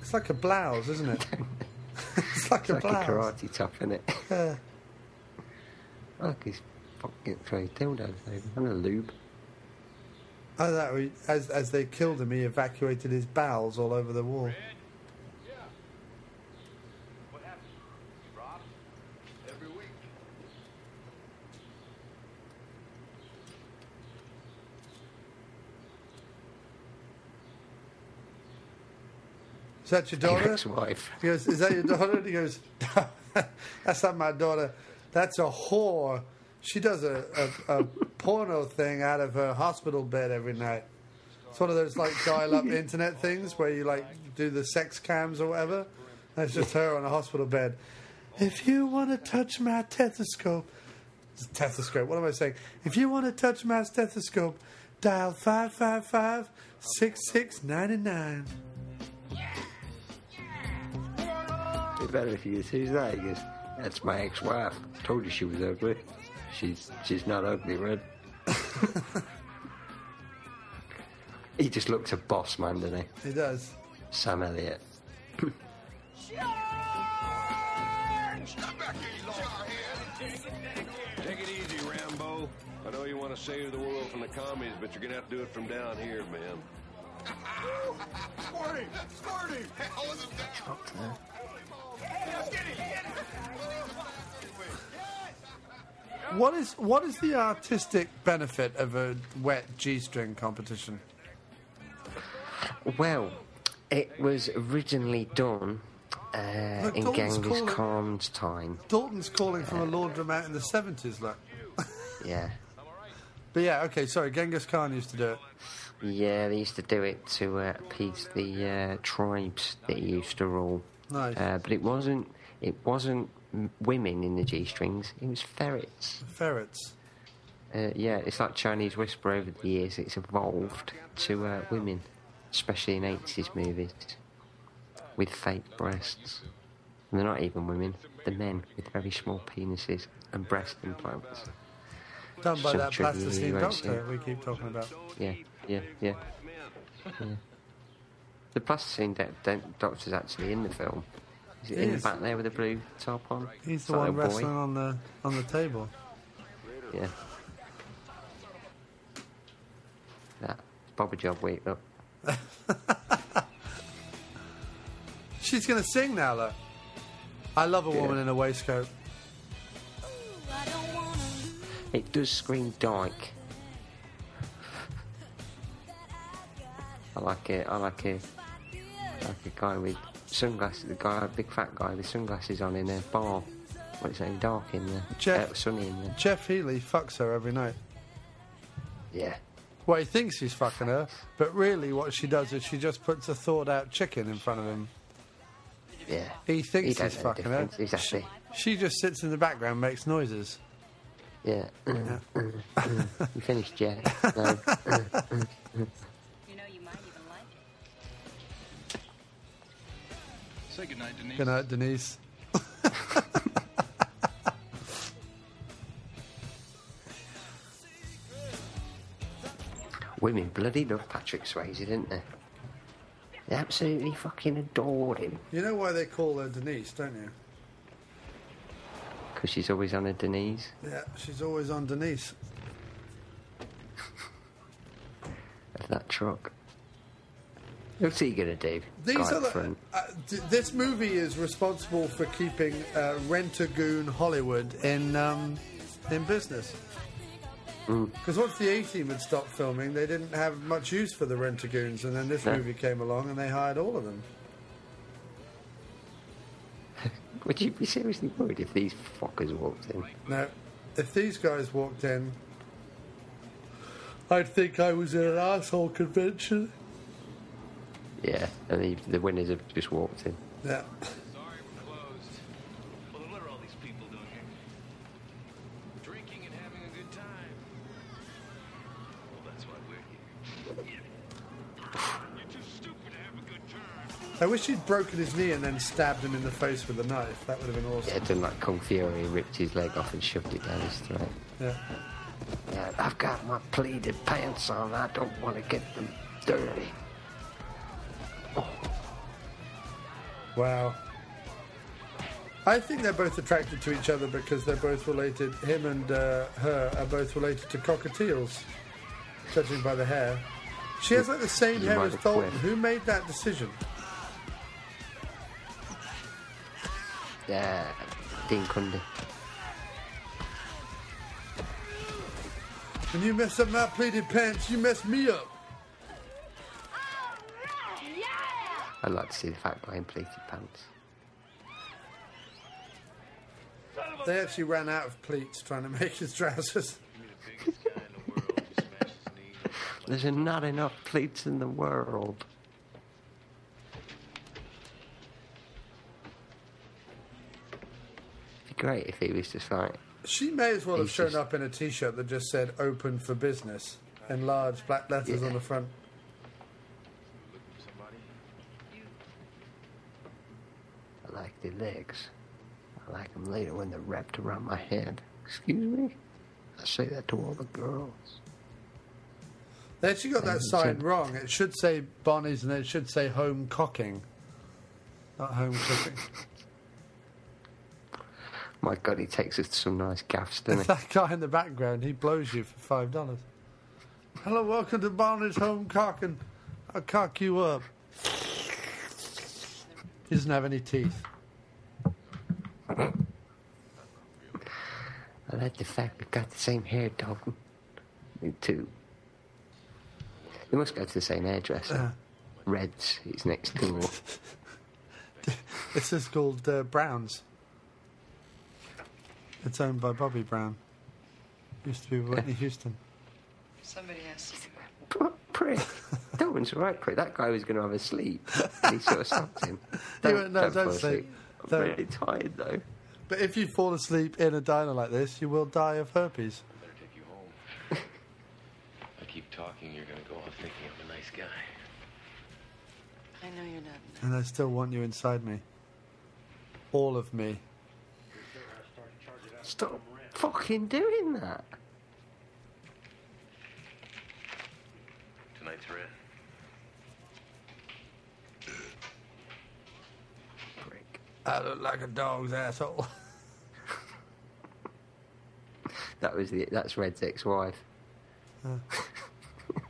It's 0.00 0.12
like 0.14 0.30
a 0.30 0.34
blouse, 0.34 0.88
isn't 0.88 1.08
it? 1.08 1.26
it's 2.16 2.50
like 2.50 2.60
It's 2.62 2.70
a 2.70 2.72
like 2.74 2.82
blouse. 2.82 3.08
a 3.08 3.10
karate 3.10 3.52
top, 3.52 3.72
isn't 3.78 3.92
it? 3.92 4.10
Yeah. 4.30 4.54
Look, 6.20 6.44
he's 6.44 6.60
fucking 7.00 7.38
throwing 7.44 7.68
dildos 7.70 8.12
over 8.28 8.42
and 8.56 8.68
a 8.68 8.74
lube. 8.74 9.10
Oh, 10.58 10.72
that 10.72 10.94
we- 10.94 11.10
as 11.26 11.50
as 11.50 11.70
they 11.72 11.84
killed 11.84 12.20
him, 12.20 12.30
he 12.30 12.40
evacuated 12.42 13.10
his 13.10 13.26
bowels 13.26 13.78
all 13.78 13.92
over 13.92 14.12
the 14.12 14.22
wall. 14.22 14.50
Is 29.84 29.90
that 29.90 30.10
your 30.10 30.20
daughter? 30.20 30.44
Your 30.44 30.52
ex-wife. 30.54 31.10
He 31.20 31.26
goes, 31.28 31.46
Is 31.46 31.58
that 31.58 31.72
your 31.72 31.82
daughter? 31.82 32.16
And 32.16 32.26
he 32.26 32.32
goes, 32.32 32.58
That's 33.84 34.02
not 34.02 34.16
my 34.16 34.32
daughter. 34.32 34.72
That's 35.12 35.38
a 35.38 35.44
whore. 35.44 36.22
She 36.62 36.80
does 36.80 37.04
a, 37.04 37.24
a, 37.68 37.80
a 37.80 37.84
porno 37.84 38.64
thing 38.64 39.02
out 39.02 39.20
of 39.20 39.34
her 39.34 39.52
hospital 39.52 40.02
bed 40.02 40.30
every 40.30 40.54
night. 40.54 40.84
It's 41.50 41.60
one 41.60 41.68
of 41.68 41.76
those 41.76 41.96
like 41.96 42.12
dial-up 42.24 42.64
internet 42.66 43.20
things 43.20 43.58
where 43.58 43.70
you 43.70 43.84
like 43.84 44.06
do 44.34 44.50
the 44.50 44.64
sex 44.64 44.98
cams 44.98 45.40
or 45.40 45.50
whatever. 45.50 45.86
That's 46.34 46.54
just 46.54 46.72
her 46.72 46.96
on 46.96 47.04
a 47.04 47.08
hospital 47.08 47.46
bed. 47.46 47.76
If 48.38 48.66
you 48.66 48.86
want 48.86 49.10
to 49.10 49.18
touch 49.18 49.60
my 49.60 49.84
stethoscope, 49.88 50.68
stethoscope. 51.36 52.08
What 52.08 52.18
am 52.18 52.24
I 52.24 52.32
saying? 52.32 52.54
If 52.84 52.96
you 52.96 53.08
want 53.08 53.26
to 53.26 53.32
touch 53.32 53.64
my 53.64 53.84
stethoscope, 53.84 54.58
dial 55.00 55.32
555 55.32 56.50
6699. 56.80 58.46
Better 62.14 62.28
if 62.28 62.44
he 62.44 62.52
goes, 62.52 62.68
who's 62.68 62.92
that? 62.92 63.14
He 63.14 63.20
goes, 63.20 63.38
that's 63.76 64.04
my 64.04 64.20
ex-wife. 64.20 64.78
Told 65.02 65.24
you 65.24 65.30
she 65.30 65.44
was 65.44 65.60
ugly. 65.60 65.96
She's 66.56 66.92
she's 67.04 67.26
not 67.26 67.44
ugly, 67.44 67.76
Red. 67.76 68.00
he 71.58 71.68
just 71.68 71.88
looks 71.88 72.12
a 72.12 72.16
boss 72.16 72.56
man, 72.60 72.78
doesn't 72.80 72.98
he? 72.98 73.28
He 73.28 73.34
does. 73.34 73.74
Sam 74.12 74.44
Elliott. 74.44 74.80
Take 75.38 75.50
it 81.40 81.48
easy, 81.48 81.78
Rambo. 81.84 82.48
I 82.86 82.90
know 82.92 83.04
you 83.04 83.18
want 83.18 83.34
to 83.34 83.42
save 83.42 83.72
the 83.72 83.78
world 83.78 84.08
from 84.10 84.20
the 84.20 84.28
commies, 84.28 84.72
but 84.80 84.94
you're 84.94 85.02
gonna 85.02 85.14
have 85.14 85.28
to 85.30 85.36
do 85.36 85.42
it 85.42 85.52
from 85.52 85.66
down 85.66 85.96
here, 85.96 86.22
man. 86.30 86.62
Smarty! 88.48 88.86
Smarty! 89.20 89.64
Hell 89.76 90.12
is 90.12 90.26
What 96.36 96.54
is 96.54 96.72
what 96.74 97.04
is 97.04 97.16
the 97.18 97.34
artistic 97.36 98.08
benefit 98.24 98.74
of 98.76 98.96
a 98.96 99.16
wet 99.40 99.64
G-string 99.78 100.34
competition? 100.34 101.00
Well, 102.98 103.30
it 103.90 104.18
was 104.18 104.48
originally 104.56 105.28
done 105.34 105.80
uh, 106.34 106.80
Look, 106.84 106.96
in 106.96 107.04
Dalton's 107.04 107.34
Genghis 107.38 107.46
calling- 107.48 107.66
Khan's 107.66 108.28
time. 108.30 108.78
Dalton's 108.88 109.28
calling 109.28 109.64
from 109.64 109.80
a 109.82 109.86
laundromat 109.86 110.46
in 110.46 110.52
the 110.52 110.60
seventies, 110.60 111.20
look. 111.20 111.38
Yeah. 112.24 112.50
But 113.52 113.62
yeah, 113.62 113.82
okay, 113.84 114.06
sorry. 114.06 114.32
Genghis 114.32 114.66
Khan 114.66 114.92
used 114.92 115.10
to 115.10 115.16
do 115.16 115.28
it. 115.28 115.38
Yeah, 116.02 116.48
they 116.48 116.58
used 116.58 116.74
to 116.74 116.82
do 116.82 117.04
it 117.04 117.24
to 117.38 117.60
uh, 117.60 117.74
appease 117.78 118.28
the 118.34 118.68
uh, 118.68 118.96
tribes 119.04 119.76
that 119.86 119.96
he 119.96 120.06
used 120.06 120.38
to 120.38 120.46
rule. 120.48 120.82
Nice. 121.10 121.36
Uh, 121.36 121.58
but 121.62 121.72
it 121.72 121.82
wasn't. 121.82 122.30
It 122.60 122.74
wasn't 122.84 123.28
women 123.80 124.24
in 124.24 124.36
the 124.36 124.44
g-strings. 124.44 125.12
It 125.20 125.28
was 125.28 125.42
ferrets. 125.42 126.24
Ferrets. 126.26 126.94
Uh, 127.74 127.90
yeah, 127.94 128.18
it's 128.24 128.40
like 128.40 128.54
Chinese 128.54 128.96
Whisper 128.96 129.32
over 129.32 129.50
the 129.50 129.68
years. 129.68 129.98
It's 129.98 130.16
evolved 130.16 130.92
to 131.16 131.46
uh, 131.46 131.60
women, 131.70 132.00
especially 132.52 132.96
in 132.96 133.02
80s 133.02 133.54
movies, 133.54 133.92
with 135.16 135.28
fake 135.28 135.76
breasts. 135.76 136.40
And 137.10 137.20
they're 137.20 137.26
not 137.26 137.42
even 137.42 137.66
women, 137.66 137.96
they're 138.24 138.34
men 138.34 138.64
with 138.76 138.88
very 138.88 139.10
small 139.10 139.40
penises 139.44 140.06
and 140.32 140.48
breast 140.48 140.76
implants. 140.84 141.44
Done 142.42 142.60
by 142.62 142.70
Some 142.72 142.78
that 142.78 142.92
plasticine 142.92 143.52
doctor 143.58 144.06
we 144.08 144.18
keep 144.18 144.42
talking 144.42 144.68
about. 144.68 144.88
Yeah, 145.18 145.34
yeah, 145.68 145.80
yeah. 146.00 146.14
yeah. 147.20 147.26
The 148.54 148.60
plasticine 148.60 149.12
do- 149.14 149.26
do- 149.42 149.62
doctor's 149.78 150.12
actually 150.12 150.52
in 150.52 150.62
the 150.62 150.68
film. 150.70 151.04
Is 151.64 151.70
it 151.72 151.78
He 151.78 151.84
in 151.84 151.90
is. 151.90 152.02
the 152.02 152.08
back 152.08 152.20
there 152.20 152.36
with 152.36 152.44
the 152.44 152.50
blue 152.50 152.80
top 153.00 153.22
on? 153.30 153.48
He's 153.64 153.76
It's 153.80 153.86
the 153.86 153.98
one 153.98 154.12
boy. 154.12 154.18
wrestling 154.22 154.46
on 154.46 154.74
the 154.74 154.96
on 155.24 155.34
the 155.36 155.42
table. 155.44 155.88
Yeah. 156.92 157.08
That 160.40 160.58
Bobby 160.96 161.16
Job 161.16 161.40
week, 161.42 161.62
look. 161.66 161.80
She's 165.40 165.66
gonna 165.66 165.82
sing 165.82 166.14
now, 166.14 166.34
look. 166.34 166.52
I 167.56 167.66
love 167.66 167.86
a 167.86 167.90
woman 167.90 168.18
in 168.18 168.28
a 168.28 168.34
waistcoat. 168.34 168.88
It 171.92 172.10
does 172.12 172.28
scream 172.30 172.72
dyke. 172.78 173.32
I 177.16 177.20
like 177.20 177.48
it. 177.50 177.66
I 177.68 177.76
like 177.76 178.04
it. 178.04 178.20
Like 179.24 179.46
a 179.46 179.60
guy 179.60 179.76
with 179.78 179.96
sunglasses, 180.26 180.84
the 180.84 180.94
guy, 180.94 181.24
a 181.24 181.28
big 181.28 181.50
fat 181.50 181.74
guy 181.74 181.94
with 181.94 182.06
sunglasses 182.06 182.60
on 182.60 182.76
in 182.76 182.90
a 182.90 183.00
bar. 183.12 183.42
What 184.00 184.12
is 184.12 184.20
it? 184.20 184.40
Dark 184.40 184.74
in 184.74 184.86
there. 184.86 185.02
Jeff- 185.18 185.50
Uh, 185.50 185.54
sunny 185.54 185.86
in 185.88 186.02
there. 186.02 186.14
Jeff 186.18 186.46
Healey 186.46 186.80
fucks 186.80 187.16
her 187.18 187.32
every 187.32 187.52
night. 187.52 187.74
Yeah. 189.12 189.36
Well, 189.86 189.98
he 189.98 190.04
thinks 190.04 190.38
he's 190.40 190.52
fucking 190.54 190.86
her, 190.88 191.08
but 191.38 191.54
really 191.54 191.92
what 191.92 192.12
she 192.14 192.26
does 192.26 192.52
is 192.52 192.62
she 192.64 192.78
just 192.78 193.04
puts 193.04 193.28
a 193.28 193.34
thawed 193.34 193.68
out 193.68 193.90
chicken 193.90 194.28
in 194.30 194.36
front 194.36 194.60
of 194.60 194.66
him. 194.66 194.88
Yeah. 196.08 196.28
He 196.46 196.62
thinks 196.62 196.98
He 196.98 197.04
he's 197.04 197.14
fucking 197.16 197.44
her. 197.44 197.68
Exactly. 197.78 198.26
She 198.54 198.76
just 198.76 198.98
sits 199.00 199.22
in 199.22 199.30
the 199.30 199.36
background, 199.38 199.80
makes 199.80 200.06
noises. 200.06 200.58
Yeah. 201.44 201.68
you 201.86 203.40
finished, 203.40 203.76
Jeff? 203.76 204.36
No. 204.36 204.58
Say 210.74 210.86
goodnight, 210.86 211.16
Denise. 211.16 211.36
Good 211.36 211.46
night, 211.46 211.68
Denise. 211.68 212.18
Women 220.20 220.50
bloody 220.52 220.84
love 220.84 221.08
Patrick 221.08 221.44
Swayze, 221.44 221.78
didn't 221.78 222.10
they? 222.10 222.22
They 223.46 223.54
absolutely 223.54 224.14
fucking 224.14 224.56
adored 224.56 225.18
him. 225.18 225.38
You 225.52 225.62
know 225.62 225.76
why 225.76 225.92
they 225.92 226.06
call 226.06 226.38
her 226.38 226.48
Denise, 226.48 226.90
don't 226.90 227.14
you? 227.14 227.30
Because 229.32 229.50
she's 229.50 229.70
always 229.70 229.94
on 229.94 230.06
her 230.06 230.12
Denise. 230.12 230.70
Yeah, 230.82 231.02
she's 231.16 231.40
always 231.40 231.70
on 231.70 231.86
Denise. 231.86 232.34
of 235.76 235.86
that 235.86 236.08
truck. 236.08 236.50
What's 238.00 238.18
he 238.18 238.32
gonna 238.32 238.56
do? 238.56 238.80
These 239.04 239.16
are 239.32 239.40
the, 239.40 239.76
uh, 239.92 240.00
th- 240.28 240.42
this 240.50 240.72
movie 240.72 241.12
is 241.14 241.38
responsible 241.38 242.08
for 242.08 242.26
keeping 242.26 242.74
uh, 242.96 243.18
Rent-A-Goon 243.28 244.06
Hollywood 244.08 244.74
in 244.84 245.14
um, 245.14 245.56
in 246.10 246.24
business. 246.24 246.74
Mm. 247.86 248.10
Because 248.12 248.38
once 248.38 248.56
the 248.58 248.68
A 248.68 248.82
Team 248.82 249.10
had 249.10 249.20
stopped 249.20 249.50
filming, 249.50 249.92
they 249.94 250.06
didn't 250.06 250.34
have 250.34 250.62
much 250.62 250.90
use 250.90 251.12
for 251.12 251.26
the 251.26 251.36
Rent-A-Goons, 251.36 252.04
and 252.04 252.16
then 252.16 252.28
this 252.28 252.44
No. 252.46 252.56
movie 252.56 252.72
came 252.74 253.00
along 253.00 253.28
and 253.28 253.38
they 253.38 253.48
hired 253.48 253.76
all 253.78 253.96
of 253.96 254.04
them. 254.04 254.22
Would 257.44 257.60
you 257.60 257.70
be 257.72 257.84
seriously 257.84 258.30
worried 258.38 258.58
if 258.60 258.72
these 258.72 258.94
fuckers 259.20 259.52
walked 259.52 259.90
in? 259.90 260.02
Now, 260.28 260.46
if 260.96 261.12
these 261.12 261.36
guys 261.36 261.74
walked 261.74 262.04
in, 262.04 262.32
I'd 264.30 264.48
think 264.48 264.80
I 264.80 264.94
was 264.94 265.14
at 265.14 265.24
an 265.24 265.38
asshole 265.38 265.90
convention. 265.90 266.72
Yeah, 268.24 268.46
and 268.70 268.82
the, 268.82 268.94
the 269.10 269.20
winners 269.20 269.50
have 269.50 269.60
just 269.74 269.92
walked 269.92 270.24
in. 270.24 270.34
Yeah. 270.64 270.82
Sorry, 271.02 271.60
we're 271.60 271.82
closed. 271.84 272.40
Well, 273.12 273.22
what 273.30 273.42
are 273.42 273.48
all 273.50 273.58
these 273.60 273.76
people 273.82 274.06
doing 274.10 274.24
here? 274.32 274.42
Drinking 276.02 276.46
and 276.46 276.54
having 276.54 276.80
a 276.90 276.96
good 276.96 277.12
time. 277.12 277.52
Well, 279.30 279.52
that's 279.52 279.64
why 279.66 279.74
we're 279.90 279.96
here. 280.08 281.02
You're 282.36 282.50
too 282.50 282.66
stupid 282.76 283.12
to 283.12 283.18
have 283.18 283.36
a 283.36 283.50
good 283.50 283.60
time. 283.68 284.40
I 284.40 284.46
wish 284.46 284.66
he'd 284.66 284.84
broken 284.86 285.18
his 285.18 285.36
knee 285.36 285.52
and 285.52 285.62
then 285.62 285.78
stabbed 285.78 286.24
him 286.24 286.34
in 286.34 286.42
the 286.42 286.50
face 286.50 286.88
with 286.88 286.98
a 287.00 287.04
knife. 287.06 287.46
That 287.46 287.58
would 287.58 287.74
have 287.74 287.76
been 287.76 287.92
awesome. 287.92 288.10
Yeah, 288.10 288.24
done 288.24 288.40
like 288.40 288.58
Kung 288.58 288.80
Fury, 288.80 289.24
ripped 289.24 289.56
his 289.56 289.74
leg 289.74 289.96
off 289.98 290.14
and 290.14 290.22
shoved 290.24 290.54
it 290.54 290.64
down 290.64 290.80
his 290.80 290.98
throat. 291.00 291.28
Yeah. 291.60 291.76
Yeah, 292.72 292.90
I've 292.98 293.18
got 293.18 293.44
my 293.46 293.58
pleated 293.70 294.16
pants 294.24 294.70
on. 294.70 294.94
I 294.94 295.08
don't 295.12 295.32
want 295.42 295.56
to 295.56 295.62
get 295.62 295.82
them 295.94 296.08
dirty. 296.46 296.88
Wow. 300.56 300.94
I 302.66 302.80
think 302.80 303.02
they're 303.02 303.12
both 303.12 303.36
attracted 303.38 303.82
to 303.82 303.92
each 303.92 304.08
other 304.08 304.26
because 304.26 304.64
they're 304.64 304.76
both 304.76 305.06
related. 305.06 305.54
Him 305.56 305.84
and 305.86 306.10
uh, 306.10 306.46
her 306.56 306.90
are 306.96 307.04
both 307.06 307.36
related 307.36 307.68
to 307.70 307.78
cockatiels, 307.78 308.62
judging 309.52 309.82
by 309.82 309.94
the 309.94 310.04
hair. 310.04 310.38
She 311.02 311.14
has 311.14 311.28
like 311.28 311.40
the 311.40 311.48
same 311.48 311.82
You 311.82 311.88
hair 311.88 312.00
as 312.00 312.12
have 312.14 312.22
Dalton. 312.22 312.50
quit. 312.50 312.60
Who 312.62 312.76
made 312.76 313.04
that 313.04 313.26
decision? 313.26 313.68
Yeah, 317.46 317.86
Dean 318.48 318.62
Cundey. 318.64 319.00
When 323.12 323.22
you 323.22 323.34
mess 323.34 323.60
up 323.60 323.68
my 323.70 323.86
pleated 323.86 324.26
pants, 324.30 324.70
you 324.70 324.78
mess 324.78 325.04
me 325.04 325.28
up. 325.28 325.46
I'd 329.04 329.12
like 329.12 329.28
to 329.30 329.36
see 329.36 329.48
the 329.50 329.56
fat 329.56 329.78
guy 329.86 329.96
in 329.96 330.04
pleated 330.04 330.32
pants. 330.48 330.84
They 334.24 334.40
actually 334.40 334.64
ran 334.64 334.88
out 334.88 335.06
of 335.06 335.20
pleats 335.20 335.60
trying 335.60 335.82
to 335.82 335.90
make 335.90 336.12
his 336.16 336.32
trousers. 336.32 336.98
There's 340.06 340.24
not 340.24 340.64
enough 340.64 340.94
pleats 341.04 341.46
in 341.46 341.58
the 341.58 341.68
world. 341.68 342.46
It'd 347.72 348.76
be 348.76 348.82
great 348.82 349.06
if 349.06 349.18
he 349.20 349.32
was 349.32 349.50
just 349.50 349.70
like, 349.70 349.92
She 350.24 350.50
may 350.50 350.70
as 350.70 350.86
well 350.86 350.98
have 350.98 351.10
shown 351.10 351.26
just- 351.28 351.36
up 351.36 351.54
in 351.54 351.62
a 351.62 351.68
T-shirt 351.68 352.16
that 352.16 352.26
just 352.26 352.46
said 352.46 352.72
"Open 352.78 353.18
for 353.18 353.34
Business" 353.34 353.98
in 354.28 354.46
large 354.46 354.86
black 354.86 355.10
letters 355.10 355.40
Yeah. 355.42 355.48
on 355.48 355.52
the 355.52 355.60
front. 355.60 355.86
Like 361.34 361.52
the 361.62 361.70
legs. 361.72 362.28
I 363.06 363.12
like 363.12 363.32
them 363.32 363.44
later 363.46 363.74
when 363.74 363.90
they're 363.90 364.00
wrapped 364.00 364.38
around 364.38 364.64
my 364.64 364.76
head. 364.76 365.20
Excuse 365.44 365.98
me? 365.98 366.14
I 366.80 366.84
say 366.84 367.06
that 367.06 367.28
to 367.28 367.36
all 367.36 367.54
the 367.54 367.64
girls. 367.64 368.40
They 370.00 370.10
actually 370.10 370.30
got 370.30 370.44
that 370.44 370.60
sign 370.62 370.98
wrong. 370.98 371.34
It 371.34 371.50
should 371.50 371.76
say 371.78 372.02
Bonnie's 372.24 372.62
and 372.62 372.72
it 372.72 372.86
should 372.86 373.08
say 373.08 373.28
home 373.28 373.68
cocking, 373.68 374.22
not 375.38 375.54
home 375.54 375.74
cooking. 375.74 376.18
My 378.82 378.96
God, 378.96 379.18
he 379.18 379.24
takes 379.24 379.58
us 379.58 379.68
to 379.68 379.74
some 379.74 379.96
nice 379.96 380.20
gaffs, 380.20 380.60
doesn't 380.60 380.82
he? 380.82 380.86
that 380.88 381.08
guy 381.08 381.32
in 381.32 381.40
the 381.40 381.48
background, 381.48 382.04
he 382.04 382.12
blows 382.12 382.52
you 382.52 382.64
for 382.64 382.78
five 382.78 383.10
dollars. 383.10 383.38
Hello, 384.42 384.62
welcome 384.62 385.00
to 385.00 385.08
Bonnie's 385.08 385.56
home 385.56 385.86
cocking. 385.86 386.38
I'll 386.94 387.00
cock 387.00 387.40
you 387.40 387.60
up. 387.60 387.82
He 390.28 390.34
doesn't 390.34 390.50
have 390.50 390.64
any 390.64 390.80
teeth. 390.80 391.22
I 392.88 393.12
like 395.56 395.76
the 395.76 395.84
fact 395.84 396.18
we've 396.18 396.30
got 396.30 396.50
the 396.50 396.58
same 396.58 396.84
hair, 396.84 397.10
Dalton. 397.10 397.54
Me 398.40 398.52
too. 398.60 398.88
We 400.70 400.78
must 400.78 400.94
go 400.94 401.04
to 401.04 401.14
the 401.14 401.20
same 401.20 401.44
hairdresser. 401.44 401.94
Uh. 401.94 402.10
Reds, 402.64 403.20
he's 403.24 403.44
next 403.44 403.74
door. 403.76 404.00
This 405.94 406.12
is 406.12 406.26
called 406.26 406.68
uh, 406.68 406.82
Brown's. 406.82 407.42
It's 409.64 409.80
owned 409.80 410.00
by 410.00 410.12
Bobby 410.12 410.42
Brown. 410.42 410.74
Used 411.86 412.04
to 412.04 412.10
be 412.10 412.20
Whitney 412.20 412.52
Houston. 412.54 412.96
Somebody 413.82 414.20
has 414.32 414.50
to. 414.50 414.56
P- 415.18 415.24
prick. 415.52 415.80
Dalton's 416.38 416.74
right, 416.74 417.00
prick. 417.00 417.16
That 417.16 417.34
guy 417.34 417.48
was 417.48 417.64
going 417.64 417.76
to 417.76 417.82
have 417.82 417.92
a 417.92 417.98
sleep. 417.98 418.48
And 418.82 418.94
he 418.96 418.98
sort 419.00 419.20
of 419.20 419.26
stopped 419.26 419.64
him. 419.64 419.78
He 420.22 420.32
went, 420.32 420.52
"No, 420.52 420.62
don't 420.62 420.72
fall 420.72 420.92
sleep. 420.92 420.96
asleep. 421.20 421.32
I'm 421.62 421.70
Don't." 421.70 421.80
really 421.82 422.06
tired, 422.06 422.56
though. 422.56 422.80
But 423.28 423.40
if 423.40 423.56
you 423.56 423.66
fall 423.66 423.94
asleep 423.94 424.38
in 424.40 424.54
a 424.54 424.60
diner 424.60 424.92
like 424.92 425.10
this, 425.10 425.40
you 425.40 425.48
will 425.48 425.64
die 425.64 425.94
of 425.96 426.10
herpes. 426.10 426.62
Better 426.80 426.92
take 427.00 427.16
you 427.16 427.22
home. 427.32 427.98
I 429.22 429.24
keep 429.24 429.50
talking, 429.50 429.94
you're 429.94 430.04
gonna 430.04 430.20
go 430.28 430.36
off 430.36 430.52
thinking 430.56 430.72
I'm 431.00 431.10
a 431.10 431.12
nice 431.14 431.30
guy. 431.34 431.44
I 433.42 433.46
know 433.56 433.62
you're 433.70 433.80
not. 433.82 434.22
And 434.22 434.34
I 434.34 434.42
still 434.42 434.68
want 434.68 434.92
you 434.92 435.02
inside 435.02 435.44
me. 435.44 435.60
All 436.92 437.16
of 437.16 437.32
me. 437.32 437.58
Stop 439.62 440.00
fucking 440.34 440.88
doing 440.88 441.32
that. 441.34 441.64
Tonight's 445.64 445.88
red. 445.88 446.06
I 451.46 451.62
look 451.62 451.80
like 451.82 452.00
a 452.02 452.06
dog's 452.06 452.52
asshole. 452.52 453.06
That 456.20 456.34
was 456.34 456.50
the 456.50 456.66
that's 456.70 456.96
Red's 456.96 457.22
ex-wife. 457.22 457.78
Uh. 458.64 458.78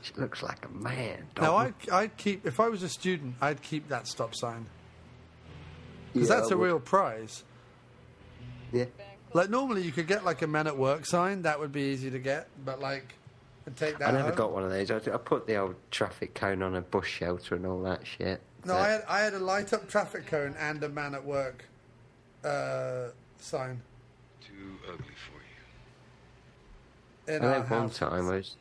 she 0.00 0.12
looks 0.16 0.42
like 0.42 0.64
a 0.64 0.68
man. 0.68 1.24
Now, 1.40 1.56
I'd, 1.56 1.74
I'd 1.92 2.16
keep, 2.16 2.44
if 2.44 2.58
I 2.58 2.68
was 2.68 2.82
a 2.82 2.88
student, 2.88 3.36
I'd 3.40 3.62
keep 3.62 3.88
that 3.90 4.08
stop 4.08 4.34
sign. 4.34 4.66
Because 6.12 6.28
Yeah, 6.28 6.34
that's 6.36 6.50
I 6.50 6.54
a 6.54 6.58
would. 6.58 6.64
real 6.66 6.80
prize. 6.80 7.44
Yeah. 8.72 8.86
Like, 9.34 9.50
normally 9.50 9.82
you 9.82 9.92
could 9.92 10.08
get 10.08 10.24
like 10.24 10.42
a 10.42 10.48
men 10.48 10.66
at 10.66 10.76
work 10.76 11.06
sign, 11.06 11.42
that 11.42 11.60
would 11.60 11.70
be 11.70 11.82
easy 11.82 12.10
to 12.10 12.18
get, 12.18 12.48
but 12.64 12.80
like, 12.80 13.14
and 13.66 13.76
take 13.76 13.98
that 13.98 14.08
I 14.08 14.12
never 14.12 14.28
home. 14.28 14.36
got 14.36 14.52
one 14.52 14.64
of 14.64 14.70
those. 14.70 14.90
I, 14.90 14.96
I 14.96 15.16
put 15.18 15.46
the 15.46 15.56
old 15.56 15.74
traffic 15.90 16.34
cone 16.34 16.62
on 16.62 16.74
a 16.74 16.80
bush 16.80 17.10
shelter 17.18 17.54
and 17.54 17.66
all 17.66 17.82
that 17.82 18.06
shit. 18.06 18.40
No, 18.64 18.74
I 18.76 18.88
had, 18.88 19.04
I 19.08 19.20
had 19.20 19.34
a 19.34 19.38
light 19.38 19.72
up 19.72 19.88
traffic 19.88 20.26
cone 20.26 20.54
and 20.58 20.82
a 20.84 20.88
man 20.88 21.14
at 21.14 21.24
work 21.24 21.64
uh, 22.44 23.08
sign. 23.38 23.80
Too 24.40 24.76
ugly 24.88 25.04
for 25.26 25.38
you. 27.30 27.36
In 27.36 27.42
I 27.42 27.46
our 27.46 27.52
remember 27.54 27.78
one 27.78 27.90
time 27.90 28.26
I 28.28 28.36
was 28.36 28.56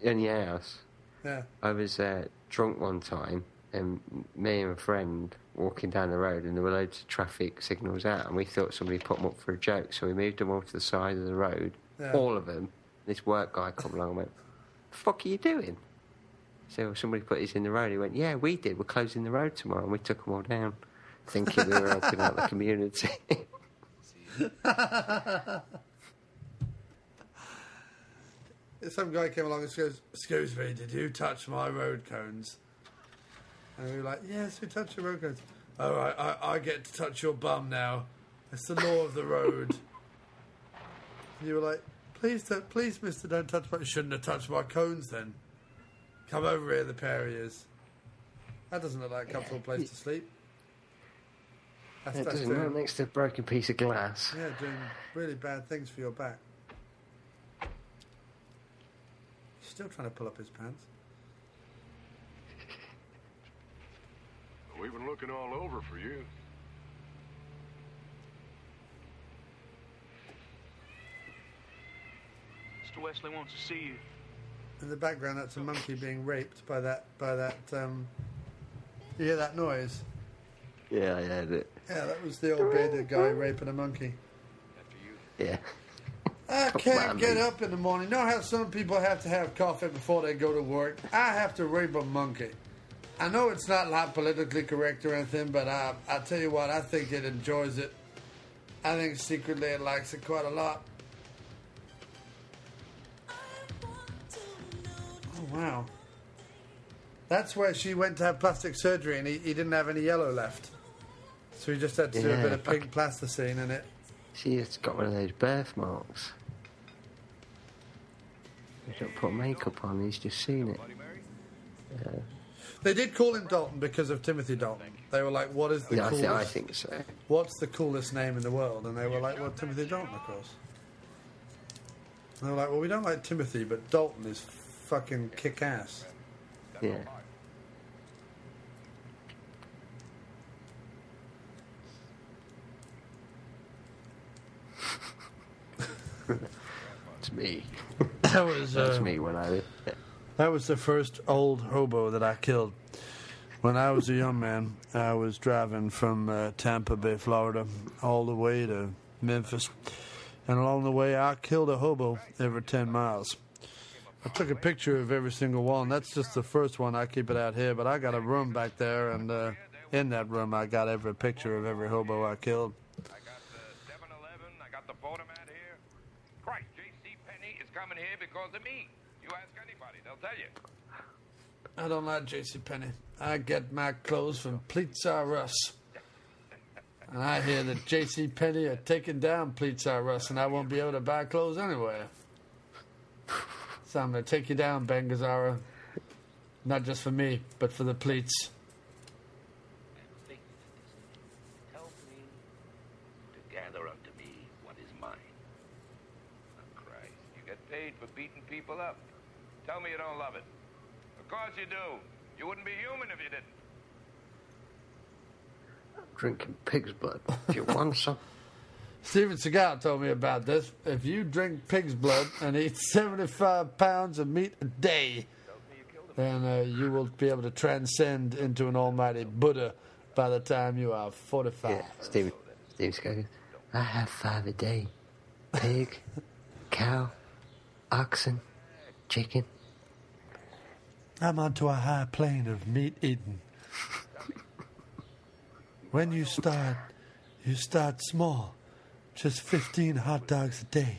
in 0.00 0.20
your 0.20 0.44
house. 0.44 0.78
Yeah. 1.24 1.42
I 1.62 1.70
was 1.72 2.00
uh, 2.00 2.26
drunk 2.50 2.80
one 2.80 3.00
time, 3.00 3.44
and 3.72 4.00
me 4.34 4.62
and 4.62 4.72
a 4.72 4.76
friend 4.76 5.34
walking 5.54 5.90
down 5.90 6.10
the 6.10 6.16
road, 6.18 6.44
and 6.44 6.56
there 6.56 6.62
were 6.64 6.70
loads 6.72 7.00
of 7.02 7.08
traffic 7.08 7.62
signals 7.62 8.04
out, 8.04 8.26
and 8.26 8.34
we 8.34 8.44
thought 8.44 8.74
somebody 8.74 8.98
put 8.98 9.18
them 9.18 9.26
up 9.26 9.38
for 9.38 9.52
a 9.52 9.58
joke, 9.58 9.92
so 9.92 10.06
we 10.06 10.14
moved 10.14 10.38
them 10.38 10.50
all 10.50 10.62
to 10.62 10.72
the 10.72 10.80
side 10.80 11.16
of 11.16 11.26
the 11.26 11.34
road, 11.34 11.72
Yeah. 12.00 12.12
all 12.12 12.36
of 12.36 12.46
them. 12.46 12.70
This 13.06 13.26
work 13.26 13.54
guy 13.54 13.70
come 13.72 13.94
along 13.94 14.08
and 14.08 14.16
went, 14.16 14.30
"The 14.90 14.96
fuck 14.96 15.24
are 15.24 15.28
you 15.28 15.38
doing?" 15.38 15.76
So 16.68 16.94
somebody 16.94 17.22
put 17.22 17.38
these 17.38 17.54
in 17.54 17.62
the 17.64 17.70
road. 17.70 17.90
He 17.90 17.98
went, 17.98 18.14
"Yeah, 18.14 18.36
we 18.36 18.56
did. 18.56 18.78
We're 18.78 18.84
closing 18.84 19.24
the 19.24 19.30
road 19.30 19.56
tomorrow," 19.56 19.82
and 19.82 19.92
we 19.92 19.98
took 19.98 20.24
them 20.24 20.34
all 20.34 20.42
down, 20.42 20.74
thinking 21.26 21.68
we 21.68 21.80
were 21.80 21.88
helping 21.88 22.20
out 22.20 22.36
the 22.36 22.48
community. 22.48 23.10
Some 28.90 29.12
guy 29.12 29.28
came 29.28 29.46
along 29.46 29.62
and 29.62 29.76
goes, 29.76 30.00
Excuse 30.12 30.56
me, 30.56 30.72
did 30.72 30.90
you 30.90 31.10
touch 31.10 31.46
my 31.46 31.68
road 31.68 32.02
cones? 32.08 32.56
And 33.78 33.90
we 33.90 33.96
were 33.98 34.02
like, 34.02 34.22
Yes, 34.28 34.60
we 34.60 34.66
touched 34.68 34.96
your 34.96 35.06
road 35.06 35.20
cones. 35.20 35.38
All 35.78 35.92
right, 35.92 36.14
I, 36.18 36.36
I 36.42 36.58
get 36.58 36.84
to 36.84 36.92
touch 36.92 37.22
your 37.22 37.32
bum 37.32 37.68
now. 37.68 38.06
It's 38.52 38.66
the 38.66 38.74
law 38.74 39.04
of 39.04 39.14
the 39.14 39.24
road. 39.24 39.70
and 41.40 41.48
you 41.48 41.54
were 41.54 41.60
like, 41.60 41.82
Please, 42.22 42.44
don't, 42.44 42.70
please, 42.70 43.02
mister, 43.02 43.26
don't 43.26 43.48
touch 43.48 43.64
my. 43.72 43.78
You 43.78 43.84
shouldn't 43.84 44.12
have 44.12 44.22
touched 44.22 44.48
my 44.48 44.62
cones 44.62 45.10
then. 45.10 45.34
Come 46.30 46.44
over 46.44 46.72
here, 46.72 46.84
the 46.84 46.94
pair 46.94 47.26
of 47.26 47.32
yous. 47.32 47.64
That 48.70 48.80
doesn't 48.80 49.00
look 49.00 49.10
like 49.10 49.28
a 49.28 49.32
comfortable 49.32 49.58
place 49.58 49.90
to 49.90 49.96
sleep. 49.96 50.30
That's, 52.04 52.18
That 52.18 52.26
that's 52.26 52.40
doesn't 52.42 52.54
doing, 52.54 52.74
next 52.74 52.94
to 52.98 53.02
a 53.02 53.06
broken 53.06 53.42
piece 53.42 53.70
of 53.70 53.76
glass. 53.76 54.32
yeah, 54.38 54.50
doing 54.60 54.72
really 55.14 55.34
bad 55.34 55.68
things 55.68 55.90
for 55.90 55.98
your 56.00 56.12
back. 56.12 56.38
Still 59.62 59.88
trying 59.88 60.08
to 60.08 60.14
pull 60.14 60.28
up 60.28 60.38
his 60.38 60.48
pants. 60.48 60.84
We've 64.80 64.92
been 64.92 65.08
looking 65.08 65.30
all 65.30 65.54
over 65.54 65.80
for 65.82 65.98
you. 65.98 66.24
Mr. 72.92 73.02
Wesley 73.02 73.30
wants 73.30 73.52
to 73.52 73.60
see 73.60 73.80
you. 73.86 73.94
In 74.80 74.88
the 74.88 74.96
background, 74.96 75.38
that's 75.38 75.56
a 75.56 75.60
monkey 75.60 75.94
being 75.94 76.24
raped 76.24 76.66
by 76.66 76.80
that 76.80 77.04
by 77.18 77.36
that. 77.36 77.56
Um, 77.72 78.06
you 79.18 79.26
hear 79.26 79.36
that 79.36 79.56
noise? 79.56 80.02
Yeah, 80.90 81.16
I 81.16 81.22
heard 81.22 81.52
it. 81.52 81.70
Yeah, 81.88 82.06
that 82.06 82.24
was 82.24 82.38
the 82.38 82.58
old 82.58 82.72
bearded 82.72 83.08
guy 83.08 83.28
raping 83.28 83.68
a 83.68 83.72
monkey. 83.72 84.12
After 84.78 84.96
you. 85.04 85.46
Yeah. 85.46 85.58
I 86.48 86.70
can't 86.78 87.10
on, 87.10 87.18
get 87.18 87.36
up 87.36 87.62
in 87.62 87.70
the 87.70 87.76
morning. 87.76 88.10
Know 88.10 88.26
how 88.26 88.40
some 88.40 88.70
people 88.70 89.00
have 89.00 89.22
to 89.22 89.28
have 89.28 89.54
coffee 89.54 89.88
before 89.88 90.22
they 90.22 90.34
go 90.34 90.52
to 90.52 90.62
work? 90.62 90.98
I 91.12 91.32
have 91.32 91.54
to 91.54 91.66
rape 91.66 91.94
a 91.94 92.04
monkey. 92.04 92.50
I 93.20 93.28
know 93.28 93.50
it's 93.50 93.68
not 93.68 93.88
like 93.88 94.14
politically 94.14 94.64
correct 94.64 95.04
or 95.04 95.14
anything, 95.14 95.52
but 95.52 95.68
I 95.68 95.94
I 96.08 96.18
tell 96.18 96.40
you 96.40 96.50
what, 96.50 96.70
I 96.70 96.80
think 96.80 97.12
it 97.12 97.24
enjoys 97.24 97.78
it. 97.78 97.94
I 98.84 98.96
think 98.96 99.16
secretly 99.16 99.68
it 99.68 99.80
likes 99.80 100.12
it 100.12 100.24
quite 100.24 100.44
a 100.44 100.50
lot. 100.50 100.82
Wow. 105.52 105.86
That's 107.28 107.56
where 107.56 107.72
she 107.72 107.94
went 107.94 108.18
to 108.18 108.24
have 108.24 108.38
plastic 108.40 108.74
surgery 108.74 109.18
and 109.18 109.26
he, 109.26 109.38
he 109.38 109.54
didn't 109.54 109.72
have 109.72 109.88
any 109.88 110.00
yellow 110.00 110.30
left. 110.30 110.70
So 111.58 111.72
he 111.72 111.78
just 111.78 111.96
had 111.96 112.12
to 112.12 112.20
do 112.22 112.30
a 112.30 112.36
bit 112.36 112.52
of 112.52 112.64
pink 112.64 112.90
plasticine 112.90 113.58
in 113.58 113.70
it. 113.70 113.84
She 114.34 114.56
has 114.56 114.76
got 114.78 114.96
one 114.96 115.06
of 115.06 115.12
those 115.12 115.32
birthmarks. 115.32 116.32
He's 118.86 119.00
not 119.00 119.14
put 119.14 119.32
makeup 119.32 119.84
on, 119.84 120.04
he's 120.04 120.18
just 120.18 120.44
seen 120.44 120.68
it. 120.68 120.80
Yeah, 122.04 122.20
They 122.82 122.94
did 122.94 123.14
call 123.14 123.34
him 123.34 123.46
Dalton 123.46 123.78
because 123.78 124.10
of 124.10 124.22
Timothy 124.22 124.56
Dalton. 124.56 124.88
They 125.10 125.22
were 125.22 125.30
like, 125.30 125.52
what 125.54 125.72
is 125.72 125.84
the 125.84 125.96
yeah 125.96 126.06
I, 126.06 126.10
coolest... 126.10 126.24
think, 126.24 126.32
I 126.32 126.44
think 126.44 126.74
so. 126.74 127.04
What's 127.28 127.58
the 127.58 127.66
coolest 127.66 128.14
name 128.14 128.36
in 128.36 128.42
the 128.42 128.50
world? 128.50 128.86
And 128.86 128.96
they 128.96 129.06
were 129.06 129.20
like, 129.20 129.38
well, 129.38 129.50
Timothy 129.50 129.86
Dalton, 129.86 130.14
of 130.14 130.22
course. 130.22 130.48
And 132.40 132.48
they 132.48 132.52
were 132.52 132.58
like, 132.58 132.70
well, 132.70 132.80
we 132.80 132.88
don't 132.88 133.04
like 133.04 133.22
Timothy, 133.22 133.64
but 133.64 133.88
Dalton 133.90 134.26
is 134.26 134.44
fucking 134.92 135.30
kick-ass. 135.34 136.04
Yeah. 136.82 136.98
it's 147.18 147.32
me. 147.32 147.62
That 148.20 148.44
was, 148.44 148.76
uh, 148.76 148.88
That's 148.88 149.00
me 149.00 149.18
when 149.18 149.34
I. 149.34 149.62
That 150.36 150.48
was 150.48 150.66
the 150.66 150.76
first 150.76 151.20
old 151.26 151.62
hobo 151.62 152.10
that 152.10 152.22
I 152.22 152.34
killed. 152.34 152.74
When 153.62 153.78
I 153.78 153.92
was 153.92 154.10
a 154.10 154.14
young 154.14 154.38
man, 154.38 154.76
I 154.92 155.14
was 155.14 155.38
driving 155.38 155.88
from 155.88 156.28
uh, 156.28 156.50
Tampa 156.58 156.96
Bay, 156.96 157.16
Florida, 157.16 157.66
all 158.02 158.26
the 158.26 158.34
way 158.34 158.66
to 158.66 158.90
Memphis. 159.22 159.70
And 160.46 160.58
along 160.58 160.84
the 160.84 160.92
way, 160.92 161.16
I 161.16 161.36
killed 161.36 161.70
a 161.70 161.78
hobo 161.78 162.18
every 162.38 162.60
10 162.60 162.92
miles. 162.92 163.38
I 164.24 164.28
took 164.28 164.50
a 164.50 164.54
picture 164.54 164.98
of 164.98 165.10
every 165.10 165.32
single 165.32 165.64
one. 165.64 165.88
That's 165.88 166.14
just 166.14 166.34
the 166.34 166.42
first 166.42 166.78
one. 166.78 166.94
I 166.94 167.06
keep 167.06 167.28
it 167.30 167.36
out 167.36 167.54
here, 167.56 167.74
but 167.74 167.86
I 167.88 167.98
got 167.98 168.14
a 168.14 168.20
room 168.20 168.52
back 168.52 168.76
there, 168.76 169.10
and 169.10 169.30
uh, 169.30 169.52
in 169.90 170.10
that 170.10 170.30
room, 170.30 170.54
I 170.54 170.66
got 170.66 170.88
every 170.88 171.14
picture 171.14 171.56
of 171.56 171.66
every 171.66 171.88
hobo 171.88 172.24
I 172.24 172.36
killed. 172.36 172.72
I 172.98 173.02
got 173.08 173.40
the 173.50 173.92
7 173.92 174.08
Eleven. 174.20 174.46
I 174.64 174.70
got 174.70 174.86
the 174.86 174.94
photomat 174.94 175.48
here. 175.48 175.76
Christ, 176.44 176.66
J.C. 176.76 177.16
Penney 177.26 177.58
is 177.60 177.68
coming 177.74 177.98
here 177.98 178.16
because 178.20 178.54
of 178.54 178.62
me. 178.62 178.88
You 179.22 179.28
ask 179.30 179.48
anybody, 179.60 179.98
they'll 180.04 180.16
tell 180.16 180.38
you. 180.38 180.46
I 181.76 181.88
don't 181.88 182.06
like 182.06 182.24
J.C. 182.24 182.58
Penney. 182.60 182.92
I 183.20 183.38
get 183.38 183.72
my 183.72 183.92
clothes 183.92 184.38
from 184.38 184.60
Pleats 184.68 185.04
R 185.04 185.36
Us. 185.36 185.72
And 187.10 187.22
I 187.22 187.40
hear 187.40 187.62
that 187.64 187.84
J.C. 187.86 188.28
Penney 188.28 188.66
are 188.66 188.76
taking 188.76 189.18
down 189.18 189.52
Pleats 189.52 189.86
R 189.86 190.10
Us, 190.10 190.30
and 190.30 190.38
I 190.38 190.46
won't 190.46 190.68
be 190.68 190.78
able 190.78 190.92
to 190.92 191.00
buy 191.00 191.24
clothes 191.24 191.58
anywhere. 191.58 192.06
So 193.92 194.00
I'm 194.00 194.10
going 194.10 194.24
to 194.24 194.30
take 194.30 194.48
you 194.48 194.54
down, 194.54 194.86
Ben 194.86 195.06
Gazzara. 195.10 195.58
Not 196.64 196.84
just 196.84 197.02
for 197.02 197.10
me, 197.10 197.42
but 197.58 197.74
for 197.74 197.84
the 197.84 197.92
pleats. 197.92 198.48
Help 201.74 201.92
me 202.08 202.16
to 203.34 203.54
gather 203.54 203.86
unto 203.86 204.08
me 204.16 204.32
what 204.64 204.76
is 204.78 204.88
mine. 204.98 205.10
Oh, 206.58 206.62
Christ, 206.74 207.12
you 207.36 207.42
get 207.44 207.70
paid 207.70 207.92
for 208.00 208.06
beating 208.16 208.40
people 208.48 208.80
up. 208.80 208.96
Tell 209.66 209.78
me 209.82 209.90
you 209.90 209.98
don't 209.98 210.18
love 210.18 210.36
it. 210.36 210.44
Of 211.20 211.28
course 211.28 211.52
you 211.60 211.66
do. 211.66 212.00
You 212.38 212.46
wouldn't 212.46 212.64
be 212.64 212.72
human 212.72 213.10
if 213.10 213.18
you 213.22 213.28
didn't. 213.28 213.44
Drinking 216.16 216.54
pig's 216.64 216.92
blood. 216.92 217.20
Do 217.46 217.54
you 217.54 217.64
want 217.64 217.98
some? 217.98 218.16
Steven 219.02 219.36
Seagal 219.36 219.80
told 219.80 220.00
me 220.00 220.10
about 220.10 220.46
this. 220.46 220.72
If 220.84 221.04
you 221.04 221.24
drink 221.24 221.68
pig's 221.68 221.94
blood 221.94 222.28
and 222.40 222.56
eat 222.56 222.76
75 222.92 223.76
pounds 223.76 224.18
of 224.18 224.28
meat 224.28 224.54
a 224.60 224.64
day, 224.64 225.26
then 226.16 226.44
uh, 226.44 226.64
you 226.66 226.90
will 226.90 227.10
be 227.18 227.28
able 227.28 227.42
to 227.42 227.50
transcend 227.50 228.34
into 228.34 228.68
an 228.68 228.76
almighty 228.76 229.24
Buddha 229.24 229.74
by 230.14 230.28
the 230.28 230.40
time 230.40 230.78
you 230.78 230.92
are 230.92 231.10
45. 231.10 231.70
Yeah, 231.70 231.82
Steve. 232.00 232.32
Steve 232.74 233.00
goes, 233.02 233.24
I 233.74 233.82
have 233.82 234.08
five 234.08 234.46
a 234.46 234.52
day 234.52 234.88
pig, 235.52 235.98
cow, 236.70 237.10
oxen, 237.90 238.40
chicken. 239.08 239.44
I'm 241.20 241.38
onto 241.38 241.68
a 241.68 241.74
high 241.74 242.06
plane 242.10 242.48
of 242.48 242.66
meat 242.66 242.96
eating. 243.00 243.40
When 245.90 246.10
you 246.10 246.24
start, 246.24 246.76
you 247.44 247.54
start 247.54 248.02
small, 248.02 248.54
just 249.14 249.40
15 249.40 249.96
hot 249.96 250.26
dogs 250.26 250.62
a 250.62 250.64
day. 250.66 250.98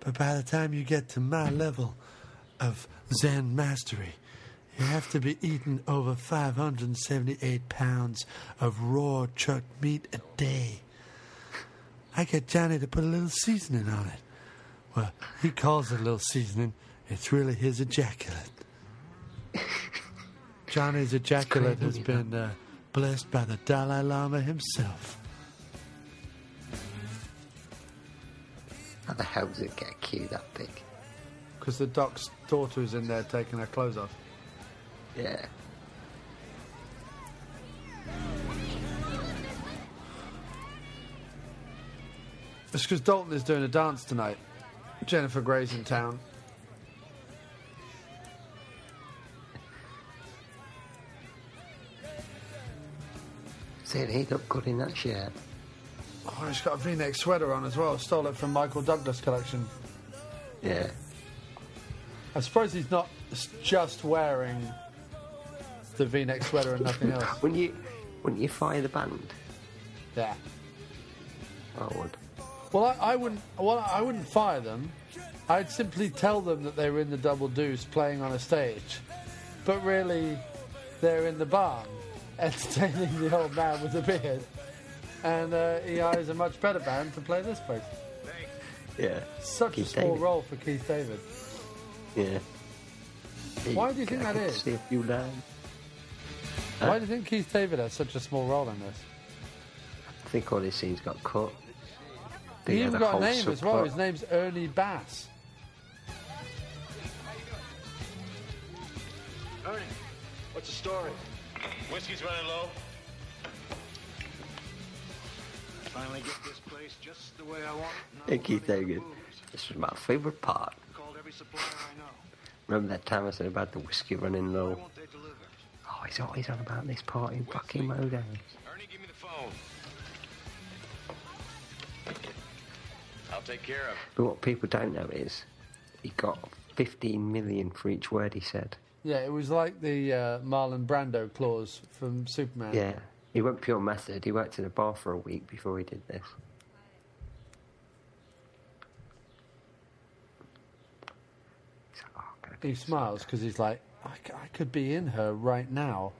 But 0.00 0.18
by 0.18 0.34
the 0.34 0.42
time 0.42 0.72
you 0.72 0.84
get 0.84 1.08
to 1.10 1.20
my 1.20 1.50
level 1.50 1.96
of 2.58 2.88
Zen 3.12 3.54
mastery, 3.54 4.14
you 4.78 4.86
have 4.86 5.10
to 5.10 5.20
be 5.20 5.36
eating 5.42 5.80
over 5.86 6.14
578 6.14 7.68
pounds 7.68 8.24
of 8.60 8.80
raw 8.80 9.26
chuck 9.36 9.62
meat 9.82 10.08
a 10.12 10.20
day. 10.36 10.80
I 12.16 12.24
get 12.24 12.48
Johnny 12.48 12.78
to 12.78 12.86
put 12.86 13.04
a 13.04 13.06
little 13.06 13.28
seasoning 13.28 13.88
on 13.88 14.06
it. 14.06 14.20
Well, 14.96 15.12
he 15.42 15.50
calls 15.50 15.92
it 15.92 16.00
a 16.00 16.02
little 16.02 16.18
seasoning. 16.18 16.72
It's 17.08 17.30
really 17.30 17.54
his 17.54 17.80
ejaculate. 17.80 18.50
Johnny's 20.66 21.12
ejaculate 21.12 21.80
has 21.80 21.98
been 21.98 22.32
uh, 22.32 22.52
blessed 22.92 23.30
by 23.30 23.44
the 23.44 23.56
Dalai 23.58 24.02
Lama 24.02 24.40
himself. 24.40 25.19
How 29.10 29.16
the 29.16 29.24
hell 29.24 29.48
does 29.48 29.58
it 29.58 29.74
get 29.74 30.00
queued 30.00 30.30
that 30.30 30.44
big? 30.54 30.70
Because 31.58 31.78
the 31.78 31.88
doc's 31.88 32.30
daughter 32.46 32.80
is 32.80 32.94
in 32.94 33.08
there 33.08 33.24
taking 33.24 33.58
her 33.58 33.66
clothes 33.66 33.96
off. 33.96 34.14
Yeah. 35.16 35.46
It's 42.72 42.84
because 42.84 43.00
Dalton 43.00 43.32
is 43.32 43.42
doing 43.42 43.64
a 43.64 43.68
dance 43.68 44.04
tonight. 44.04 44.38
Jennifer 45.06 45.40
Grey's 45.40 45.74
in 45.74 45.82
town. 45.82 46.20
Said 53.82 54.08
he 54.08 54.24
looked 54.26 54.48
good 54.48 54.68
in 54.68 54.78
that 54.78 54.96
shirt. 54.96 55.32
Oh, 56.38 56.46
he's 56.46 56.60
got 56.60 56.74
a 56.74 56.76
V-neck 56.76 57.14
sweater 57.14 57.52
on 57.52 57.64
as 57.64 57.76
well. 57.76 57.98
Stole 57.98 58.26
it 58.26 58.36
from 58.36 58.52
Michael 58.52 58.82
Douglas 58.82 59.20
collection. 59.20 59.66
Yeah. 60.62 60.90
I 62.34 62.40
suppose 62.40 62.72
he's 62.72 62.90
not 62.90 63.08
just 63.62 64.04
wearing 64.04 64.66
the 65.96 66.06
V-neck 66.06 66.42
sweater 66.44 66.74
and 66.74 66.84
nothing 66.84 67.12
else. 67.12 67.24
Wouldn't 67.42 67.60
you, 67.60 67.76
wouldn't 68.22 68.40
you 68.40 68.48
fire 68.48 68.80
the 68.80 68.88
band? 68.88 69.26
Yeah. 70.16 70.34
I 71.78 71.98
would. 71.98 72.16
Well, 72.72 72.84
I, 72.84 73.12
I 73.12 73.16
wouldn't. 73.16 73.40
Well, 73.58 73.78
I 73.78 74.00
wouldn't 74.00 74.26
fire 74.28 74.60
them. 74.60 74.90
I'd 75.48 75.70
simply 75.70 76.10
tell 76.10 76.40
them 76.40 76.62
that 76.62 76.76
they 76.76 76.90
were 76.90 77.00
in 77.00 77.10
the 77.10 77.16
Double 77.16 77.48
Deuce 77.48 77.84
playing 77.84 78.22
on 78.22 78.32
a 78.32 78.38
stage, 78.38 79.00
but 79.64 79.84
really, 79.84 80.38
they're 81.00 81.26
in 81.26 81.38
the 81.38 81.46
barn 81.46 81.86
entertaining 82.38 83.20
the 83.20 83.36
old 83.36 83.54
man 83.54 83.82
with 83.82 83.92
the 83.92 84.02
beard, 84.02 84.42
and 85.24 85.52
uh, 85.54 85.78
he 85.80 85.98
hires 85.98 86.28
a 86.28 86.34
much 86.34 86.60
better 86.60 86.78
band 86.80 87.12
to 87.14 87.20
play 87.20 87.42
this 87.42 87.60
place. 87.60 87.82
Yeah. 88.98 89.20
Such 89.40 89.74
Keith 89.74 89.86
a 89.86 89.88
small 89.90 90.04
David. 90.08 90.20
role 90.20 90.42
for 90.42 90.56
Keith 90.56 90.86
David. 90.86 91.20
Yeah. 92.16 92.38
Why 93.74 93.92
do 93.92 94.00
you 94.00 94.06
think 94.06 94.20
I 94.22 94.32
that 94.32 94.34
could 94.34 94.50
is? 94.50 94.56
See 94.62 94.72
a 94.74 94.78
few 94.78 95.02
lines. 95.02 95.42
Why 96.80 96.98
do 96.98 97.04
you 97.04 97.10
think 97.10 97.26
Keith 97.26 97.52
David 97.52 97.78
has 97.78 97.92
such 97.92 98.14
a 98.14 98.20
small 98.20 98.46
role 98.46 98.68
in 98.68 98.78
this? 98.80 98.96
I 100.24 100.28
think 100.30 100.50
all 100.52 100.60
his 100.60 100.74
scenes 100.74 101.00
got 101.00 101.22
cut. 101.22 101.50
They 102.64 102.74
He 102.76 102.80
had 102.80 102.88
even 102.88 103.00
got 103.00 103.08
a 103.08 103.12
whole 103.12 103.20
name 103.20 103.48
as 103.48 103.62
well. 103.62 103.74
subplot. 103.76 103.84
His 103.86 103.96
name's 103.96 104.24
Ernie 104.30 104.66
Bass. 104.66 105.28
Ernie, 109.66 109.82
what's 110.52 110.68
the 110.68 110.74
story? 110.74 111.10
Whiskey's 111.92 112.22
running 112.24 112.46
low. 112.48 112.68
Finally 115.92 116.20
get 116.20 116.36
this 116.44 116.60
place 116.60 116.94
just 117.00 117.36
the 117.36 117.44
way 117.44 117.58
I 117.66 117.72
want 117.72 117.86
it. 118.26 118.30
Hey, 118.30 118.38
Keith 118.38 118.66
David. 118.66 119.02
This 119.50 119.68
was 119.68 119.76
my 119.76 119.92
favourite 119.96 120.40
part. 120.40 120.74
Called 120.94 121.16
every 121.18 121.32
supplier 121.32 121.64
I 121.64 121.98
know. 121.98 122.04
Remember 122.68 122.88
that 122.90 123.04
time 123.06 123.26
I 123.26 123.30
said 123.30 123.46
about 123.46 123.72
the 123.72 123.80
whiskey 123.80 124.14
running 124.14 124.52
low? 124.52 124.78
Oh, 125.88 126.02
he's 126.06 126.20
always 126.20 126.48
on 126.48 126.60
about 126.60 126.86
this 126.86 127.02
part 127.02 127.32
in 127.32 127.44
fucking 127.46 127.82
Modown. 127.88 128.22
Ernie, 128.72 128.86
give 128.90 129.00
me 129.00 129.08
the 129.08 129.14
phone. 129.14 129.50
I'll 133.32 133.42
take 133.42 133.62
care 133.62 133.82
of 133.88 133.94
it. 133.94 133.98
But 134.14 134.24
what 134.24 134.40
people 134.42 134.68
don't 134.68 134.92
know 134.92 135.08
is 135.12 135.44
he 136.02 136.10
got 136.16 136.38
15 136.76 137.32
million 137.32 137.70
for 137.70 137.88
each 137.88 138.12
word 138.12 138.34
he 138.34 138.40
said. 138.40 138.76
Yeah, 139.02 139.18
it 139.18 139.32
was 139.32 139.50
like 139.50 139.80
the 139.80 140.12
uh, 140.12 140.38
Marlon 140.40 140.86
Brando 140.86 141.32
clause 141.32 141.80
from 141.90 142.26
Superman. 142.26 142.74
Yeah. 142.74 142.92
He 143.32 143.40
went 143.42 143.60
pure 143.60 143.80
method. 143.80 144.24
He 144.24 144.32
worked 144.32 144.58
in 144.58 144.64
a 144.64 144.70
bar 144.70 144.94
for 144.94 145.12
a 145.12 145.16
week 145.16 145.46
before 145.48 145.78
he 145.78 145.84
did 145.84 146.02
this. 146.08 146.22
He's 151.92 152.02
like, 152.02 152.12
oh, 152.16 152.22
I'm 152.42 152.48
going 152.50 152.60
to 152.60 152.68
he 152.68 152.74
smiles 152.74 153.24
because 153.24 153.40
he's 153.40 153.58
like, 153.58 153.80
I, 154.04 154.14
c- 154.26 154.32
I 154.34 154.46
could 154.48 154.72
be 154.72 154.94
in 154.94 155.06
her 155.08 155.32
right 155.32 155.70
now. 155.70 156.12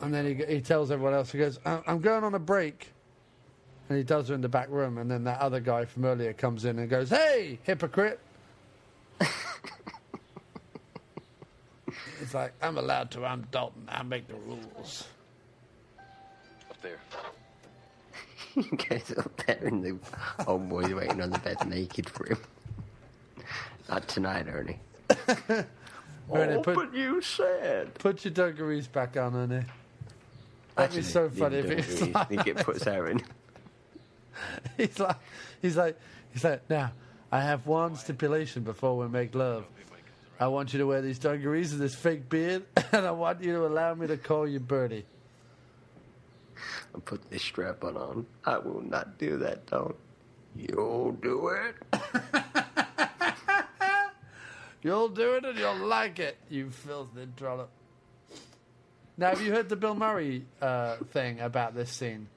And 0.00 0.14
then 0.14 0.26
he, 0.26 0.44
he 0.54 0.60
tells 0.60 0.92
everyone 0.92 1.14
else, 1.14 1.32
he 1.32 1.38
goes, 1.38 1.58
"I- 1.66 1.82
I'm 1.86 2.00
going 2.00 2.22
on 2.22 2.34
a 2.34 2.38
break. 2.38 2.92
And 3.88 3.98
he 3.98 4.04
does 4.04 4.28
her 4.28 4.34
in 4.34 4.42
the 4.42 4.48
back 4.48 4.68
room. 4.70 4.98
And 4.98 5.10
then 5.10 5.24
that 5.24 5.40
other 5.40 5.60
guy 5.60 5.84
from 5.86 6.04
earlier 6.04 6.32
comes 6.32 6.64
in 6.64 6.78
and 6.78 6.88
goes, 6.88 7.08
Hey, 7.10 7.58
hypocrite. 7.64 8.20
It's 12.28 12.34
like, 12.34 12.52
I'm 12.60 12.76
allowed 12.76 13.10
to. 13.12 13.24
I'm 13.24 13.46
Dalton. 13.50 13.88
I 13.88 14.02
make 14.02 14.28
the 14.28 14.34
rules. 14.34 15.08
Up 16.68 16.76
there. 16.82 16.98
he 18.54 18.64
goes 18.64 19.16
up 19.16 19.34
there 19.46 19.60
and 19.62 19.82
the 19.82 19.98
old 20.46 20.68
boy's 20.68 20.92
waiting 20.92 21.22
on 21.22 21.30
the 21.30 21.38
bed 21.38 21.66
naked 21.66 22.10
for 22.10 22.26
him. 22.26 22.36
Not 23.88 24.06
tonight, 24.08 24.44
Ernie. 24.46 24.78
Ernie, 25.48 25.64
oh, 26.56 26.60
put- 26.60 26.74
but 26.74 26.94
you 26.94 27.22
said. 27.22 27.94
Put 27.94 28.22
your 28.26 28.34
dungarees 28.34 28.88
back 28.88 29.16
on, 29.16 29.34
Ernie. 29.34 29.64
That'd 30.76 30.96
be 30.96 31.02
so 31.02 31.30
funny 31.30 31.56
if 31.56 31.70
it's 31.70 32.02
I 32.02 32.06
like, 32.10 32.28
think 32.28 32.46
it 32.46 32.56
puts 32.58 32.84
her 32.84 33.08
in. 33.08 33.22
he's 34.76 35.00
like, 35.00 35.16
he's 35.62 35.78
like, 35.78 35.98
he's 36.34 36.44
like, 36.44 36.68
now, 36.68 36.92
I 37.32 37.40
have 37.40 37.66
one 37.66 37.96
stipulation 37.96 38.64
before 38.64 38.98
we 38.98 39.08
make 39.08 39.34
love. 39.34 39.64
I 40.40 40.46
want 40.48 40.72
you 40.72 40.78
to 40.78 40.86
wear 40.86 41.02
these 41.02 41.18
dungarees 41.18 41.72
and 41.72 41.80
this 41.80 41.94
fake 41.94 42.28
beard, 42.28 42.64
and 42.92 43.06
I 43.06 43.10
want 43.10 43.42
you 43.42 43.52
to 43.54 43.66
allow 43.66 43.94
me 43.94 44.06
to 44.06 44.16
call 44.16 44.46
you 44.46 44.60
Bertie. 44.60 45.04
I'm 46.94 47.00
putting 47.00 47.26
this 47.30 47.42
strap 47.42 47.84
on 47.84 47.96
on. 47.96 48.26
I 48.44 48.58
will 48.58 48.82
not 48.82 49.18
do 49.18 49.38
that, 49.38 49.66
don't. 49.66 49.96
You'll 50.56 51.12
do 51.12 51.48
it. 51.48 51.74
You'll 54.82 55.08
do 55.08 55.34
it 55.34 55.44
and 55.44 55.58
you'll 55.58 55.86
like 55.86 56.18
it, 56.18 56.36
you 56.48 56.70
filthy 56.70 57.26
trollop. 57.36 57.70
Now, 59.16 59.30
have 59.30 59.42
you 59.42 59.52
heard 59.52 59.68
the 59.68 59.76
Bill 59.76 59.96
Murray 59.96 60.44
uh, 60.62 60.96
thing 61.10 61.40
about 61.40 61.74
this 61.74 61.90
scene? 61.90 62.28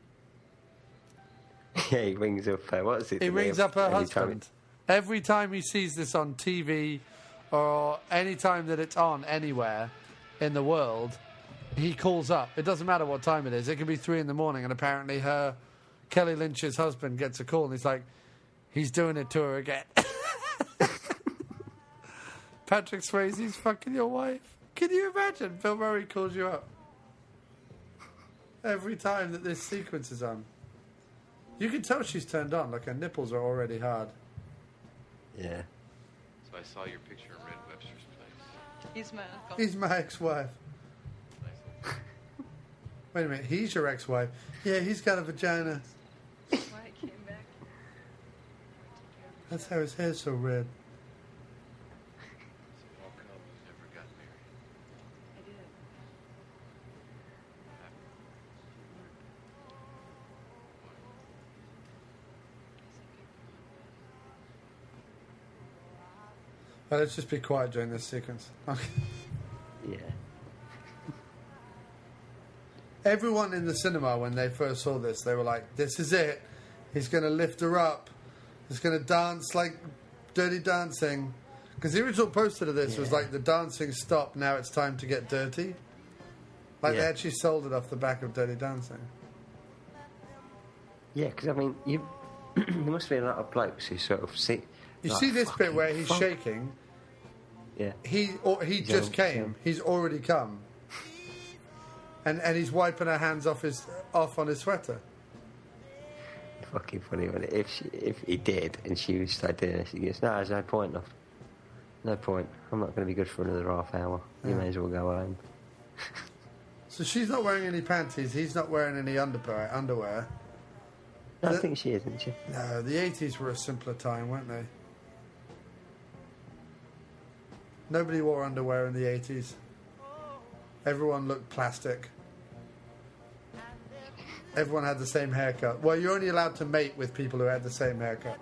Yeah, 1.92 2.02
he 2.02 2.16
rings 2.16 2.48
up. 2.48 2.62
Uh, 2.74 2.80
what 2.80 3.04
is 3.04 3.12
it? 3.12 3.22
He 3.22 3.30
rings 3.30 3.60
up 3.60 3.76
her 3.76 3.90
husband. 3.90 4.48
Every 4.88 5.22
time 5.22 5.54
he 5.54 5.62
sees 5.62 5.96
this 5.96 6.16
on 6.16 6.34
TV 6.34 7.00
or 7.52 8.00
any 8.10 8.36
time 8.36 8.68
that 8.68 8.80
it's 8.80 8.98
on 8.98 9.26
anywhere 9.26 9.92
in 10.40 10.54
the 10.54 10.64
world, 10.64 11.18
he 11.78 11.94
calls 11.94 12.32
up. 12.32 12.50
It 12.56 12.64
doesn't 12.64 12.88
matter 12.88 13.06
what 13.06 13.22
time 13.22 13.48
it 13.48 13.54
is. 13.54 13.68
It 13.68 13.78
can 13.78 13.88
be 13.88 13.96
three 13.96 14.20
in 14.20 14.28
the 14.28 14.34
morning, 14.34 14.64
and 14.64 14.72
apparently 14.72 15.20
her, 15.20 15.56
Kelly 16.10 16.36
Lynch's 16.36 16.78
husband, 16.78 17.18
gets 17.18 17.40
a 17.40 17.44
call, 17.44 17.66
and 17.66 17.74
he's 17.74 17.86
like, 17.86 18.04
he's 18.72 18.92
doing 18.92 19.18
it 19.18 19.30
to 19.32 19.42
her 19.42 19.58
again. 19.58 19.84
Patrick 22.66 23.02
Swayze's 23.02 23.56
fucking 23.56 23.94
your 23.94 24.08
wife. 24.08 24.42
Can 24.76 24.92
you 24.92 25.12
imagine? 25.12 25.60
Bill 25.62 25.76
Murray 25.76 26.06
calls 26.06 26.36
you 26.36 26.48
up 26.48 26.68
every 28.64 28.96
time 28.96 29.32
that 29.32 29.44
this 29.44 29.62
sequence 29.62 30.12
is 30.12 30.24
on. 30.24 30.46
You 31.60 31.70
can 31.70 31.82
tell 31.82 32.02
she's 32.04 32.26
turned 32.26 32.54
on, 32.54 32.72
like 32.72 32.86
her 32.86 32.94
nipples 32.94 33.34
are 33.34 33.42
already 33.42 33.78
hard. 33.78 34.10
Yeah. 35.38 35.62
So 36.50 36.58
I 36.58 36.64
saw 36.64 36.86
your 36.86 37.00
picture 37.00 37.31
He's 38.94 39.14
my 39.14 39.22
uncle. 39.34 39.58
He's 39.58 39.76
my 39.76 39.98
ex-wife. 39.98 40.50
Wait 43.14 43.26
a 43.26 43.30
minute, 43.30 43.46
he's 43.46 43.74
your 43.74 43.88
ex-wife. 43.88 44.30
Yeah, 44.64 44.80
he's 44.80 45.02
got 45.02 45.18
a 45.18 45.22
vagina. 45.22 45.82
Why 46.50 46.58
I 46.60 46.92
came 47.00 47.12
back. 47.28 47.46
That's 49.50 49.68
how 49.68 49.80
his 49.80 49.94
hair's 49.94 50.20
so 50.20 50.32
red. 50.34 50.66
So 52.78 52.88
how 53.00 53.08
come 53.16 53.26
you 53.48 53.64
never 53.66 53.88
got 53.96 54.06
married? 54.18 54.44
I 55.38 55.42
did. 55.46 55.56
Well, 66.92 67.00
let's 67.00 67.16
just 67.16 67.30
be 67.30 67.40
quiet 67.40 67.72
during 67.72 67.90
this 67.90 68.04
sequence. 68.04 68.50
Yeah. 69.90 69.98
Everyone 73.06 73.54
in 73.54 73.66
the 73.66 73.74
cinema, 73.74 74.18
when 74.18 74.36
they 74.36 74.50
first 74.50 74.84
saw 74.84 75.00
this, 75.00 75.22
they 75.22 75.34
were 75.34 75.42
like, 75.42 75.76
"This 75.76 76.00
is 76.00 76.14
it. 76.14 76.42
He's 76.94 77.08
going 77.08 77.24
to 77.24 77.30
lift 77.30 77.62
her 77.62 77.80
up. 77.80 78.10
He's 78.68 78.80
going 78.80 79.00
to 79.00 79.04
dance 79.04 79.56
like 79.56 79.76
Dirty 80.36 80.60
Dancing." 80.60 81.34
Because 81.76 81.94
the 81.94 82.04
original 82.04 82.28
poster 82.28 82.66
to 82.66 82.74
this 82.74 82.98
was 82.98 83.12
like, 83.12 83.32
"The 83.32 83.40
dancing 83.40 83.92
stopped. 83.94 84.36
Now 84.36 84.58
it's 84.58 84.70
time 84.70 84.98
to 84.98 85.08
get 85.08 85.30
dirty." 85.30 85.74
Like 86.84 86.94
they 86.94 87.00
actually 87.00 87.32
sold 87.32 87.66
it 87.66 87.74
off 87.74 87.90
the 87.90 87.96
back 87.96 88.22
of 88.22 88.34
Dirty 88.34 88.56
Dancing. 88.56 89.00
Yeah, 91.16 91.30
because 91.30 91.48
I 91.48 91.54
mean, 91.54 91.74
you 91.86 92.08
there 92.56 92.68
must 92.68 93.10
be 93.10 93.16
a 93.16 93.24
lot 93.24 93.38
of 93.38 93.50
blokes 93.50 93.88
who 93.88 93.98
sort 93.98 94.22
of 94.22 94.38
see. 94.38 94.62
You 95.04 95.10
like, 95.10 95.20
see 95.20 95.32
this 95.32 95.52
bit 95.54 95.74
where 95.74 95.92
he's 95.94 96.08
fuck. 96.08 96.20
shaking. 96.20 96.72
Yeah. 97.78 97.94
He 98.06 98.32
or 98.44 98.64
he 98.64 98.82
just 98.82 99.14
came. 99.14 99.56
He's 99.64 99.80
already 99.80 100.20
come. 100.20 100.60
And 102.26 102.40
and 102.42 102.56
he's 102.56 102.72
wiping 102.72 103.08
her 103.08 103.18
hands 103.18 103.48
off 103.48 103.62
his 103.62 103.86
off 104.14 104.38
on 104.38 104.48
his 104.48 104.60
sweater. 104.60 105.00
Fucking 106.72 107.02
funny 107.02 107.28
when 107.28 107.44
if 107.44 107.70
she, 107.70 107.86
if 107.92 108.20
he 108.20 108.38
did 108.38 108.78
and 108.86 108.98
she 108.98 109.20
was 109.20 109.32
started 109.32 109.58
doing 109.58 109.78
this, 109.78 109.92
he 109.92 110.00
goes, 110.00 110.22
"No, 110.22 110.36
there's 110.36 110.50
no 110.52 110.62
point. 110.62 110.92
Enough. 110.92 111.10
No 112.04 112.16
point. 112.16 112.48
I'm 112.72 112.80
not 112.80 112.96
going 112.96 113.06
to 113.08 113.12
be 113.12 113.14
good 113.16 113.30
for 113.30 113.44
another 113.44 113.68
half 113.70 113.94
hour. 113.94 114.22
You 114.44 114.52
Yeah. 114.52 114.56
may 114.58 114.68
as 114.70 114.78
well 114.78 114.88
go 114.88 115.12
home." 115.16 115.38
So 116.88 117.06
she's 117.06 117.30
not 117.30 117.46
wearing 117.46 117.66
any 117.66 117.80
panties. 117.80 118.34
He's 118.34 118.54
not 118.54 118.70
wearing 118.70 118.98
any 118.98 119.18
underwear. 119.18 119.70
Underwear. 119.74 120.28
No, 121.42 121.50
I 121.50 121.56
think 121.56 121.78
she 121.78 121.92
is, 121.92 122.02
isn't 122.02 122.20
she? 122.20 122.34
No, 122.52 122.82
the 122.82 122.98
eighties 122.98 123.40
were 123.40 123.50
a 123.50 123.56
simpler 123.56 123.94
time, 123.94 124.28
weren't 124.28 124.50
they? 124.50 124.66
Nobody 127.92 128.22
wore 128.22 128.46
underwear 128.46 128.88
in 128.88 128.94
the 128.94 129.06
eighties. 129.06 129.54
Everyone 130.86 131.28
looked 131.28 131.50
plastic. 131.50 132.10
Everyone 134.56 134.86
had 134.86 134.98
the 134.98 135.06
same 135.06 135.34
haircut. 135.34 135.82
Well, 135.82 135.98
you're 135.98 136.14
only 136.14 136.30
allowed 136.30 136.56
to 136.56 136.66
mate 136.66 136.94
with 136.98 137.14
people 137.14 137.40
who 137.40 137.46
had 137.46 137.64
the 137.64 137.70
same 137.70 138.00
haircut. 138.00 138.40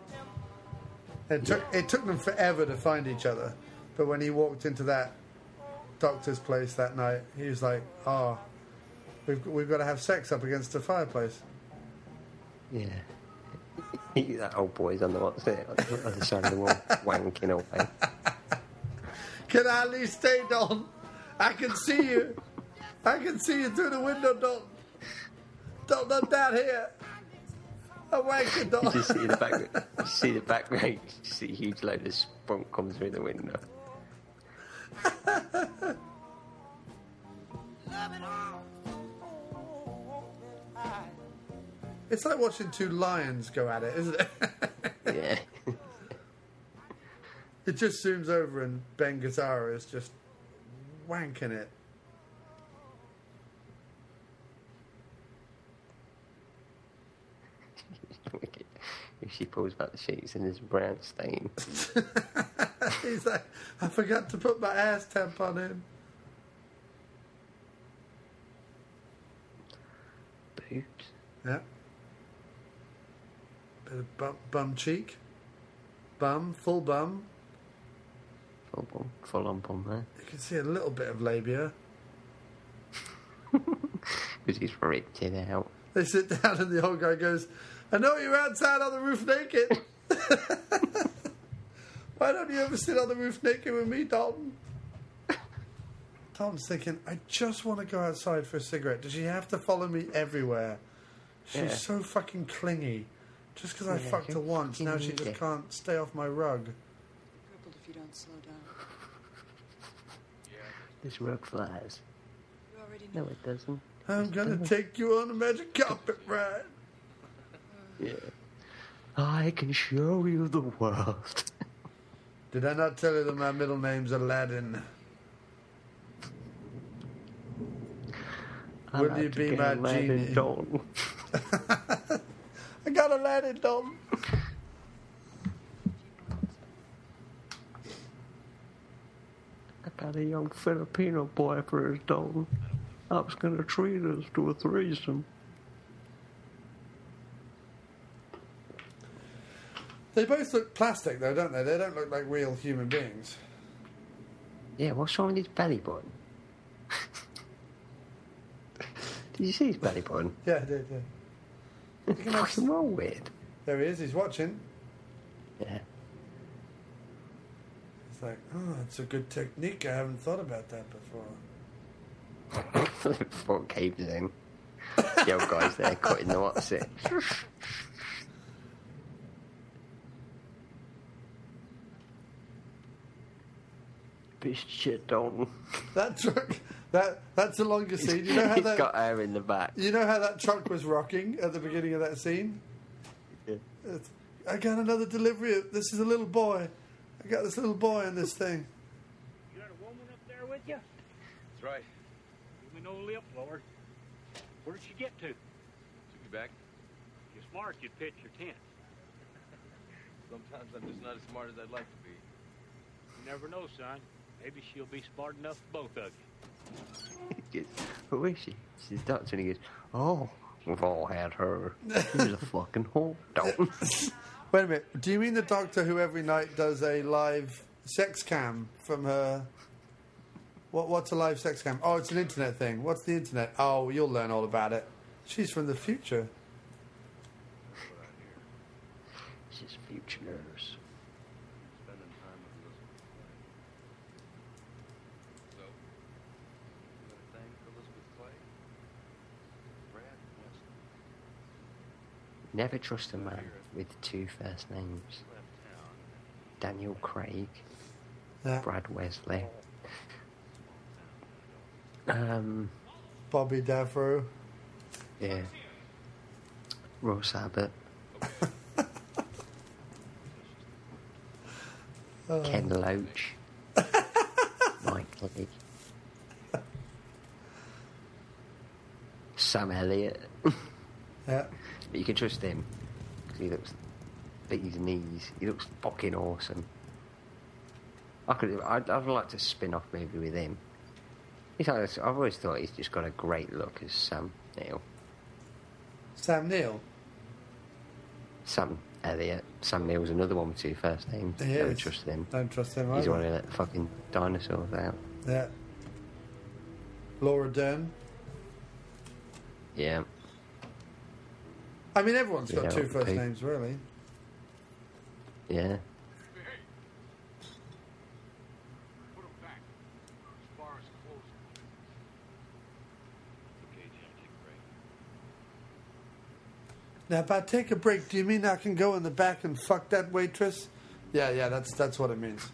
It 1.32 1.46
took 1.46 1.64
it 1.74 1.90
took 1.90 2.06
them 2.06 2.20
forever 2.20 2.64
to 2.66 2.78
find 2.78 3.08
each 3.08 3.26
other, 3.26 3.54
but 3.98 4.06
when 4.06 4.22
he 4.22 4.30
walked 4.30 4.66
into 4.66 4.84
that 4.84 5.14
doctor's 5.98 6.40
place 6.40 6.74
that 6.74 6.96
night, 6.96 7.22
he 7.36 7.50
was 7.50 7.64
like, 7.64 7.82
"Oh, 8.06 8.38
we've 9.26 9.46
we've 9.48 9.70
got 9.70 9.78
to 9.78 9.86
have 9.86 10.00
sex 10.00 10.32
up 10.32 10.44
against 10.44 10.74
the 10.74 10.80
fireplace." 10.80 11.42
Yeah. 12.72 12.86
that 14.16 14.56
old 14.56 14.76
boy's 14.76 15.02
on 15.02 15.14
the 15.14 15.20
on 15.20 15.34
the 15.36 16.02
other 16.06 16.24
side 16.24 16.46
of 16.46 16.52
the 16.52 16.58
wall, 16.58 16.68
wanking 17.04 17.50
away. 17.50 17.88
Can 19.50 19.68
I 19.68 19.82
at 19.82 19.90
least 19.92 20.20
stay, 20.20 20.42
Don? 20.50 20.86
I 21.40 21.54
can 21.54 21.76
see 21.76 22.02
you. 22.02 22.36
I 23.04 23.18
can 23.18 23.40
see 23.40 23.62
you 23.62 23.70
through 23.70 23.90
the 23.92 24.00
window, 24.00 24.34
Don. 24.36 24.62
Don, 25.88 26.12
I'm 26.12 26.30
down 26.30 26.54
here. 26.54 26.90
I'm 28.12 28.24
wanking, 28.24 28.66
You 28.66 28.70
Don. 28.72 28.92
just 28.92 29.14
see 29.14 29.26
the 29.26 29.38
back. 29.38 29.86
You 30.00 30.06
see 30.06 30.32
the 30.32 30.42
back 30.42 30.70
range. 30.72 31.02
You 31.24 31.30
see 31.30 31.52
a 31.52 31.56
huge 31.56 31.84
load 31.84 32.06
of 32.06 32.14
spunk 32.14 32.72
come 32.72 32.92
through 32.92 33.12
the 33.12 33.22
window. 33.22 33.60
It's 42.10 42.26
like 42.26 42.40
watching 42.40 42.72
two 42.72 42.90
lions 42.90 43.50
go 43.50 43.70
at 43.70 43.84
it, 43.84 43.98
isn't 43.98 44.20
it? 44.20 44.30
Yeah. 45.06 45.40
It 47.70 47.78
just 47.78 48.04
zooms 48.04 48.30
over 48.30 48.64
and 48.64 48.82
Ben 48.98 49.22
Gazzara 49.22 49.76
is 49.76 49.86
just 49.86 50.12
wanking 51.08 51.52
it. 51.52 51.70
if 59.22 59.32
she 59.32 59.46
pulls 59.46 59.76
back 59.76 59.92
the 59.92 59.98
sheets 60.00 60.34
and 60.34 60.44
there's 60.46 60.58
brown 60.58 60.98
stain. 61.02 61.52
He's 63.04 63.28
like, 63.28 63.46
I 63.80 63.88
forgot 63.88 64.32
to 64.32 64.40
put 64.40 64.60
my 64.60 64.74
ass 64.74 65.06
tampon 65.14 65.58
in. 65.58 65.84
Boobs. 70.56 71.06
Yeah. 71.46 71.60
Bit 73.86 73.94
of 73.94 74.18
bum, 74.18 74.38
bum 74.50 74.74
cheek. 74.74 75.18
Bum, 76.18 76.56
full 76.56 76.82
bum. 76.82 77.26
Full 78.74 78.88
on, 78.94 79.10
full 79.24 79.48
on 79.48 79.60
bum 79.60 79.86
there. 79.88 79.98
Eh? 79.98 80.02
You 80.22 80.26
can 80.30 80.40
see 80.40 80.58
a 80.58 80.64
little 80.64 80.90
bit 80.92 81.08
of 81.10 81.22
labia. 81.22 81.72
Because 84.46 84.62
he's 84.62 84.82
ripped 84.82 85.22
it 85.22 85.50
out. 85.50 85.70
They 85.94 86.06
sit 86.06 86.30
down 86.42 86.58
and 86.62 86.72
the 86.72 86.82
old 86.86 87.02
guy 87.02 87.16
goes, 87.16 87.48
I 87.92 87.98
know 87.98 88.16
you're 88.18 88.36
outside 88.36 88.82
on 88.82 88.92
the 88.94 89.00
roof 89.00 89.26
naked. 89.28 89.82
Why 92.18 92.32
don't 92.32 92.50
you 92.50 92.60
ever 92.60 92.78
sit 92.78 92.98
on 92.98 93.10
the 93.10 93.16
roof 93.16 93.42
naked 93.44 93.74
with 93.74 93.88
me, 93.88 94.04
Dalton? 94.06 94.54
Dalton's 96.38 96.68
thinking, 96.68 97.00
I 97.06 97.20
just 97.28 97.66
want 97.66 97.80
to 97.82 97.86
go 97.86 98.00
outside 98.00 98.48
for 98.48 98.58
a 98.58 98.62
cigarette. 98.62 99.02
Does 99.02 99.12
she 99.12 99.24
have 99.24 99.48
to 99.50 99.58
follow 99.58 99.88
me 99.88 100.06
everywhere? 100.14 100.78
She's 101.46 101.62
Yeah. 101.64 101.68
so 101.70 102.00
fucking 102.02 102.46
clingy. 102.46 103.06
Just 103.56 103.74
because 103.74 103.88
I 103.90 103.98
fucked 103.98 104.32
her 104.34 104.40
once, 104.40 104.80
now 104.80 104.98
she 104.98 105.10
just 105.12 105.24
dick. 105.26 105.40
can't 105.40 105.72
stay 105.74 105.98
off 105.98 106.16
my 106.16 106.28
rug. 106.28 106.70
Crippled 107.50 107.76
if 107.82 107.88
you 107.90 107.94
don't 107.94 108.16
slow 108.16 108.36
down. 108.46 108.56
This 111.04 111.22
rug 111.22 111.46
flies. 111.46 112.00
You 112.74 112.82
already 112.84 113.10
No, 113.14 113.24
it 113.24 113.44
doesn't. 113.44 113.80
I'm 114.08 114.30
gonna 114.32 114.58
take 114.66 114.98
you 114.98 115.14
on 115.20 115.30
a 115.30 115.34
magic 115.34 115.74
carpet 115.74 116.20
ride. 116.28 116.64
Yeah. 118.02 118.14
I 119.18 119.52
can 119.52 119.74
show 119.74 120.26
you 120.26 120.48
the 120.48 120.62
world. 120.62 121.44
Did 122.54 122.64
I 122.66 122.72
not 122.74 122.96
tell 122.98 123.14
you 123.14 123.26
that 123.26 123.36
my 123.36 123.52
middle 123.52 123.78
name's 123.78 124.14
Aladdin? 124.14 124.82
I 128.94 129.02
Will 129.02 129.10
like 129.10 129.22
you 129.24 129.30
to 129.30 129.38
be 129.38 129.56
my 129.58 129.74
Aladdin 129.74 130.08
genie? 130.08 130.34
Dalton. 130.34 130.80
I 132.86 132.90
got 132.92 133.12
Aladdin, 133.12 133.60
Dalton. 133.62 133.98
Got 140.00 140.16
a 140.16 140.24
young 140.24 140.50
Filipino 140.50 141.26
boy 141.26 141.62
for 141.68 141.92
his 141.92 142.00
Dalton. 142.08 142.48
I 143.12 143.20
was 143.20 143.36
going 143.36 143.58
to 143.58 143.64
treat 143.64 144.02
us 144.04 144.24
to 144.36 144.50
a 144.50 144.54
threesome. 144.54 145.26
They 150.16 150.26
both 150.26 150.54
look 150.54 150.74
plastic, 150.74 151.20
though, 151.20 151.34
don't 151.34 151.52
they? 151.52 151.64
They 151.64 151.78
don't 151.78 151.96
look 151.96 152.10
like 152.10 152.24
real 152.28 152.56
human 152.56 152.88
beings. 152.88 153.38
Yeah, 154.78 154.94
what's 154.94 155.18
wrong 155.20 155.28
with 155.28 155.38
his 155.38 155.48
belly 155.48 155.78
button? 155.80 156.10
Did 159.34 159.48
you 159.48 159.52
see 159.52 159.68
his 159.68 159.78
belly 159.78 160.02
button? 160.02 160.34
Yeah, 160.46 160.60
I 160.62 160.66
did, 160.66 160.86
yeah. 160.92 162.32
What's 162.32 162.58
wrong 162.58 162.96
with? 162.96 163.30
There 163.66 163.80
he 163.80 163.86
is, 163.86 164.00
he's 164.00 164.14
watching. 164.14 164.60
Yeah. 165.60 165.80
It's 168.20 168.26
like, 168.26 168.40
oh, 168.54 168.76
it's 168.86 169.00
a 169.00 169.04
good 169.04 169.30
technique. 169.30 169.86
I 169.86 169.96
haven't 169.96 170.20
thought 170.20 170.42
about 170.42 170.68
that 170.70 170.84
before. 170.92 171.24
It 173.56 173.70
caves 173.70 174.00
in. 174.00 174.30
The 174.98 175.40
old 175.40 175.48
guy's 175.50 175.78
there 175.78 175.96
cutting 175.96 176.28
the 176.28 176.38
what's 176.42 176.70
it. 176.74 176.90
Bitch 184.42 184.66
shit 184.68 185.08
Dalton. 185.08 185.48
That 185.94 186.18
truck, 186.18 186.60
that 186.92 187.22
that's 187.36 187.58
the 187.58 187.64
longest 187.64 188.10
scene. 188.10 188.26
You 188.26 188.36
know 188.36 188.50
how 188.50 188.60
that, 188.60 188.78
got 188.78 188.98
air 188.98 189.22
in 189.22 189.34
the 189.34 189.40
back. 189.40 189.72
you 189.78 189.92
know 189.94 190.06
how 190.06 190.20
that 190.20 190.42
truck 190.42 190.70
was 190.70 190.84
rocking 190.84 191.40
at 191.42 191.54
the 191.54 191.60
beginning 191.60 191.94
of 191.94 192.02
that 192.02 192.18
scene? 192.18 192.60
Yeah. 193.48 193.56
I 194.50 194.58
got 194.58 194.78
another 194.80 195.06
delivery. 195.06 195.62
This 195.72 195.94
is 195.94 196.00
a 196.00 196.06
little 196.06 196.26
boy. 196.26 196.68
I 197.30 197.32
got 197.32 197.44
this 197.44 197.58
little 197.58 197.76
boy 197.76 198.08
in 198.08 198.16
this 198.16 198.34
thing. 198.34 198.66
You 199.54 199.62
got 199.62 199.70
a 199.70 199.84
woman 199.84 200.02
up 200.12 200.18
there 200.28 200.48
with 200.50 200.62
you? 200.68 200.78
That's 200.78 201.64
right. 201.64 201.84
Give 202.64 202.84
me 202.84 202.90
no 202.90 202.98
lip, 203.06 203.22
Lord. 203.38 203.62
Where'd 204.66 204.80
she 204.82 204.96
get 204.98 205.16
to? 205.20 205.28
Took 205.28 205.36
you 205.38 206.32
back. 206.32 206.50
If 207.30 207.36
you're 207.36 207.52
smart, 207.52 207.76
you'd 207.84 207.98
pitch 208.00 208.16
your 208.24 208.32
tent. 208.40 208.58
Sometimes 210.32 210.74
I'm 210.76 210.82
just 210.90 211.04
not 211.04 211.18
as 211.18 211.22
smart 211.30 211.50
as 211.50 211.60
I'd 211.64 211.72
like 211.72 211.86
to 211.86 212.04
be. 212.04 212.10
You 212.10 213.32
never 213.32 213.48
know, 213.48 213.68
son. 213.78 214.00
Maybe 214.44 214.64
she'll 214.74 214.86
be 214.88 215.04
smart 215.14 215.38
enough 215.38 215.58
for 215.72 215.84
both 215.84 215.98
of 215.98 216.12
you. 217.54 217.66
Who 218.10 218.26
is 218.26 218.40
she? 218.40 218.56
She's 218.88 219.02
Dutch, 219.02 219.34
and 219.34 219.40
he 219.42 219.48
goes, 219.50 219.58
"Oh, 219.94 220.30
we've 220.66 220.84
all 220.84 221.06
had 221.06 221.34
her. 221.34 221.76
She's 221.88 222.32
a 222.32 222.38
fucking 222.52 222.86
whore, 222.86 223.16
Dalton." 223.36 223.70
Wait 224.52 224.64
a 224.64 224.68
minute. 224.68 225.02
Do 225.02 225.12
you 225.12 225.20
mean 225.20 225.36
the 225.36 225.44
doctor 225.44 225.84
who 225.84 226.00
every 226.00 226.24
night 226.24 226.56
does 226.58 226.82
a 226.82 227.04
live 227.04 227.64
sex 227.86 228.24
cam 228.24 228.68
from 228.80 229.06
her? 229.06 229.46
What? 230.72 230.90
What's 230.90 231.12
a 231.12 231.16
live 231.16 231.40
sex 231.40 231.62
cam? 231.62 231.80
Oh, 231.84 231.98
it's 231.98 232.10
an 232.10 232.18
internet 232.18 232.58
thing. 232.58 232.82
What's 232.82 233.04
the 233.04 233.14
internet? 233.14 233.54
Oh, 233.60 233.90
you'll 233.90 234.10
learn 234.10 234.32
all 234.32 234.44
about 234.44 234.74
it. 234.74 234.88
She's 235.26 235.52
from 235.52 235.68
the 235.68 235.76
future. 235.76 236.28
She's 239.52 239.76
a 239.76 239.92
future 239.92 240.22
nurse. 240.26 240.76
Never 252.52 252.80
trust 252.80 253.14
a 253.14 253.18
man 253.18 253.46
with 253.76 254.00
two 254.02 254.28
first 254.28 254.70
names. 254.72 255.20
Daniel 256.60 256.96
Craig, 257.02 257.48
Yeah. 258.46 258.62
Brad 258.62 258.88
Wesley. 258.90 259.46
Um, 262.08 262.70
Bobby 263.30 263.62
Davro. 263.62 264.24
yeah. 265.22 265.42
Russ 267.02 267.34
Abbot. 267.36 267.72
Oh. 272.30 272.42
Ken 272.44 272.68
Loach. 272.68 273.34
Mike 274.84 275.16
Leigh. 275.22 275.48
Sam 279.38 279.72
Elliott. 279.72 280.20
Yeah. 280.46 281.46
But 281.92 281.94
you 282.00 282.04
can 282.04 282.16
trust 282.16 282.42
him 282.42 282.66
he 283.40 283.50
looks 283.50 283.74
at 284.52 284.60
his 284.60 284.78
knees. 284.78 285.32
He 285.40 285.46
looks 285.48 285.68
fucking 285.82 286.16
awesome. 286.16 286.66
I 288.28 288.34
could. 288.34 288.60
I'd, 288.62 288.90
I'd 288.90 289.06
like 289.06 289.30
to 289.30 289.40
spin 289.40 289.74
off 289.74 289.84
maybe 289.92 290.20
with 290.20 290.34
him. 290.36 290.58
He's 291.58 291.68
like, 291.68 291.98
I've 291.98 292.16
always 292.16 292.38
thought 292.38 292.60
he's 292.60 292.72
just 292.72 292.92
got 292.92 293.04
a 293.06 293.10
great 293.12 293.52
look 293.54 293.82
as 293.84 293.92
Sam 293.92 294.32
Neill. 294.58 294.82
Sam 296.16 296.48
Neill. 296.48 296.80
Sam 298.46 298.78
Elliott. 299.04 299.44
Sam 299.62 299.86
Neill's 299.88 300.10
another 300.10 300.36
one 300.36 300.50
with 300.50 300.58
two 300.58 300.76
first 300.76 301.12
names. 301.12 301.42
He 301.42 301.54
Never 301.54 301.72
is. 301.72 301.80
trust 301.80 302.04
him. 302.06 302.26
Don't 302.32 302.50
trust 302.50 302.76
him 302.76 302.88
He's 302.94 303.00
either. 303.00 303.04
the 303.06 303.12
one 303.12 303.22
who 303.24 303.30
let 303.30 303.46
the 303.46 303.52
fucking 303.52 303.90
dinosaurs 304.12 304.74
out. 304.74 304.96
Yeah. 305.28 305.48
Laura 307.22 307.50
Dern. 307.50 307.92
Yeah. 309.76 310.04
I 311.96 312.02
mean, 312.02 312.16
everyone's 312.16 312.52
got 312.52 312.66
Yeah, 312.66 312.70
two 312.70 312.86
first 312.86 313.08
names, 313.08 313.44
really. 313.44 313.78
Yeah. 315.50 315.64
Now, 315.64 315.74
if 315.74 315.78
back. 319.42 319.60
As 320.22 320.58
far 320.58 320.78
as 320.78 320.86
closing. 321.04 321.24
Okay, 323.72 323.88
Jim, 323.90 324.12
take 324.18 324.30
a 324.30 324.44
break. 327.26 327.48
Take 327.48 327.72
a 327.72 327.76
break, 327.76 328.10
do 328.10 328.18
you 328.18 328.24
mean 328.24 328.46
I 328.46 328.56
can 328.56 328.76
go 328.76 328.96
in 328.96 329.04
the 329.04 329.12
back 329.12 329.44
and 329.44 329.60
fuck 329.60 329.90
that 329.90 330.12
waitress? 330.12 330.68
Yeah, 331.12 331.32
yeah, 331.32 331.50
that's 331.50 331.74
that's 331.74 331.98
what 331.98 332.12
it 332.12 332.20
means. 332.20 332.48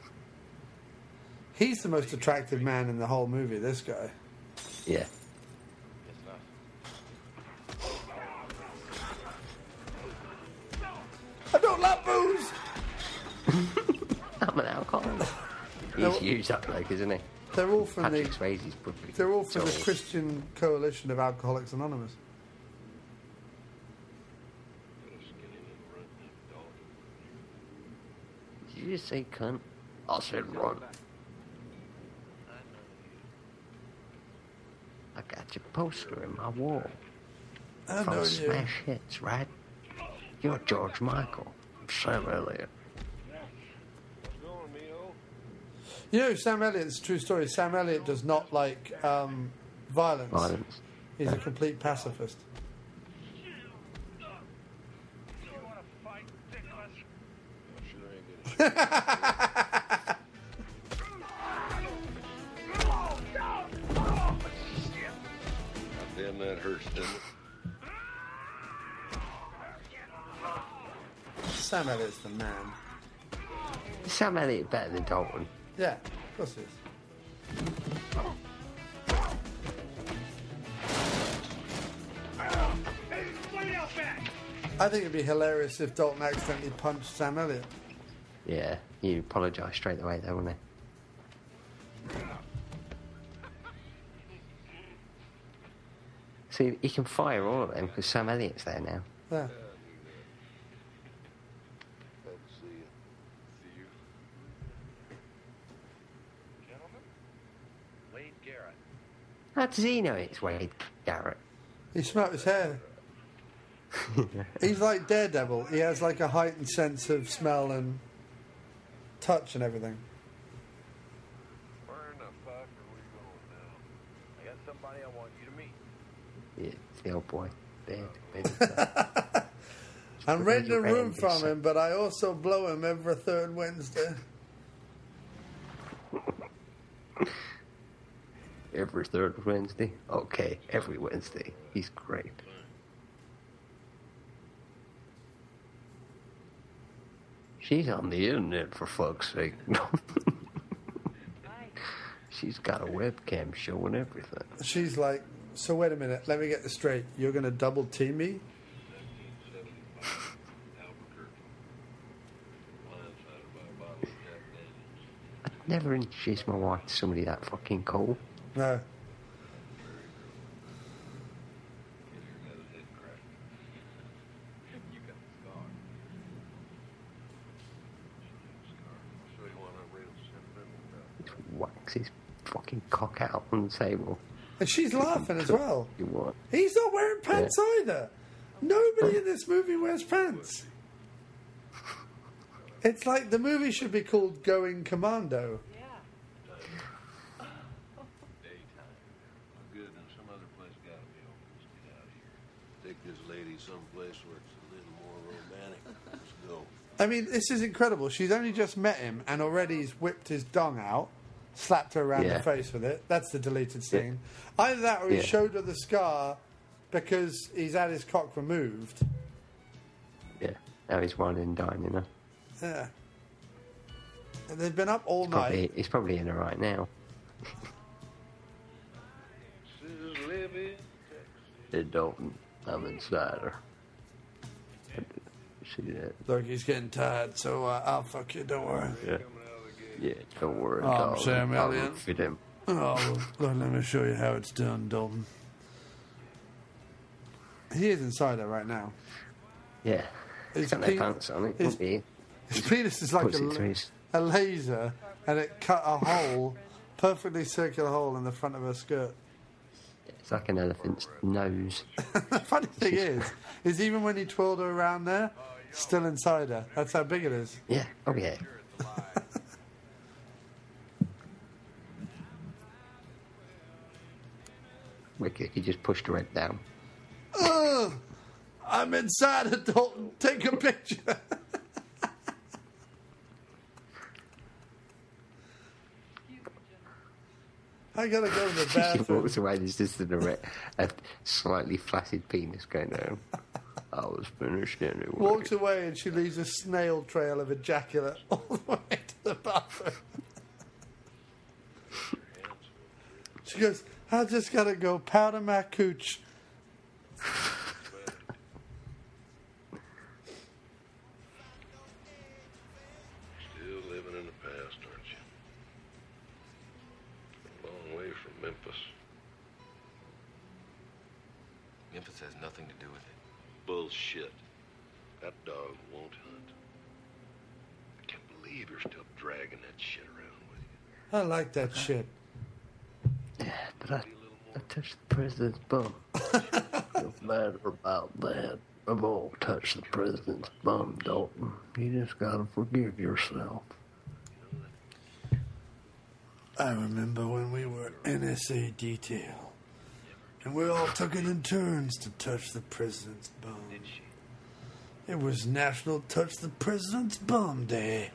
He's 1.53 1.79
the 1.79 1.89
most 1.89 2.13
attractive 2.13 2.61
man 2.61 2.89
in 2.89 2.97
the 2.97 3.07
whole 3.07 3.27
movie. 3.27 3.59
This 3.59 3.81
guy. 3.81 4.11
Yeah. 4.85 5.05
I 11.85 11.95
don't 11.95 12.05
like 12.05 12.05
booze. 12.05 12.51
I'm 14.41 14.59
an 14.59 14.65
alcoholic. 14.65 15.27
No. 15.97 16.11
He's 16.11 16.19
huge, 16.19 16.47
that 16.47 16.65
bloke, 16.65 16.91
isn't 16.91 17.11
he? 17.11 17.17
They're 17.53 17.69
all 17.69 17.85
from 17.85 18.03
Patrick 18.03 18.27
the. 18.27 18.33
Swayze's 18.33 18.75
brother. 18.75 18.97
They're 19.15 19.31
all 19.31 19.43
from 19.43 19.65
the 19.65 19.79
Christian 19.83 20.43
Coalition 20.55 21.11
of 21.11 21.19
Alcoholics 21.19 21.73
Anonymous. 21.73 22.11
Did 28.73 28.83
you 28.83 28.91
just 28.91 29.07
say 29.07 29.25
cunt? 29.31 29.59
I 30.09 30.19
said 30.19 30.53
run. 30.53 30.79
I 35.17 35.21
got 35.33 35.55
your 35.55 35.63
poster 35.71 36.23
in 36.23 36.35
my 36.35 36.49
wall. 36.49 36.83
I 37.87 38.03
From 38.03 38.15
know 38.15 38.19
you. 38.19 38.25
Smash 38.25 38.81
Hits, 38.85 39.21
right? 39.21 39.47
You're 40.41 40.59
George 40.65 40.99
Michael. 40.99 41.53
I'm 41.85 41.91
Sam 41.91 42.25
Elliott. 42.31 42.69
You 46.11 46.19
know, 46.19 46.33
Sam 46.35 46.63
Elliott's 46.63 46.99
true 46.99 47.19
story. 47.19 47.47
Sam 47.47 47.75
Elliott 47.75 48.05
does 48.05 48.23
not 48.23 48.51
like 48.51 48.91
um, 49.03 49.51
violence. 49.91 50.31
Violence. 50.31 50.81
He's 51.19 51.31
a 51.31 51.37
complete 51.37 51.79
pacifist. 51.79 52.37
Sam 71.75 71.89
Elliott's 71.89 72.17
the 72.19 72.29
man. 72.29 72.71
Sam 74.05 74.37
Elliott 74.37 74.69
better 74.69 74.93
than 74.93 75.03
Dalton. 75.03 75.45
Yeah, 75.77 75.95
of 75.95 76.37
course 76.37 76.55
he 76.55 76.61
is. 76.61 76.69
I 84.79 84.87
think 84.87 85.01
it'd 85.01 85.11
be 85.11 85.21
hilarious 85.21 85.81
if 85.81 85.93
Dalton 85.93 86.21
accidentally 86.21 86.71
punched 86.77 87.07
Sam 87.07 87.37
Elliott. 87.37 87.65
Yeah, 88.45 88.77
you 89.01 89.19
apologise 89.19 89.75
straight 89.75 90.01
away 90.01 90.21
though, 90.23 90.37
wouldn't 90.37 90.55
he? 92.07 92.19
See, 96.51 96.77
he 96.81 96.87
can 96.87 97.03
fire 97.03 97.45
all 97.45 97.63
of 97.63 97.73
them 97.73 97.87
because 97.87 98.05
Sam 98.05 98.29
Elliott's 98.29 98.63
there 98.63 98.79
now. 98.79 99.01
Yeah. 99.29 99.47
Wade 108.15 108.31
Garrett. 108.45 108.75
How 109.55 109.65
does 109.67 109.83
he 109.83 110.01
know 110.01 110.13
it's 110.13 110.41
Wade 110.41 110.71
Garrett? 111.05 111.37
He 111.93 112.01
smelt 112.01 112.33
his 112.33 112.43
hair. 112.43 112.77
He's 114.61 114.81
like 114.81 115.07
Daredevil. 115.07 115.65
He 115.65 115.79
has 115.79 116.01
like 116.01 116.19
a 116.19 116.27
heightened 116.27 116.67
sense 116.67 117.09
of 117.09 117.29
smell 117.29 117.71
and 117.71 117.97
touch 119.21 119.55
and 119.55 119.63
everything. 119.63 119.97
Where 121.87 122.11
in 122.11 122.17
the 122.17 122.25
fuck 122.43 122.53
are 122.53 122.89
we 122.91 122.99
going 123.15 123.45
now? 123.49 124.41
I 124.41 124.45
got 124.45 124.57
somebody 124.65 124.99
I 125.03 125.07
want 125.17 125.31
you 125.39 125.49
to 125.49 125.55
meet. 125.57 125.71
Yeah, 126.57 126.77
it's 126.91 127.01
the 127.01 127.11
old 127.11 127.27
boy. 127.27 127.47
Dead. 127.87 128.09
dead. 128.33 128.51
Oh. 128.77 129.41
I'm 130.27 130.43
renting 130.43 130.73
a 130.73 130.81
room 130.81 131.13
from 131.13 131.43
him, 131.43 131.61
but 131.61 131.77
I 131.77 131.93
also 131.93 132.33
blow 132.33 132.73
him 132.73 132.83
every 132.83 133.15
third 133.15 133.55
Wednesday. 133.55 134.15
every 138.75 139.05
third 139.05 139.45
Wednesday? 139.45 139.93
Okay, 140.09 140.59
every 140.69 140.97
Wednesday. 140.97 141.53
He's 141.73 141.89
great. 141.89 142.31
She's 147.59 147.89
on 147.89 148.11
the 148.11 148.27
internet 148.27 148.75
for 148.75 148.85
fuck's 148.85 149.33
sake. 149.33 149.55
She's 152.29 152.59
got 152.59 152.81
a 152.81 152.85
webcam 152.85 153.55
showing 153.55 153.95
everything. 153.95 154.43
She's 154.61 154.97
like, 154.97 155.23
so 155.55 155.73
wait 155.73 155.91
a 155.93 155.95
minute, 155.95 156.27
let 156.27 156.39
me 156.39 156.47
get 156.47 156.61
this 156.63 156.73
straight. 156.73 157.05
You're 157.17 157.31
going 157.31 157.45
to 157.45 157.51
double 157.51 157.85
team 157.85 158.17
me? 158.17 158.39
I'd 165.45 165.51
never 165.67 165.95
introduce 165.95 166.45
my 166.45 166.55
wife 166.55 166.85
to 166.85 166.93
somebody 166.93 167.23
that 167.23 167.45
fucking 167.45 167.83
cool. 167.83 168.17
No. 168.55 168.79
Whacks 181.57 181.93
his 181.93 182.09
fucking 182.45 182.81
cock 182.89 183.19
out 183.21 183.43
on 183.51 183.67
the 183.67 183.69
table. 183.69 184.17
And 184.59 184.69
she's 184.69 184.93
laughing 184.93 185.39
as 185.39 185.51
well. 185.51 185.87
You 185.99 186.05
what? 186.05 186.35
He's 186.51 186.75
not 186.75 186.93
wearing 186.93 187.21
pants 187.21 187.57
either. 187.79 188.09
Nobody 188.61 189.17
in 189.17 189.25
this 189.25 189.47
movie 189.47 189.75
wears 189.75 190.03
pants. 190.03 190.63
It's 192.83 193.07
like 193.07 193.31
the 193.31 193.39
movie 193.39 193.71
should 193.71 193.91
be 193.91 194.01
called 194.01 194.43
Going 194.43 194.83
Commando. 194.83 195.59
Good, 199.73 199.89
and 199.89 200.07
some 200.13 200.29
other 200.29 200.45
place 200.53 200.69
gotta 200.85 201.01
be 201.09 201.25
open. 201.25 201.49
Let's 201.57 201.65
get 201.81 201.97
out 201.97 202.05
of 202.05 202.13
here. 202.13 202.37
Take 202.85 202.99
this 203.01 203.17
lady 203.25 203.57
someplace 203.57 204.21
where 204.29 204.37
it's 204.37 204.53
a 204.53 204.65
little 204.69 204.93
more 205.01 205.17
romantic. 205.33 205.81
Let's 206.13 206.29
go. 206.45 206.61
I 206.99 207.07
mean, 207.07 207.25
this 207.25 207.51
is 207.51 207.61
incredible. 207.61 208.09
She's 208.09 208.31
only 208.31 208.51
just 208.53 208.77
met 208.77 208.97
him 208.97 209.21
and 209.27 209.41
already 209.41 209.77
he's 209.77 209.91
whipped 209.91 210.27
his 210.29 210.43
dong 210.45 210.79
out, 210.79 211.09
slapped 211.53 211.93
her 211.95 212.01
around 212.01 212.23
Yeah. 212.25 212.37
the 212.37 212.43
face 212.43 212.71
with 212.71 212.83
it. 212.85 213.03
That's 213.07 213.31
the 213.31 213.39
deleted 213.39 213.83
scene. 213.83 214.19
Either 214.57 214.81
that 214.81 215.01
or 215.03 215.09
he 215.09 215.17
Yeah. 215.17 215.21
showed 215.23 215.53
her 215.53 215.61
the 215.61 215.75
scar 215.75 216.37
because 216.91 217.49
he's 217.55 217.73
had 217.73 217.91
his 217.91 218.03
cock 218.05 218.35
removed. 218.37 219.01
Yeah. 220.39 220.51
Now 220.89 221.01
he's 221.01 221.17
wine 221.17 221.35
and 221.37 221.57
you 221.57 221.89
know. 221.89 222.03
Yeah. 222.61 222.87
And 224.49 224.59
they've 224.59 224.75
been 224.75 224.89
up 224.89 225.01
all 225.05 225.27
Probably, 225.27 225.61
night. 225.61 225.71
he's 225.75 225.87
probably 225.87 226.17
in 226.17 226.27
her 226.27 226.37
right 226.37 226.59
now. 226.59 226.87
Hey, 231.71 231.83
Dalton, 231.83 232.33
I'm 232.67 232.85
inside 232.85 233.39
her. 233.41 233.53
See 235.75 235.91
that? 235.93 236.13
Look, 236.27 236.45
he's 236.45 236.63
getting 236.63 236.89
tired, 236.89 237.37
so 237.37 237.65
uh, 237.65 237.81
I'll 237.85 238.03
fuck 238.03 238.35
you, 238.35 238.43
don't 238.43 238.65
worry. 238.65 238.89
Yeah. 239.05 239.17
Yeah, 239.99 240.13
don't 240.39 240.59
worry. 240.59 240.83
Oh, 240.83 240.87
I'm 240.91 240.97
darling. 240.97 241.23
Sam 241.23 241.51
I'll 241.53 241.71
Elliott. 241.71 241.97
Fit 241.97 242.17
him. 242.17 242.37
Oh, 242.67 243.13
look, 243.39 243.55
let 243.55 243.71
me 243.71 243.81
show 243.81 244.03
you 244.03 244.13
how 244.15 244.33
it's 244.33 244.51
done, 244.51 244.89
Dalton. 244.89 245.25
He 247.75 247.89
is 247.89 248.01
inside 248.01 248.39
her 248.39 248.47
right 248.47 248.65
now. 248.65 248.91
Yeah. 249.83 250.03
His 250.53 250.63
He's 250.63 250.71
got 250.71 250.81
no 250.81 250.87
pe- 250.87 250.97
pants 250.97 251.29
on. 251.29 251.45
It 251.45 251.55
his- 251.57 251.77
wouldn't 251.77 251.79
be. 251.79 252.03
His 252.53 252.61
penis 252.67 253.01
is 253.01 253.11
like 253.13 253.33
a, 253.33 253.37
his- 253.63 253.89
a 254.13 254.21
laser, 254.21 254.93
and 255.25 255.39
it 255.39 255.59
cut 255.59 255.81
a 255.85 255.97
hole, 255.97 256.55
perfectly 256.97 257.43
circular 257.43 257.89
hole 257.89 258.15
in 258.17 258.23
the 258.23 258.31
front 258.31 258.55
of 258.55 258.61
her 258.61 258.73
skirt. 258.73 259.13
It's 260.07 260.31
like 260.31 260.49
an 260.49 260.57
elephant's 260.59 261.07
nose. 261.23 261.83
the 262.13 262.39
funny 262.39 262.67
thing 262.67 262.93
is, 262.97 263.23
is 263.63 263.81
even 263.81 264.03
when 264.03 264.15
he 264.15 264.25
twirled 264.25 264.59
her 264.59 264.69
around 264.69 265.05
there, 265.05 265.31
still 265.79 266.05
inside 266.05 266.49
her. 266.49 266.65
That's 266.75 266.93
how 266.93 267.03
big 267.03 267.25
it 267.25 267.31
is. 267.31 267.57
Yeah. 267.67 267.85
Oh 268.07 268.15
yeah. 268.17 268.35
Wicked. 275.19 275.51
He 275.53 275.61
just 275.61 275.81
pushed 275.83 276.07
her 276.07 276.17
head 276.17 276.33
down. 276.33 276.59
Ugh! 277.41 277.93
I'm 278.67 278.93
inside 278.93 279.47
her, 279.47 279.57
Dalton. 279.57 280.11
Take 280.19 280.43
a 280.45 280.55
picture. 280.57 280.97
I 287.97 288.07
gotta 288.07 288.27
go 288.27 288.49
to 288.49 288.55
the 288.55 288.67
she 288.69 288.79
bathroom. 288.79 289.21
walks 289.21 289.37
away. 289.37 289.57
There's 289.57 289.77
just 289.77 289.99
erect, 290.01 290.45
a 290.77 290.89
slightly 291.23 291.77
flaccid 291.77 292.27
penis 292.27 292.65
going 292.65 292.89
down. 292.89 293.19
I 293.95 294.05
was 294.07 294.27
finished 294.37 294.81
anyway. 294.81 295.07
Walks 295.11 295.53
away 295.53 295.87
and 295.87 295.97
she 295.97 296.11
leaves 296.11 296.37
a 296.37 296.43
snail 296.43 297.03
trail 297.03 297.39
of 297.39 297.49
ejaculate 297.49 298.17
all 298.29 298.43
the 298.49 298.59
way 298.73 298.77
to 298.89 299.23
the 299.23 299.35
bathroom. 299.35 299.93
she 303.45 303.59
goes, 303.59 303.83
I 304.11 304.25
just 304.25 304.51
gotta 304.51 304.75
go 304.75 304.99
powder 304.99 305.39
my 305.39 305.61
cooch. 305.61 306.19
Bullshit. 323.85 324.31
That 325.21 325.33
dog 325.45 325.77
won't 325.93 326.09
hunt. 326.23 326.49
I 328.01 328.05
can't 328.07 328.41
believe 328.41 328.67
you're 328.67 328.79
still 328.79 329.05
dragging 329.15 329.59
that 329.61 329.77
shit 329.77 330.05
around 330.05 330.41
with 330.49 330.59
you. 331.11 331.19
I 331.19 331.21
like 331.21 331.53
that 331.53 331.75
shit. 331.75 332.07
Yeah, 333.39 333.51
but 333.77 333.91
I, 333.91 334.03
I 334.55 334.59
touched 334.69 334.95
the 335.07 335.15
president's 335.15 335.59
bum. 335.69 335.93
no 336.95 337.13
matter 337.21 337.59
about 337.63 338.09
that. 338.21 338.57
I've 338.87 339.03
all 339.03 339.31
touched 339.39 339.75
the 339.75 339.83
president's 339.83 340.49
bum, 340.63 340.97
Dalton. 341.03 341.51
You 341.77 342.01
just 342.01 342.17
gotta 342.17 342.47
forgive 342.55 342.99
yourself. 342.99 343.61
I 346.57 346.71
remember 346.71 347.27
when 347.27 347.51
we 347.51 347.67
were 347.67 347.93
NSA 348.03 348.77
detail. 348.77 349.44
And 350.45 350.53
we 350.53 350.69
all 350.69 350.87
took 350.87 351.15
it 351.15 351.25
in 351.25 351.41
turns 351.41 351.97
to 351.97 352.11
touch 352.11 352.53
the 352.53 352.61
president's 352.61 353.29
bum. 353.41 353.57
It 355.07 355.19
was 355.19 355.47
National 355.47 356.01
Touch 356.07 356.35
the 356.37 356.49
President's 356.49 357.17
Bum 357.17 357.65
Day. 357.65 358.11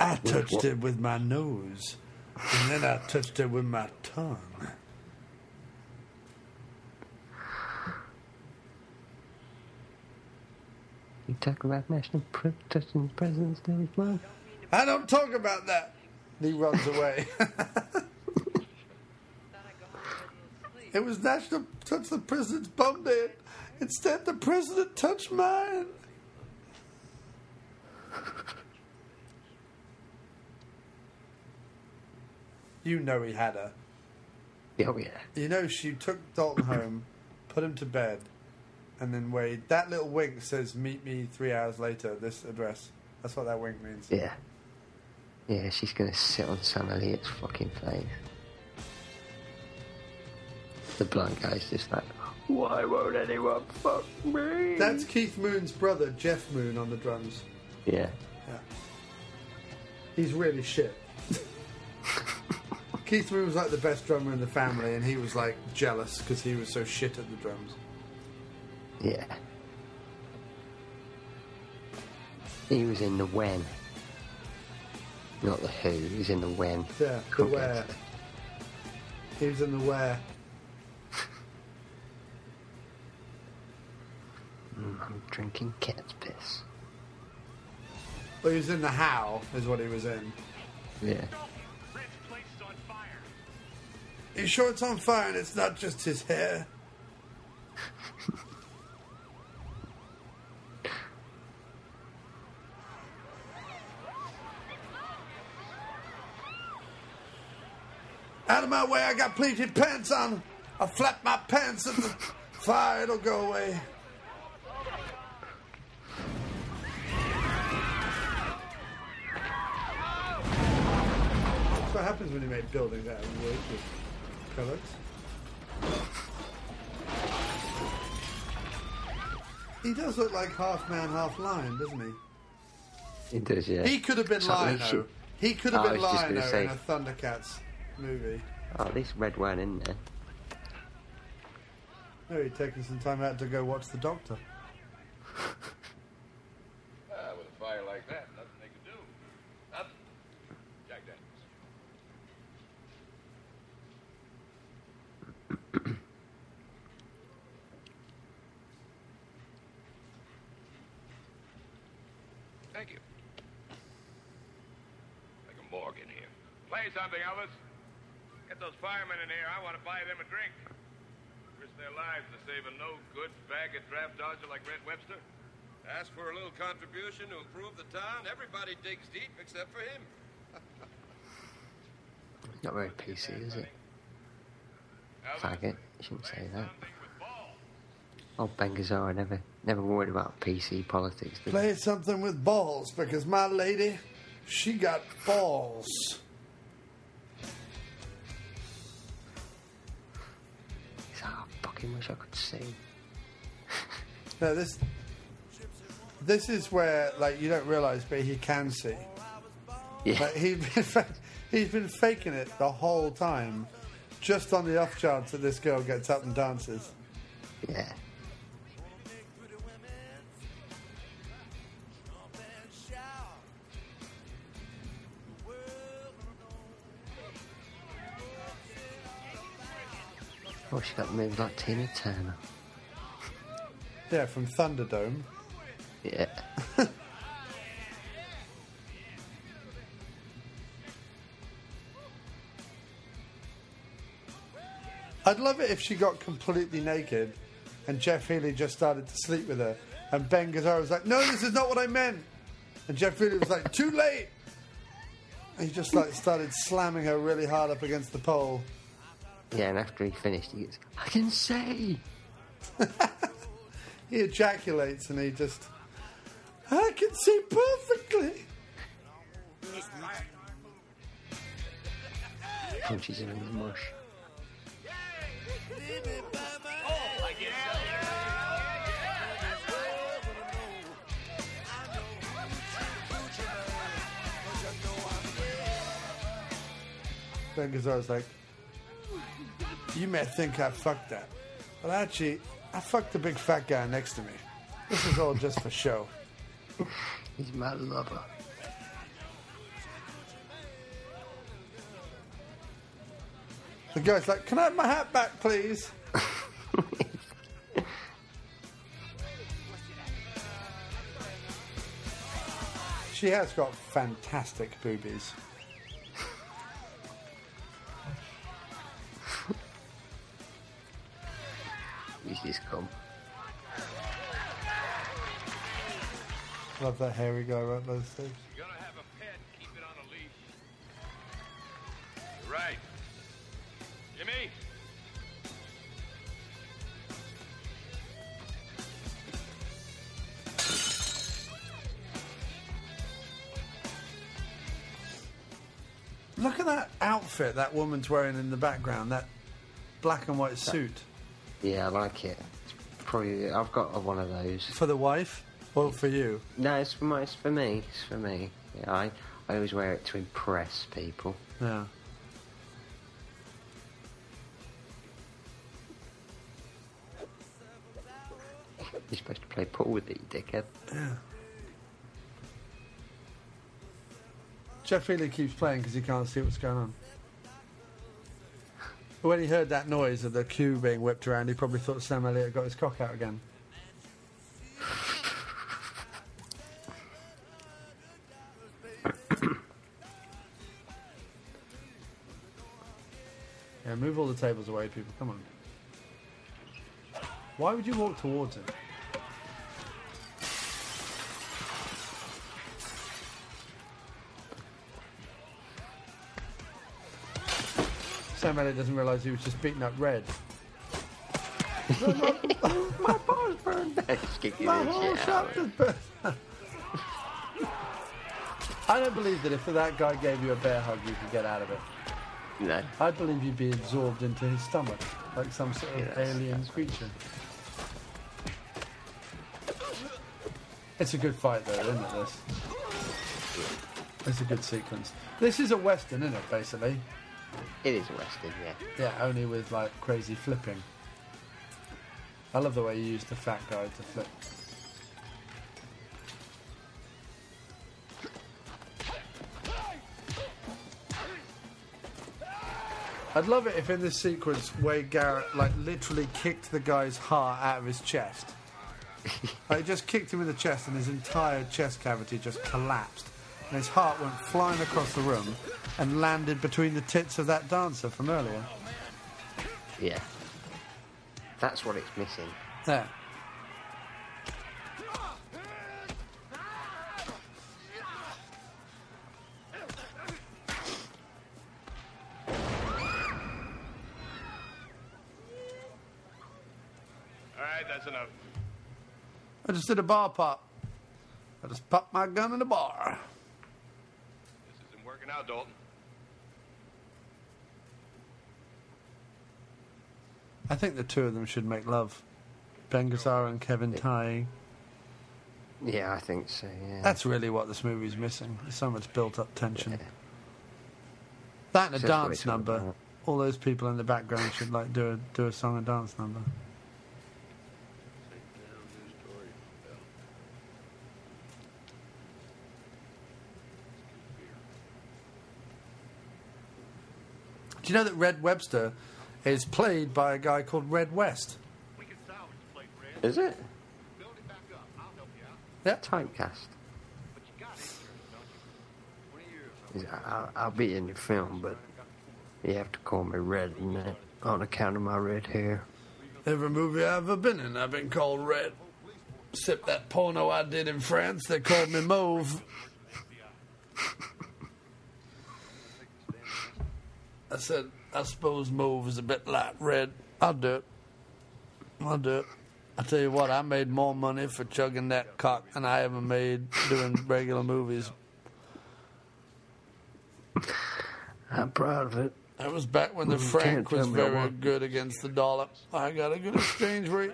I 0.00 0.16
touched 0.16 0.64
it 0.64 0.78
with 0.78 0.98
my 0.98 1.18
nose, 1.18 1.96
and 2.36 2.70
then 2.70 2.84
I 2.84 2.98
touched 3.06 3.40
it 3.40 3.50
with 3.50 3.64
my 3.64 3.88
tongue. 4.02 4.38
You 11.26 11.36
talk 11.40 11.64
about 11.64 11.90
national 11.90 12.22
pre- 12.32 12.52
touching 12.70 13.08
the 13.08 13.14
president's 13.14 13.60
name, 13.66 13.88
man. 13.96 14.20
I 14.72 14.86
don't 14.86 15.06
talk 15.06 15.34
about 15.34 15.66
that. 15.66 15.94
He 16.40 16.52
runs 16.52 16.86
away. 16.86 17.26
it 20.98 21.04
was 21.04 21.22
National 21.22 21.62
Touch 21.84 22.08
the 22.08 22.18
President's 22.18 22.66
Bum 22.66 23.04
Day. 23.04 23.28
Instead, 23.80 24.24
the 24.24 24.34
President 24.34 24.96
touched 24.96 25.30
mine. 25.30 25.86
You 32.82 32.98
know 32.98 33.22
he 33.22 33.32
had 33.32 33.54
her. 33.54 33.70
Oh 34.84 34.98
yeah. 34.98 35.10
You 35.36 35.48
know 35.48 35.68
she 35.68 35.92
took 35.92 36.18
Dalton 36.34 36.64
home, 36.64 37.04
put 37.48 37.62
him 37.62 37.74
to 37.76 37.86
bed, 37.86 38.18
and 38.98 39.14
then 39.14 39.30
Wade. 39.30 39.62
That 39.68 39.90
little 39.90 40.08
wink 40.08 40.42
says, 40.42 40.74
"Meet 40.74 41.04
me 41.04 41.28
three 41.30 41.52
hours 41.52 41.78
later. 41.78 42.16
This 42.16 42.44
address." 42.44 42.90
That's 43.22 43.36
what 43.36 43.46
that 43.46 43.60
wink 43.60 43.84
means. 43.84 44.08
Yeah. 44.10 44.32
Yeah, 45.46 45.70
she's 45.70 45.92
gonna 45.92 46.14
sit 46.14 46.48
on 46.48 46.60
Sam 46.62 46.88
Elliott's 46.90 47.28
fucking 47.28 47.70
face. 47.70 48.04
The 50.98 51.04
blind 51.04 51.40
guy's 51.40 51.70
just 51.70 51.90
like, 51.92 52.04
why 52.48 52.84
won't 52.84 53.14
anyone 53.14 53.62
fuck 53.66 54.04
me? 54.24 54.74
That's 54.76 55.04
Keith 55.04 55.38
Moon's 55.38 55.70
brother, 55.70 56.10
Jeff 56.10 56.50
Moon, 56.52 56.76
on 56.76 56.90
the 56.90 56.96
drums. 56.96 57.42
Yeah. 57.86 58.08
Yeah. 58.48 58.58
He's 60.16 60.32
really 60.32 60.62
shit. 60.62 60.92
Keith 63.06 63.30
Moon 63.30 63.46
was 63.46 63.54
like 63.54 63.70
the 63.70 63.78
best 63.78 64.06
drummer 64.06 64.32
in 64.32 64.40
the 64.40 64.46
family, 64.46 64.94
and 64.94 65.04
he 65.04 65.16
was 65.16 65.36
like 65.36 65.56
jealous 65.72 66.18
because 66.18 66.42
he 66.42 66.56
was 66.56 66.72
so 66.72 66.84
shit 66.84 67.16
at 67.16 67.30
the 67.30 67.36
drums. 67.36 67.72
Yeah. 69.00 69.24
He 72.68 72.84
was 72.84 73.00
in 73.00 73.18
the 73.18 73.26
when. 73.26 73.64
Not 75.42 75.60
the 75.60 75.68
who, 75.68 75.90
he 75.90 76.18
was 76.18 76.30
in 76.30 76.40
the 76.40 76.48
when. 76.48 76.84
Yeah, 76.98 77.20
the 77.36 77.46
where. 77.46 77.84
He 79.38 79.46
was 79.46 79.60
in 79.60 79.78
the 79.78 79.84
where. 79.84 80.18
Mm, 84.78 85.00
I'm 85.00 85.22
drinking 85.30 85.74
cat's 85.80 86.12
piss. 86.20 86.62
Well, 88.42 88.52
he 88.52 88.58
was 88.58 88.70
in 88.70 88.80
the 88.80 88.88
how, 88.88 89.40
is 89.54 89.66
what 89.66 89.80
he 89.80 89.88
was 89.88 90.04
in. 90.04 90.32
Yeah. 91.02 91.24
You 94.36 94.46
sure 94.46 94.70
it's 94.70 94.82
on 94.82 94.98
fire 94.98 95.28
and 95.28 95.36
it's 95.36 95.56
not 95.56 95.76
just 95.76 96.04
his 96.04 96.22
hair? 96.22 96.66
Out 108.48 108.64
of 108.64 108.70
my 108.70 108.86
way, 108.86 109.02
I 109.02 109.12
got 109.14 109.34
pleated 109.34 109.74
pants 109.74 110.12
on. 110.12 110.42
I'll 110.80 110.86
flap 110.86 111.22
my 111.24 111.36
pants 111.48 111.88
at 111.88 111.96
the 111.96 112.14
fire, 112.52 113.02
it'll 113.02 113.18
go 113.18 113.48
away. 113.48 113.78
What 121.98 122.06
happens 122.06 122.30
when 122.32 122.40
you 122.42 122.48
make 122.48 122.70
buildings 122.70 123.08
out 123.08 123.18
of 123.18 123.42
wood 123.42 123.56
with 123.72 123.82
pellets. 124.54 124.92
He 129.82 129.94
does 129.94 130.16
look 130.16 130.32
like 130.32 130.54
half 130.54 130.88
man, 130.88 131.08
half 131.08 131.36
lion, 131.40 131.76
doesn't 131.76 132.00
he? 132.00 132.12
He 133.32 133.38
does, 133.40 133.68
yeah. 133.68 133.84
He 133.84 133.98
could 133.98 134.16
have 134.16 134.28
been 134.28 134.46
Lion-O. 134.46 135.06
He 135.40 135.54
could 135.54 135.72
have 135.72 135.86
Oh, 135.86 135.90
been 136.28 136.40
say- 136.42 136.64
in 136.66 136.70
a 136.70 136.76
Thundercats 136.76 137.58
movie. 137.98 138.40
Oh, 138.78 138.84
at 138.84 138.94
least 138.94 139.14
red 139.16 139.36
wine 139.36 139.58
in 139.58 139.80
there. 139.80 139.96
No, 142.30 142.40
he'd 142.44 142.54
taken 142.54 142.84
some 142.84 143.00
time 143.00 143.22
out 143.22 143.40
to 143.40 143.46
go 143.46 143.64
watch 143.64 143.88
the 143.88 143.98
doctor. 143.98 144.36
Ah, 147.10 147.32
with 147.36 147.48
a 147.48 147.58
fire 147.60 147.82
like 147.84 148.06
that, 148.08 148.28
nothing 148.36 148.50
they 148.60 148.68
could 148.68 148.84
do. 148.84 148.98
Nothing. 149.72 149.90
Jack 150.88 151.00
Daniels. 151.04 151.24
Thank 162.72 162.90
you. 162.90 162.98
Like 165.46 165.56
a 165.58 165.70
morgue 165.70 165.96
in 166.02 166.08
here. 166.08 166.28
Play 166.70 166.87
something, 166.98 167.22
Elvis. 167.22 167.54
Get 168.50 168.58
those 168.58 168.74
firemen 168.82 169.22
in 169.22 169.30
here. 169.30 169.46
I 169.46 169.62
want 169.62 169.78
to 169.78 169.84
buy 169.86 170.02
them 170.10 170.18
a 170.18 170.26
drink. 170.26 170.50
Risk 171.62 171.70
their 171.78 171.94
lives 171.94 172.26
to 172.34 172.38
save 172.42 172.66
a 172.66 172.74
no-good 172.74 173.30
faggot 173.46 173.86
draft 173.86 174.18
dodger 174.18 174.50
like 174.50 174.66
Red 174.66 174.82
Webster. 174.82 175.22
Ask 175.86 176.10
for 176.18 176.30
a 176.30 176.34
little 176.34 176.52
contribution 176.58 177.30
to 177.30 177.38
improve 177.38 177.78
the 177.78 177.86
town. 177.94 178.26
Everybody 178.26 178.74
digs 178.82 179.06
deep 179.14 179.30
except 179.38 179.70
for 179.70 179.86
him. 179.86 180.02
Not 182.66 182.74
very 182.74 182.90
PC, 182.90 183.46
is 183.46 183.54
it? 183.54 183.70
Faggot. 185.38 185.78
You 185.78 186.02
shouldn't 186.02 186.26
say 186.26 186.48
that. 186.54 186.68
Old 188.38 188.56
Ben 188.56 188.74
Gazzara 188.74 189.14
never, 189.14 189.40
never 189.64 189.82
worried 189.82 190.10
about 190.10 190.38
PC 190.40 190.86
politics. 190.86 191.40
Play 191.44 191.74
something 191.74 192.20
with 192.20 192.42
balls 192.42 192.92
because 192.92 193.26
my 193.26 193.46
lady, 193.46 193.98
she 194.46 194.74
got 194.74 195.02
balls. 195.26 196.20
Fucking 201.78 201.94
wish 201.94 202.10
I 202.10 202.14
could 202.14 202.34
sing. 202.34 202.74
No, 204.40 204.54
this 204.54 204.78
this 206.24 206.48
is 206.48 206.70
where 206.70 207.10
like 207.18 207.40
you 207.40 207.48
don't 207.48 207.66
realise, 207.66 208.04
but 208.08 208.20
he 208.20 208.36
can 208.36 208.70
see. 208.70 208.94
Yeah. 210.04 210.20
Like, 210.20 210.36
he's 210.36 210.58
been 210.74 210.84
fa- 210.84 211.14
he's 211.50 211.70
been 211.70 211.88
faking 211.88 212.34
it 212.34 212.48
the 212.56 212.70
whole 212.70 213.10
time, 213.10 213.66
just 214.20 214.52
on 214.52 214.64
the 214.64 214.80
off 214.80 214.96
chance 214.96 215.32
that 215.32 215.38
this 215.38 215.58
girl 215.58 215.80
gets 215.82 216.08
up 216.08 216.22
and 216.22 216.36
dances. 216.36 216.92
Yeah. 217.68 217.92
Oh, 230.70 230.80
she 230.80 230.94
got 230.94 231.12
moves 231.14 231.38
like 231.38 231.56
Tina 231.56 231.88
Turner. 231.94 232.36
Yeah, 234.10 234.26
from 234.26 234.46
Thunderdome. 234.46 235.22
Yeah. 236.04 236.26
I'd 245.24 245.40
love 245.40 245.60
it 245.60 245.70
if 245.70 245.80
she 245.80 245.94
got 245.94 246.20
completely 246.20 246.80
naked, 246.80 247.34
and 247.86 248.00
Jeff 248.00 248.26
Healey 248.28 248.52
just 248.52 248.74
started 248.74 249.06
to 249.08 249.14
sleep 249.14 249.46
with 249.46 249.58
her, 249.58 249.76
and 250.10 250.26
Ben 250.28 250.50
Gazzara 250.52 250.80
was 250.80 250.90
like, 250.90 251.04
"No, 251.04 251.18
this 251.18 251.42
is 251.42 251.52
not 251.52 251.68
what 251.68 251.76
I 251.76 251.86
meant," 251.86 252.18
and 252.88 252.96
Jeff 252.96 253.18
Healey 253.18 253.36
was 253.36 253.50
like, 253.50 253.70
"Too 253.72 253.90
late." 253.90 254.28
And 255.58 255.68
he 255.68 255.74
just 255.74 255.94
like 255.94 256.14
started 256.14 256.50
slamming 256.52 257.04
her 257.04 257.18
really 257.18 257.44
hard 257.44 257.70
up 257.70 257.82
against 257.82 258.12
the 258.12 258.18
pole. 258.18 258.62
Yeah, 259.56 259.70
and 259.70 259.78
after 259.78 260.04
he 260.04 260.10
finished, 260.10 260.52
he 260.52 260.64
goes, 260.64 260.78
I 260.96 261.08
can 261.08 261.30
say. 261.30 261.98
He 264.10 264.20
ejaculates 264.20 265.10
and 265.10 265.18
he 265.20 265.30
just, 265.30 265.64
I 266.70 266.92
can 266.96 267.14
see 267.14 267.40
perfectly. 267.50 268.44
Oh, 269.64 269.80
Punches 272.84 273.20
her 273.20 273.30
in 273.30 273.38
the 273.38 273.52
mush. 273.52 273.92
Ben 287.54 287.72
Gazzara's 287.72 288.08
like, 288.08 288.24
you 289.98 290.06
may 290.08 290.24
think 290.24 290.60
I 290.60 290.70
fucked 290.70 291.10
that, 291.10 291.28
but 291.82 291.90
actually, 291.90 292.40
I 292.72 292.80
fucked 292.80 293.12
the 293.12 293.18
big 293.18 293.36
fat 293.36 293.66
guy 293.66 293.86
next 293.86 294.12
to 294.14 294.22
me. 294.22 294.32
This 294.88 295.04
is 295.06 295.18
all 295.18 295.34
just 295.34 295.60
for 295.60 295.70
show. 295.70 296.06
He's 297.36 297.52
my 297.52 297.74
lover. 297.74 298.20
The 303.94 304.00
guy's 304.00 304.28
like, 304.28 304.46
can 304.46 304.58
I 304.58 304.64
have 304.64 304.76
my 304.76 304.86
hat 304.86 305.12
back, 305.12 305.40
please? 305.40 305.90
she 313.12 313.28
has 313.28 313.52
got 313.54 313.74
fantastic 313.74 314.70
boobies. 314.82 315.32
Love 326.88 326.96
that 327.00 327.12
hairy 327.12 327.44
guy 327.44 327.60
right 327.60 327.86
those 327.86 328.00
things. 328.00 328.32
You 328.56 328.62
gotta 328.62 328.72
have 328.72 328.94
a 328.94 329.04
pet, 329.20 329.36
keep 329.60 329.68
it 329.76 329.82
on 329.84 329.90
a 330.00 330.08
leash. 330.10 330.32
You're 332.46 332.54
right. 332.54 332.78
Jimmy? 334.16 334.48
Look 346.38 346.58
at 346.58 346.64
that 346.64 346.90
outfit 347.02 347.56
that 347.56 347.74
woman's 347.74 348.08
wearing 348.08 348.36
in 348.36 348.48
the 348.48 348.56
background. 348.56 349.12
That 349.12 349.26
black 350.00 350.26
and 350.28 350.38
white 350.38 350.56
suit. 350.56 351.02
Yeah, 351.62 351.88
I 351.88 351.90
like 351.90 352.24
it. 352.24 352.38
It's 352.64 353.04
probably 353.04 353.50
I've 353.50 353.72
got 353.72 354.02
one 354.02 354.18
of 354.18 354.30
those. 354.30 354.64
For 354.64 354.86
the 354.86 354.96
wife 354.96 355.44
or 355.78 355.92
for 355.92 356.08
you? 356.08 356.40
No, 356.56 356.76
it's 356.76 356.92
for 356.92 357.04
my, 357.04 357.22
it's 357.22 357.34
for 357.34 357.50
me. 357.50 357.82
It's 357.88 358.04
for 358.04 358.16
me. 358.16 358.50
Yeah, 358.80 358.92
I 358.92 359.10
I 359.48 359.54
always 359.54 359.72
wear 359.72 359.92
it 359.94 360.04
to 360.06 360.18
impress 360.18 360.86
people. 360.90 361.34
Yeah. 361.60 361.84
You're 369.10 369.16
supposed 369.16 369.40
to 369.40 369.46
play 369.46 369.64
pool 369.64 369.90
with 369.90 370.10
it, 370.10 370.20
you 370.20 370.40
dickhead. 370.42 370.64
Yeah. 370.92 371.14
Jeff 374.84 375.06
Healey 375.06 375.30
keeps 375.30 375.54
playing 375.54 375.80
because 375.80 375.94
he 375.94 376.02
can't 376.02 376.28
see 376.28 376.42
what's 376.42 376.58
going 376.58 376.76
on. 376.76 376.94
But 379.22 379.28
when 379.28 379.40
he 379.40 379.46
heard 379.46 379.70
that 379.70 379.88
noise 379.88 380.24
of 380.24 380.32
the 380.32 380.44
cue 380.44 380.76
being 380.76 381.00
whipped 381.00 381.26
around, 381.26 381.48
he 381.48 381.54
probably 381.54 381.80
thought 381.80 382.02
Sam 382.02 382.24
Elliott 382.24 382.54
got 382.54 382.64
his 382.64 382.74
cock 382.74 383.00
out 383.00 383.14
again. 383.14 383.40
Tables 394.38 394.68
away, 394.68 394.88
people. 394.88 395.12
Come 395.18 395.30
on. 395.30 395.40
Why 397.56 397.74
would 397.74 397.86
you 397.86 397.94
walk 397.94 398.20
towards 398.20 398.56
him? 398.56 398.64
Sam 408.36 408.58
Elliott 408.58 408.76
doesn't 408.76 408.94
realise 408.94 409.24
he 409.24 409.32
was 409.32 409.42
just 409.42 409.60
beating 409.60 409.82
up 409.82 409.92
Red. 409.98 410.22
my 412.00 413.18
bar's 413.26 413.56
burned. 413.56 413.96
My 414.60 414.84
whole 414.84 415.16
shop 415.16 415.48
out. 415.48 415.56
is 415.56 415.66
burned. 415.72 415.94
I 418.88 419.00
don't 419.00 419.14
believe 419.14 419.42
that 419.42 419.52
if 419.52 419.66
that 419.66 419.98
guy 419.98 420.14
gave 420.16 420.42
you 420.42 420.52
a 420.52 420.56
bear 420.56 420.80
hug, 420.80 420.98
you 421.06 421.14
could 421.20 421.32
get 421.32 421.44
out 421.44 421.60
of 421.60 421.70
it. 421.70 421.78
No. 422.60 422.82
I 423.00 423.10
believe 423.12 423.42
you'd 423.44 423.56
be 423.56 423.70
absorbed 423.70 424.22
into 424.22 424.44
his 424.46 424.60
stomach, 424.62 424.98
like 425.36 425.52
some 425.52 425.72
sort 425.72 425.92
of 425.94 425.98
Yeah, 426.00 426.04
that's- 426.06 426.34
alien 426.36 426.64
creature. 426.66 427.08
It's 430.98 431.14
a 431.14 431.18
good 431.18 431.36
fight, 431.36 431.64
though, 431.64 431.72
isn't 431.74 431.96
it? 432.04 432.10
This. 432.12 432.38
It's 434.26 434.40
a 434.40 434.44
good 434.44 434.64
sequence. 434.64 435.12
This 435.38 435.60
is 435.60 435.70
a 435.70 435.76
western, 435.76 436.22
isn't 436.24 436.34
it? 436.34 436.50
Basically. 436.50 437.00
It 437.84 437.94
is 437.94 438.10
a 438.10 438.12
western, 438.14 438.52
yeah. 438.64 438.72
Yeah, 438.98 439.12
only 439.24 439.46
with 439.46 439.70
like 439.70 439.92
crazy 440.00 440.34
flipping. 440.34 440.82
I 442.52 442.58
love 442.58 442.74
the 442.74 442.82
way 442.82 442.96
you 442.98 443.04
use 443.04 443.24
the 443.24 443.36
fat 443.36 443.60
guy 443.70 443.84
to 443.84 444.02
flip. 444.02 444.26
I'd 453.38 453.46
love 453.46 453.68
it 453.68 453.76
if 453.76 453.88
in 453.88 454.00
this 454.00 454.16
sequence 454.16 454.76
Wade 454.80 455.10
Garrett 455.10 455.54
like 455.54 455.70
literally 455.78 456.26
kicked 456.34 456.72
the 456.72 456.80
guy's 456.80 457.16
heart 457.16 457.62
out 457.62 457.78
of 457.78 457.84
his 457.84 458.00
chest. 458.00 458.52
like 459.70 459.86
just 459.86 460.08
kicked 460.08 460.32
him 460.32 460.40
in 460.40 460.48
the 460.48 460.54
chest 460.54 460.88
and 460.88 460.96
his 460.96 461.06
entire 461.06 461.62
chest 461.70 462.00
cavity 462.00 462.38
just 462.38 462.60
collapsed. 462.64 463.28
And 463.68 463.76
his 463.76 463.86
heart 463.86 464.20
went 464.20 464.34
flying 464.34 464.80
across 464.80 465.12
the 465.12 465.20
room 465.20 465.54
and 465.98 466.20
landed 466.20 466.60
between 466.60 466.94
the 466.94 467.00
tits 467.02 467.38
of 467.38 467.46
that 467.46 467.68
dancer 467.68 468.10
from 468.10 468.28
earlier. 468.28 468.64
Yeah. 470.02 470.18
That's 471.60 471.84
what 471.84 471.94
it's 471.94 472.10
missing. 472.16 472.48
There. 472.86 473.08
I 489.68 489.72
just 489.72 489.86
did 489.86 489.98
a 489.98 490.02
bar 490.02 490.30
pop. 490.30 490.64
I 491.62 491.68
just 491.68 491.88
popped 491.90 492.14
my 492.14 492.26
gun 492.26 492.52
in 492.52 492.58
the 492.58 492.64
bar. 492.64 493.18
This 494.66 494.88
isn't 494.90 495.04
working 495.04 495.28
out, 495.30 495.46
Dalton. 495.46 495.72
I 500.70 500.74
think 500.74 500.96
the 500.96 501.02
two 501.02 501.24
of 501.24 501.34
them 501.34 501.44
should 501.46 501.64
make 501.64 501.86
love. 501.86 502.22
Ben 502.90 503.10
Gazzara 503.10 503.48
and 503.48 503.60
Kevin 503.60 503.92
Tighe. 503.92 504.46
Yeah, 505.84 506.12
I 506.12 506.18
think 506.18 506.48
so, 506.48 506.66
yeah. 506.88 507.02
That's 507.02 507.24
really 507.24 507.50
what 507.50 507.68
this 507.68 507.84
movie's 507.84 508.16
missing. 508.16 508.58
There's 508.62 508.74
so 508.74 508.90
much 508.90 509.12
built 509.12 509.38
up 509.38 509.54
tension. 509.54 509.98
That 511.72 511.92
and 511.92 511.96
a 511.96 511.98
That's 511.98 512.02
dance 512.02 512.46
number. 512.46 512.94
All 513.26 513.38
those 513.38 513.56
people 513.56 513.88
in 513.88 513.96
the 513.96 514.04
background 514.04 514.52
should 514.54 514.70
like 514.72 514.92
do 514.92 515.12
a 515.12 515.18
do 515.34 515.46
a 515.46 515.52
song 515.52 515.76
and 515.76 515.86
dance 515.86 516.18
number. 516.18 516.40
Do 527.88 527.94
you 527.94 528.00
know 528.00 528.04
that 528.04 528.16
Red 528.16 528.42
Webster 528.42 528.92
is 529.46 529.64
played 529.64 530.12
by 530.12 530.34
a 530.34 530.38
guy 530.38 530.60
called 530.60 530.90
Red 530.90 531.10
West? 531.10 531.56
Is 533.22 533.38
it? 533.38 533.56
Yeah. 535.86 535.96
Typecast. 535.96 536.66
I'll, 540.26 540.50
I'll 540.54 540.70
be 540.70 540.96
in 540.96 541.06
your 541.06 541.16
film, 541.16 541.60
but 541.62 541.78
you 542.62 542.74
have 542.74 542.92
to 542.92 542.98
call 542.98 543.24
me 543.24 543.38
Red 543.38 543.72
in 543.80 543.94
that 543.94 544.16
on 544.42 544.60
account 544.60 544.96
of 544.96 545.00
my 545.00 545.16
red 545.16 545.46
hair. 545.46 545.82
Every 546.44 546.68
movie 546.68 547.02
I've 547.02 547.30
ever 547.30 547.36
been 547.36 547.58
in, 547.58 547.78
I've 547.78 547.90
been 547.90 548.10
called 548.10 548.46
Red. 548.46 548.72
Except 549.54 549.86
that 549.86 550.10
porno 550.10 550.50
I 550.50 550.62
did 550.62 550.88
in 550.88 551.00
France, 551.00 551.46
they 551.46 551.60
called 551.60 551.90
me 551.90 552.02
Mauve. 552.02 552.62
I 557.50 557.56
said, 557.56 557.90
I 558.14 558.22
suppose 558.24 558.70
Mauve 558.70 559.08
is 559.08 559.18
a 559.18 559.22
bit 559.22 559.46
like 559.46 559.74
Red. 559.80 560.10
I'll 560.40 560.52
do 560.54 560.76
it. 560.76 560.84
I'll 562.00 562.18
do 562.18 562.38
it. 562.38 562.46
I 562.96 563.02
tell 563.02 563.20
you 563.20 563.30
what, 563.30 563.50
I 563.50 563.62
made 563.62 563.88
more 563.88 564.14
money 564.14 564.48
for 564.48 564.64
chugging 564.64 565.08
that 565.10 565.38
cock 565.38 565.70
than 565.72 565.84
I 565.84 566.02
ever 566.02 566.20
made 566.20 566.66
doing 566.88 567.14
regular 567.26 567.62
movies. 567.62 568.10
I'm 571.50 571.70
proud 571.70 572.06
of 572.06 572.18
it. 572.18 572.32
That 572.58 572.72
was 572.72 572.86
back 572.86 573.16
when 573.16 573.28
the 573.28 573.36
You 573.36 573.40
franc 573.40 573.90
was 573.92 574.06
tell 574.06 574.14
me 574.14 574.20
I 574.20 574.28
very 574.30 574.50
good 574.50 574.82
against 574.82 575.22
the 575.22 575.28
dollar. 575.28 575.68
I 575.92 576.10
got 576.10 576.32
a 576.32 576.38
good 576.38 576.56
exchange 576.56 577.08
rate. 577.10 577.30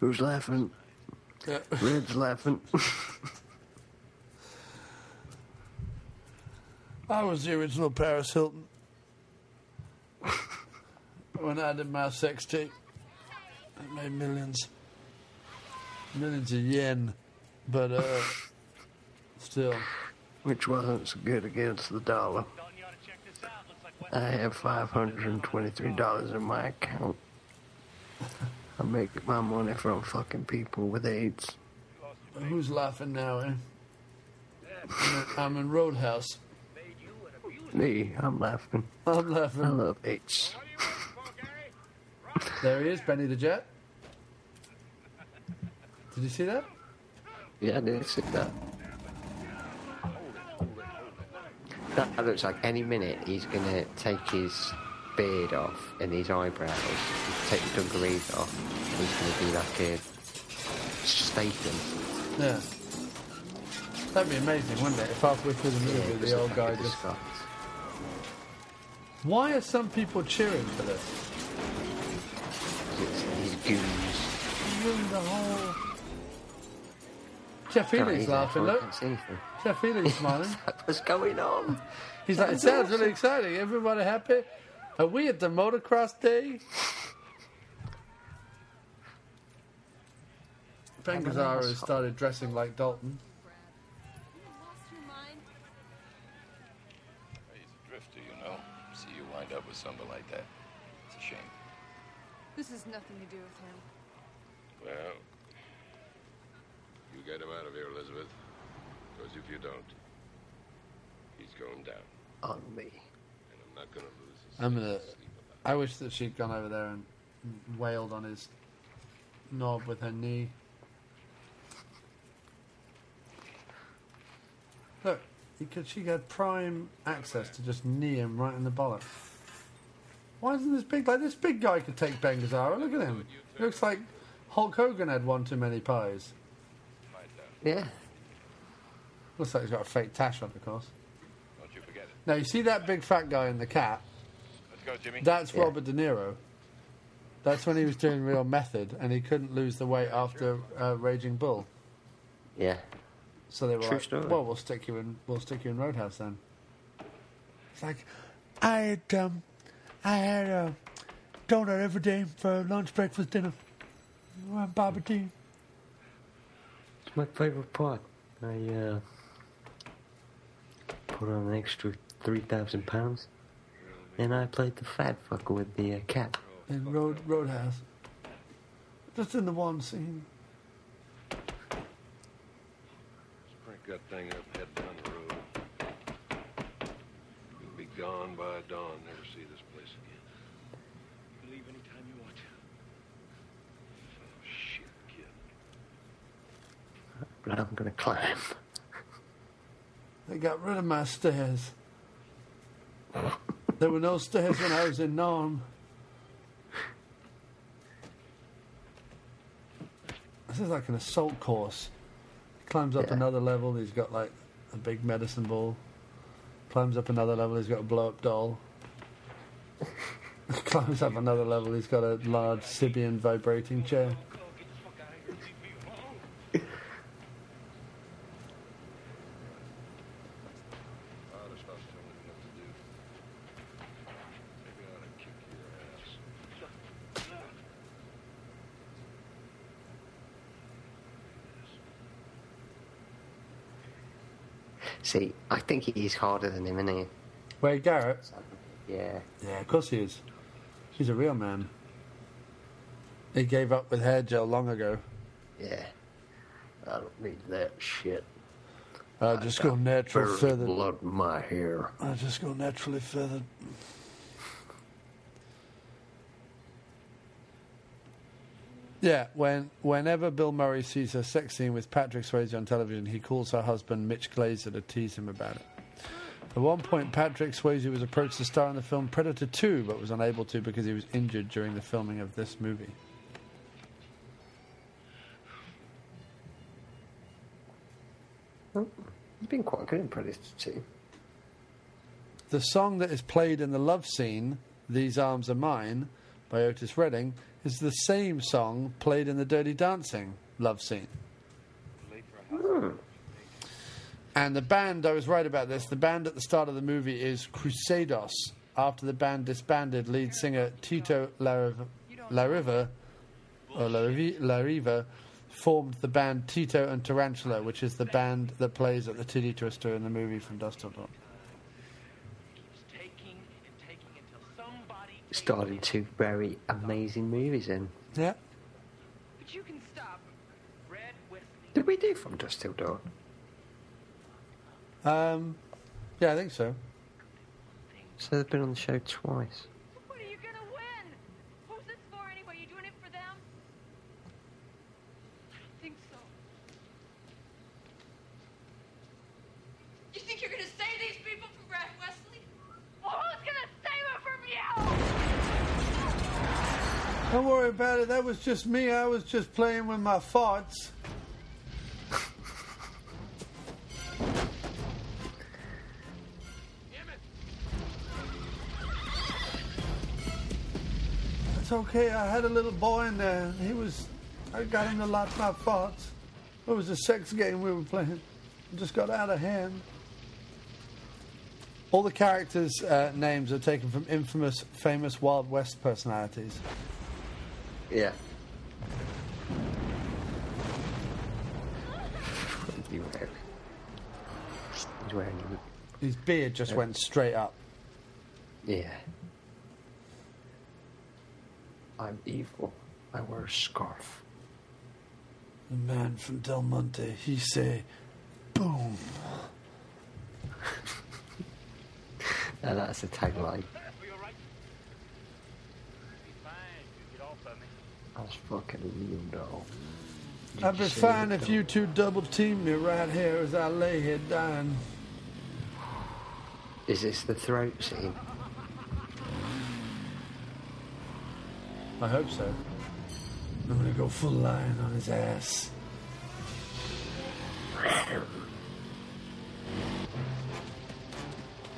Who's 0.00 0.20
laughing? 0.20 0.70
Yeah. 1.48 1.60
Red's 1.80 2.14
laughing. 2.14 2.60
I 7.08 7.22
was 7.22 7.44
the 7.44 7.52
original 7.54 7.90
Paris 7.90 8.32
Hilton 8.32 8.64
when 11.38 11.60
I 11.60 11.74
did 11.74 11.90
my 11.90 12.08
sex 12.08 12.46
tape. 12.46 12.72
I 13.78 13.94
made 13.94 14.12
millions, 14.12 14.68
millions 16.14 16.50
of 16.52 16.60
yen, 16.60 17.12
but 17.68 17.92
uh, 17.92 18.20
still. 19.38 19.74
Which 20.44 20.66
wasn't 20.66 21.08
so 21.08 21.18
good 21.24 21.44
against 21.44 21.92
the 21.92 22.00
dollar. 22.00 22.44
I 24.12 24.20
have 24.20 24.56
$523 24.56 26.34
in 26.34 26.42
my 26.42 26.68
account. 26.68 27.16
I 28.78 28.82
make 28.82 29.26
my 29.26 29.40
money 29.40 29.74
from 29.74 30.02
fucking 30.02 30.46
people 30.46 30.88
with 30.88 31.04
AIDS. 31.04 31.56
Who's 32.34 32.70
laughing 32.70 33.12
now, 33.12 33.40
eh? 33.40 33.52
I'm 34.88 35.16
in, 35.16 35.24
I'm 35.36 35.56
in 35.56 35.70
Roadhouse. 35.70 36.38
Me, 37.74 38.12
I'm 38.20 38.38
laughing. 38.38 38.84
I'm 39.04 39.30
laughing. 39.30 39.64
I 39.64 39.68
love 39.68 39.98
it. 40.04 40.54
There 42.62 42.80
he 42.80 42.90
is, 42.90 43.00
Benny 43.00 43.26
the 43.26 43.34
Jet. 43.34 43.66
Did 46.14 46.22
you 46.22 46.30
see 46.30 46.44
that? 46.44 46.64
Yeah, 47.60 47.78
I 47.78 47.80
did 47.80 48.06
see 48.06 48.22
that. 48.32 48.50
That 51.96 52.26
looks 52.26 52.44
like 52.44 52.56
any 52.64 52.82
minute 52.82 53.18
he's 53.26 53.44
gonna 53.46 53.84
take 53.96 54.20
his 54.30 54.72
beard 55.16 55.52
off 55.52 55.94
and 56.00 56.12
his 56.12 56.30
eyebrows, 56.30 56.70
take 57.48 57.60
the 57.60 57.82
dungarees 57.82 58.32
off, 58.34 58.52
and 58.52 59.06
he's 59.06 59.14
gonna 59.20 59.50
be 59.50 59.56
like 59.56 59.80
a 59.80 59.98
Statham. 61.04 61.76
Yeah. 62.38 62.60
That'd 64.12 64.30
be 64.30 64.36
amazing, 64.36 64.82
wouldn't 64.82 65.00
it? 65.00 65.10
If 65.10 65.20
halfway 65.20 65.52
through 65.52 65.70
the 65.70 65.80
movie 65.80 66.26
Yeah, 66.26 66.34
the 66.34 66.40
old 66.40 66.54
guy 66.54 66.74
just. 66.76 66.96
Why 69.24 69.54
are 69.54 69.60
some 69.60 69.90
people 69.90 70.22
cheering 70.22 70.64
for 70.64 70.82
this? 70.82 71.30
It's, 73.00 73.22
he's 73.40 73.54
goons. 73.66 74.84
Ruined 74.84 75.10
the 75.10 75.20
whole. 75.20 75.74
Jeff 77.72 77.90
Healey's 77.90 78.28
laughing, 78.28 78.62
look. 78.62 78.80
can't 78.80 78.94
see 78.94 79.06
anything. 79.06 79.38
Jeff 79.64 79.80
Healey's 79.80 80.14
smiling. 80.18 80.48
What's 80.84 81.00
going 81.00 81.40
on? 81.40 81.80
He's 82.26 82.38
like, 82.38 82.52
it 82.52 82.60
sounds 82.60 82.90
really 82.90 83.08
exciting. 83.08 83.56
Everybody 83.56 84.04
happy? 84.04 84.42
Are 84.98 85.06
we 85.06 85.26
at 85.28 85.40
the 85.40 85.48
motocross 85.48 86.20
day? 86.20 86.60
Ben 91.02 91.24
Gazzara 91.24 91.62
has 91.62 91.78
started 91.78 92.16
dressing 92.16 92.54
like 92.54 92.76
Dalton. 92.76 93.18
He's 97.52 97.64
a 97.64 97.88
drifter, 97.90 98.20
you 98.20 98.42
know. 98.42 98.56
See 98.94 99.08
you 99.16 99.24
wind 99.34 99.52
up 99.52 99.63
with 99.74 99.82
somebody 99.82 100.08
like 100.10 100.30
that. 100.30 100.44
It's 101.08 101.16
a 101.16 101.20
shame. 101.20 101.50
This 102.56 102.70
has 102.70 102.86
nothing 102.86 103.18
to 103.18 103.26
do 103.26 103.42
with 103.42 103.58
him. 103.58 103.76
Well, 104.84 105.14
you 107.14 107.22
get 107.26 107.42
him 107.42 107.48
out 107.58 107.66
of 107.66 107.74
here, 107.74 107.88
Elizabeth. 107.94 108.28
Because 109.16 109.36
if 109.36 109.50
you 109.50 109.58
don't, 109.58 109.74
he's 111.38 111.48
going 111.58 111.82
down. 111.82 112.02
On 112.42 112.62
me. 112.76 112.84
And 112.84 113.58
I'm 113.60 113.74
not 113.74 113.92
going 113.92 114.06
to 114.06 114.12
lose 114.22 114.38
his 114.48 114.64
I'm 114.64 114.74
gonna. 114.74 114.98
I 115.64 115.74
wish 115.74 115.96
that 115.96 116.12
she'd 116.12 116.36
gone 116.36 116.50
over 116.52 116.68
there 116.68 116.86
and 116.86 117.04
wailed 117.78 118.12
on 118.12 118.24
his 118.24 118.48
knob 119.50 119.86
with 119.86 120.00
her 120.00 120.12
knee. 120.12 120.50
Look, 125.02 125.20
because 125.58 125.88
she 125.88 126.04
had 126.04 126.28
prime 126.28 126.90
access 127.06 127.48
to 127.50 127.62
just 127.62 127.84
knee 127.84 128.16
him 128.16 128.38
right 128.38 128.54
in 128.54 128.64
the 128.64 128.70
bollock. 128.70 129.02
Why 130.44 130.56
isn't 130.56 130.74
this 130.74 130.84
big 130.84 131.08
like 131.08 131.20
this 131.20 131.34
big 131.34 131.62
guy 131.62 131.80
could 131.80 131.96
take 131.96 132.20
Ben 132.20 132.38
Gazzara? 132.42 132.78
Look 132.78 132.92
at 132.92 133.00
him. 133.00 133.26
Looks 133.58 133.82
like 133.82 133.98
Hulk 134.50 134.74
Hogan 134.74 135.08
had 135.08 135.24
one 135.24 135.42
too 135.42 135.56
many 135.56 135.80
pies. 135.80 136.34
Yeah. 137.62 137.86
Looks 139.38 139.54
like 139.54 139.62
he's 139.62 139.70
got 139.70 139.80
a 139.80 139.84
fake 139.84 140.12
tash 140.12 140.42
on, 140.42 140.50
of 140.54 140.62
course. 140.62 140.88
Don't 141.58 141.74
you 141.74 141.80
forget 141.80 142.02
it. 142.02 142.10
Now 142.26 142.34
you 142.34 142.44
see 142.44 142.60
that 142.60 142.86
big 142.86 143.02
fat 143.02 143.30
guy 143.30 143.48
in 143.48 143.56
the 143.56 143.64
cap. 143.64 144.02
Let's 144.70 144.82
go, 144.82 144.96
Jimmy. 145.02 145.22
That's 145.22 145.54
Robert 145.54 145.84
De 145.84 145.94
Niro. 145.94 146.34
That's 147.42 147.64
when 147.64 147.78
he 147.78 147.86
was 147.86 147.96
doing 147.96 148.22
real 148.22 148.44
method, 148.44 148.94
and 149.00 149.10
he 149.10 149.22
couldn't 149.22 149.54
lose 149.54 149.76
the 149.76 149.86
weight 149.86 150.10
after 150.12 150.60
uh, 150.78 150.94
Raging 150.98 151.36
Bull. 151.36 151.66
Yeah. 152.58 152.76
So 153.48 153.66
they 153.66 153.76
were 153.76 153.82
True 153.82 153.92
like, 153.92 154.02
story. 154.02 154.26
"Well, 154.26 154.44
we'll 154.44 154.56
stick 154.56 154.88
you 154.88 154.98
in. 154.98 155.16
We'll 155.26 155.40
stick 155.40 155.64
you 155.64 155.70
in 155.70 155.78
Roadhouse 155.78 156.18
then." 156.18 156.36
It's 157.72 157.82
like 157.82 158.04
I 158.60 158.78
had 158.80 159.14
um, 159.14 159.42
I 160.04 160.16
had 160.16 160.46
a 160.46 160.74
donut 161.48 161.80
every 161.80 162.00
day 162.00 162.26
for 162.36 162.62
lunch, 162.68 162.94
breakfast, 162.94 163.30
dinner. 163.30 163.52
Bobby 164.74 165.00
T. 165.00 165.28
It's 167.06 167.16
my 167.16 167.24
favourite 167.24 167.72
part. 167.72 168.00
I 168.42 168.56
uh, 168.74 169.00
put 171.06 171.28
on 171.28 171.48
an 171.48 171.54
extra 171.54 171.92
three 172.22 172.40
thousand 172.40 172.86
pounds, 172.86 173.28
and 174.18 174.34
I 174.34 174.46
played 174.46 174.76
the 174.76 174.84
fat 174.84 175.16
fucker 175.30 175.54
with 175.54 175.74
the 175.76 175.94
uh, 175.94 176.00
cat. 176.06 176.36
in 176.68 176.84
Road 176.92 177.18
Roadhouse. 177.26 177.80
Just 179.16 179.34
in 179.34 179.46
the 179.46 179.52
one 179.52 179.80
scene. 179.80 180.24
Crank 181.30 181.40
that 183.86 184.00
thing 184.10 184.30
up, 184.30 184.56
head 184.56 184.74
down 184.74 184.86
the 185.04 185.10
road. 185.10 185.34
You'll 187.60 187.76
be 187.76 187.88
gone 187.96 188.34
by 188.34 188.60
dawn, 188.68 188.98
never 189.06 189.24
see 189.32 189.44
this 189.50 189.62
place 189.72 189.92
again. 190.02 190.22
You 191.44 191.50
leave 191.52 191.64
anytime 191.68 192.04
you 192.08 192.20
want 192.22 192.34
to. 192.34 192.42
Oh, 194.20 194.42
shit, 194.42 194.92
kid. 195.08 195.32
But 197.46 197.58
I'm 197.60 197.68
gonna 197.74 197.90
climb. 197.92 198.38
They 200.28 200.38
got 200.38 200.62
rid 200.64 200.78
of 200.78 200.84
my 200.84 201.04
stairs. 201.04 201.72
there 203.78 203.90
were 203.90 204.00
no 204.00 204.18
stairs 204.18 204.58
when 204.60 204.72
I 204.72 204.84
was 204.84 204.98
in 205.00 205.14
Norm. 205.14 205.62
This 210.48 210.60
is 210.60 210.68
like 210.68 210.88
an 210.88 210.94
assault 210.94 211.38
course. 211.40 211.90
He 212.60 212.66
climbs 212.68 212.96
up 212.96 213.08
Yeah. 213.08 213.14
another 213.14 213.40
level, 213.40 213.74
he's 213.74 213.90
got 213.90 214.12
like 214.12 214.30
a 214.72 214.76
big 214.76 215.04
medicine 215.04 215.42
ball. 215.44 215.76
Climbs 216.70 216.96
up 216.96 217.08
another 217.08 217.36
level, 217.36 217.56
he's 217.56 217.68
got 217.68 217.80
a 217.80 217.82
blow 217.82 218.08
up 218.08 218.22
doll. 218.22 218.58
climbs 220.48 221.02
up 221.02 221.16
another 221.16 221.44
level, 221.44 221.74
he's 221.74 221.86
got 221.86 222.02
a 222.04 222.14
large 222.28 222.62
Sybian 222.62 223.18
vibrating 223.18 223.84
chair. 223.84 224.16
Father 231.32 231.56
stops 231.62 231.82
telling 231.90 232.14
me 232.14 232.24
what 232.26 232.38
to 232.42 232.48
do. 232.56 232.66
Maybe 234.64 234.82
I 234.84 234.90
ought 234.94 235.02
to 235.02 235.10
kick 235.18 235.36
your 235.50 235.66
ass. 235.92 237.34
See, 245.14 245.32
I 245.48 245.60
think 245.60 245.84
he's 245.84 246.12
harder 246.12 246.50
than 246.50 246.66
him, 246.66 246.76
isn't 246.76 246.98
he? 246.98 247.06
Wade 247.60 247.84
Garrett? 247.84 248.18
Yeah. 248.88 249.20
Yeah, 249.44 249.60
of 249.60 249.68
course 249.68 249.88
he 249.90 249.98
is. 249.98 250.20
He's 250.90 251.08
a 251.08 251.14
real 251.14 251.34
man. 251.34 251.68
He 253.32 253.44
gave 253.44 253.70
up 253.70 253.88
with 253.92 254.02
hair 254.02 254.22
gel 254.22 254.44
long 254.44 254.70
ago. 254.70 254.98
Yeah. 255.60 255.84
I 256.88 256.98
don't 256.98 257.22
need 257.22 257.38
that 257.48 257.70
shit. 257.78 258.24
I 259.20 259.36
just 259.36 259.62
go 259.62 259.76
natural 259.76 260.36
feathered. 260.36 260.66
blood 260.66 261.00
my 261.00 261.40
hair. 261.42 261.92
I 262.00 262.14
just 262.14 262.40
go 262.40 262.52
naturally 262.52 262.98
feathered. 262.98 263.44
Yeah, 269.04 269.26
when 269.34 269.68
whenever 269.82 270.30
Bill 270.30 270.50
Murray 270.50 270.82
sees 270.82 271.14
a 271.14 271.22
sex 271.22 271.56
scene 271.56 271.74
with 271.74 271.90
Patrick 271.90 272.24
Swayze 272.24 272.56
on 272.56 272.64
television, 272.64 273.04
he 273.04 273.20
calls 273.20 273.50
her 273.50 273.60
husband 273.60 274.08
Mitch 274.08 274.30
Glazer 274.30 274.72
to 274.72 274.80
tease 274.80 275.14
him 275.14 275.28
about 275.28 275.56
it. 275.56 275.62
At 276.56 276.62
one 276.62 276.80
point, 276.80 277.12
Patrick 277.12 277.50
Swayze 277.50 277.84
was 277.90 278.00
approached 278.00 278.38
to 278.38 278.46
star 278.46 278.70
in 278.70 278.76
the 278.76 278.82
film 278.82 279.08
Predator 279.08 279.44
2, 279.44 279.84
but 279.86 280.00
was 280.00 280.10
unable 280.10 280.46
to 280.46 280.62
because 280.62 280.86
he 280.86 280.94
was 280.94 281.04
injured 281.12 281.50
during 281.50 281.74
the 281.74 281.82
filming 281.82 282.20
of 282.20 282.34
this 282.34 282.56
movie. 282.58 282.88
Hmm. 288.72 288.84
He's 289.38 289.50
been 289.50 289.64
quite 289.64 289.86
good 289.86 290.00
in 290.00 290.08
Predator 290.08 290.38
2. 290.56 290.82
The 292.48 292.60
song 292.60 293.00
that 293.00 293.10
is 293.10 293.20
played 293.20 293.60
in 293.60 293.70
the 293.70 293.78
love 293.78 294.06
scene, 294.06 294.56
These 294.88 295.18
Arms 295.18 295.50
Are 295.50 295.54
Mine, 295.54 296.08
by 296.48 296.62
Otis 296.62 296.96
Redding, 296.96 297.34
is 297.64 297.78
the 297.78 297.90
same 297.90 298.40
song 298.40 298.92
played 298.98 299.28
in 299.28 299.36
the 299.36 299.44
Dirty 299.44 299.74
Dancing 299.74 300.34
love 300.58 300.80
scene. 300.80 301.08
Hmm. 302.50 302.90
And 304.36 304.56
the 304.56 304.62
band, 304.62 305.06
I 305.06 305.12
was 305.12 305.28
right 305.28 305.46
about 305.46 305.68
this, 305.68 305.86
the 305.86 305.96
band 305.96 306.26
at 306.26 306.34
the 306.34 306.40
start 306.40 306.68
of 306.68 306.74
the 306.74 306.82
movie 306.82 307.20
is 307.20 307.48
Cruzados. 307.52 308.32
After 308.76 309.06
the 309.06 309.12
band 309.12 309.44
disbanded, 309.44 310.08
lead 310.08 310.34
singer 310.34 310.72
Tito 310.82 311.28
Larriva, 311.38 311.86
Larriva, 312.30 312.88
Larriva 313.76 315.04
formed 315.48 315.94
the 316.00 316.08
band 316.08 316.48
Tito 316.48 316.88
and 316.88 317.04
Tarantula, 317.04 317.62
which 317.62 317.84
is 317.84 317.94
the 317.94 318.06
band 318.06 318.52
that 318.58 318.74
plays 318.74 319.06
at 319.06 319.16
the 319.16 319.24
Titty 319.24 319.52
Twister 319.52 319.94
in 319.94 320.02
the 320.02 320.10
movie 320.10 320.40
from 320.40 320.58
Dusk 320.58 320.80
Till 320.80 320.90
Dawn. 320.90 321.08
Started 325.34 325.82
two 325.82 326.06
very 326.16 326.56
amazing 326.68 327.28
movies 327.28 327.68
in. 327.68 327.88
Yeah. 328.14 328.34
But 329.40 329.52
you 329.52 329.64
can 329.64 329.80
stop 329.92 330.20
Red 330.88 331.00
Wesley. 331.28 331.46
Did 331.74 331.88
we 331.88 331.96
do 331.96 332.14
From 332.14 332.36
Dusk 332.36 332.60
Till 332.60 332.72
Dawn? 332.72 333.00
Um, 335.04 335.56
yeah, 336.20 336.34
I 336.34 336.36
think 336.36 336.52
so. 336.52 336.72
So 338.16 338.36
they've 338.36 338.48
been 338.48 338.62
on 338.62 338.70
the 338.70 338.76
show 338.76 339.00
twice. 339.00 339.66
What 340.06 340.20
are 340.20 340.22
you 340.22 340.36
gonna 340.36 340.70
win? 340.70 341.06
Who's 341.68 341.82
this 341.88 341.96
for 342.12 342.30
anyway? 342.30 342.54
You 342.60 342.66
doing 342.68 342.84
it 342.84 342.92
for 343.02 343.10
them? 343.10 343.34
I 345.52 345.82
think 345.82 345.96
so. 346.12 346.16
You 350.14 350.20
think 350.20 350.42
you're 350.42 350.50
gonna 350.52 350.62
save 350.62 351.00
these 351.00 351.18
people 351.24 351.48
from 351.58 351.66
Brad 351.68 351.90
Wesley? 351.98 352.40
Well, 353.02 353.18
who's 353.18 353.42
gonna 353.44 353.66
save 353.82 354.04
them 354.06 354.22
from 354.22 354.38
you? 354.46 354.62
Don't 357.32 357.46
worry 357.46 357.68
about 357.84 358.00
it. 358.00 358.08
That 358.08 358.24
was 358.24 358.38
just 358.38 358.64
me. 358.64 358.90
I 358.90 359.04
was 359.04 359.24
just 359.24 359.52
playing 359.52 359.86
with 359.86 360.00
my 360.00 360.18
thoughts. 360.18 360.90
It's 371.58 371.72
okay. 371.72 372.10
I 372.10 372.26
had 372.26 372.46
a 372.46 372.48
little 372.48 372.72
boy 372.72 373.04
in 373.06 373.18
there. 373.18 373.52
He 373.60 373.74
was. 373.74 374.06
I 374.54 374.62
got 374.64 374.86
him 374.86 374.98
to 375.00 375.06
like 375.06 375.36
my 375.36 375.52
thoughts. 375.52 376.10
It 376.66 376.70
was 376.70 376.88
a 376.88 376.96
sex 376.96 377.34
game 377.34 377.60
we 377.60 377.70
were 377.70 377.82
playing. 377.82 378.18
It 378.72 378.78
just 378.78 378.94
got 378.94 379.10
out 379.10 379.28
of 379.28 379.40
hand. 379.40 379.78
All 381.90 382.02
the 382.02 382.10
characters' 382.10 382.82
uh, 382.82 383.12
names 383.14 383.52
are 383.52 383.58
taken 383.58 383.90
from 383.90 384.06
infamous, 384.08 384.64
famous 384.72 385.20
Wild 385.20 385.50
West 385.50 385.82
personalities. 385.82 386.58
Yeah. 387.90 388.12
wearing? 392.98 393.28
He's 394.72 395.14
wearing. 395.14 395.58
His 396.00 396.16
beard 396.16 396.54
just 396.54 396.74
went 396.74 396.96
straight 396.96 397.34
up. 397.34 397.54
Yeah. 398.66 398.92
I'm 401.98 402.18
evil. 402.26 402.72
I 403.12 403.20
wear 403.22 403.44
a 403.44 403.50
scarf. 403.50 404.22
The 405.70 405.76
man 405.76 406.16
from 406.16 406.38
Del 406.40 406.62
Monte, 406.62 407.10
he 407.24 407.36
say, 407.36 407.82
boom. 408.52 408.96
Now 412.62 412.74
that's 412.74 413.02
a 413.04 413.08
tagline. 413.08 413.62
That's 418.16 418.34
fucking 418.34 418.80
real 418.82 419.20
though. 419.30 419.62
I'd 420.66 420.78
be 420.78 420.84
fine 420.84 421.32
if 421.32 421.48
you 421.48 421.64
two 421.64 421.86
double 421.86 422.22
teamed 422.22 422.64
me 422.64 422.72
right 422.72 423.10
here 423.10 423.36
as 423.38 423.54
I 423.54 423.68
lay 423.68 424.00
here 424.00 424.20
dying. 424.28 424.76
Is 426.86 427.02
this 427.02 427.22
the 427.22 427.34
throat 427.34 427.82
scene? 427.82 428.14
I 432.00 432.08
hope 432.08 432.30
so. 432.30 432.52
I'm 433.68 433.78
gonna 433.78 433.90
go 433.92 434.08
full 434.08 434.30
line 434.30 434.76
on 434.84 434.92
his 434.92 435.08
ass. 435.08 435.70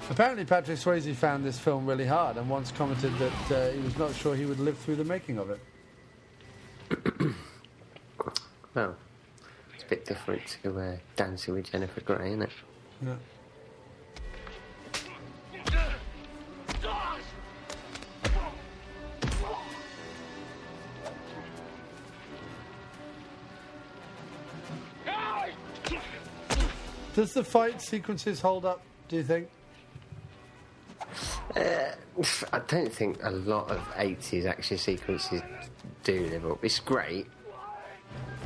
Apparently, 0.08 0.44
Patrick 0.44 0.78
Swayze 0.78 1.14
found 1.14 1.44
this 1.44 1.58
film 1.58 1.86
really 1.86 2.06
hard 2.06 2.36
and 2.36 2.48
once 2.48 2.70
commented 2.72 3.12
that 3.18 3.50
uh, 3.50 3.70
he 3.72 3.80
was 3.80 3.96
not 3.98 4.14
sure 4.14 4.36
he 4.36 4.44
would 4.44 4.60
live 4.60 4.78
through 4.78 4.96
the 4.96 5.04
making 5.04 5.38
of 5.38 5.50
it. 5.50 5.60
Well, 8.74 8.94
it's 9.74 9.84
a 9.84 9.86
bit 9.86 10.04
different 10.04 10.58
to 10.62 10.78
uh, 10.78 10.96
Dancing 11.16 11.54
with 11.54 11.72
Jennifer 11.72 12.02
Grey, 12.02 12.28
isn't 12.28 12.42
it? 12.42 12.50
Yeah. 13.02 13.14
Does 27.14 27.32
the 27.32 27.42
fight 27.42 27.80
sequences 27.80 28.42
hold 28.42 28.66
up, 28.66 28.82
do 29.08 29.16
you 29.16 29.24
think? 29.24 29.48
Uh, 31.56 31.92
I 32.52 32.58
don't 32.66 32.92
think 32.92 33.16
a 33.22 33.30
lot 33.30 33.70
of 33.70 33.78
80s 33.94 34.44
action 34.44 34.76
sequences 34.76 35.40
do 36.06 36.20
live 36.30 36.46
up. 36.46 36.64
It's 36.64 36.78
great. 36.78 37.26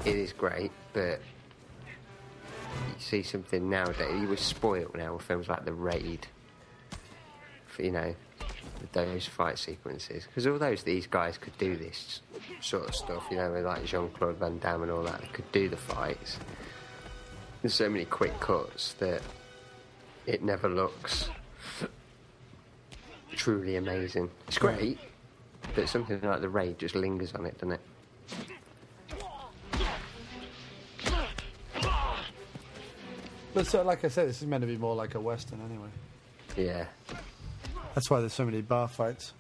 It 0.07 0.17
is 0.17 0.33
great, 0.33 0.73
but 0.95 1.21
you 2.89 2.95
see 2.99 3.23
something 3.23 3.69
nowadays. 3.69 4.19
You 4.19 4.29
were 4.29 4.39
spoiled 4.39 4.97
now 4.97 5.13
with 5.13 5.23
films 5.23 5.47
like 5.47 5.67
The 5.67 5.75
Raid. 5.75 6.27
For, 7.67 7.83
you 7.83 7.91
know, 7.93 8.15
those 8.93 9.27
fight 9.27 9.59
sequences. 9.59 10.25
Because 10.27 10.47
although 10.47 10.75
these 10.75 11.07
guys 11.07 11.37
could 11.37 11.57
do 11.59 11.77
this 11.77 12.23
sort 12.63 12.89
of 12.89 12.95
stuff, 12.95 13.27
you 13.31 13.37
know, 13.37 13.53
with 13.53 13.67
like 13.67 13.85
Jean 13.85 14.09
Claude 14.09 14.37
Van 14.37 14.59
Damme 14.59 14.85
and 14.85 14.91
all 14.91 15.03
that, 15.03 15.21
they 15.21 15.29
could 15.29 15.53
do 15.53 15.69
the 15.69 15.77
fights. 15.77 16.39
There's 17.61 17.75
so 17.75 17.91
many 17.91 18.07
quick 18.07 18.41
cuts 18.41 18.95
that 18.95 19.21
it 20.27 20.43
never 20.43 20.69
looks 20.69 21.29
truly 23.37 23.77
amazing. 23.77 24.31
It's 24.49 24.57
great, 24.57 24.99
but 25.75 25.89
something 25.89 26.21
like 26.21 26.41
the 26.41 26.49
raid 26.49 26.79
just 26.79 26.95
lingers 26.95 27.33
on 27.35 27.47
it, 27.47 27.55
doesn't 27.59 27.73
it? 27.73 27.81
But 33.53 33.67
so, 33.67 33.83
like 33.83 34.05
I 34.05 34.09
said, 34.09 34.29
this 34.29 34.41
is 34.41 34.47
meant 34.47 34.63
to 34.63 34.67
be 34.67 34.77
more 34.77 34.95
like 34.95 35.15
a 35.15 35.21
western 35.21 35.61
anyway. 35.61 35.89
Yeah. 36.57 36.87
That's 37.95 38.09
why 38.09 38.21
there's 38.21 38.33
so 38.33 38.45
many 38.45 38.63
bar 38.63 38.87
fights. 38.87 39.33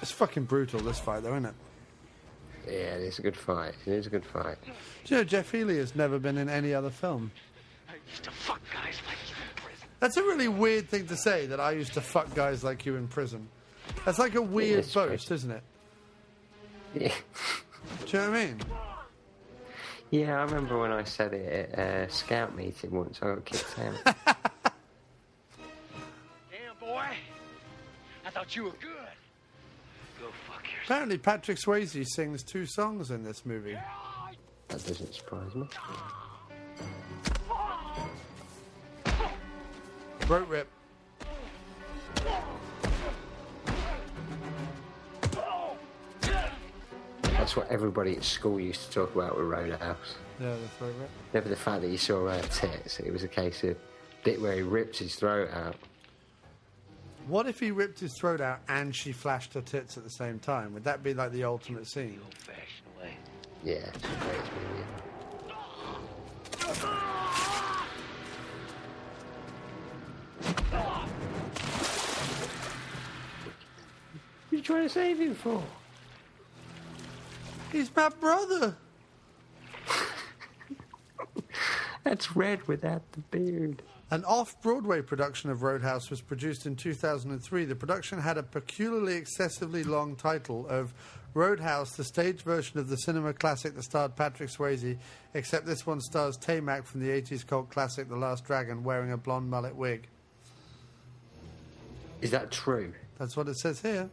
It's 0.00 0.12
fucking 0.12 0.44
brutal, 0.44 0.80
this 0.80 0.98
fight, 0.98 1.22
though, 1.22 1.30
isn't 1.30 1.46
it? 1.46 1.54
Yeah, 2.70 2.94
it 2.96 3.02
is 3.02 3.18
a 3.18 3.22
good 3.22 3.36
fight. 3.36 3.74
It 3.84 3.92
is 3.92 4.06
a 4.06 4.10
good 4.10 4.24
fight. 4.24 4.56
Do 4.62 4.70
you 5.14 5.16
know 5.16 5.24
Jeff 5.24 5.50
Healey 5.50 5.78
has 5.78 5.96
never 5.96 6.18
been 6.18 6.38
in 6.38 6.48
any 6.48 6.72
other 6.72 6.90
film? 6.90 7.32
I 7.88 7.94
used 8.08 8.22
to 8.24 8.30
fuck 8.30 8.60
guys 8.72 8.94
like 9.06 9.16
you 9.28 9.34
in 9.34 9.62
prison. 9.62 9.88
That's 9.98 10.16
a 10.16 10.22
really 10.22 10.48
weird 10.48 10.88
thing 10.88 11.06
to 11.08 11.16
say, 11.16 11.46
that 11.46 11.58
I 11.58 11.72
used 11.72 11.94
to 11.94 12.00
fuck 12.00 12.32
guys 12.34 12.62
like 12.62 12.86
you 12.86 12.94
in 12.96 13.08
prison. 13.08 13.48
That's 14.04 14.20
like 14.20 14.36
a 14.36 14.42
weird 14.42 14.80
it's 14.80 14.92
true. 14.92 15.08
boast, 15.08 15.30
isn't 15.32 15.50
it? 15.50 15.62
Yeah. 16.94 17.12
Do 18.06 18.16
you 18.16 18.18
know 18.24 18.30
what 18.30 18.38
I 18.38 18.44
mean? 18.46 18.60
Yeah, 20.10 20.38
I 20.38 20.42
remember 20.42 20.78
when 20.78 20.92
I 20.92 21.04
said 21.04 21.32
it 21.34 21.72
at 21.72 22.08
a 22.08 22.10
scout 22.12 22.56
meeting 22.56 22.90
once. 22.90 23.18
I 23.22 23.26
got 23.26 23.44
kicked 23.44 23.78
out. 23.78 24.04
Damn, 26.50 26.76
boy. 26.80 27.04
I 28.24 28.30
thought 28.30 28.54
you 28.54 28.64
were 28.64 28.70
good. 28.80 28.99
Go 30.90 30.96
fuck 30.96 31.08
yourself. 31.08 31.18
Apparently, 31.18 31.18
Patrick 31.18 31.58
Swayze 31.58 32.06
sings 32.06 32.42
two 32.42 32.66
songs 32.66 33.10
in 33.10 33.22
this 33.22 33.46
movie. 33.46 33.78
that 34.68 34.86
doesn't 34.86 35.14
surprise 35.14 35.54
me. 35.54 35.68
Throat 40.20 40.48
rip. 40.48 40.68
That's 47.22 47.56
what 47.56 47.70
everybody 47.70 48.16
at 48.16 48.24
school 48.24 48.60
used 48.60 48.86
to 48.86 48.90
talk 48.90 49.14
about 49.14 49.36
with 49.36 49.46
Roadhouse. 49.46 50.16
Yeah, 50.40 50.54
the 50.54 50.68
throat 50.78 50.94
rip. 51.00 51.10
Never 51.34 51.48
the 51.48 51.56
fact 51.56 51.82
that 51.82 51.90
you 51.90 51.98
saw 51.98 52.28
her 52.28 52.42
tits. 52.42 53.00
It 53.00 53.12
was 53.12 53.22
a 53.24 53.28
case 53.28 53.64
of 53.64 53.76
bit 54.24 54.40
where 54.40 54.54
he 54.54 54.62
ripped 54.62 54.98
his 54.98 55.14
throat 55.14 55.50
out. 55.52 55.76
What 57.30 57.46
if 57.46 57.60
he 57.60 57.70
ripped 57.70 58.00
his 58.00 58.12
throat 58.12 58.40
out 58.40 58.58
and 58.66 58.92
she 58.92 59.12
flashed 59.12 59.54
her 59.54 59.60
tits 59.60 59.96
at 59.96 60.02
the 60.02 60.10
same 60.10 60.40
time? 60.40 60.74
Would 60.74 60.82
that 60.82 61.04
be 61.04 61.14
like 61.14 61.30
the 61.30 61.44
ultimate 61.44 61.86
scene? 61.86 62.20
Yeah, 63.62 63.74
it's 63.74 63.98
the 64.00 64.08
greatest 64.16 64.50
movie 64.52 64.82
ever. 66.66 66.86
What 74.48 74.52
are 74.52 74.56
you 74.56 74.62
trying 74.62 74.82
to 74.82 74.88
save 74.88 75.20
him 75.20 75.36
for? 75.36 75.62
He's 77.70 77.94
my 77.94 78.08
brother. 78.08 78.76
That's 82.02 82.34
red 82.34 82.66
without 82.66 83.02
the 83.12 83.20
beard. 83.20 83.82
An 84.12 84.24
off 84.24 84.60
Broadway 84.60 85.02
production 85.02 85.50
of 85.50 85.62
Roadhouse 85.62 86.10
was 86.10 86.20
produced 86.20 86.66
in 86.66 86.74
2003. 86.74 87.64
The 87.64 87.76
production 87.76 88.18
had 88.18 88.38
a 88.38 88.42
peculiarly 88.42 89.14
excessively 89.14 89.84
long 89.84 90.16
title 90.16 90.66
of 90.68 90.92
Roadhouse, 91.32 91.92
the 91.92 92.02
stage 92.02 92.42
version 92.42 92.80
of 92.80 92.88
the 92.88 92.96
cinema 92.96 93.32
classic 93.32 93.76
that 93.76 93.84
starred 93.84 94.16
Patrick 94.16 94.50
Swayze, 94.50 94.98
except 95.34 95.64
this 95.64 95.86
one 95.86 96.00
stars 96.00 96.36
Taimak 96.36 96.86
from 96.86 97.00
the 97.00 97.08
80s 97.08 97.46
cult 97.46 97.70
classic 97.70 98.08
The 98.08 98.16
Last 98.16 98.44
Dragon 98.44 98.82
wearing 98.82 99.12
a 99.12 99.16
blonde 99.16 99.48
mullet 99.48 99.76
wig. 99.76 100.08
Is 102.20 102.32
that 102.32 102.50
true? 102.50 102.92
That's 103.16 103.36
what 103.36 103.46
it 103.46 103.58
says 103.58 103.80
here. 103.80 104.10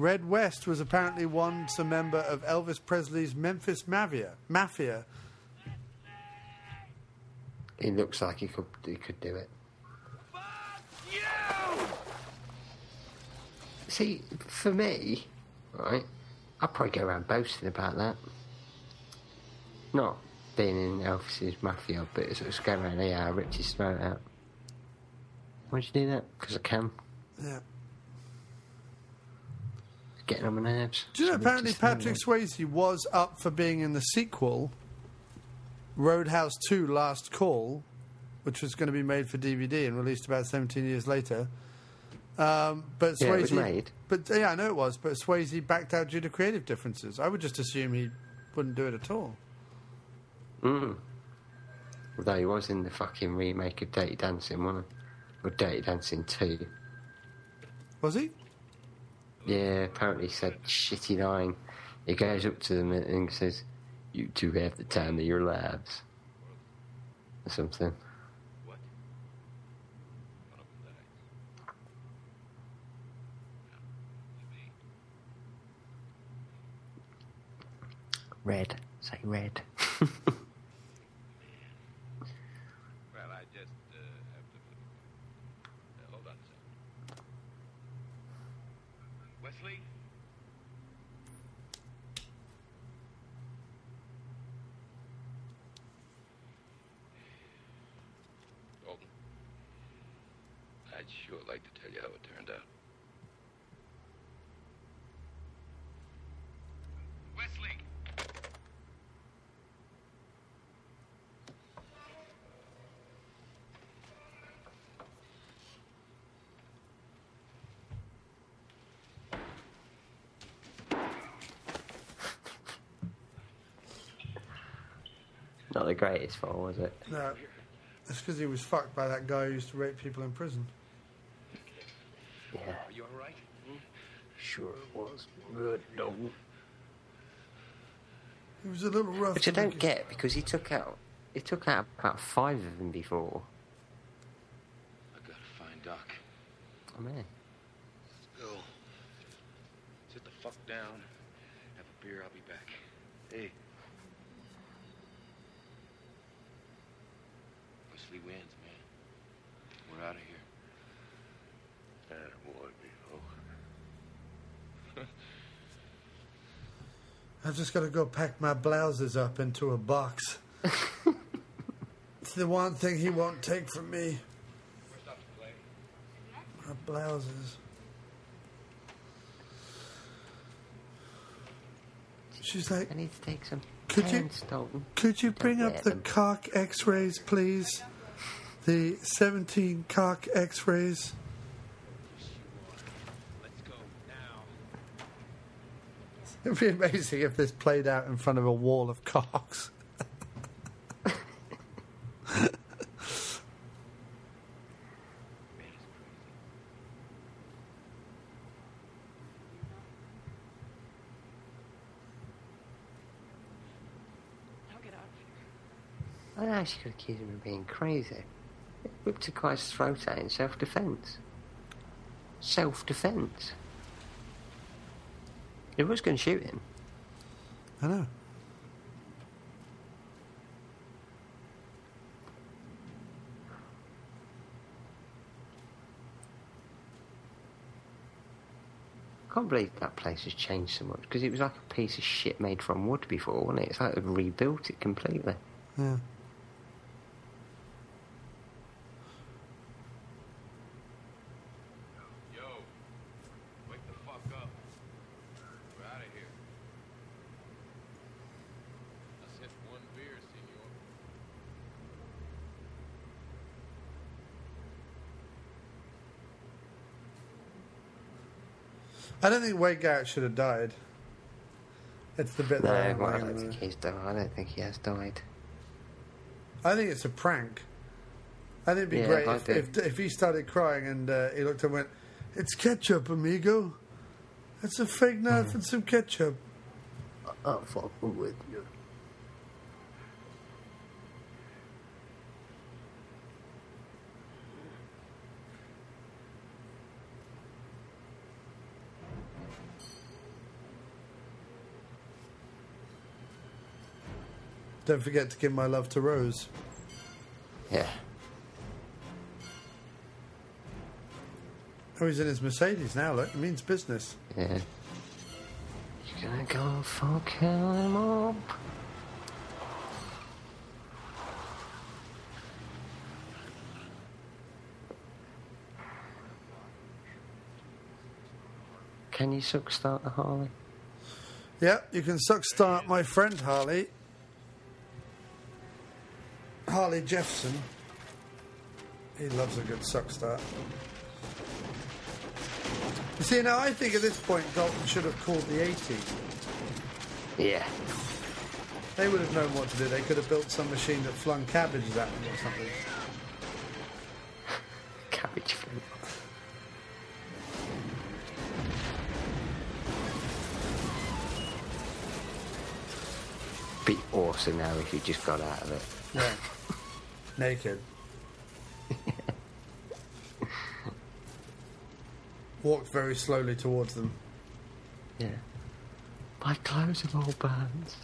Red 0.00 0.26
West 0.26 0.66
was 0.66 0.80
apparently 0.80 1.26
once 1.26 1.78
a 1.78 1.84
member 1.84 2.20
of 2.20 2.42
Elvis 2.46 2.80
Presley's 2.84 3.34
Memphis 3.34 3.86
Mafia. 3.86 4.32
Mafia. 4.48 5.04
He 7.78 7.90
looks 7.90 8.22
like 8.22 8.38
he 8.38 8.48
could 8.48 8.64
he 8.84 8.94
could 8.94 9.20
do 9.20 9.36
it. 9.36 9.50
See, 13.88 14.22
for 14.46 14.72
me, 14.72 15.26
right, 15.74 16.04
I'd 16.60 16.72
probably 16.72 16.98
go 16.98 17.04
around 17.04 17.28
boasting 17.28 17.68
about 17.68 17.96
that. 17.96 18.16
Not 19.92 20.16
being 20.56 20.76
in 20.76 21.00
Elvis's 21.00 21.62
mafia, 21.62 22.06
but 22.14 22.24
it's 22.24 22.38
just 22.38 22.64
going 22.64 22.80
around 22.80 23.00
here, 23.00 23.16
I 23.16 23.28
ripped 23.28 23.56
his 23.56 23.72
throat 23.72 24.00
out. 24.00 24.20
Why'd 25.68 25.84
you 25.84 25.90
do 25.92 26.06
that? 26.10 26.24
Because 26.38 26.56
I 26.56 26.60
can. 26.60 26.90
Yeah. 27.42 27.58
Getting 30.30 30.46
on 30.46 30.54
my 30.54 30.70
nerves. 30.70 31.06
Do 31.12 31.24
you 31.24 31.28
know 31.28 31.34
So 31.34 31.40
apparently 31.40 31.70
just, 31.72 31.80
Patrick 31.80 32.14
Swayze 32.14 32.64
was 32.64 33.04
up 33.12 33.40
for 33.40 33.50
being 33.50 33.80
in 33.80 33.94
the 33.94 34.00
sequel, 34.00 34.70
Roadhouse 35.96 36.52
2 36.68 36.86
Last 36.86 37.32
Call, 37.32 37.82
which 38.44 38.62
was 38.62 38.76
going 38.76 38.86
to 38.86 38.92
be 38.92 39.02
made 39.02 39.28
for 39.28 39.38
DVD 39.38 39.88
and 39.88 39.96
released 39.96 40.26
about 40.26 40.46
17 40.46 40.86
years 40.86 41.08
later. 41.08 41.48
Um, 42.38 42.84
but 43.00 43.14
Swayze, 43.14 43.20
Yeah, 43.20 43.34
it 43.34 43.40
was 43.40 43.52
made. 43.52 43.90
But 44.06 44.30
yeah, 44.30 44.52
I 44.52 44.54
know 44.54 44.66
it 44.66 44.76
was. 44.76 44.96
But 44.96 45.14
Swayze 45.14 45.66
backed 45.66 45.94
out 45.94 46.08
due 46.08 46.20
to 46.20 46.30
creative 46.30 46.64
differences. 46.64 47.18
I 47.18 47.26
would 47.26 47.40
just 47.40 47.58
assume 47.58 47.92
he 47.92 48.10
wouldn't 48.54 48.76
do 48.76 48.86
it 48.86 48.94
at 48.94 49.10
all. 49.10 49.36
Mm. 50.62 50.96
Although 52.18 52.38
he 52.38 52.46
was 52.46 52.70
in 52.70 52.84
the 52.84 52.90
fucking 52.90 53.34
remake 53.34 53.82
of 53.82 53.90
Dirty 53.90 54.14
Dancing, 54.14 54.62
wasn't 54.62 54.86
he? 54.88 55.48
Or 55.48 55.50
Dirty 55.50 55.80
Dancing 55.80 56.22
2. 56.22 56.66
Was 58.00 58.14
he? 58.14 58.30
Yeah, 59.46 59.84
apparently 59.84 60.26
he 60.26 60.32
said 60.32 60.62
shitty 60.64 61.18
line. 61.22 61.54
He 62.06 62.14
goes 62.14 62.44
up 62.46 62.58
to 62.60 62.74
them 62.74 62.92
and- 62.92 63.04
and 63.06 63.32
says, 63.32 63.64
You 64.12 64.28
two 64.34 64.52
have 64.52 64.76
the 64.76 64.84
time 64.84 65.18
of 65.18 65.24
your 65.24 65.42
lives. 65.42 66.02
Or 67.46 67.50
something. 67.50 67.94
What? 68.66 68.78
Red. 78.44 78.74
Say 79.00 79.18
red. 79.22 79.60
Well, 83.12 83.28
I 83.32 83.42
just 83.52 83.72
uh, 83.92 83.98
have 84.34 84.46
to. 84.52 84.58
Uh, 85.66 86.10
hold 86.10 86.26
on 86.26 86.32
a 86.32 87.14
second. 87.14 87.24
Wesley? 89.42 89.80
Dalton, 98.84 99.06
I'd 100.96 101.04
sure 101.08 101.38
like 101.48 101.62
to 101.62 101.80
tell 101.80 101.90
you 101.92 102.00
how 102.00 102.08
it 102.08 102.22
turned 102.22 102.50
out. 102.50 102.64
Wesley! 107.36 107.76
Not 125.74 125.86
the 125.86 125.89
greatest 126.00 126.38
fall, 126.38 126.62
was 126.62 126.78
it? 126.78 126.92
No. 127.10 127.32
It's 128.08 128.18
because 128.20 128.38
he 128.38 128.46
was 128.46 128.62
fucked 128.62 128.96
by 128.96 129.06
that 129.06 129.26
guy 129.26 129.46
who 129.46 129.52
used 129.52 129.68
to 129.70 129.76
rape 129.76 129.98
people 129.98 130.22
in 130.22 130.32
prison. 130.32 130.66
Yeah. 132.54 132.60
Are 132.70 132.92
you 132.92 133.04
all 133.04 133.18
right? 133.18 133.36
Hmm? 133.68 133.76
Sure 134.38 134.70
it 134.70 134.96
was. 134.96 135.26
Good, 135.54 135.80
Dalton. 135.96 136.32
He 138.62 138.68
was 138.70 138.82
a 138.82 138.90
little 138.90 139.12
rough. 139.12 139.34
Which 139.34 139.46
I 139.46 139.52
don't 139.52 139.68
make- 139.70 139.78
get 139.78 140.08
because 140.08 140.32
he 140.32 140.42
took 140.42 140.72
out 140.72 140.96
he 141.34 141.40
took 141.40 141.68
out 141.68 141.86
about 141.98 142.18
five 142.18 142.58
of 142.58 142.78
them 142.78 142.90
before. 142.90 143.42
I 145.14 145.18
gotta 145.20 145.38
find 145.58 145.82
Doc. 145.82 146.12
Oh, 146.88 146.94
I 146.98 147.02
mean, 147.02 147.14
Let's 148.34 148.42
go. 148.50 148.56
Sit 150.12 150.24
the 150.24 150.30
fuck 150.42 150.54
down. 150.66 151.02
Have 151.76 151.86
a 151.86 152.04
beer. 152.04 152.22
I'll 152.24 152.30
be 152.30 152.40
back. 152.48 152.66
Hey. 153.30 153.52
Wesley 158.10 158.20
wins, 158.26 158.52
man. 158.64 159.98
We're 159.98 160.04
out 160.06 160.16
of 160.16 160.20
here. 160.20 160.42
Attaboy, 162.16 162.70
Bevo. 164.96 165.04
I've 167.44 167.56
just 167.56 167.72
got 167.72 167.80
to 167.80 167.88
go 167.88 168.04
pack 168.06 168.40
my 168.40 168.54
blouses 168.54 169.16
up 169.16 169.40
into 169.40 169.70
a 169.72 169.78
box. 169.78 170.38
it's 172.22 172.34
the 172.34 172.46
one 172.46 172.74
thing 172.74 172.98
he 172.98 173.10
won't 173.10 173.42
take 173.42 173.68
from 173.72 173.90
me. 173.90 174.18
My 176.66 176.74
blouses. 176.86 177.56
She's 182.42 182.70
like, 182.70 182.90
I 182.90 182.94
need 182.94 183.12
to 183.12 183.20
take 183.20 183.44
some 183.44 183.60
Could 183.88 184.10
you- 184.10 184.28
could 184.94 185.22
you 185.22 185.30
bring 185.30 185.60
up 185.62 185.82
the 185.82 185.90
them. 185.90 186.02
cock 186.02 186.48
x-rays, 186.54 187.18
please? 187.18 187.82
The 188.66 188.96
17 189.02 189.86
cock 189.88 190.28
x-rays. 190.34 191.14
It'd 196.44 196.58
be 196.58 196.68
amazing 196.68 197.20
if 197.20 197.36
this 197.36 197.50
played 197.50 197.86
out 197.86 198.06
in 198.06 198.16
front 198.16 198.38
of 198.38 198.46
a 198.46 198.52
wall 198.52 198.88
of 198.88 199.04
cocks. 199.04 199.70
I'll 201.04 201.12
get 214.82 214.94
out 214.94 215.00
of 215.02 215.10
here. 216.36 216.46
I 216.46 216.46
actually 216.46 216.82
could 216.82 216.92
accuse 216.92 217.18
him 217.18 217.28
of 217.30 217.44
being 217.44 217.64
crazy. 217.64 218.22
A 219.06 219.12
guy's 219.32 219.70
throat 219.70 220.06
out 220.08 220.18
in 220.18 220.28
self 220.30 220.58
defence. 220.58 221.18
Self 222.40 222.86
defence. 222.86 223.52
He 225.76 225.82
was 225.82 226.00
going 226.00 226.16
to 226.16 226.22
shoot 226.22 226.42
him. 226.42 226.60
I 227.82 227.86
know. 227.88 228.06
I 239.30 239.34
can't 239.34 239.48
believe 239.48 239.70
that 239.78 239.94
place 239.96 240.24
has 240.24 240.34
changed 240.34 240.76
so 240.76 240.84
much 240.86 241.00
because 241.02 241.22
it 241.22 241.30
was 241.30 241.40
like 241.40 241.52
a 241.56 241.74
piece 241.74 241.98
of 241.98 242.04
shit 242.04 242.40
made 242.40 242.60
from 242.62 242.88
wood 242.88 243.06
before, 243.08 243.40
wasn't 243.42 243.60
it? 243.60 243.68
It's 243.70 243.80
like 243.80 243.94
they've 243.94 244.04
rebuilt 244.06 244.70
it 244.70 244.80
completely. 244.80 245.34
Yeah. 245.78 245.96
Yo, 252.34 252.42
wake 253.70 253.86
the 253.86 253.92
fuck 254.04 254.20
up. 254.36 254.48
We're 255.78 255.86
out 255.86 255.96
of 255.96 256.12
here. 256.12 256.26
Let's 259.22 259.38
hit 259.38 259.50
one 259.70 259.80
beer, 259.96 260.18
senor. 260.32 260.68
I 269.19 269.19
don't 269.30 269.42
think 269.42 269.58
Wade 269.58 269.80
Garrett 269.80 270.06
should 270.08 270.22
have 270.22 270.34
died. 270.34 270.72
It's 272.18 272.34
the 272.34 272.42
bit 272.42 272.62
No, 272.62 272.70
that 272.72 272.90
I 272.90 272.92
well, 272.92 273.08
I 273.08 273.18
don't 273.18 273.38
think 273.38 273.54
he's 273.54 273.76
died. 273.76 273.94
I 274.04 274.12
don't 274.12 274.34
think 274.34 274.48
he 274.48 274.60
has 274.60 274.76
died. 274.78 275.20
I 276.64 276.74
think 276.74 276.90
it's 276.90 277.04
a 277.04 277.08
prank. 277.08 277.62
I 278.66 278.74
think 278.74 278.78
it'd 278.78 278.90
be 278.90 278.98
Yeah, 278.98 279.06
great 279.06 279.26
if, 279.28 279.48
if 279.48 279.78
if 279.78 279.96
he 279.98 280.08
started 280.10 280.46
crying 280.46 280.86
and 280.86 281.08
uh, 281.08 281.30
he 281.30 281.42
looked 281.44 281.64
and 281.64 281.72
went, 281.72 281.88
"It's 282.36 282.54
ketchup, 282.54 283.08
amigo. 283.08 283.74
It's 284.62 284.78
a 284.78 284.84
fake 284.86 285.20
knife 285.20 285.54
and 285.54 285.64
some 285.64 285.82
ketchup." 285.82 286.36
I'll 287.44 287.62
fuck 287.62 287.90
with 288.02 288.34
you. 288.52 288.66
Don't 304.90 305.00
forget 305.00 305.30
to 305.30 305.38
give 305.38 305.52
my 305.52 305.66
love 305.66 305.88
to 305.90 306.00
Rose. 306.00 306.48
Yeah. 307.70 307.86
Oh, 312.00 312.08
he's 312.08 312.18
in 312.18 312.26
his 312.26 312.42
Mercedes 312.42 312.96
now, 312.96 313.12
look. 313.12 313.28
It 313.28 313.36
means 313.36 313.62
business. 313.62 314.16
Yeah. 314.36 314.58
You're 316.20 316.28
gonna 316.28 316.42
go 316.42 316.82
for 316.82 317.22
kill 317.24 317.72
him 317.72 317.96
all. 317.96 318.34
Can 329.12 329.30
you 329.30 329.40
suck 329.40 329.70
start 329.70 330.02
the 330.02 330.10
Harley? 330.10 330.48
Yeah, 331.60 331.78
you 331.92 332.02
can 332.02 332.18
suck 332.18 332.44
start 332.44 332.88
my 332.88 333.04
friend 333.04 333.40
Harley. 333.40 333.86
Harley 336.70 337.02
Jefferson. 337.02 337.52
He 339.18 339.28
loves 339.30 339.58
a 339.58 339.62
good 339.62 339.84
suck 339.84 340.10
start. 340.10 340.40
You 343.18 343.24
see, 343.24 343.42
now 343.42 343.58
I 343.58 343.72
think 343.72 343.94
at 343.94 344.00
this 344.00 344.18
point 344.18 344.44
Dalton 344.54 344.86
should 344.86 345.04
have 345.04 345.18
called 345.24 345.42
the 345.42 345.62
80. 345.62 345.96
Yeah. 347.36 347.66
They 348.96 349.08
would 349.08 349.20
have 349.20 349.34
known 349.34 349.52
what 349.54 349.68
to 349.68 349.76
do. 349.76 349.88
They 349.88 350.00
could 350.02 350.16
have 350.16 350.28
built 350.28 350.50
some 350.50 350.70
machine 350.70 351.02
that 351.02 351.12
flung 351.12 351.44
cabbages 351.46 351.96
at 351.96 352.08
them 352.08 352.32
or 352.32 352.36
something. 352.38 352.66
Cabbage 355.10 355.52
fruit. 355.52 355.82
Be 363.86 363.96
awesome 364.12 364.58
now 364.58 364.72
if 364.78 364.92
you 364.92 365.00
just 365.00 365.24
got 365.26 365.40
out 365.40 365.62
of 365.62 365.72
it. 365.72 365.82
Yeah. 366.14 366.32
Naked. 367.40 367.80
Walked 372.62 372.92
very 372.92 373.14
slowly 373.14 373.56
towards 373.56 373.94
them. 373.94 374.12
Yeah. 375.18 375.28
My 376.44 376.52
clothes 376.56 377.02
are 377.06 377.16
all 377.16 377.32
burned. 377.38 377.94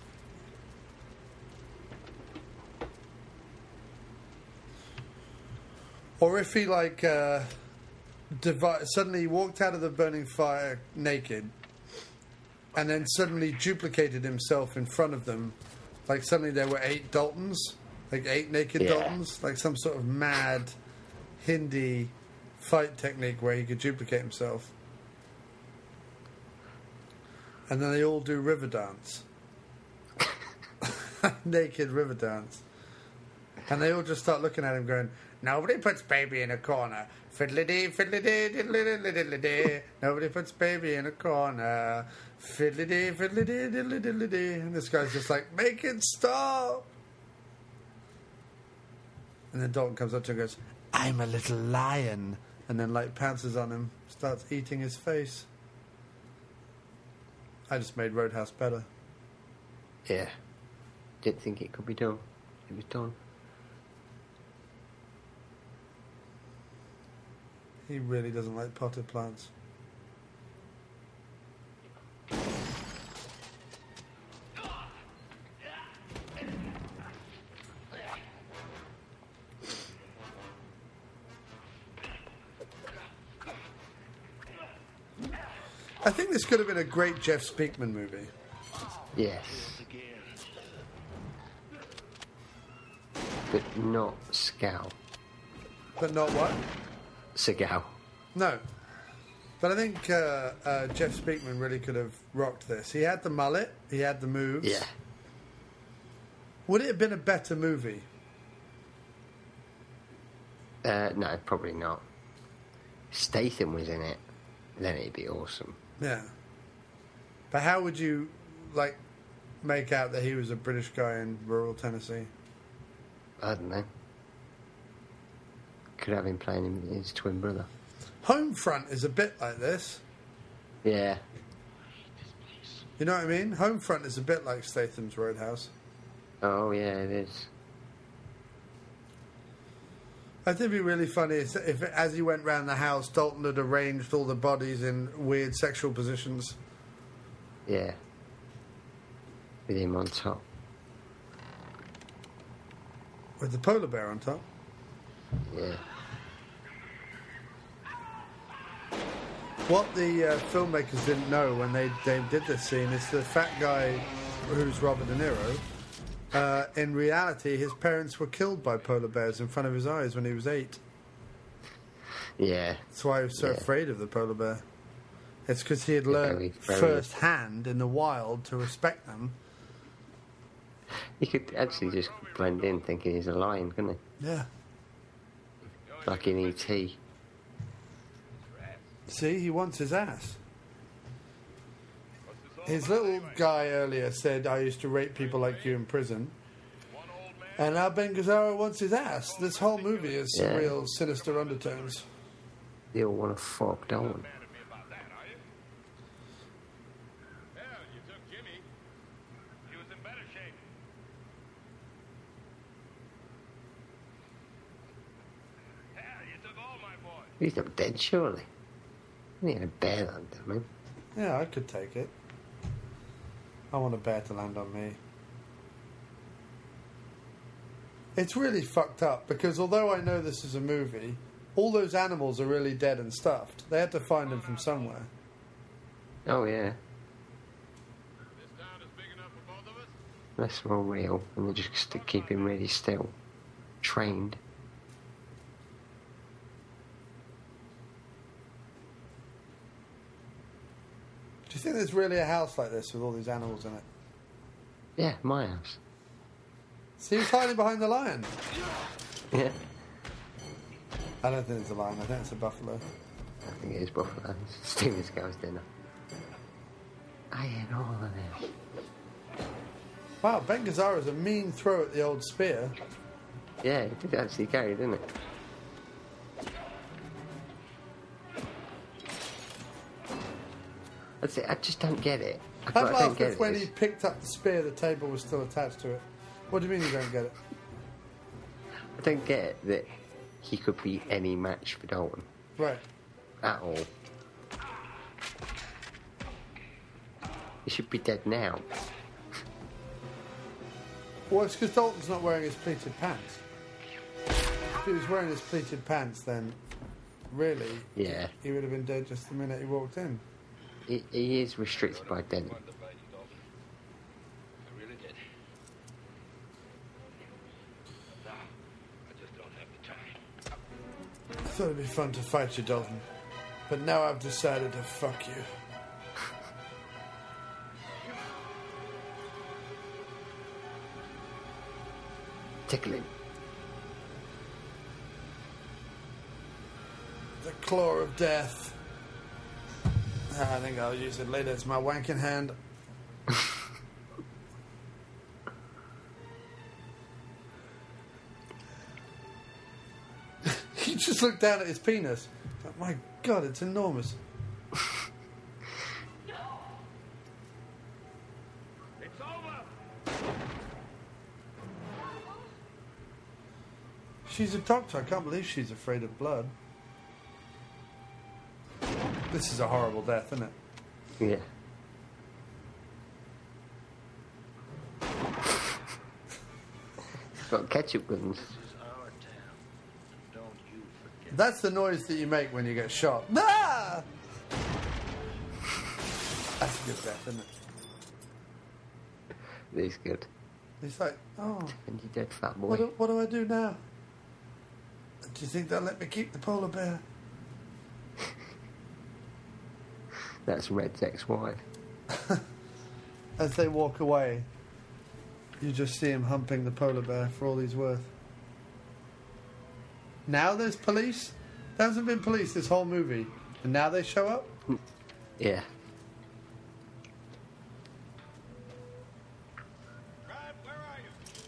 Or 6.19 6.39
if 6.39 6.55
he 6.55 6.65
like 6.65 7.05
uh, 7.05 7.41
divi- 8.41 8.87
suddenly 8.95 9.27
walked 9.27 9.61
out 9.61 9.75
of 9.75 9.83
the 9.83 9.91
burning 9.91 10.25
fire 10.25 10.81
naked, 10.95 11.51
and 12.75 12.89
then 12.89 13.07
suddenly 13.07 13.53
duplicated 13.53 14.25
himself 14.25 14.79
in 14.79 14.87
front 14.87 15.13
of 15.13 15.27
them, 15.27 15.53
like 16.09 16.23
suddenly 16.23 16.53
there 16.53 16.69
were 16.69 16.81
eight 16.83 17.11
Daltons, 17.11 17.75
like 18.13 18.27
eight 18.27 18.51
naked 18.51 18.83
Yeah. 18.83 18.89
Daltons, 18.91 19.43
like 19.43 19.57
some 19.57 19.77
sort 19.77 19.97
of 19.97 20.05
mad 20.05 20.71
Hindi 21.45 22.09
fight 22.59 22.97
technique 22.99 23.41
where 23.41 23.55
he 23.55 23.65
could 23.65 23.79
duplicate 23.79 24.21
himself, 24.21 24.71
and 27.69 27.81
then 27.81 27.93
they 27.93 28.05
all 28.05 28.21
do 28.21 28.41
river 28.41 28.67
dance, 28.67 29.25
naked 31.45 31.91
river 31.91 32.15
dance. 32.15 32.63
And 33.69 33.83
they 33.83 33.91
all 33.93 34.03
just 34.03 34.23
start 34.23 34.43
looking 34.43 34.65
at 34.65 34.77
him 34.77 34.87
going, 34.87 35.11
Nobody 35.43 35.77
puts 35.79 36.01
baby 36.03 36.43
in 36.43 36.51
a 36.53 36.57
corner. 36.57 37.07
Fiddly 37.37 37.67
dee, 37.67 37.89
fiddly 37.89 38.23
dee, 38.23 38.57
diddly 38.57 38.85
diddly 38.85 39.13
diddly 39.15 39.41
dee. 39.43 39.79
Nobody 40.03 40.29
puts 40.29 40.53
baby 40.53 40.95
in 40.95 41.07
a 41.07 41.11
corner. 41.11 42.07
Fiddly 42.41 42.89
dee, 42.89 43.11
fiddly 43.11 43.45
dee, 43.45 43.77
diddly 43.77 44.01
diddly 44.01 44.31
dee. 44.31 44.53
And 44.55 44.75
this 44.75 44.89
guy's 44.89 45.13
just 45.13 45.29
like, 45.29 45.47
Make 45.57 45.85
it 45.85 46.03
stop. 46.03 46.87
And 49.57 49.63
then 49.63 49.73
Dalton 49.73 49.97
comes 49.97 50.13
up 50.13 50.23
to 50.25 50.33
him 50.33 50.39
and 50.39 50.49
goes, 50.51 50.59
I'm 50.93 51.19
a 51.19 51.25
little 51.25 51.57
lion. 51.57 52.37
And 52.69 52.79
then, 52.79 52.93
like, 52.93 53.15
pounces 53.15 53.57
on 53.57 53.73
him, 53.73 53.91
starts 54.07 54.45
eating 54.53 54.81
his 54.81 54.97
face. 54.97 55.47
I 57.71 57.79
just 57.79 57.97
made 57.97 58.13
Roadhouse 58.13 58.51
better. 58.51 58.85
Yeah. 60.11 60.29
Didn't 61.23 61.41
think 61.41 61.63
it 61.63 61.73
could 61.73 61.87
be 61.87 61.95
done. 61.95 62.19
It 62.69 62.77
was 62.77 62.85
done. 62.85 63.15
He 67.89 67.99
really 67.99 68.31
doesn't 68.31 68.55
like 68.55 68.75
potted 68.75 69.07
plants. 69.07 69.49
Could 86.49 86.61
have 86.61 86.69
been 86.69 86.79
a 86.79 86.85
great 86.85 87.21
Jeff 87.21 87.43
Speakman 87.43 87.93
movie. 87.93 88.27
Yes. 89.17 89.43
But 93.51 93.63
not 93.77 94.15
Scowl. 94.33 94.91
But 95.99 96.15
not 96.15 96.31
what? 96.31 96.53
Seagal. 97.35 97.83
No. 98.35 98.59
But 99.61 99.73
I 99.73 99.75
think 99.75 100.11
uh, 100.11 100.53
uh, 100.65 100.87
Jeff 100.89 101.13
Speakman 101.17 101.59
really 101.59 101.79
could 101.79 101.97
have 101.97 102.15
rocked 102.35 102.69
this. 102.69 102.93
He 102.93 103.01
had 103.01 103.23
the 103.23 103.31
mullet, 103.31 103.73
he 103.91 104.01
had 104.01 104.21
the 104.21 104.27
moves. 104.27 104.69
Yeah. 104.69 104.85
Would 106.69 106.83
it 106.83 106.89
have 106.89 106.99
been 106.99 107.13
a 107.13 107.17
better 107.17 107.57
movie? 107.57 108.03
Uh, 110.85 111.11
no, 111.17 111.39
probably 111.45 111.73
not. 111.73 112.03
Statham 113.11 113.73
was 113.73 113.89
in 113.89 114.03
it, 114.03 114.19
then 114.79 114.97
it'd 114.97 115.13
be 115.13 115.29
awesome. 115.29 115.75
Yeah. 116.01 116.23
But 117.57 117.63
how 117.63 117.81
would 117.81 117.99
you, 117.99 118.29
like, 118.75 118.99
make 119.63 119.91
out 119.91 120.13
that 120.13 120.23
he 120.23 120.35
was 120.35 120.51
a 120.51 120.57
British 120.57 120.89
guy 120.89 121.21
in 121.21 121.39
rural 121.47 121.73
Tennessee? 121.73 122.27
I 123.43 123.55
don't 123.55 123.71
know. 123.71 123.83
Could 125.97 126.13
have 126.13 126.25
been 126.25 126.37
playing 126.37 126.87
his 126.93 127.15
twin 127.15 127.41
brother. 127.41 127.65
Homefront 128.27 128.93
is 128.93 129.05
a 129.05 129.09
bit 129.09 129.41
like 129.41 129.57
this. 129.57 130.01
Yeah. 130.85 131.17
You 132.99 133.07
know 133.07 133.15
what 133.15 133.25
I 133.25 133.27
mean? 133.27 133.57
Homefront 133.57 134.05
is 134.05 134.19
a 134.19 134.21
bit 134.21 134.45
like 134.45 134.63
Statham's 134.63 135.17
Roadhouse. 135.17 135.71
Oh 136.43 136.73
yeah, 136.73 136.93
it 136.93 137.11
is. 137.11 137.47
I 140.45 140.53
think 140.53 140.61
it'd 140.61 140.73
be 140.73 140.81
really 140.81 141.07
funny 141.07 141.37
if, 141.37 141.57
if, 141.57 141.83
as 141.83 142.13
he 142.13 142.21
went 142.21 142.45
round 142.45 142.69
the 142.69 142.77
house, 142.77 143.09
Dalton 143.09 143.45
had 143.45 143.57
arranged 143.57 144.13
all 144.13 144.27
the 144.27 144.35
bodies 144.35 144.83
in 144.83 145.09
weird 145.27 145.57
sexual 145.57 145.91
positions. 145.91 146.55
Yeah. 147.67 147.93
With 149.67 149.77
him 149.77 149.97
on 149.97 150.07
top. 150.07 150.41
With 153.41 153.53
the 153.53 153.59
polar 153.59 153.87
bear 153.87 154.09
on 154.11 154.19
top. 154.19 154.41
Yeah. 155.57 155.75
What 159.69 159.93
the 159.97 160.33
uh, 160.35 160.39
filmmakers 160.53 161.05
didn't 161.07 161.29
know 161.29 161.53
when 161.55 161.73
they, 161.73 161.91
they 162.05 162.23
did 162.31 162.47
this 162.47 162.63
scene 162.63 162.89
is 162.91 163.09
the 163.11 163.21
fat 163.23 163.51
guy 163.59 163.93
who's 164.49 164.81
Robert 164.81 165.09
De 165.09 165.15
Niro. 165.17 165.59
Uh, 166.33 166.67
in 166.77 166.95
reality, 166.95 167.57
his 167.57 167.73
parents 167.75 168.21
were 168.21 168.29
killed 168.29 168.63
by 168.63 168.77
polar 168.77 169.09
bears 169.09 169.41
in 169.41 169.49
front 169.49 169.67
of 169.67 169.75
his 169.75 169.87
eyes 169.87 170.15
when 170.15 170.25
he 170.25 170.33
was 170.33 170.47
eight. 170.47 170.79
Yeah. 172.39 172.75
That's 172.91 173.05
why 173.05 173.19
he 173.21 173.25
was 173.25 173.41
so 173.41 173.49
Yeah. 173.49 173.55
afraid 173.55 173.89
of 173.91 173.99
the 173.99 174.07
polar 174.07 174.35
bear. 174.35 174.61
It's 175.49 175.63
because 175.63 175.85
he 175.87 175.95
had 175.95 176.07
learned 176.07 176.55
firsthand 176.57 177.67
in 177.67 177.79
the 177.79 177.87
wild 177.87 178.45
to 178.47 178.57
respect 178.57 179.07
them. 179.07 179.33
He 181.21 181.27
could 181.27 181.53
actually 181.57 181.91
just 181.91 182.11
blend 182.37 182.65
in 182.65 182.81
thinking 182.81 183.15
he's 183.15 183.27
a 183.27 183.33
lion, 183.33 183.71
couldn't 183.73 183.91
he? 184.21 184.27
Yeah. 184.27 184.45
Like 186.07 186.27
in 186.27 186.39
E.T. 186.39 186.97
See, 189.09 189.39
he 189.39 189.51
wants 189.51 189.79
his 189.79 189.93
ass. 189.93 190.37
His 192.65 192.89
little 192.89 193.21
guy 193.37 193.69
earlier 193.69 194.11
said, 194.11 194.47
I 194.47 194.59
used 194.61 194.81
to 194.81 194.89
rape 194.89 195.15
people 195.15 195.39
like 195.39 195.65
you 195.65 195.75
in 195.77 195.87
prison. 195.87 196.29
And 197.59 197.75
now 197.75 197.89
Ben 197.89 198.15
Gazzara 198.15 198.57
wants 198.57 198.81
his 198.81 198.93
ass. 198.93 199.35
This 199.37 199.57
whole 199.57 199.79
movie 199.79 200.15
is 200.15 200.37
Yeah. 200.41 200.57
real 200.57 200.85
sinister 200.87 201.39
undertones. 201.41 202.05
They 202.93 203.05
all 203.05 203.15
want 203.15 203.37
to 203.37 203.43
fuck, 203.43 203.89
don't 203.89 204.23
they? 204.23 204.29
He's 217.39 217.57
not 217.57 217.77
dead, 217.77 218.01
surely. 218.01 218.43
He 219.43 219.53
had 219.53 219.63
a 219.63 219.67
bear 219.67 220.11
on 220.11 220.27
him. 220.47 220.65
Yeah, 221.17 221.39
I 221.39 221.45
could 221.45 221.69
take 221.69 221.97
it. 221.97 222.09
I 223.73 223.79
want 223.79 223.95
a 223.95 223.99
bear 223.99 224.21
to 224.23 224.33
land 224.33 224.57
on 224.57 224.73
me. 224.73 224.95
It's 228.17 228.37
really 228.37 228.63
fucked 228.63 229.03
up 229.03 229.29
because 229.29 229.61
although 229.61 229.93
I 229.93 230.01
know 230.01 230.23
this 230.23 230.45
is 230.45 230.55
a 230.55 230.61
movie, 230.61 231.15
all 231.55 231.71
those 231.71 231.95
animals 231.95 232.41
are 232.41 232.47
really 232.47 232.75
dead 232.75 232.99
and 232.99 233.13
stuffed. 233.13 233.69
They 233.69 233.79
had 233.79 233.93
to 233.93 234.01
find 234.01 234.31
them 234.31 234.41
from 234.41 234.57
somewhere. 234.57 235.03
Oh 236.27 236.45
yeah. 236.45 236.73
That's 240.39 240.63
all 240.69 240.83
real, 240.83 241.23
and 241.35 241.49
they 241.49 241.55
just 241.55 241.91
to 241.93 241.99
keep 241.99 242.29
him 242.29 242.45
really 242.45 242.67
still, 242.67 243.09
trained. 243.81 244.37
Do 251.49 251.53
you 251.53 251.55
think 251.67 251.79
there's 251.79 251.95
really 251.95 252.19
a 252.19 252.25
house 252.25 252.59
like 252.59 252.71
this 252.71 252.95
with 252.95 253.03
all 253.03 253.11
these 253.11 253.27
animals 253.27 253.65
in 253.65 253.75
it? 253.75 253.83
Yeah, 254.97 255.15
my 255.25 255.47
house. 255.47 255.79
See 256.99 257.17
who's 257.17 257.29
hiding 257.29 257.57
behind 257.57 257.83
the 257.83 257.89
lion? 257.89 258.25
Yeah, 259.33 259.51
I 261.25 261.31
don't 261.31 261.45
think 261.45 261.61
it's 261.61 261.71
a 261.71 261.75
lion. 261.75 261.97
I 262.01 262.05
think 262.05 262.21
it's 262.21 262.31
a 262.31 262.37
buffalo. 262.37 262.79
I 263.47 263.51
think 263.61 263.75
it 263.75 263.83
is 263.83 263.91
Buffalo. 263.91 264.35
Stealing 264.63 264.99
this 264.99 265.11
girl's 265.11 265.35
dinner. 265.37 265.61
I 267.33 267.47
ate 267.47 267.75
all 267.75 267.83
of 267.83 268.01
this. 268.01 268.51
Wow, 270.23 270.43
Ben 270.47 270.65
Gazzara's 270.65 271.09
a 271.09 271.13
mean 271.13 271.51
throw 271.51 271.83
at 271.83 271.93
the 271.93 272.03
old 272.03 272.25
spear. 272.25 272.71
Yeah, 273.65 273.81
it 273.81 274.01
did 274.01 274.15
actually 274.15 274.47
go, 274.47 274.69
didn't 274.69 274.95
it? 274.95 275.11
That's 281.27 281.39
it. 281.39 281.47
I 281.49 281.55
just 281.57 281.81
don't 281.81 282.01
get 282.01 282.21
it. 282.21 282.41
I, 282.67 282.71
I'd 282.71 282.77
I 282.77 282.83
don't 282.83 282.93
laugh 282.93 283.19
get 283.19 283.27
if 283.31 283.33
it. 283.35 283.41
when 283.41 283.55
he 283.57 283.67
picked 283.67 284.05
up 284.05 284.21
the 284.21 284.27
spear, 284.29 284.63
the 284.63 284.71
table 284.71 285.09
was 285.09 285.23
still 285.23 285.43
attached 285.43 285.81
to 285.81 285.91
it. 285.91 286.01
What 286.51 286.63
do 286.63 286.69
you 286.69 286.73
mean 286.75 286.83
you 286.83 286.93
don't 286.93 287.11
get 287.11 287.25
it? 287.25 287.33
I 288.97 289.01
don't 289.03 289.25
get 289.27 289.61
that 289.67 289.85
he 290.41 290.57
could 290.57 290.81
be 290.85 291.03
any 291.11 291.35
match 291.35 291.75
for 291.75 291.89
Dalton 291.89 292.23
Right. 292.59 292.79
at 293.43 293.61
all. 293.61 293.77
He 297.65 297.71
should 297.71 297.91
be 297.91 297.99
dead 297.99 298.25
now. 298.25 298.61
Well, 301.29 301.45
it's 301.45 301.57
because 301.57 301.75
Dalton's 301.75 302.09
not 302.09 302.23
wearing 302.23 302.45
his 302.45 302.55
pleated 302.55 302.97
pants. 303.01 303.41
If 304.29 304.85
he 304.85 304.93
was 304.93 305.09
wearing 305.09 305.29
his 305.31 305.41
pleated 305.41 305.85
pants, 305.87 306.21
then 306.21 306.53
really, 307.33 307.81
Yeah, 307.97 308.29
he 308.45 308.53
would 308.53 308.63
have 308.63 308.71
been 308.71 308.85
dead 308.85 309.09
just 309.09 309.29
the 309.29 309.35
minute 309.35 309.59
he 309.59 309.67
walked 309.67 309.97
in. 309.97 310.21
He, 310.87 311.03
he 311.13 311.41
is 311.43 311.59
restricted 311.59 312.07
by 312.09 312.23
denim. 312.23 312.51
I 312.51 312.57
really 314.79 314.97
did. 315.03 315.15
No, 318.25 318.31
I 318.31 319.13
just 319.21 319.37
don't 319.37 319.53
have 319.59 319.69
the 319.81 319.87
time. 319.87 320.17
I 321.31 321.49
thought 321.49 321.65
it'd 321.65 321.79
be 321.79 321.85
fun 321.85 322.13
to 322.13 322.21
fight 322.21 322.57
you, 322.57 322.65
Dalton. 322.65 323.01
But 323.69 323.81
now 323.81 324.03
I've 324.03 324.21
decided 324.21 324.73
to 324.73 324.79
fuck 324.79 325.27
you. 325.27 325.43
Tickling. 332.69 333.05
The 337.45 337.53
claw 337.61 337.97
of 337.99 338.17
death. 338.17 338.66
Ah, 340.39 340.57
I 340.57 340.61
think 340.61 340.79
I'll 340.79 340.95
use 340.95 341.19
it 341.19 341.31
later. 341.31 341.51
It's 341.51 341.65
my 341.65 341.79
wanking 341.79 342.19
hand. 342.19 342.53
he 350.77 350.95
just 350.95 351.23
looked 351.23 351.41
down 351.41 351.63
at 351.63 351.67
his 351.67 351.79
penis. 351.79 352.29
Like, 352.65 352.79
my 352.79 352.97
God, 353.23 353.45
it's 353.45 353.63
enormous. 353.63 354.15
It's 359.01 359.21
over. 359.23 359.63
She's 364.29 364.55
a 364.55 364.59
doctor. 364.59 364.99
I 364.99 365.03
can't 365.03 365.25
believe 365.25 365.47
she's 365.47 365.71
afraid 365.71 366.03
of 366.03 366.19
blood. 366.19 366.47
This 369.37 369.53
is 369.53 369.61
a 369.61 369.69
horrible 369.69 370.01
death, 370.01 370.33
isn't 370.33 370.49
it? 370.49 370.51
Yeah. 371.21 371.37
Got 377.51 377.69
ketchup 377.69 378.09
guns. 378.09 378.41
That's 381.33 381.61
the 381.61 381.71
noise 381.71 382.07
that 382.07 382.15
you 382.15 382.27
make 382.27 382.49
when 382.55 382.65
you 382.65 382.73
get 382.73 382.91
shot. 382.91 383.25
Ah! 383.37 384.03
That's 386.59 386.83
a 386.83 386.87
good 386.87 387.05
death, 387.05 387.29
isn't 387.29 387.41
it? 387.41 389.37
He's 389.85 389.99
good. 389.99 390.25
He's 390.81 390.99
like, 390.99 391.19
oh, 391.39 391.59
And 391.87 392.01
you 392.03 392.09
dead 392.15 392.33
fat 392.33 392.59
boy. 392.59 392.69
what 392.69 392.79
do, 392.79 392.91
what 392.97 393.09
do 393.09 393.21
I 393.21 393.27
do 393.27 393.45
now? 393.45 393.77
Do 395.21 395.41
you 395.43 395.47
think 395.47 395.69
they'll 395.69 395.83
let 395.83 396.01
me 396.01 396.07
keep 396.07 396.33
the 396.33 396.39
polar 396.39 396.69
bear? 396.69 396.99
That's 400.47 400.71
Red's 400.71 401.03
ex-wife. 401.03 401.57
As 403.39 403.55
they 403.55 403.69
walk 403.69 404.01
away, 404.01 404.43
you 405.61 405.73
just 405.73 405.99
see 405.99 406.09
him 406.09 406.23
humping 406.23 406.65
the 406.65 406.71
polar 406.71 407.03
bear 407.03 407.29
for 407.29 407.47
all 407.47 407.59
he's 407.59 407.77
worth. 407.77 408.01
Now 410.27 410.55
there's 410.55 410.77
police? 410.77 411.33
There 411.77 411.87
hasn't 411.87 412.07
been 412.07 412.21
police 412.21 412.53
this 412.53 412.69
whole 412.69 412.85
movie. 412.85 413.27
And 413.65 413.73
now 413.73 413.89
they 413.89 414.03
show 414.03 414.27
up? 414.27 414.47
Yeah. 415.39 415.61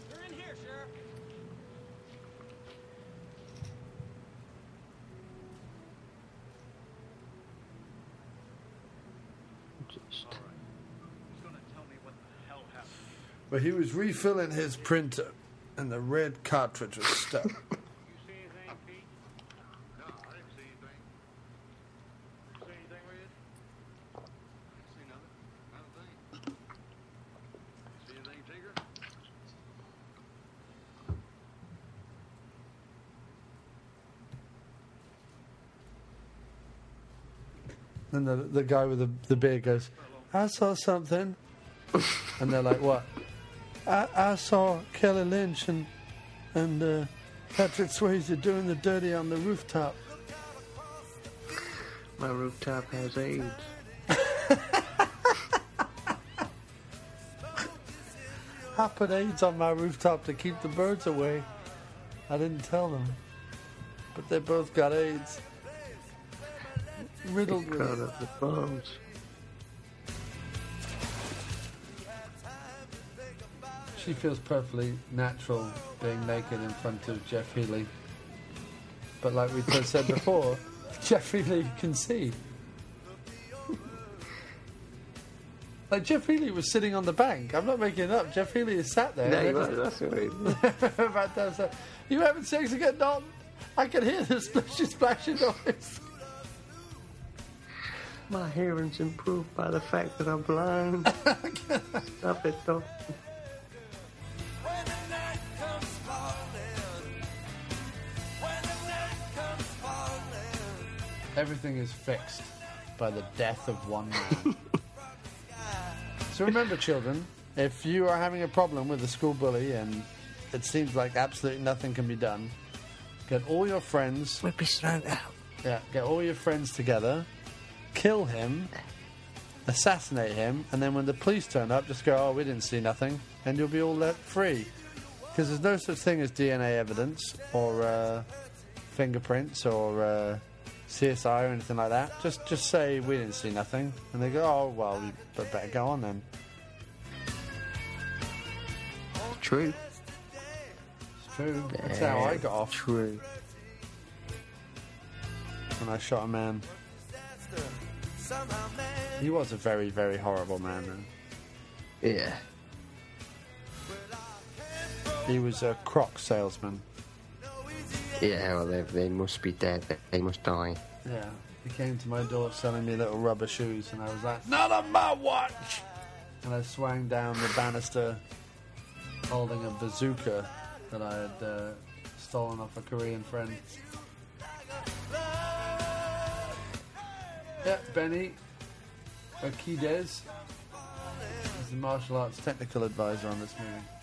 They're 0.09 0.25
in 0.27 0.33
here, 0.33 0.55
Sheriff. 0.63 0.89
Just 9.89 10.37
But 13.49 13.63
he 13.63 13.71
was 13.71 13.93
refilling 13.95 14.51
his 14.51 14.75
printer, 14.75 15.31
and 15.75 15.91
the 15.91 15.99
red 15.99 16.43
cartridge 16.43 16.97
was 16.97 17.07
stuck. 17.07 17.43
Did 17.43 17.51
you 17.51 17.57
see 18.27 18.33
anything, 18.33 18.77
Pete? 18.85 19.03
No, 19.97 20.05
I 20.05 20.33
didn't 20.33 20.51
see 20.55 20.61
anything. 20.69 20.99
See 22.59 22.73
anything, 22.77 23.03
Red? 23.09 23.29
I 24.15 24.21
see 24.93 25.05
nothing. 25.09 25.33
Not 25.73 25.81
a 25.81 25.89
thing. 25.97 26.53
Did 28.05 28.13
see 28.13 28.17
anything, 28.17 28.41
Tinker? 28.47 28.73
And 38.11 38.23
the 38.27 38.35
the 38.35 38.63
guy 38.63 38.85
with 38.85 38.99
the 38.99 39.09
the 39.27 39.35
beard 39.35 39.63
goes, 39.63 39.89
"I 40.33 40.45
saw 40.47 40.75
something," 40.75 41.35
and 42.39 42.51
they're 42.51 42.61
like, 42.61 42.81
"What?" 42.81 43.03
I, 43.89 44.07
I 44.15 44.35
saw 44.35 44.79
Kelly 44.93 45.23
Lynch 45.23 45.67
and 45.67 45.85
and 46.53 46.81
uh, 46.83 47.05
Patrick 47.55 47.89
Swayze 47.89 48.39
doing 48.41 48.67
the 48.67 48.75
dirty 48.75 49.13
on 49.13 49.29
the 49.29 49.37
rooftop. 49.37 49.95
My 52.19 52.27
rooftop 52.27 52.91
has 52.91 53.17
AIDS. 53.17 53.45
I 58.77 58.87
put 58.87 59.11
AIDS 59.11 59.41
on 59.43 59.57
my 59.57 59.71
rooftop 59.71 60.23
to 60.25 60.33
keep 60.33 60.61
the 60.61 60.67
birds 60.69 61.07
away. 61.07 61.43
I 62.29 62.37
didn't 62.37 62.63
tell 62.63 62.89
them, 62.89 63.05
but 64.15 64.29
they 64.29 64.39
both 64.39 64.73
got 64.73 64.93
AIDS. 64.93 65.41
Riddled 67.31 67.67
with 67.69 67.79
Cut 67.79 67.97
it. 67.97 68.03
up 68.03 68.19
the 68.19 68.27
phones. 68.27 68.85
She 74.09 74.15
feels 74.15 74.39
perfectly 74.39 74.97
natural 75.11 75.71
being 76.01 76.25
naked 76.25 76.59
in 76.63 76.71
front 76.71 77.07
of 77.09 77.23
Jeff 77.27 77.53
Healey. 77.53 77.85
But 79.21 79.35
like 79.35 79.53
we 79.53 79.61
said 79.83 80.07
before, 80.07 80.57
Jeff 81.03 81.31
Healey 81.31 81.63
can 81.77 81.93
see. 81.93 82.31
Like 85.91 86.05
Jeff 86.05 86.25
Healey 86.25 86.49
was 86.49 86.71
sitting 86.71 86.95
on 86.95 87.05
the 87.05 87.13
bank. 87.13 87.53
I'm 87.53 87.67
not 87.67 87.79
making 87.79 88.05
it 88.05 88.11
up. 88.11 88.33
Jeff 88.33 88.51
Healey 88.51 88.77
is 88.77 88.91
sat 88.91 89.15
there. 89.15 89.29
No, 89.29 89.47
he 89.47 89.53
was, 89.53 89.77
that's 89.77 90.01
what 90.01 90.99
About 90.99 91.35
that, 91.35 91.73
you 92.09 92.21
having 92.21 92.43
sex 92.43 92.73
again, 92.73 92.97
Dalton? 92.97 93.29
I 93.77 93.87
can 93.87 94.03
hear 94.03 94.23
the 94.23 94.41
splashy, 94.41 94.85
splashy 94.85 95.33
noise. 95.35 95.99
My 98.31 98.49
hearing's 98.49 98.99
improved 98.99 99.55
by 99.55 99.69
the 99.69 99.81
fact 99.81 100.17
that 100.17 100.27
I'm 100.27 100.41
blind. 100.41 101.07
Stop 102.19 102.45
it, 102.47 102.55
Dalton. 102.65 102.83
Everything 111.39 111.77
is 111.77 111.89
fixed 111.89 112.41
by 112.97 113.09
the 113.09 113.23
death 113.37 113.69
of 113.69 113.87
one 113.87 114.09
man. 114.09 114.55
so 116.33 116.43
remember, 116.43 116.75
children, 116.75 117.25
if 117.55 117.85
you 117.85 118.09
are 118.09 118.17
having 118.17 118.43
a 118.43 118.47
problem 118.47 118.89
with 118.89 119.01
a 119.05 119.07
school 119.07 119.33
bully 119.33 119.71
and 119.71 120.03
it 120.51 120.65
seems 120.65 120.95
like 120.95 121.15
absolutely 121.15 121.63
nothing 121.63 121.93
can 121.93 122.07
be 122.07 122.17
done, 122.17 122.49
get 123.29 123.47
all 123.47 123.65
your 123.65 123.79
friends. 123.79 124.43
Whip 124.43 124.59
his 124.59 124.79
throat 124.79 125.05
out. 125.05 125.17
Yeah, 125.63 125.79
get 125.93 126.03
all 126.03 126.21
your 126.21 126.35
friends 126.35 126.73
together, 126.73 127.25
kill 127.93 128.25
him, 128.25 128.67
assassinate 129.67 130.33
him, 130.33 130.65
and 130.73 130.81
then 130.81 130.93
when 130.93 131.05
the 131.05 131.13
police 131.13 131.47
turn 131.47 131.71
up, 131.71 131.87
just 131.87 132.03
go, 132.03 132.17
"Oh, 132.17 132.31
we 132.33 132.43
didn't 132.43 132.63
see 132.63 132.81
nothing," 132.81 133.17
and 133.45 133.57
you'll 133.57 133.69
be 133.69 133.81
all 133.81 133.95
let 133.95 134.15
free. 134.15 134.67
Because 135.21 135.47
there's 135.47 135.61
no 135.61 135.77
such 135.77 135.99
thing 135.99 136.19
as 136.19 136.31
DNA 136.31 136.77
evidence 136.77 137.35
or 137.53 137.83
uh, 137.83 138.23
fingerprints 138.91 139.65
or 139.65 140.03
uh, 140.03 140.39
CSI 140.89 141.43
or 141.43 141.47
anything 141.53 141.77
like 141.77 141.89
that. 141.89 142.11
Just 142.21 142.45
just 142.47 142.69
say 142.69 142.99
we 142.99 143.17
didn't 143.17 143.35
see 143.35 143.51
nothing, 143.51 143.93
and 144.11 144.21
they 144.21 144.29
go, 144.29 144.43
"Oh, 144.43 144.73
well, 144.75 144.99
we 144.99 145.43
better 145.45 145.67
go 145.67 145.87
on 145.87 146.01
then." 146.01 146.21
True. 149.39 149.73
It's 151.25 151.35
true. 151.35 151.63
That's 151.71 151.99
how 151.99 152.19
I 152.19 152.37
got 152.37 152.51
off. 152.51 152.71
True. 152.71 153.19
When 155.79 155.89
I 155.89 155.97
shot 155.97 156.25
a 156.25 156.27
man. 156.27 156.61
He 159.21 159.29
was 159.29 159.51
a 159.51 159.55
very, 159.55 159.89
very 159.89 160.17
horrible 160.17 160.59
man. 160.59 160.85
Man. 160.87 161.05
Yeah. 162.01 162.35
He 165.25 165.39
was 165.39 165.63
a 165.63 165.75
croc 165.85 166.19
salesman. 166.19 166.81
Yeah, 168.21 168.55
well, 168.55 168.65
they, 168.65 168.81
they 168.81 169.09
must 169.09 169.41
be 169.41 169.53
dead. 169.53 169.85
They, 170.11 170.21
must 170.21 170.43
die. 170.43 170.75
Yeah. 171.05 171.29
He 171.63 171.69
came 171.69 171.97
to 171.97 172.09
my 172.09 172.23
door 172.23 172.51
selling 172.51 172.85
me 172.85 172.95
little 172.95 173.17
rubber 173.17 173.47
shoes, 173.47 173.93
and 173.93 174.01
I 174.01 174.05
was 174.05 174.23
like, 174.23 174.47
"Not 174.47 174.71
on 174.71 174.91
my 174.91 175.13
watch!" 175.13 175.81
And 176.43 176.53
I 176.53 176.61
swung 176.61 177.07
down 177.07 177.35
the 177.35 177.49
banister, 177.55 178.17
holding 179.27 179.65
a 179.65 179.69
bazooka 179.71 180.49
that 180.91 181.01
I 181.01 181.13
had 181.13 181.43
uh, 181.47 181.71
stolen 182.17 182.59
off 182.59 182.75
a 182.77 182.81
Korean 182.81 183.23
friend. 183.23 183.55
Yeah, 187.65 187.77
Benny 187.93 188.31
Urquidez 189.41 190.01
is 190.03 190.21
the 191.69 191.75
martial 191.75 192.17
arts 192.17 192.37
technical 192.43 192.83
advisor 192.83 193.27
on 193.27 193.39
this 193.39 193.53
movie. 193.59 193.98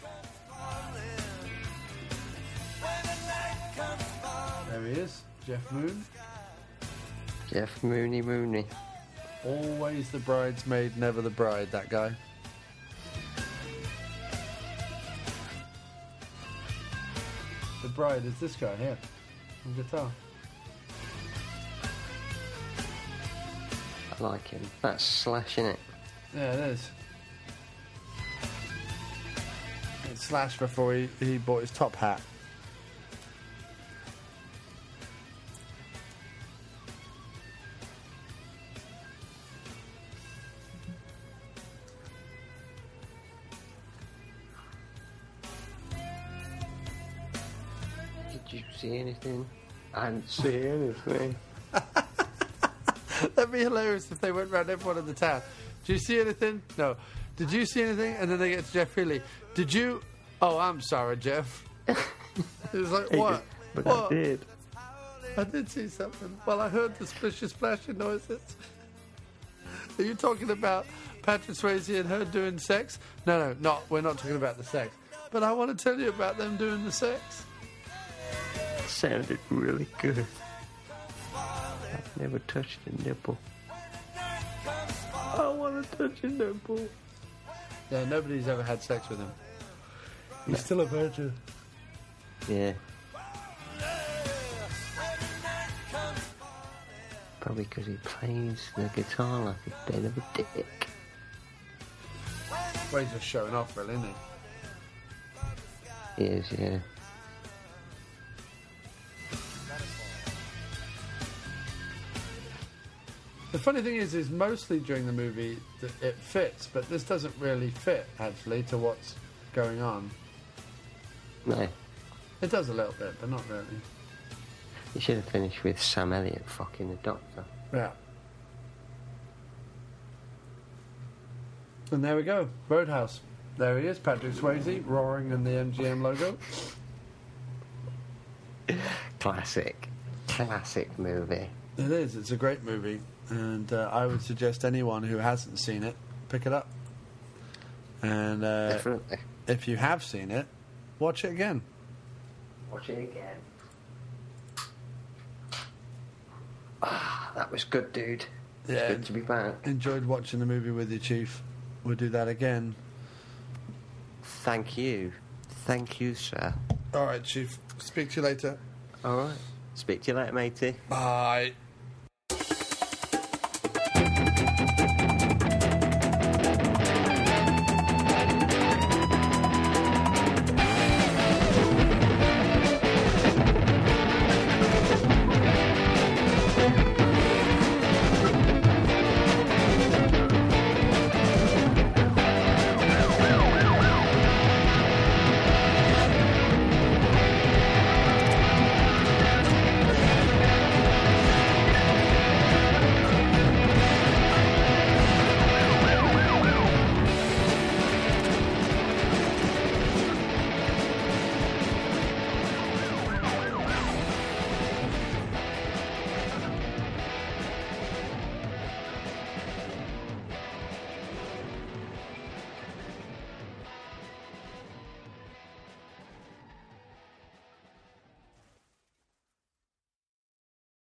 There 4.76 4.88
he 4.88 5.00
is, 5.00 5.22
Jeff 5.46 5.72
Moon. 5.72 6.04
Jeff 7.50 7.82
Mooney 7.82 8.20
Mooney. 8.20 8.66
Always 9.42 10.10
the 10.10 10.18
bridesmaid, 10.18 10.98
never 10.98 11.22
the 11.22 11.30
bride, 11.30 11.70
that 11.70 11.88
guy. 11.88 12.14
The 17.82 17.88
bride 17.88 18.26
is 18.26 18.38
this 18.38 18.54
guy 18.54 18.76
here 18.76 18.98
on 19.64 19.74
guitar. 19.76 20.12
I 24.12 24.22
like 24.22 24.46
him. 24.46 24.60
That's 24.82 25.02
Slash, 25.02 25.56
in 25.56 25.66
it? 25.66 25.78
Yeah, 26.34 26.52
it 26.52 26.60
is. 26.60 26.90
It's 30.10 30.26
Slash 30.26 30.58
before 30.58 30.92
he, 30.92 31.08
he 31.18 31.38
bought 31.38 31.62
his 31.62 31.70
top 31.70 31.96
hat. 31.96 32.20
See 48.86 48.98
anything? 48.98 49.44
I 49.94 50.10
didn't 50.10 50.30
see 50.30 50.60
anything. 50.60 51.34
That'd 53.34 53.50
be 53.50 53.58
hilarious 53.58 54.12
if 54.12 54.20
they 54.20 54.30
went 54.30 54.52
round 54.52 54.70
everyone 54.70 54.98
in 54.98 55.06
the 55.06 55.14
town. 55.14 55.42
Did 55.84 55.94
you 55.94 55.98
see 55.98 56.20
anything? 56.20 56.62
No. 56.78 56.96
Did 57.34 57.50
you 57.50 57.66
see 57.66 57.82
anything? 57.82 58.14
And 58.14 58.30
then 58.30 58.38
they 58.38 58.50
get 58.50 58.64
to 58.64 58.72
Jeff 58.72 58.94
Healey. 58.94 59.22
Did 59.56 59.74
you? 59.74 60.02
Oh, 60.40 60.60
I'm 60.60 60.80
sorry, 60.80 61.16
Jeff. 61.16 61.64
it 61.88 61.96
was 62.72 62.92
like, 62.92 63.10
what? 63.14 63.42
but 63.74 63.88
I 63.88 64.08
did. 64.08 64.44
I 65.36 65.42
did 65.42 65.68
see 65.68 65.88
something. 65.88 66.36
Well, 66.46 66.60
I 66.60 66.68
heard 66.68 66.96
the 66.96 67.06
splishy 67.06 67.48
splashing 67.48 67.98
noises. 67.98 68.40
Are 69.98 70.04
you 70.04 70.14
talking 70.14 70.50
about 70.50 70.86
Patrick 71.22 71.56
Swayze 71.56 71.98
and 71.98 72.08
her 72.08 72.24
doing 72.24 72.60
sex? 72.60 73.00
No, 73.26 73.48
no, 73.48 73.56
not. 73.58 73.82
We're 73.90 74.02
not 74.02 74.18
talking 74.18 74.36
about 74.36 74.58
the 74.58 74.64
sex. 74.64 74.94
But 75.32 75.42
I 75.42 75.50
want 75.52 75.76
to 75.76 75.84
tell 75.84 75.98
you 75.98 76.08
about 76.08 76.38
them 76.38 76.56
doing 76.56 76.84
the 76.84 76.92
sex. 76.92 77.44
Sounded 78.86 79.38
really 79.50 79.86
good. 80.00 80.24
I've 81.34 82.16
never 82.18 82.38
touched 82.40 82.78
a 82.86 83.06
nipple. 83.06 83.36
I 84.16 85.48
want 85.48 85.90
to 85.90 85.96
touch 85.96 86.24
a 86.24 86.28
nipple. 86.28 86.88
Yeah, 87.90 88.04
nobody's 88.06 88.48
ever 88.48 88.62
had 88.62 88.82
sex 88.82 89.08
with 89.08 89.18
him. 89.18 89.30
He's 90.46 90.64
still 90.64 90.80
a 90.80 90.86
virgin. 90.86 91.32
Yeah. 92.48 92.72
Probably 97.40 97.64
because 97.64 97.86
he 97.86 97.96
plays 98.02 98.70
the 98.76 98.90
guitar 98.94 99.44
like 99.44 99.56
a 99.66 99.92
bit 99.92 100.04
of 100.04 100.16
a 100.18 100.22
dick. 100.34 100.88
Well, 102.92 103.02
he's 103.02 103.12
just 103.12 103.24
showing 103.24 103.54
off, 103.54 103.76
really, 103.76 103.94
isn't 103.94 104.08
he? 106.16 106.24
He 106.24 106.24
is, 106.24 106.52
yeah. 106.52 106.78
The 113.52 113.58
funny 113.58 113.80
thing 113.80 113.96
is, 113.96 114.14
is 114.14 114.28
mostly 114.30 114.80
during 114.80 115.06
the 115.06 115.12
movie 115.12 115.58
that 115.80 115.90
it 116.02 116.16
fits, 116.16 116.68
but 116.72 116.88
this 116.88 117.04
doesn't 117.04 117.34
really 117.38 117.70
fit 117.70 118.06
actually 118.18 118.64
to 118.64 118.76
what's 118.76 119.14
going 119.54 119.80
on. 119.80 120.10
No. 121.46 121.68
It 122.42 122.50
does 122.50 122.68
a 122.68 122.74
little 122.74 122.94
bit, 122.98 123.14
but 123.20 123.30
not 123.30 123.42
really. 123.48 123.64
You 124.94 125.00
should 125.00 125.16
have 125.16 125.26
finished 125.26 125.62
with 125.64 125.80
Sam 125.80 126.12
Elliott 126.12 126.48
fucking 126.48 126.90
the 126.90 126.96
doctor. 126.96 127.44
Yeah. 127.72 127.90
And 131.92 132.02
there 132.04 132.16
we 132.16 132.22
go, 132.24 132.48
Roadhouse. 132.68 133.20
There 133.58 133.78
he 133.78 133.86
is, 133.86 133.98
Patrick 133.98 134.32
Swayze, 134.32 134.82
roaring 134.86 135.32
in 135.32 135.44
the 135.44 135.50
MGM 135.50 136.02
logo. 136.02 136.36
Classic. 139.20 139.88
Classic 140.28 140.98
movie. 140.98 141.48
It 141.78 141.90
is. 141.90 142.16
It's 142.16 142.32
a 142.32 142.36
great 142.36 142.64
movie, 142.64 143.00
and 143.28 143.72
uh, 143.72 143.88
I 143.92 144.06
would 144.06 144.22
suggest 144.22 144.64
anyone 144.64 145.02
who 145.02 145.16
hasn't 145.18 145.58
seen 145.58 145.82
it 145.82 145.96
pick 146.28 146.46
it 146.46 146.52
up. 146.52 146.68
And 148.02 148.44
uh, 148.44 148.70
Definitely. 148.74 149.18
if 149.48 149.66
you 149.68 149.76
have 149.76 150.02
seen 150.04 150.30
it, 150.30 150.46
watch 150.98 151.24
it 151.24 151.28
again. 151.32 151.62
Watch 152.70 152.88
it 152.90 152.98
again. 152.98 153.36
Ah, 156.82 157.32
that 157.34 157.50
was 157.50 157.64
good, 157.64 157.92
dude. 157.92 158.24
It's 158.64 158.72
Yeah. 158.72 158.88
good 158.88 159.04
to 159.06 159.12
be 159.12 159.20
back. 159.20 159.66
Enjoyed 159.66 160.04
watching 160.04 160.40
the 160.40 160.46
movie 160.46 160.70
with 160.70 160.90
you, 160.90 160.98
Chief. 160.98 161.42
We'll 161.84 161.96
do 161.96 162.08
that 162.10 162.28
again. 162.28 162.74
Thank 164.22 164.76
you. 164.76 165.12
Thank 165.48 166.00
you, 166.00 166.14
sir. 166.14 166.54
All 166.94 167.06
right, 167.06 167.22
Chief. 167.24 167.58
Speak 167.78 168.10
to 168.10 168.16
you 168.20 168.22
later. 168.26 168.58
All 169.04 169.16
right. 169.16 169.36
Speak 169.74 170.02
to 170.02 170.10
you 170.12 170.16
later, 170.16 170.32
matey. 170.32 170.76
Bye. 170.88 171.52